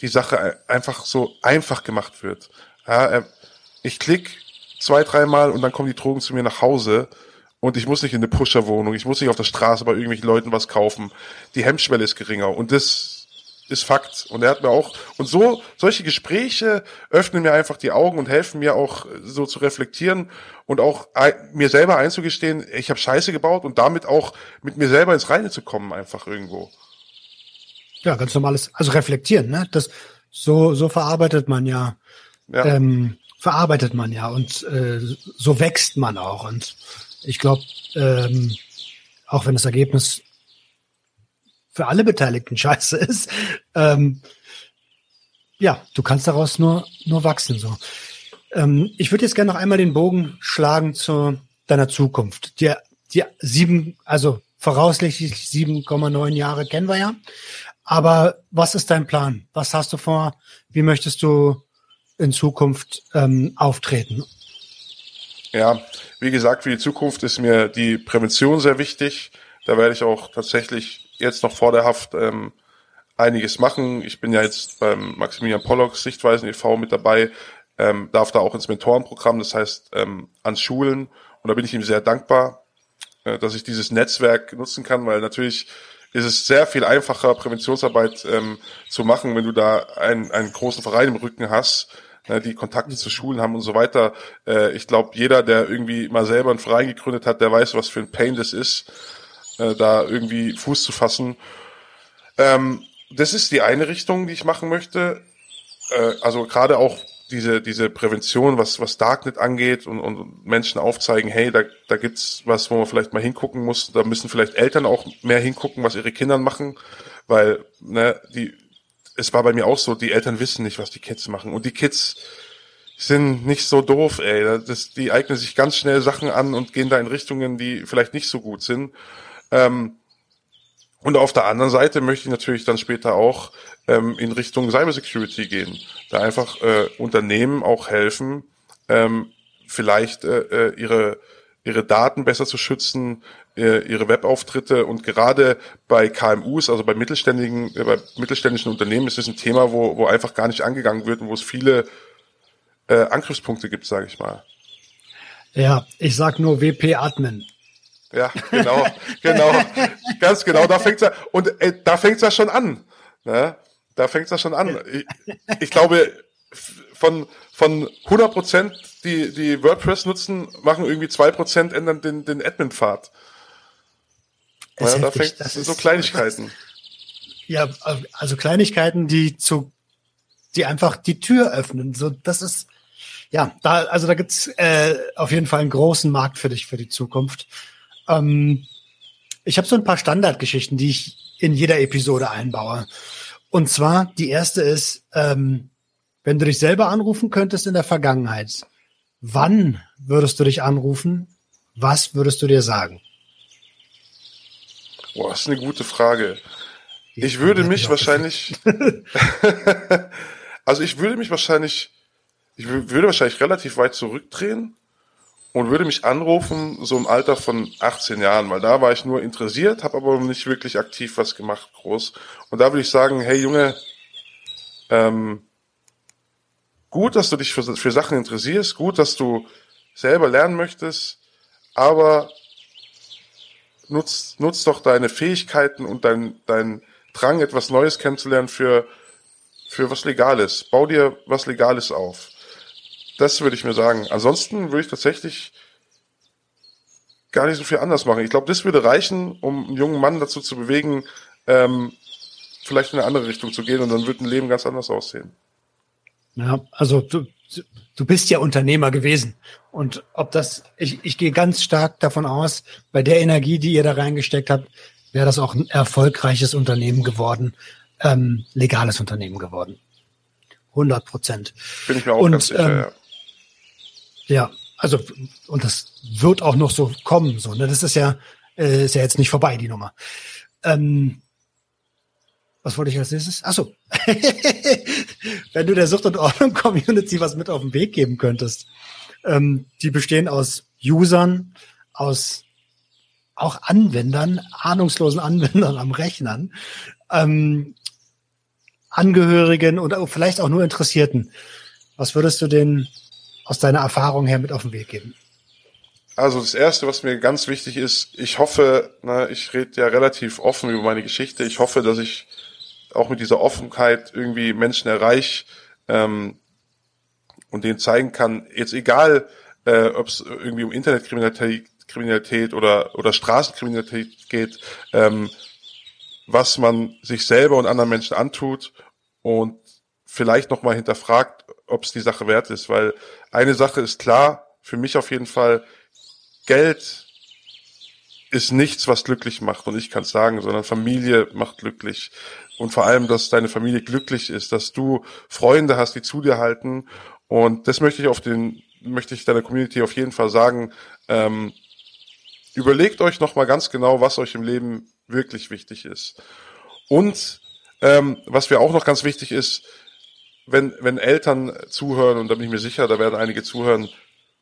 die 0.00 0.08
Sache 0.08 0.60
einfach 0.66 1.04
so 1.04 1.34
einfach 1.42 1.82
gemacht 1.82 2.22
wird. 2.22 2.50
Ja, 2.86 3.12
ähm, 3.12 3.24
ich 3.82 3.98
klick 3.98 4.38
zwei, 4.80 5.04
dreimal 5.04 5.50
und 5.50 5.62
dann 5.62 5.72
kommen 5.72 5.88
die 5.88 5.94
Drogen 5.94 6.20
zu 6.20 6.34
mir 6.34 6.42
nach 6.42 6.62
Hause 6.62 7.08
und 7.60 7.76
ich 7.76 7.86
muss 7.86 8.02
nicht 8.02 8.12
in 8.12 8.20
eine 8.20 8.28
Pusherwohnung, 8.28 8.94
ich 8.94 9.04
muss 9.04 9.20
nicht 9.20 9.30
auf 9.30 9.36
der 9.36 9.44
Straße 9.44 9.84
bei 9.84 9.92
irgendwelchen 9.92 10.26
Leuten 10.26 10.52
was 10.52 10.68
kaufen. 10.68 11.12
Die 11.54 11.64
Hemmschwelle 11.64 12.04
ist 12.04 12.16
geringer 12.16 12.56
und 12.56 12.70
das 12.70 13.18
ist 13.68 13.84
Fakt. 13.84 14.26
Und 14.30 14.42
er 14.42 14.50
hat 14.50 14.62
mir 14.62 14.70
auch, 14.70 14.96
und 15.18 15.26
so, 15.26 15.62
solche 15.76 16.02
Gespräche 16.02 16.82
öffnen 17.10 17.42
mir 17.42 17.52
einfach 17.52 17.76
die 17.76 17.90
Augen 17.90 18.18
und 18.18 18.28
helfen 18.28 18.60
mir 18.60 18.74
auch 18.74 19.06
so 19.22 19.46
zu 19.46 19.58
reflektieren 19.58 20.30
und 20.66 20.80
auch 20.80 21.08
mir 21.52 21.68
selber 21.68 21.96
einzugestehen, 21.96 22.66
ich 22.72 22.90
habe 22.90 22.98
Scheiße 22.98 23.32
gebaut 23.32 23.64
und 23.64 23.78
damit 23.78 24.06
auch 24.06 24.32
mit 24.62 24.76
mir 24.76 24.88
selber 24.88 25.12
ins 25.12 25.28
Reine 25.28 25.50
zu 25.50 25.62
kommen, 25.62 25.92
einfach 25.92 26.26
irgendwo. 26.26 26.70
Ja, 28.02 28.16
ganz 28.16 28.34
normales, 28.34 28.70
also 28.74 28.92
reflektieren, 28.92 29.50
ne? 29.50 29.68
Das 29.70 29.90
so 30.30 30.74
so 30.74 30.88
verarbeitet 30.88 31.48
man 31.48 31.66
ja, 31.66 31.96
ja. 32.48 32.64
Ähm, 32.64 33.18
verarbeitet 33.38 33.94
man 33.94 34.12
ja 34.12 34.28
und 34.28 34.62
äh, 34.64 35.00
so 35.00 35.60
wächst 35.60 35.96
man 35.96 36.18
auch 36.18 36.48
und 36.48 36.76
ich 37.22 37.38
glaube, 37.38 37.62
ähm, 37.94 38.54
auch 39.26 39.46
wenn 39.46 39.54
das 39.54 39.64
Ergebnis 39.64 40.22
für 41.70 41.86
alle 41.86 42.04
Beteiligten 42.04 42.56
scheiße 42.56 42.96
ist, 42.96 43.30
ähm, 43.74 44.20
ja, 45.58 45.82
du 45.94 46.02
kannst 46.02 46.28
daraus 46.28 46.58
nur, 46.58 46.86
nur 47.04 47.24
wachsen, 47.24 47.58
so. 47.58 47.76
Ähm, 48.52 48.90
ich 48.96 49.10
würde 49.10 49.24
jetzt 49.24 49.34
gerne 49.34 49.52
noch 49.52 49.58
einmal 49.58 49.78
den 49.78 49.92
Bogen 49.92 50.36
schlagen 50.40 50.94
zu 50.94 51.38
deiner 51.66 51.88
Zukunft. 51.88 52.60
Die, 52.60 52.72
die 53.12 53.24
sieben, 53.40 53.96
also 54.04 54.40
voraussichtlich 54.58 55.34
7,9 55.34 56.34
Jahre 56.34 56.66
kennen 56.66 56.88
wir 56.88 56.96
ja. 56.96 57.14
Aber 57.90 58.42
was 58.50 58.74
ist 58.74 58.90
dein 58.90 59.06
Plan? 59.06 59.48
Was 59.54 59.72
hast 59.72 59.94
du 59.94 59.96
vor? 59.96 60.34
Wie 60.68 60.82
möchtest 60.82 61.22
du 61.22 61.56
in 62.18 62.32
Zukunft 62.32 63.02
ähm, 63.14 63.54
auftreten? 63.56 64.24
Ja, 65.52 65.80
wie 66.20 66.30
gesagt, 66.30 66.64
für 66.64 66.70
die 66.70 66.76
Zukunft 66.76 67.22
ist 67.22 67.38
mir 67.38 67.68
die 67.68 67.96
Prävention 67.96 68.60
sehr 68.60 68.76
wichtig. 68.76 69.30
Da 69.64 69.78
werde 69.78 69.94
ich 69.94 70.02
auch 70.02 70.30
tatsächlich 70.30 71.08
jetzt 71.16 71.42
noch 71.42 71.52
vor 71.52 71.72
der 71.72 71.84
Haft 71.84 72.12
ähm, 72.12 72.52
einiges 73.16 73.58
machen. 73.58 74.02
Ich 74.02 74.20
bin 74.20 74.34
ja 74.34 74.42
jetzt 74.42 74.80
beim 74.80 75.16
Maximilian 75.16 75.62
Pollock 75.62 75.96
Sichtweisen 75.96 76.46
e.V. 76.46 76.76
mit 76.76 76.92
dabei, 76.92 77.30
ähm, 77.78 78.10
darf 78.12 78.32
da 78.32 78.40
auch 78.40 78.54
ins 78.54 78.68
Mentorenprogramm, 78.68 79.38
das 79.38 79.54
heißt 79.54 79.92
ähm, 79.94 80.28
an 80.42 80.56
Schulen. 80.56 81.08
Und 81.42 81.48
da 81.48 81.54
bin 81.54 81.64
ich 81.64 81.72
ihm 81.72 81.82
sehr 81.82 82.02
dankbar, 82.02 82.66
äh, 83.24 83.38
dass 83.38 83.54
ich 83.54 83.64
dieses 83.64 83.90
Netzwerk 83.90 84.52
nutzen 84.52 84.84
kann, 84.84 85.06
weil 85.06 85.22
natürlich 85.22 85.68
ist 86.18 86.24
es 86.24 86.46
sehr 86.46 86.66
viel 86.66 86.84
einfacher, 86.84 87.34
Präventionsarbeit 87.34 88.24
ähm, 88.30 88.58
zu 88.88 89.04
machen, 89.04 89.34
wenn 89.36 89.44
du 89.44 89.52
da 89.52 89.86
einen, 89.96 90.30
einen 90.30 90.52
großen 90.52 90.82
Verein 90.82 91.08
im 91.08 91.16
Rücken 91.16 91.50
hast, 91.50 91.88
ne, 92.28 92.40
die 92.40 92.54
Kontakte 92.54 92.96
zu 92.96 93.10
Schulen 93.10 93.40
haben 93.40 93.54
und 93.54 93.62
so 93.62 93.74
weiter. 93.74 94.12
Äh, 94.46 94.72
ich 94.72 94.86
glaube, 94.86 95.10
jeder, 95.14 95.42
der 95.42 95.68
irgendwie 95.68 96.08
mal 96.08 96.26
selber 96.26 96.50
einen 96.50 96.58
Verein 96.58 96.88
gegründet 96.88 97.26
hat, 97.26 97.40
der 97.40 97.52
weiß, 97.52 97.74
was 97.74 97.88
für 97.88 98.00
ein 98.00 98.10
Pain 98.10 98.34
das 98.34 98.52
ist, 98.52 98.92
äh, 99.58 99.74
da 99.74 100.02
irgendwie 100.02 100.52
Fuß 100.56 100.82
zu 100.82 100.92
fassen. 100.92 101.36
Ähm, 102.36 102.82
das 103.10 103.34
ist 103.34 103.52
die 103.52 103.62
eine 103.62 103.88
Richtung, 103.88 104.26
die 104.26 104.32
ich 104.34 104.44
machen 104.44 104.68
möchte. 104.68 105.22
Äh, 105.90 106.12
also 106.22 106.46
gerade 106.46 106.78
auch 106.78 106.98
diese, 107.30 107.60
diese 107.60 107.90
Prävention, 107.90 108.58
was, 108.58 108.80
was 108.80 108.96
Darknet 108.96 109.38
angeht 109.38 109.86
und, 109.86 110.00
und 110.00 110.46
Menschen 110.46 110.78
aufzeigen, 110.78 111.30
hey, 111.30 111.50
da, 111.50 111.64
da 111.88 111.96
gibt's 111.96 112.42
was, 112.44 112.70
wo 112.70 112.78
man 112.78 112.86
vielleicht 112.86 113.12
mal 113.12 113.22
hingucken 113.22 113.64
muss. 113.64 113.92
Da 113.92 114.02
müssen 114.04 114.28
vielleicht 114.28 114.54
Eltern 114.54 114.86
auch 114.86 115.06
mehr 115.22 115.40
hingucken, 115.40 115.82
was 115.84 115.94
ihre 115.94 116.12
Kinder 116.12 116.38
machen, 116.38 116.78
weil, 117.26 117.64
ne, 117.80 118.20
die, 118.34 118.54
es 119.16 119.32
war 119.32 119.42
bei 119.42 119.52
mir 119.52 119.66
auch 119.66 119.78
so, 119.78 119.94
die 119.94 120.12
Eltern 120.12 120.40
wissen 120.40 120.62
nicht, 120.62 120.78
was 120.78 120.90
die 120.90 121.00
Kids 121.00 121.28
machen. 121.28 121.52
Und 121.52 121.66
die 121.66 121.72
Kids 121.72 122.16
sind 122.96 123.46
nicht 123.46 123.66
so 123.66 123.82
doof, 123.82 124.18
ey. 124.20 124.60
Das, 124.66 124.90
die 124.90 125.12
eignen 125.12 125.36
sich 125.36 125.54
ganz 125.54 125.76
schnell 125.76 126.00
Sachen 126.00 126.30
an 126.30 126.54
und 126.54 126.72
gehen 126.72 126.88
da 126.88 126.98
in 126.98 127.06
Richtungen, 127.06 127.58
die 127.58 127.84
vielleicht 127.84 128.14
nicht 128.14 128.28
so 128.28 128.40
gut 128.40 128.62
sind. 128.62 128.92
Ähm, 129.50 129.97
und 131.02 131.16
auf 131.16 131.32
der 131.32 131.46
anderen 131.46 131.70
Seite 131.70 132.00
möchte 132.00 132.26
ich 132.26 132.30
natürlich 132.30 132.64
dann 132.64 132.78
später 132.78 133.14
auch 133.14 133.52
ähm, 133.86 134.16
in 134.18 134.32
Richtung 134.32 134.70
Cybersecurity 134.70 135.46
gehen. 135.46 135.78
Da 136.10 136.20
einfach 136.20 136.60
äh, 136.62 136.88
Unternehmen 136.98 137.62
auch 137.62 137.88
helfen, 137.88 138.44
ähm, 138.88 139.32
vielleicht 139.66 140.24
äh, 140.24 140.38
äh, 140.40 140.80
ihre 140.80 141.18
ihre 141.68 141.84
Daten 141.84 142.24
besser 142.24 142.46
zu 142.46 142.56
schützen, 142.56 143.22
äh, 143.56 143.86
ihre 143.86 144.08
Webauftritte 144.08 144.86
und 144.86 145.02
gerade 145.02 145.58
bei 145.86 146.08
KMUs, 146.08 146.70
also 146.70 146.82
bei 146.84 146.94
mittelständigen, 146.94 147.74
äh, 147.76 147.84
bei 147.84 147.98
mittelständischen 148.16 148.72
Unternehmen 148.72 149.06
ist 149.06 149.18
es 149.18 149.28
ein 149.28 149.36
Thema, 149.36 149.70
wo, 149.70 149.96
wo 149.96 150.06
einfach 150.06 150.34
gar 150.34 150.48
nicht 150.48 150.62
angegangen 150.62 151.06
wird 151.06 151.20
und 151.20 151.28
wo 151.28 151.34
es 151.34 151.42
viele 151.42 151.86
äh, 152.88 153.02
Angriffspunkte 153.10 153.68
gibt, 153.68 153.84
sage 153.84 154.06
ich 154.06 154.18
mal. 154.18 154.42
Ja, 155.54 155.86
ich 155.98 156.16
sag 156.16 156.38
nur 156.38 156.60
WP-Admin. 156.60 157.44
Ja, 158.12 158.32
genau, 158.50 158.86
genau, 159.22 159.52
ganz 160.20 160.44
genau. 160.44 160.66
Da 160.66 160.78
fängt's 160.78 161.02
ja 161.02 161.12
und 161.32 161.60
äh, 161.60 161.74
da 161.84 161.96
fängt's 161.96 162.22
ja 162.22 162.30
schon 162.30 162.48
an. 162.48 162.84
Ne? 163.24 163.56
Da 163.94 164.08
fängt's 164.08 164.30
ja 164.30 164.38
schon 164.38 164.54
an. 164.54 164.78
Ich, 164.90 165.06
ich 165.60 165.70
glaube, 165.70 166.12
von 166.94 167.26
von 167.52 167.88
100 168.04 168.32
Prozent, 168.32 168.80
die 169.04 169.32
die 169.32 169.62
WordPress 169.62 170.06
nutzen, 170.06 170.48
machen 170.62 170.84
irgendwie 170.84 171.08
zwei 171.08 171.30
Prozent 171.30 171.72
ändern 171.72 172.00
den 172.00 172.24
den 172.24 172.44
Admin-Pfad. 172.44 173.10
Ja, 174.80 174.98
da 174.98 175.10
fängt 175.10 175.40
das 175.40 175.54
sind 175.54 175.66
so 175.66 175.74
Kleinigkeiten. 175.74 176.50
Ja, 177.46 177.68
also 178.12 178.36
Kleinigkeiten, 178.36 179.08
die 179.08 179.36
zu, 179.36 179.72
die 180.54 180.66
einfach 180.66 180.96
die 180.96 181.18
Tür 181.18 181.50
öffnen. 181.52 181.94
So, 181.94 182.10
das 182.10 182.42
ist 182.42 182.68
ja, 183.30 183.54
da, 183.62 183.84
also 183.84 184.06
da 184.06 184.14
gibt's 184.14 184.46
äh, 184.56 184.96
auf 185.16 185.30
jeden 185.30 185.46
Fall 185.46 185.60
einen 185.60 185.70
großen 185.70 186.10
Markt 186.10 186.38
für 186.38 186.48
dich 186.48 186.66
für 186.66 186.76
die 186.76 186.88
Zukunft. 186.88 187.46
Ähm, 188.08 188.66
ich 189.44 189.58
habe 189.58 189.68
so 189.68 189.76
ein 189.76 189.84
paar 189.84 189.96
Standardgeschichten, 189.96 190.76
die 190.76 190.90
ich 190.90 191.16
in 191.38 191.54
jeder 191.54 191.80
Episode 191.80 192.30
einbaue. 192.30 192.86
Und 193.50 193.68
zwar, 193.68 194.12
die 194.18 194.28
erste 194.28 194.62
ist, 194.62 195.04
ähm, 195.14 195.70
wenn 196.24 196.38
du 196.38 196.44
dich 196.44 196.58
selber 196.58 196.88
anrufen 196.88 197.30
könntest 197.30 197.66
in 197.66 197.74
der 197.74 197.84
Vergangenheit, 197.84 198.66
wann 199.20 199.80
würdest 199.98 200.38
du 200.38 200.44
dich 200.44 200.62
anrufen? 200.62 201.28
Was 201.74 202.14
würdest 202.14 202.42
du 202.42 202.46
dir 202.46 202.60
sagen? 202.60 203.00
Boah, 205.14 205.30
das 205.30 205.40
ist 205.40 205.46
eine 205.46 205.56
gute 205.56 205.84
Frage. 205.84 206.38
Ich 207.14 207.38
würde 207.38 207.64
mich 207.64 207.88
wahrscheinlich, 207.88 208.54
also 210.64 210.82
ich 210.82 210.98
würde 210.98 211.16
mich 211.16 211.30
wahrscheinlich, 211.30 211.90
ich 212.56 212.68
würde 212.68 213.06
wahrscheinlich 213.06 213.40
relativ 213.40 213.76
weit 213.76 213.94
zurückdrehen 213.94 214.76
und 215.58 215.70
würde 215.70 215.84
mich 215.84 216.04
anrufen, 216.04 216.78
so 216.84 216.96
im 216.96 217.08
Alter 217.08 217.34
von 217.34 217.68
18 217.80 218.20
Jahren, 218.20 218.48
weil 218.48 218.60
da 218.60 218.80
war 218.80 218.92
ich 218.92 219.04
nur 219.04 219.22
interessiert, 219.22 219.82
habe 219.82 219.96
aber 219.96 220.20
nicht 220.20 220.46
wirklich 220.46 220.78
aktiv 220.78 221.18
was 221.18 221.34
gemacht, 221.34 221.70
groß. 221.72 222.12
Und 222.50 222.60
da 222.60 222.70
würde 222.70 222.82
ich 222.82 222.90
sagen, 222.90 223.20
hey 223.20 223.40
Junge, 223.40 223.74
ähm, 224.88 225.42
gut, 226.90 227.16
dass 227.16 227.30
du 227.30 227.36
dich 227.36 227.52
für, 227.52 227.74
für 227.74 227.90
Sachen 227.90 228.16
interessierst, 228.16 228.76
gut, 228.76 229.00
dass 229.00 229.16
du 229.16 229.48
selber 229.96 230.28
lernen 230.28 230.54
möchtest, 230.54 231.18
aber 231.74 232.30
nutz, 233.88 234.36
nutz 234.38 234.62
doch 234.62 234.78
deine 234.78 235.08
Fähigkeiten 235.08 235.86
und 235.86 236.04
dein, 236.04 236.40
dein 236.46 236.82
Drang, 237.14 237.40
etwas 237.40 237.68
Neues 237.68 237.98
kennenzulernen 237.98 238.46
für, 238.46 238.86
für 239.68 239.90
was 239.90 240.04
Legales. 240.04 240.62
Bau 240.70 240.86
dir 240.86 241.18
was 241.26 241.46
Legales 241.46 241.90
auf. 241.90 242.30
Das 243.18 243.40
würde 243.40 243.56
ich 243.56 243.64
mir 243.64 243.74
sagen. 243.74 244.06
Ansonsten 244.10 244.70
würde 244.70 244.80
ich 244.80 244.88
tatsächlich 244.88 245.52
gar 247.32 247.46
nicht 247.46 247.58
so 247.58 247.64
viel 247.64 247.78
anders 247.78 248.06
machen. 248.06 248.24
Ich 248.24 248.30
glaube, 248.30 248.46
das 248.46 248.64
würde 248.64 248.82
reichen, 248.82 249.38
um 249.40 249.66
einen 249.66 249.76
jungen 249.76 250.00
Mann 250.00 250.20
dazu 250.20 250.40
zu 250.40 250.56
bewegen, 250.56 251.04
ähm, 251.46 251.92
vielleicht 252.64 252.92
in 252.92 252.98
eine 252.98 253.06
andere 253.06 253.26
Richtung 253.26 253.52
zu 253.52 253.62
gehen 253.62 253.80
und 253.80 253.90
dann 253.90 254.06
wird 254.06 254.20
ein 254.20 254.26
Leben 254.26 254.48
ganz 254.48 254.64
anders 254.64 254.88
aussehen. 254.88 255.32
Ja, 256.36 256.60
also 256.70 257.00
du, 257.00 257.26
du 257.96 258.04
bist 258.04 258.30
ja 258.30 258.38
Unternehmer 258.38 258.90
gewesen. 258.90 259.34
Und 259.72 260.04
ob 260.14 260.30
das, 260.30 260.62
ich, 260.76 261.00
ich 261.02 261.18
gehe 261.18 261.32
ganz 261.32 261.62
stark 261.62 261.98
davon 262.00 262.24
aus, 262.24 262.62
bei 262.92 263.02
der 263.02 263.20
Energie, 263.20 263.58
die 263.58 263.72
ihr 263.72 263.82
da 263.82 263.92
reingesteckt 263.92 264.48
habt, 264.48 264.68
wäre 265.12 265.26
das 265.26 265.38
auch 265.38 265.54
ein 265.54 265.68
erfolgreiches 265.68 266.54
Unternehmen 266.54 267.02
geworden, 267.02 267.54
ähm, 268.00 268.44
legales 268.54 269.00
Unternehmen 269.00 269.38
geworden. 269.38 269.78
100 270.70 271.04
Prozent. 271.04 271.54
Bin 271.88 271.98
ich 271.98 272.06
mir 272.06 272.14
auch 272.14 272.20
und, 272.20 272.32
ganz 272.32 272.46
sicher, 272.46 272.68
ähm, 272.68 272.78
ja. 272.78 272.92
Ja, 274.28 274.50
also 274.76 275.00
und 275.48 275.64
das 275.64 276.02
wird 276.20 276.42
auch 276.42 276.54
noch 276.54 276.70
so 276.70 276.92
kommen. 277.02 277.38
So, 277.38 277.54
ne? 277.54 277.66
Das 277.66 277.82
ist 277.82 277.94
ja, 277.94 278.18
äh, 278.56 278.84
ist 278.84 278.94
ja 278.94 279.02
jetzt 279.02 279.18
nicht 279.18 279.30
vorbei, 279.30 279.56
die 279.56 279.68
Nummer. 279.68 279.92
Ähm, 280.62 281.22
was 282.62 282.76
wollte 282.76 282.90
ich 282.90 282.98
als 282.98 283.10
nächstes? 283.10 283.42
Achso. 283.44 283.74
Wenn 285.52 285.66
du 285.66 285.74
der 285.74 285.86
Sucht 285.86 286.06
und 286.06 286.16
Ordnung 286.16 286.52
Community 286.52 287.18
was 287.18 287.34
mit 287.34 287.48
auf 287.48 287.62
den 287.62 287.72
Weg 287.72 287.94
geben 287.94 288.18
könntest. 288.18 288.66
Ähm, 289.24 289.66
die 289.82 289.90
bestehen 289.90 290.28
aus 290.28 290.64
Usern, 290.84 291.54
aus 291.92 292.44
auch 293.34 293.62
Anwendern, 293.62 294.40
ahnungslosen 294.52 295.20
Anwendern 295.20 295.78
am 295.78 295.92
Rechnern, 295.92 296.52
ähm, 297.10 297.74
Angehörigen 298.90 299.78
und 299.78 299.94
vielleicht 300.08 300.40
auch 300.40 300.48
nur 300.48 300.62
Interessierten. 300.62 301.30
Was 301.96 302.14
würdest 302.14 302.42
du 302.42 302.48
den 302.48 302.88
aus 303.48 303.58
deiner 303.58 303.80
Erfahrung 303.80 304.26
her 304.26 304.38
mit 304.38 304.52
auf 304.52 304.62
den 304.62 304.72
Weg 304.72 304.88
geben? 304.88 305.14
Also 306.16 306.40
das 306.40 306.54
Erste, 306.54 306.86
was 306.86 307.02
mir 307.02 307.18
ganz 307.18 307.48
wichtig 307.48 307.76
ist, 307.76 308.18
ich 308.18 308.38
hoffe, 308.38 308.94
na, 309.02 309.30
ich 309.30 309.54
rede 309.54 309.80
ja 309.80 309.86
relativ 309.86 310.38
offen 310.38 310.68
über 310.70 310.82
meine 310.82 311.02
Geschichte, 311.02 311.44
ich 311.44 311.58
hoffe, 311.58 311.82
dass 311.82 311.98
ich 311.98 312.26
auch 312.92 313.08
mit 313.08 313.20
dieser 313.20 313.40
Offenheit 313.40 314.12
irgendwie 314.14 314.52
Menschen 314.52 314.88
erreiche 314.88 315.44
ähm, 315.86 316.38
und 317.50 317.64
denen 317.64 317.78
zeigen 317.78 318.12
kann, 318.12 318.46
jetzt 318.54 318.74
egal, 318.74 319.28
äh, 319.64 319.86
ob 319.88 320.08
es 320.08 320.20
irgendwie 320.20 320.64
um 320.64 320.72
Internetkriminalität 320.72 321.68
Kriminalität 321.86 322.52
oder, 322.52 322.94
oder 322.96 323.14
Straßenkriminalität 323.14 324.28
geht, 324.28 324.58
ähm, 324.92 325.30
was 326.26 326.58
man 326.58 326.94
sich 327.02 327.26
selber 327.26 327.56
und 327.56 327.66
anderen 327.66 327.88
Menschen 327.88 328.14
antut 328.14 328.74
und 329.22 329.58
vielleicht 330.10 330.50
nochmal 330.50 330.74
hinterfragt, 330.74 331.44
ob 331.66 331.84
es 331.84 331.92
die 331.92 332.00
Sache 332.00 332.26
wert 332.26 332.50
ist, 332.50 332.68
weil 332.70 332.94
eine 333.30 333.54
Sache 333.54 333.82
ist 333.82 333.98
klar, 333.98 334.46
für 334.62 334.78
mich 334.78 334.96
auf 334.96 335.10
jeden 335.10 335.26
Fall, 335.26 335.64
Geld 336.46 337.06
ist 338.30 338.52
nichts, 338.52 338.88
was 338.88 339.04
glücklich 339.04 339.42
macht. 339.42 339.66
Und 339.66 339.76
ich 339.76 339.90
kann 339.90 340.02
es 340.02 340.10
sagen, 340.10 340.40
sondern 340.40 340.64
Familie 340.64 341.28
macht 341.34 341.58
glücklich. 341.58 342.10
Und 342.58 342.70
vor 342.70 342.86
allem, 342.86 343.06
dass 343.06 343.28
deine 343.28 343.48
Familie 343.48 343.82
glücklich 343.82 344.30
ist, 344.30 344.50
dass 344.52 344.72
du 344.72 345.04
Freunde 345.28 345.76
hast, 345.76 345.94
die 345.94 346.02
zu 346.02 346.22
dir 346.22 346.38
halten. 346.38 346.88
Und 347.28 347.68
das 347.68 347.80
möchte 347.80 348.02
ich 348.02 348.08
auf 348.08 348.20
den, 348.20 348.62
möchte 348.80 349.14
ich 349.14 349.26
deiner 349.26 349.42
Community 349.42 349.82
auf 349.82 349.94
jeden 349.94 350.12
Fall 350.12 350.30
sagen. 350.30 350.72
Ähm, 351.06 351.52
überlegt 352.54 353.02
euch 353.02 353.20
nochmal 353.20 353.46
ganz 353.46 353.70
genau, 353.70 354.00
was 354.00 354.18
euch 354.18 354.34
im 354.34 354.42
Leben 354.42 354.90
wirklich 355.06 355.50
wichtig 355.50 355.84
ist. 355.84 356.22
Und 356.88 357.40
ähm, 357.80 358.18
was 358.26 358.50
mir 358.50 358.58
auch 358.58 358.72
noch 358.72 358.84
ganz 358.84 359.04
wichtig 359.04 359.32
ist, 359.32 359.64
wenn, 360.50 360.74
wenn 360.80 360.98
Eltern 360.98 361.52
zuhören, 361.68 362.18
und 362.18 362.28
da 362.28 362.34
bin 362.34 362.44
ich 362.44 362.50
mir 362.50 362.58
sicher, 362.58 362.88
da 362.88 362.98
werden 362.98 363.14
einige 363.14 363.42
zuhören, 363.42 363.88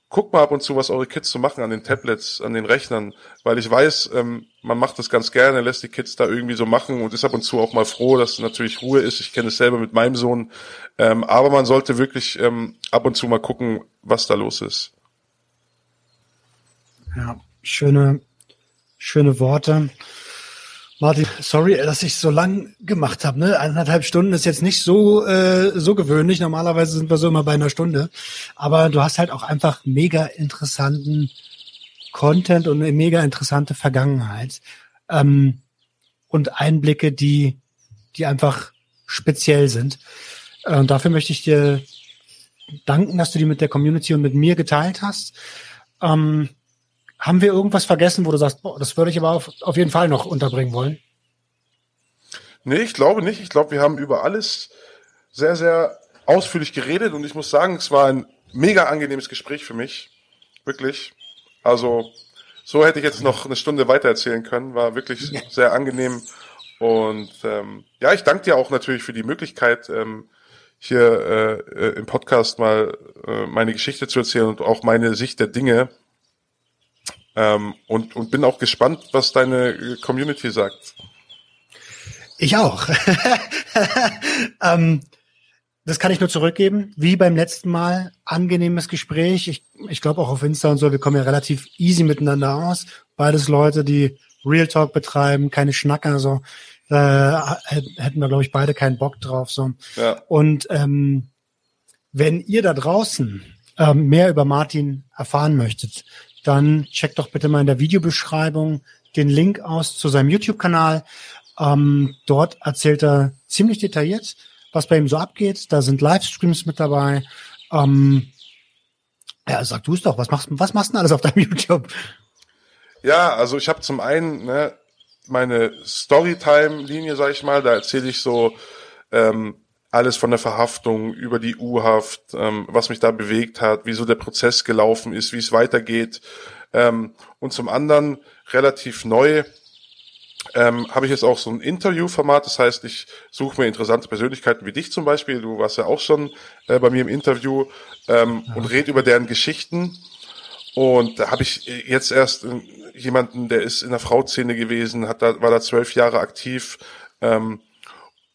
guckt 0.08 0.32
mal 0.32 0.42
ab 0.42 0.52
und 0.52 0.62
zu, 0.62 0.76
was 0.76 0.90
eure 0.90 1.06
Kids 1.06 1.30
so 1.30 1.38
machen 1.38 1.64
an 1.64 1.70
den 1.70 1.82
Tablets, 1.82 2.40
an 2.40 2.54
den 2.54 2.64
Rechnern, 2.64 3.12
weil 3.42 3.58
ich 3.58 3.68
weiß, 3.68 4.10
ähm, 4.14 4.46
man 4.62 4.78
macht 4.78 4.98
das 4.98 5.10
ganz 5.10 5.32
gerne, 5.32 5.60
lässt 5.60 5.82
die 5.82 5.88
Kids 5.88 6.14
da 6.16 6.26
irgendwie 6.26 6.54
so 6.54 6.64
machen 6.64 7.02
und 7.02 7.12
ist 7.12 7.24
ab 7.24 7.34
und 7.34 7.42
zu 7.42 7.58
auch 7.58 7.72
mal 7.72 7.84
froh, 7.84 8.16
dass 8.16 8.38
natürlich 8.38 8.82
Ruhe 8.82 9.00
ist. 9.00 9.20
Ich 9.20 9.32
kenne 9.32 9.48
es 9.48 9.56
selber 9.56 9.78
mit 9.78 9.92
meinem 9.92 10.14
Sohn, 10.14 10.52
ähm, 10.98 11.24
aber 11.24 11.50
man 11.50 11.66
sollte 11.66 11.98
wirklich 11.98 12.38
ähm, 12.38 12.76
ab 12.92 13.04
und 13.04 13.16
zu 13.16 13.26
mal 13.26 13.40
gucken, 13.40 13.80
was 14.02 14.26
da 14.26 14.34
los 14.34 14.60
ist. 14.60 14.92
Ja, 17.16 17.40
schöne, 17.62 18.20
schöne 18.98 19.40
Worte. 19.40 19.90
Martin, 20.98 21.27
sorry, 21.40 21.77
dass 21.77 22.02
ich 22.02 22.14
so 22.14 22.31
lang 22.31 22.74
gemacht 22.81 23.27
habe. 23.27 23.39
Ne? 23.39 23.60
Eineinhalb 23.60 24.05
Stunden 24.05 24.32
ist 24.32 24.47
jetzt 24.47 24.62
nicht 24.62 24.82
so 24.82 25.27
äh, 25.27 25.78
so 25.78 25.94
gewöhnlich. 25.94 26.40
Normalerweise 26.40 26.97
sind 26.97 27.10
wir 27.10 27.18
so 27.18 27.28
immer 27.28 27.44
bei 27.44 27.52
einer 27.52 27.68
Stunde. 27.68 28.09
Aber 28.55 28.89
du 28.89 29.02
hast 29.02 29.18
halt 29.18 29.31
auch 29.31 29.43
einfach 29.43 29.82
mega 29.85 30.24
interessanten 30.24 31.31
Content 32.12 32.66
und 32.66 32.81
eine 32.81 32.93
mega 32.93 33.23
interessante 33.23 33.74
Vergangenheit 33.74 34.62
ähm, 35.10 35.60
und 36.28 36.59
Einblicke, 36.59 37.12
die 37.12 37.59
die 38.16 38.24
einfach 38.24 38.73
speziell 39.06 39.68
sind. 39.68 39.98
Äh, 40.64 40.78
und 40.78 40.90
dafür 40.90 41.10
möchte 41.10 41.32
ich 41.32 41.43
dir 41.43 41.82
danken, 42.86 43.18
dass 43.18 43.32
du 43.32 43.39
die 43.39 43.44
mit 43.44 43.60
der 43.60 43.68
Community 43.68 44.14
und 44.14 44.23
mit 44.23 44.35
mir 44.35 44.56
geteilt 44.56 45.02
hast. 45.02 45.35
Ähm, 46.01 46.48
haben 47.18 47.40
wir 47.40 47.52
irgendwas 47.52 47.84
vergessen, 47.84 48.26
wo 48.26 48.30
du 48.30 48.36
sagst, 48.36 48.62
boah, 48.62 48.78
das 48.78 48.97
würde 48.97 49.10
ich 49.10 49.18
aber 49.18 49.30
auf, 49.30 49.51
auf 49.62 49.76
jeden 49.76 49.90
Fall 49.90 50.09
noch 50.09 50.26
unterbringen 50.26 50.72
wollen? 50.72 50.98
Nee, 52.64 52.82
ich 52.82 52.94
glaube 52.94 53.22
nicht. 53.22 53.40
Ich 53.40 53.48
glaube, 53.48 53.70
wir 53.70 53.80
haben 53.80 53.98
über 53.98 54.24
alles 54.24 54.70
sehr, 55.30 55.56
sehr 55.56 55.98
ausführlich 56.26 56.72
geredet 56.72 57.12
und 57.12 57.24
ich 57.24 57.34
muss 57.34 57.51
sagen, 57.51 57.76
es 57.76 57.90
war 57.90 58.06
ein 58.06 58.26
mega 58.52 58.84
angenehmes 58.84 59.28
Gespräch 59.28 59.64
für 59.64 59.74
mich. 59.74 60.10
Wirklich. 60.64 61.12
Also, 61.62 62.10
so 62.64 62.84
hätte 62.84 62.98
ich 62.98 63.05
jetzt 63.05 63.22
noch 63.22 63.47
eine 63.47 63.56
Stunde 63.56 63.86
weiter 63.86 64.09
erzählen 64.09 64.43
können. 64.43 64.74
War 64.74 64.94
wirklich 64.94 65.30
ja. 65.30 65.40
sehr 65.48 65.72
angenehm. 65.72 66.20
Und 66.78 67.30
ähm, 67.44 67.84
ja, 68.01 68.12
ich 68.12 68.22
danke 68.22 68.44
dir 68.44 68.56
auch 68.56 68.70
natürlich 68.70 69.02
für 69.02 69.12
die 69.12 69.22
Möglichkeit, 69.22 69.88
ähm, 69.88 70.28
hier 70.78 71.64
äh, 71.74 71.88
im 71.90 72.06
Podcast 72.06 72.59
mal 72.59 72.98
äh, 73.26 73.47
meine 73.47 73.72
Geschichte 73.72 74.09
zu 74.09 74.18
erzählen 74.18 74.47
und 74.47 74.60
auch 74.60 74.82
meine 74.82 75.14
Sicht 75.14 75.40
der 75.40 75.47
Dinge. 75.47 75.88
Ähm, 77.36 77.74
und, 77.86 78.16
und 78.16 78.30
bin 78.30 78.44
auch 78.44 78.58
gespannt, 78.58 79.10
was 79.12 79.32
deine 79.32 79.98
Community 80.00 80.50
sagt. 80.50 80.94
Ich 82.38 82.56
auch. 82.56 82.88
ähm, 84.62 85.02
das 85.84 85.98
kann 85.98 86.10
ich 86.10 86.20
nur 86.20 86.28
zurückgeben. 86.28 86.92
Wie 86.96 87.16
beim 87.16 87.36
letzten 87.36 87.70
Mal, 87.70 88.12
angenehmes 88.24 88.88
Gespräch. 88.88 89.48
Ich, 89.48 89.64
ich 89.88 90.00
glaube 90.00 90.20
auch 90.20 90.28
auf 90.28 90.42
Insta 90.42 90.70
und 90.70 90.78
so, 90.78 90.90
wir 90.90 90.98
kommen 90.98 91.16
ja 91.16 91.22
relativ 91.22 91.66
easy 91.78 92.02
miteinander 92.02 92.56
aus. 92.56 92.86
Beides 93.16 93.48
Leute, 93.48 93.84
die 93.84 94.18
Real 94.44 94.66
Talk 94.66 94.92
betreiben, 94.92 95.50
keine 95.50 95.72
Schnacker, 95.72 96.18
so. 96.18 96.40
Äh, 96.88 96.94
hätten 97.96 98.20
wir, 98.20 98.28
glaube 98.28 98.42
ich, 98.42 98.52
beide 98.52 98.74
keinen 98.74 98.98
Bock 98.98 99.20
drauf. 99.20 99.50
So. 99.50 99.72
Ja. 99.96 100.22
Und 100.28 100.66
ähm, 100.70 101.28
wenn 102.12 102.40
ihr 102.40 102.62
da 102.62 102.74
draußen 102.74 103.44
ähm, 103.78 104.06
mehr 104.06 104.30
über 104.30 104.44
Martin 104.44 105.04
erfahren 105.16 105.56
möchtet, 105.56 106.04
dann 106.47 106.85
checkt 106.85 107.18
doch 107.18 107.31
bitte 107.31 107.48
mal 107.48 107.60
in 107.60 107.66
der 107.66 107.78
Videobeschreibung 107.78 108.82
den 109.16 109.28
Link 109.28 109.60
aus 109.60 109.97
zu 109.98 110.09
seinem 110.09 110.28
YouTube-Kanal. 110.28 111.05
Ähm, 111.59 112.14
dort 112.27 112.59
erzählt 112.60 113.02
er 113.02 113.32
ziemlich 113.47 113.78
detailliert, 113.78 114.36
was 114.73 114.86
bei 114.86 114.98
ihm 114.98 115.09
so 115.09 115.16
abgeht. 115.16 115.73
Da 115.73 115.82
sind 115.82 116.01
Livestreams 116.01 116.66
mit 116.66 116.78
dabei. 116.78 117.23
Ähm, 117.73 118.31
ja, 119.48 119.64
sag 119.64 119.85
du 119.85 119.94
es 119.94 120.02
doch. 120.02 120.18
Was 120.18 120.31
machst, 120.31 120.48
was 120.51 120.74
machst 120.74 120.90
du 120.90 120.93
denn 120.93 121.01
alles 121.01 121.12
auf 121.12 121.20
deinem 121.20 121.39
YouTube? 121.51 121.89
Ja, 123.02 123.35
also 123.35 123.56
ich 123.56 123.68
habe 123.68 123.81
zum 123.81 124.01
einen 124.01 124.44
ne, 124.44 124.74
meine 125.27 125.73
Storytime-Linie, 125.85 127.16
sag 127.16 127.32
ich 127.32 127.43
mal. 127.43 127.62
Da 127.62 127.74
erzähle 127.74 128.09
ich 128.09 128.20
so 128.20 128.55
ähm, 129.10 129.65
alles 129.90 130.16
von 130.16 130.30
der 130.30 130.38
Verhaftung 130.38 131.14
über 131.14 131.38
die 131.38 131.56
U-Haft, 131.56 132.34
ähm, 132.34 132.66
was 132.68 132.88
mich 132.88 133.00
da 133.00 133.10
bewegt 133.10 133.60
hat, 133.60 133.82
wieso 133.84 134.04
der 134.04 134.14
Prozess 134.16 134.64
gelaufen 134.64 135.12
ist, 135.12 135.32
wie 135.32 135.38
es 135.38 135.52
weitergeht. 135.52 136.20
Ähm, 136.72 137.14
und 137.38 137.52
zum 137.52 137.68
anderen 137.68 138.18
relativ 138.52 139.04
neu 139.04 139.44
ähm, 140.54 140.86
habe 140.94 141.06
ich 141.06 141.10
jetzt 141.10 141.24
auch 141.24 141.38
so 141.38 141.50
ein 141.50 141.60
Interviewformat. 141.60 142.46
Das 142.46 142.58
heißt, 142.58 142.84
ich 142.84 143.06
suche 143.30 143.60
mir 143.60 143.66
interessante 143.66 144.08
Persönlichkeiten 144.08 144.66
wie 144.66 144.72
dich 144.72 144.92
zum 144.92 145.04
Beispiel. 145.04 145.40
Du 145.40 145.58
warst 145.58 145.78
ja 145.78 145.86
auch 145.86 146.00
schon 146.00 146.30
äh, 146.68 146.78
bei 146.78 146.90
mir 146.90 147.02
im 147.02 147.08
Interview 147.08 147.66
ähm, 148.08 148.44
ja. 148.46 148.54
und 148.54 148.66
rede 148.66 148.90
über 148.90 149.02
deren 149.02 149.26
Geschichten. 149.26 149.96
Und 150.74 151.18
da 151.18 151.30
habe 151.30 151.42
ich 151.42 151.66
jetzt 151.86 152.12
erst 152.12 152.44
äh, 152.44 152.60
jemanden, 152.94 153.48
der 153.48 153.62
ist 153.62 153.82
in 153.82 153.90
der 153.90 153.98
Frauszene 153.98 154.56
gewesen, 154.56 155.08
hat 155.08 155.22
da, 155.22 155.40
war 155.40 155.50
da 155.50 155.60
zwölf 155.60 155.94
Jahre 155.94 156.20
aktiv. 156.20 156.78
Ähm, 157.20 157.60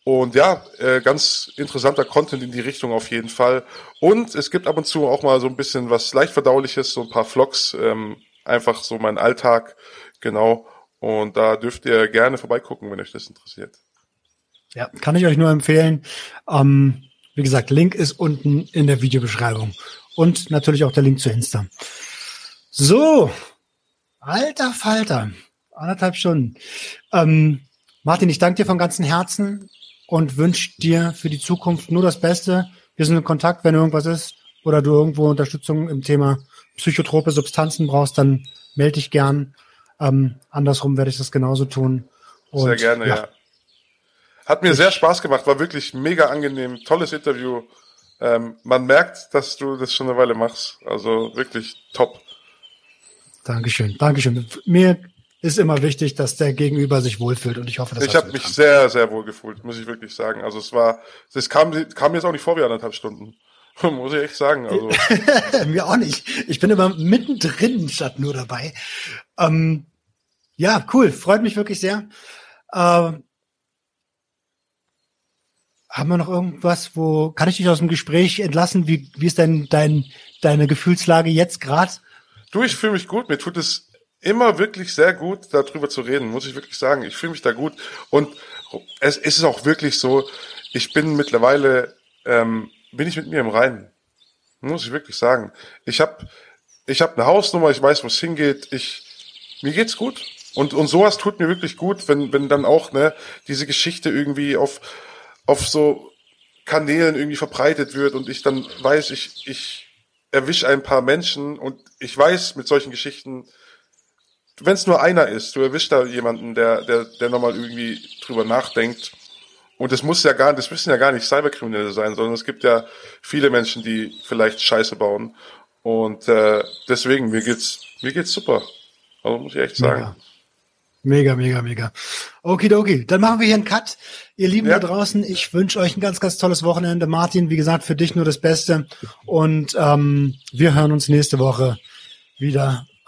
und 0.03 0.33
ja, 0.33 0.63
äh, 0.79 0.99
ganz 1.01 1.51
interessanter 1.57 2.05
Content 2.05 2.41
in 2.41 2.51
die 2.51 2.59
Richtung 2.59 2.91
auf 2.91 3.11
jeden 3.11 3.29
Fall. 3.29 3.63
Und 3.99 4.33
es 4.33 4.49
gibt 4.49 4.65
ab 4.65 4.77
und 4.77 4.87
zu 4.87 5.07
auch 5.07 5.21
mal 5.21 5.39
so 5.39 5.47
ein 5.47 5.55
bisschen 5.55 5.89
was 5.89 6.13
leicht 6.13 6.33
verdauliches, 6.33 6.93
so 6.93 7.03
ein 7.03 7.09
paar 7.09 7.25
Vlogs, 7.25 7.75
ähm, 7.79 8.17
einfach 8.43 8.83
so 8.83 8.97
mein 8.97 9.19
Alltag, 9.19 9.75
genau. 10.19 10.67
Und 10.99 11.37
da 11.37 11.55
dürft 11.55 11.85
ihr 11.85 12.07
gerne 12.07 12.37
vorbeigucken, 12.37 12.89
wenn 12.89 12.99
euch 12.99 13.11
das 13.11 13.27
interessiert. 13.27 13.77
Ja, 14.73 14.87
kann 15.01 15.15
ich 15.15 15.25
euch 15.25 15.37
nur 15.37 15.49
empfehlen. 15.49 16.03
Ähm, 16.49 17.03
wie 17.35 17.43
gesagt, 17.43 17.69
Link 17.69 17.93
ist 17.93 18.13
unten 18.13 18.61
in 18.71 18.87
der 18.87 19.01
Videobeschreibung. 19.01 19.73
Und 20.15 20.49
natürlich 20.49 20.83
auch 20.83 20.91
der 20.91 21.03
Link 21.03 21.19
zu 21.19 21.29
Insta. 21.29 21.65
So, 22.71 23.31
alter 24.19 24.71
Falter, 24.71 25.31
anderthalb 25.75 26.15
Stunden. 26.15 26.55
Ähm, 27.13 27.61
Martin, 28.03 28.29
ich 28.29 28.39
danke 28.39 28.57
dir 28.57 28.65
von 28.65 28.77
ganzem 28.77 29.05
Herzen 29.05 29.69
und 30.11 30.35
wünsche 30.35 30.71
dir 30.77 31.13
für 31.13 31.29
die 31.29 31.39
Zukunft 31.39 31.89
nur 31.89 32.03
das 32.03 32.19
Beste. 32.19 32.69
Wir 32.97 33.05
sind 33.05 33.15
in 33.15 33.23
Kontakt, 33.23 33.63
wenn 33.63 33.75
irgendwas 33.75 34.05
ist 34.05 34.35
oder 34.65 34.81
du 34.81 34.91
irgendwo 34.91 35.29
Unterstützung 35.29 35.87
im 35.87 36.01
Thema 36.01 36.37
psychotrope 36.75 37.31
Substanzen 37.31 37.87
brauchst, 37.87 38.17
dann 38.17 38.43
melde 38.75 38.95
dich 38.95 39.09
gern. 39.09 39.55
Ähm, 40.01 40.35
andersrum 40.49 40.97
werde 40.97 41.09
ich 41.09 41.17
das 41.17 41.31
genauso 41.31 41.63
tun. 41.63 42.09
Und, 42.51 42.65
sehr 42.65 42.75
gerne, 42.75 43.07
ja. 43.07 43.15
ja. 43.15 43.27
Hat 44.45 44.63
mir 44.63 44.71
ich, 44.71 44.75
sehr 44.75 44.91
Spaß 44.91 45.21
gemacht, 45.21 45.47
war 45.47 45.59
wirklich 45.59 45.93
mega 45.93 46.25
angenehm, 46.25 46.83
tolles 46.83 47.13
Interview. 47.13 47.61
Ähm, 48.19 48.57
man 48.63 48.85
merkt, 48.85 49.33
dass 49.33 49.55
du 49.55 49.77
das 49.77 49.93
schon 49.93 50.09
eine 50.09 50.17
Weile 50.17 50.33
machst. 50.33 50.77
Also 50.85 51.31
wirklich 51.35 51.89
top. 51.93 52.19
Dankeschön, 53.45 53.95
Dankeschön. 53.97 54.45
Mir 54.65 54.99
ist 55.41 55.57
immer 55.57 55.81
wichtig, 55.81 56.15
dass 56.15 56.35
der 56.35 56.53
Gegenüber 56.53 57.01
sich 57.01 57.19
wohlfühlt 57.19 57.57
und 57.57 57.69
ich 57.69 57.79
hoffe, 57.79 57.95
dass 57.95 58.05
Ich 58.05 58.15
habe 58.15 58.31
mich 58.31 58.43
sehr, 58.43 58.89
sehr 58.89 59.09
wohl 59.11 59.25
gefühlt, 59.25 59.63
muss 59.63 59.79
ich 59.79 59.87
wirklich 59.87 60.13
sagen. 60.13 60.41
Also 60.41 60.59
es 60.59 60.71
war, 60.71 60.99
es 61.33 61.49
kam, 61.49 61.71
kam 61.95 62.13
jetzt 62.13 62.25
auch 62.25 62.31
nicht 62.31 62.43
vor 62.43 62.57
wie 62.57 62.63
anderthalb 62.63 62.93
Stunden. 62.93 63.35
muss 63.81 64.13
ich 64.13 64.21
echt 64.21 64.35
sagen. 64.35 64.67
Also. 64.67 64.89
Mir 65.67 65.87
auch 65.87 65.97
nicht. 65.97 66.27
Ich 66.47 66.59
bin 66.59 66.69
immer 66.69 66.89
mittendrin 66.89 67.89
statt 67.89 68.19
nur 68.19 68.33
dabei. 68.33 68.73
Ähm, 69.37 69.85
ja, 70.57 70.85
cool. 70.93 71.11
Freut 71.11 71.41
mich 71.41 71.55
wirklich 71.55 71.79
sehr. 71.79 72.07
Ähm, 72.73 73.23
haben 75.89 76.09
wir 76.09 76.17
noch 76.17 76.29
irgendwas, 76.29 76.95
wo 76.95 77.31
kann 77.31 77.49
ich 77.49 77.57
dich 77.57 77.67
aus 77.67 77.79
dem 77.79 77.87
Gespräch 77.87 78.39
entlassen? 78.39 78.87
Wie, 78.87 79.09
wie 79.17 79.25
ist 79.25 79.37
denn 79.37 79.67
dein, 79.69 80.05
deine 80.41 80.67
Gefühlslage 80.67 81.29
jetzt 81.29 81.59
gerade? 81.59 81.91
Du, 82.51 82.63
ich 82.63 82.75
fühle 82.75 82.93
mich 82.93 83.07
gut. 83.07 83.27
Mir 83.27 83.37
tut 83.37 83.57
es 83.57 83.90
immer 84.21 84.59
wirklich 84.59 84.93
sehr 84.93 85.13
gut, 85.13 85.47
darüber 85.51 85.89
zu 85.89 86.01
reden, 86.01 86.27
muss 86.29 86.45
ich 86.45 86.55
wirklich 86.55 86.77
sagen. 86.77 87.03
Ich 87.03 87.17
fühle 87.17 87.31
mich 87.31 87.41
da 87.41 87.51
gut. 87.51 87.73
Und 88.09 88.35
es, 88.99 89.17
ist 89.17 89.43
auch 89.43 89.65
wirklich 89.65 89.99
so, 89.99 90.29
ich 90.71 90.93
bin 90.93 91.15
mittlerweile, 91.15 91.97
ähm, 92.25 92.71
bin 92.91 93.07
ich 93.07 93.17
mit 93.17 93.27
mir 93.27 93.39
im 93.39 93.49
Reinen. 93.49 93.91
Muss 94.61 94.85
ich 94.85 94.91
wirklich 94.91 95.17
sagen. 95.17 95.51
Ich 95.85 95.99
habe 95.99 96.29
ich 96.85 97.01
hab 97.01 97.17
eine 97.17 97.25
Hausnummer, 97.25 97.71
ich 97.71 97.81
weiß, 97.81 98.03
wo 98.03 98.07
es 98.07 98.19
hingeht. 98.19 98.67
Ich, 98.71 99.03
mir 99.61 99.73
geht's 99.73 99.97
gut. 99.97 100.21
Und, 100.53 100.73
und 100.73 100.87
sowas 100.87 101.17
tut 101.17 101.39
mir 101.39 101.47
wirklich 101.47 101.77
gut, 101.77 102.07
wenn, 102.07 102.31
wenn 102.33 102.49
dann 102.49 102.65
auch 102.65 102.91
ne, 102.91 103.15
diese 103.47 103.65
Geschichte 103.65 104.09
irgendwie 104.09 104.57
auf, 104.57 104.81
auf 105.45 105.67
so 105.67 106.11
Kanälen 106.65 107.15
irgendwie 107.15 107.37
verbreitet 107.37 107.95
wird 107.95 108.13
und 108.13 108.29
ich 108.29 108.43
dann 108.43 108.67
weiß, 108.81 109.11
ich, 109.11 109.47
ich 109.47 109.87
erwische 110.31 110.67
ein 110.67 110.83
paar 110.83 111.01
Menschen 111.01 111.57
und 111.57 111.81
ich 111.99 112.15
weiß, 112.17 112.55
mit 112.55 112.67
solchen 112.67 112.91
Geschichten 112.91 113.47
wenn 114.59 114.73
es 114.73 114.87
nur 114.87 115.01
einer 115.01 115.27
ist, 115.27 115.55
du 115.55 115.61
erwischst 115.61 115.91
da 115.91 116.05
jemanden, 116.05 116.55
der, 116.55 116.83
der, 116.83 117.05
der 117.19 117.29
nochmal 117.29 117.55
irgendwie 117.55 117.99
drüber 118.25 118.45
nachdenkt. 118.45 119.11
Und 119.77 119.91
es 119.91 120.03
muss 120.03 120.23
ja 120.23 120.33
gar, 120.33 120.53
das 120.53 120.69
müssen 120.69 120.91
ja 120.91 120.97
gar 120.97 121.11
nicht 121.11 121.25
Cyberkriminelle 121.25 121.91
sein, 121.91 122.15
sondern 122.15 122.33
es 122.33 122.45
gibt 122.45 122.63
ja 122.63 122.85
viele 123.21 123.49
Menschen, 123.49 123.81
die 123.81 124.13
vielleicht 124.25 124.61
Scheiße 124.61 124.95
bauen. 124.95 125.35
Und 125.81 126.27
äh, 126.27 126.63
deswegen, 126.87 127.31
mir 127.31 127.41
geht's, 127.41 127.79
mir 128.01 128.13
geht's 128.13 128.31
super. 128.31 128.61
Also 129.23 129.39
muss 129.39 129.55
ich 129.55 129.61
echt 129.61 129.77
sagen. 129.77 130.01
Ja. 130.01 130.15
Mega, 131.03 131.35
mega, 131.35 131.63
mega. 131.63 131.91
Okidoki, 132.43 133.07
dann 133.07 133.21
machen 133.21 133.39
wir 133.39 133.47
hier 133.47 133.55
einen 133.55 133.65
Cut. 133.65 133.97
Ihr 134.37 134.49
Lieben 134.49 134.67
ja. 134.67 134.77
da 134.77 134.87
draußen, 134.87 135.23
ich 135.23 135.51
wünsche 135.51 135.79
euch 135.79 135.97
ein 135.97 135.99
ganz, 135.99 136.19
ganz 136.19 136.37
tolles 136.37 136.61
Wochenende. 136.61 137.07
Martin, 137.07 137.49
wie 137.49 137.55
gesagt, 137.55 137.83
für 137.83 137.95
dich 137.95 138.13
nur 138.13 138.25
das 138.25 138.39
Beste. 138.39 138.85
Und 139.25 139.75
ähm, 139.79 140.35
wir 140.51 140.75
hören 140.75 140.91
uns 140.91 141.09
nächste 141.09 141.39
Woche 141.39 141.79
wieder. 142.37 142.85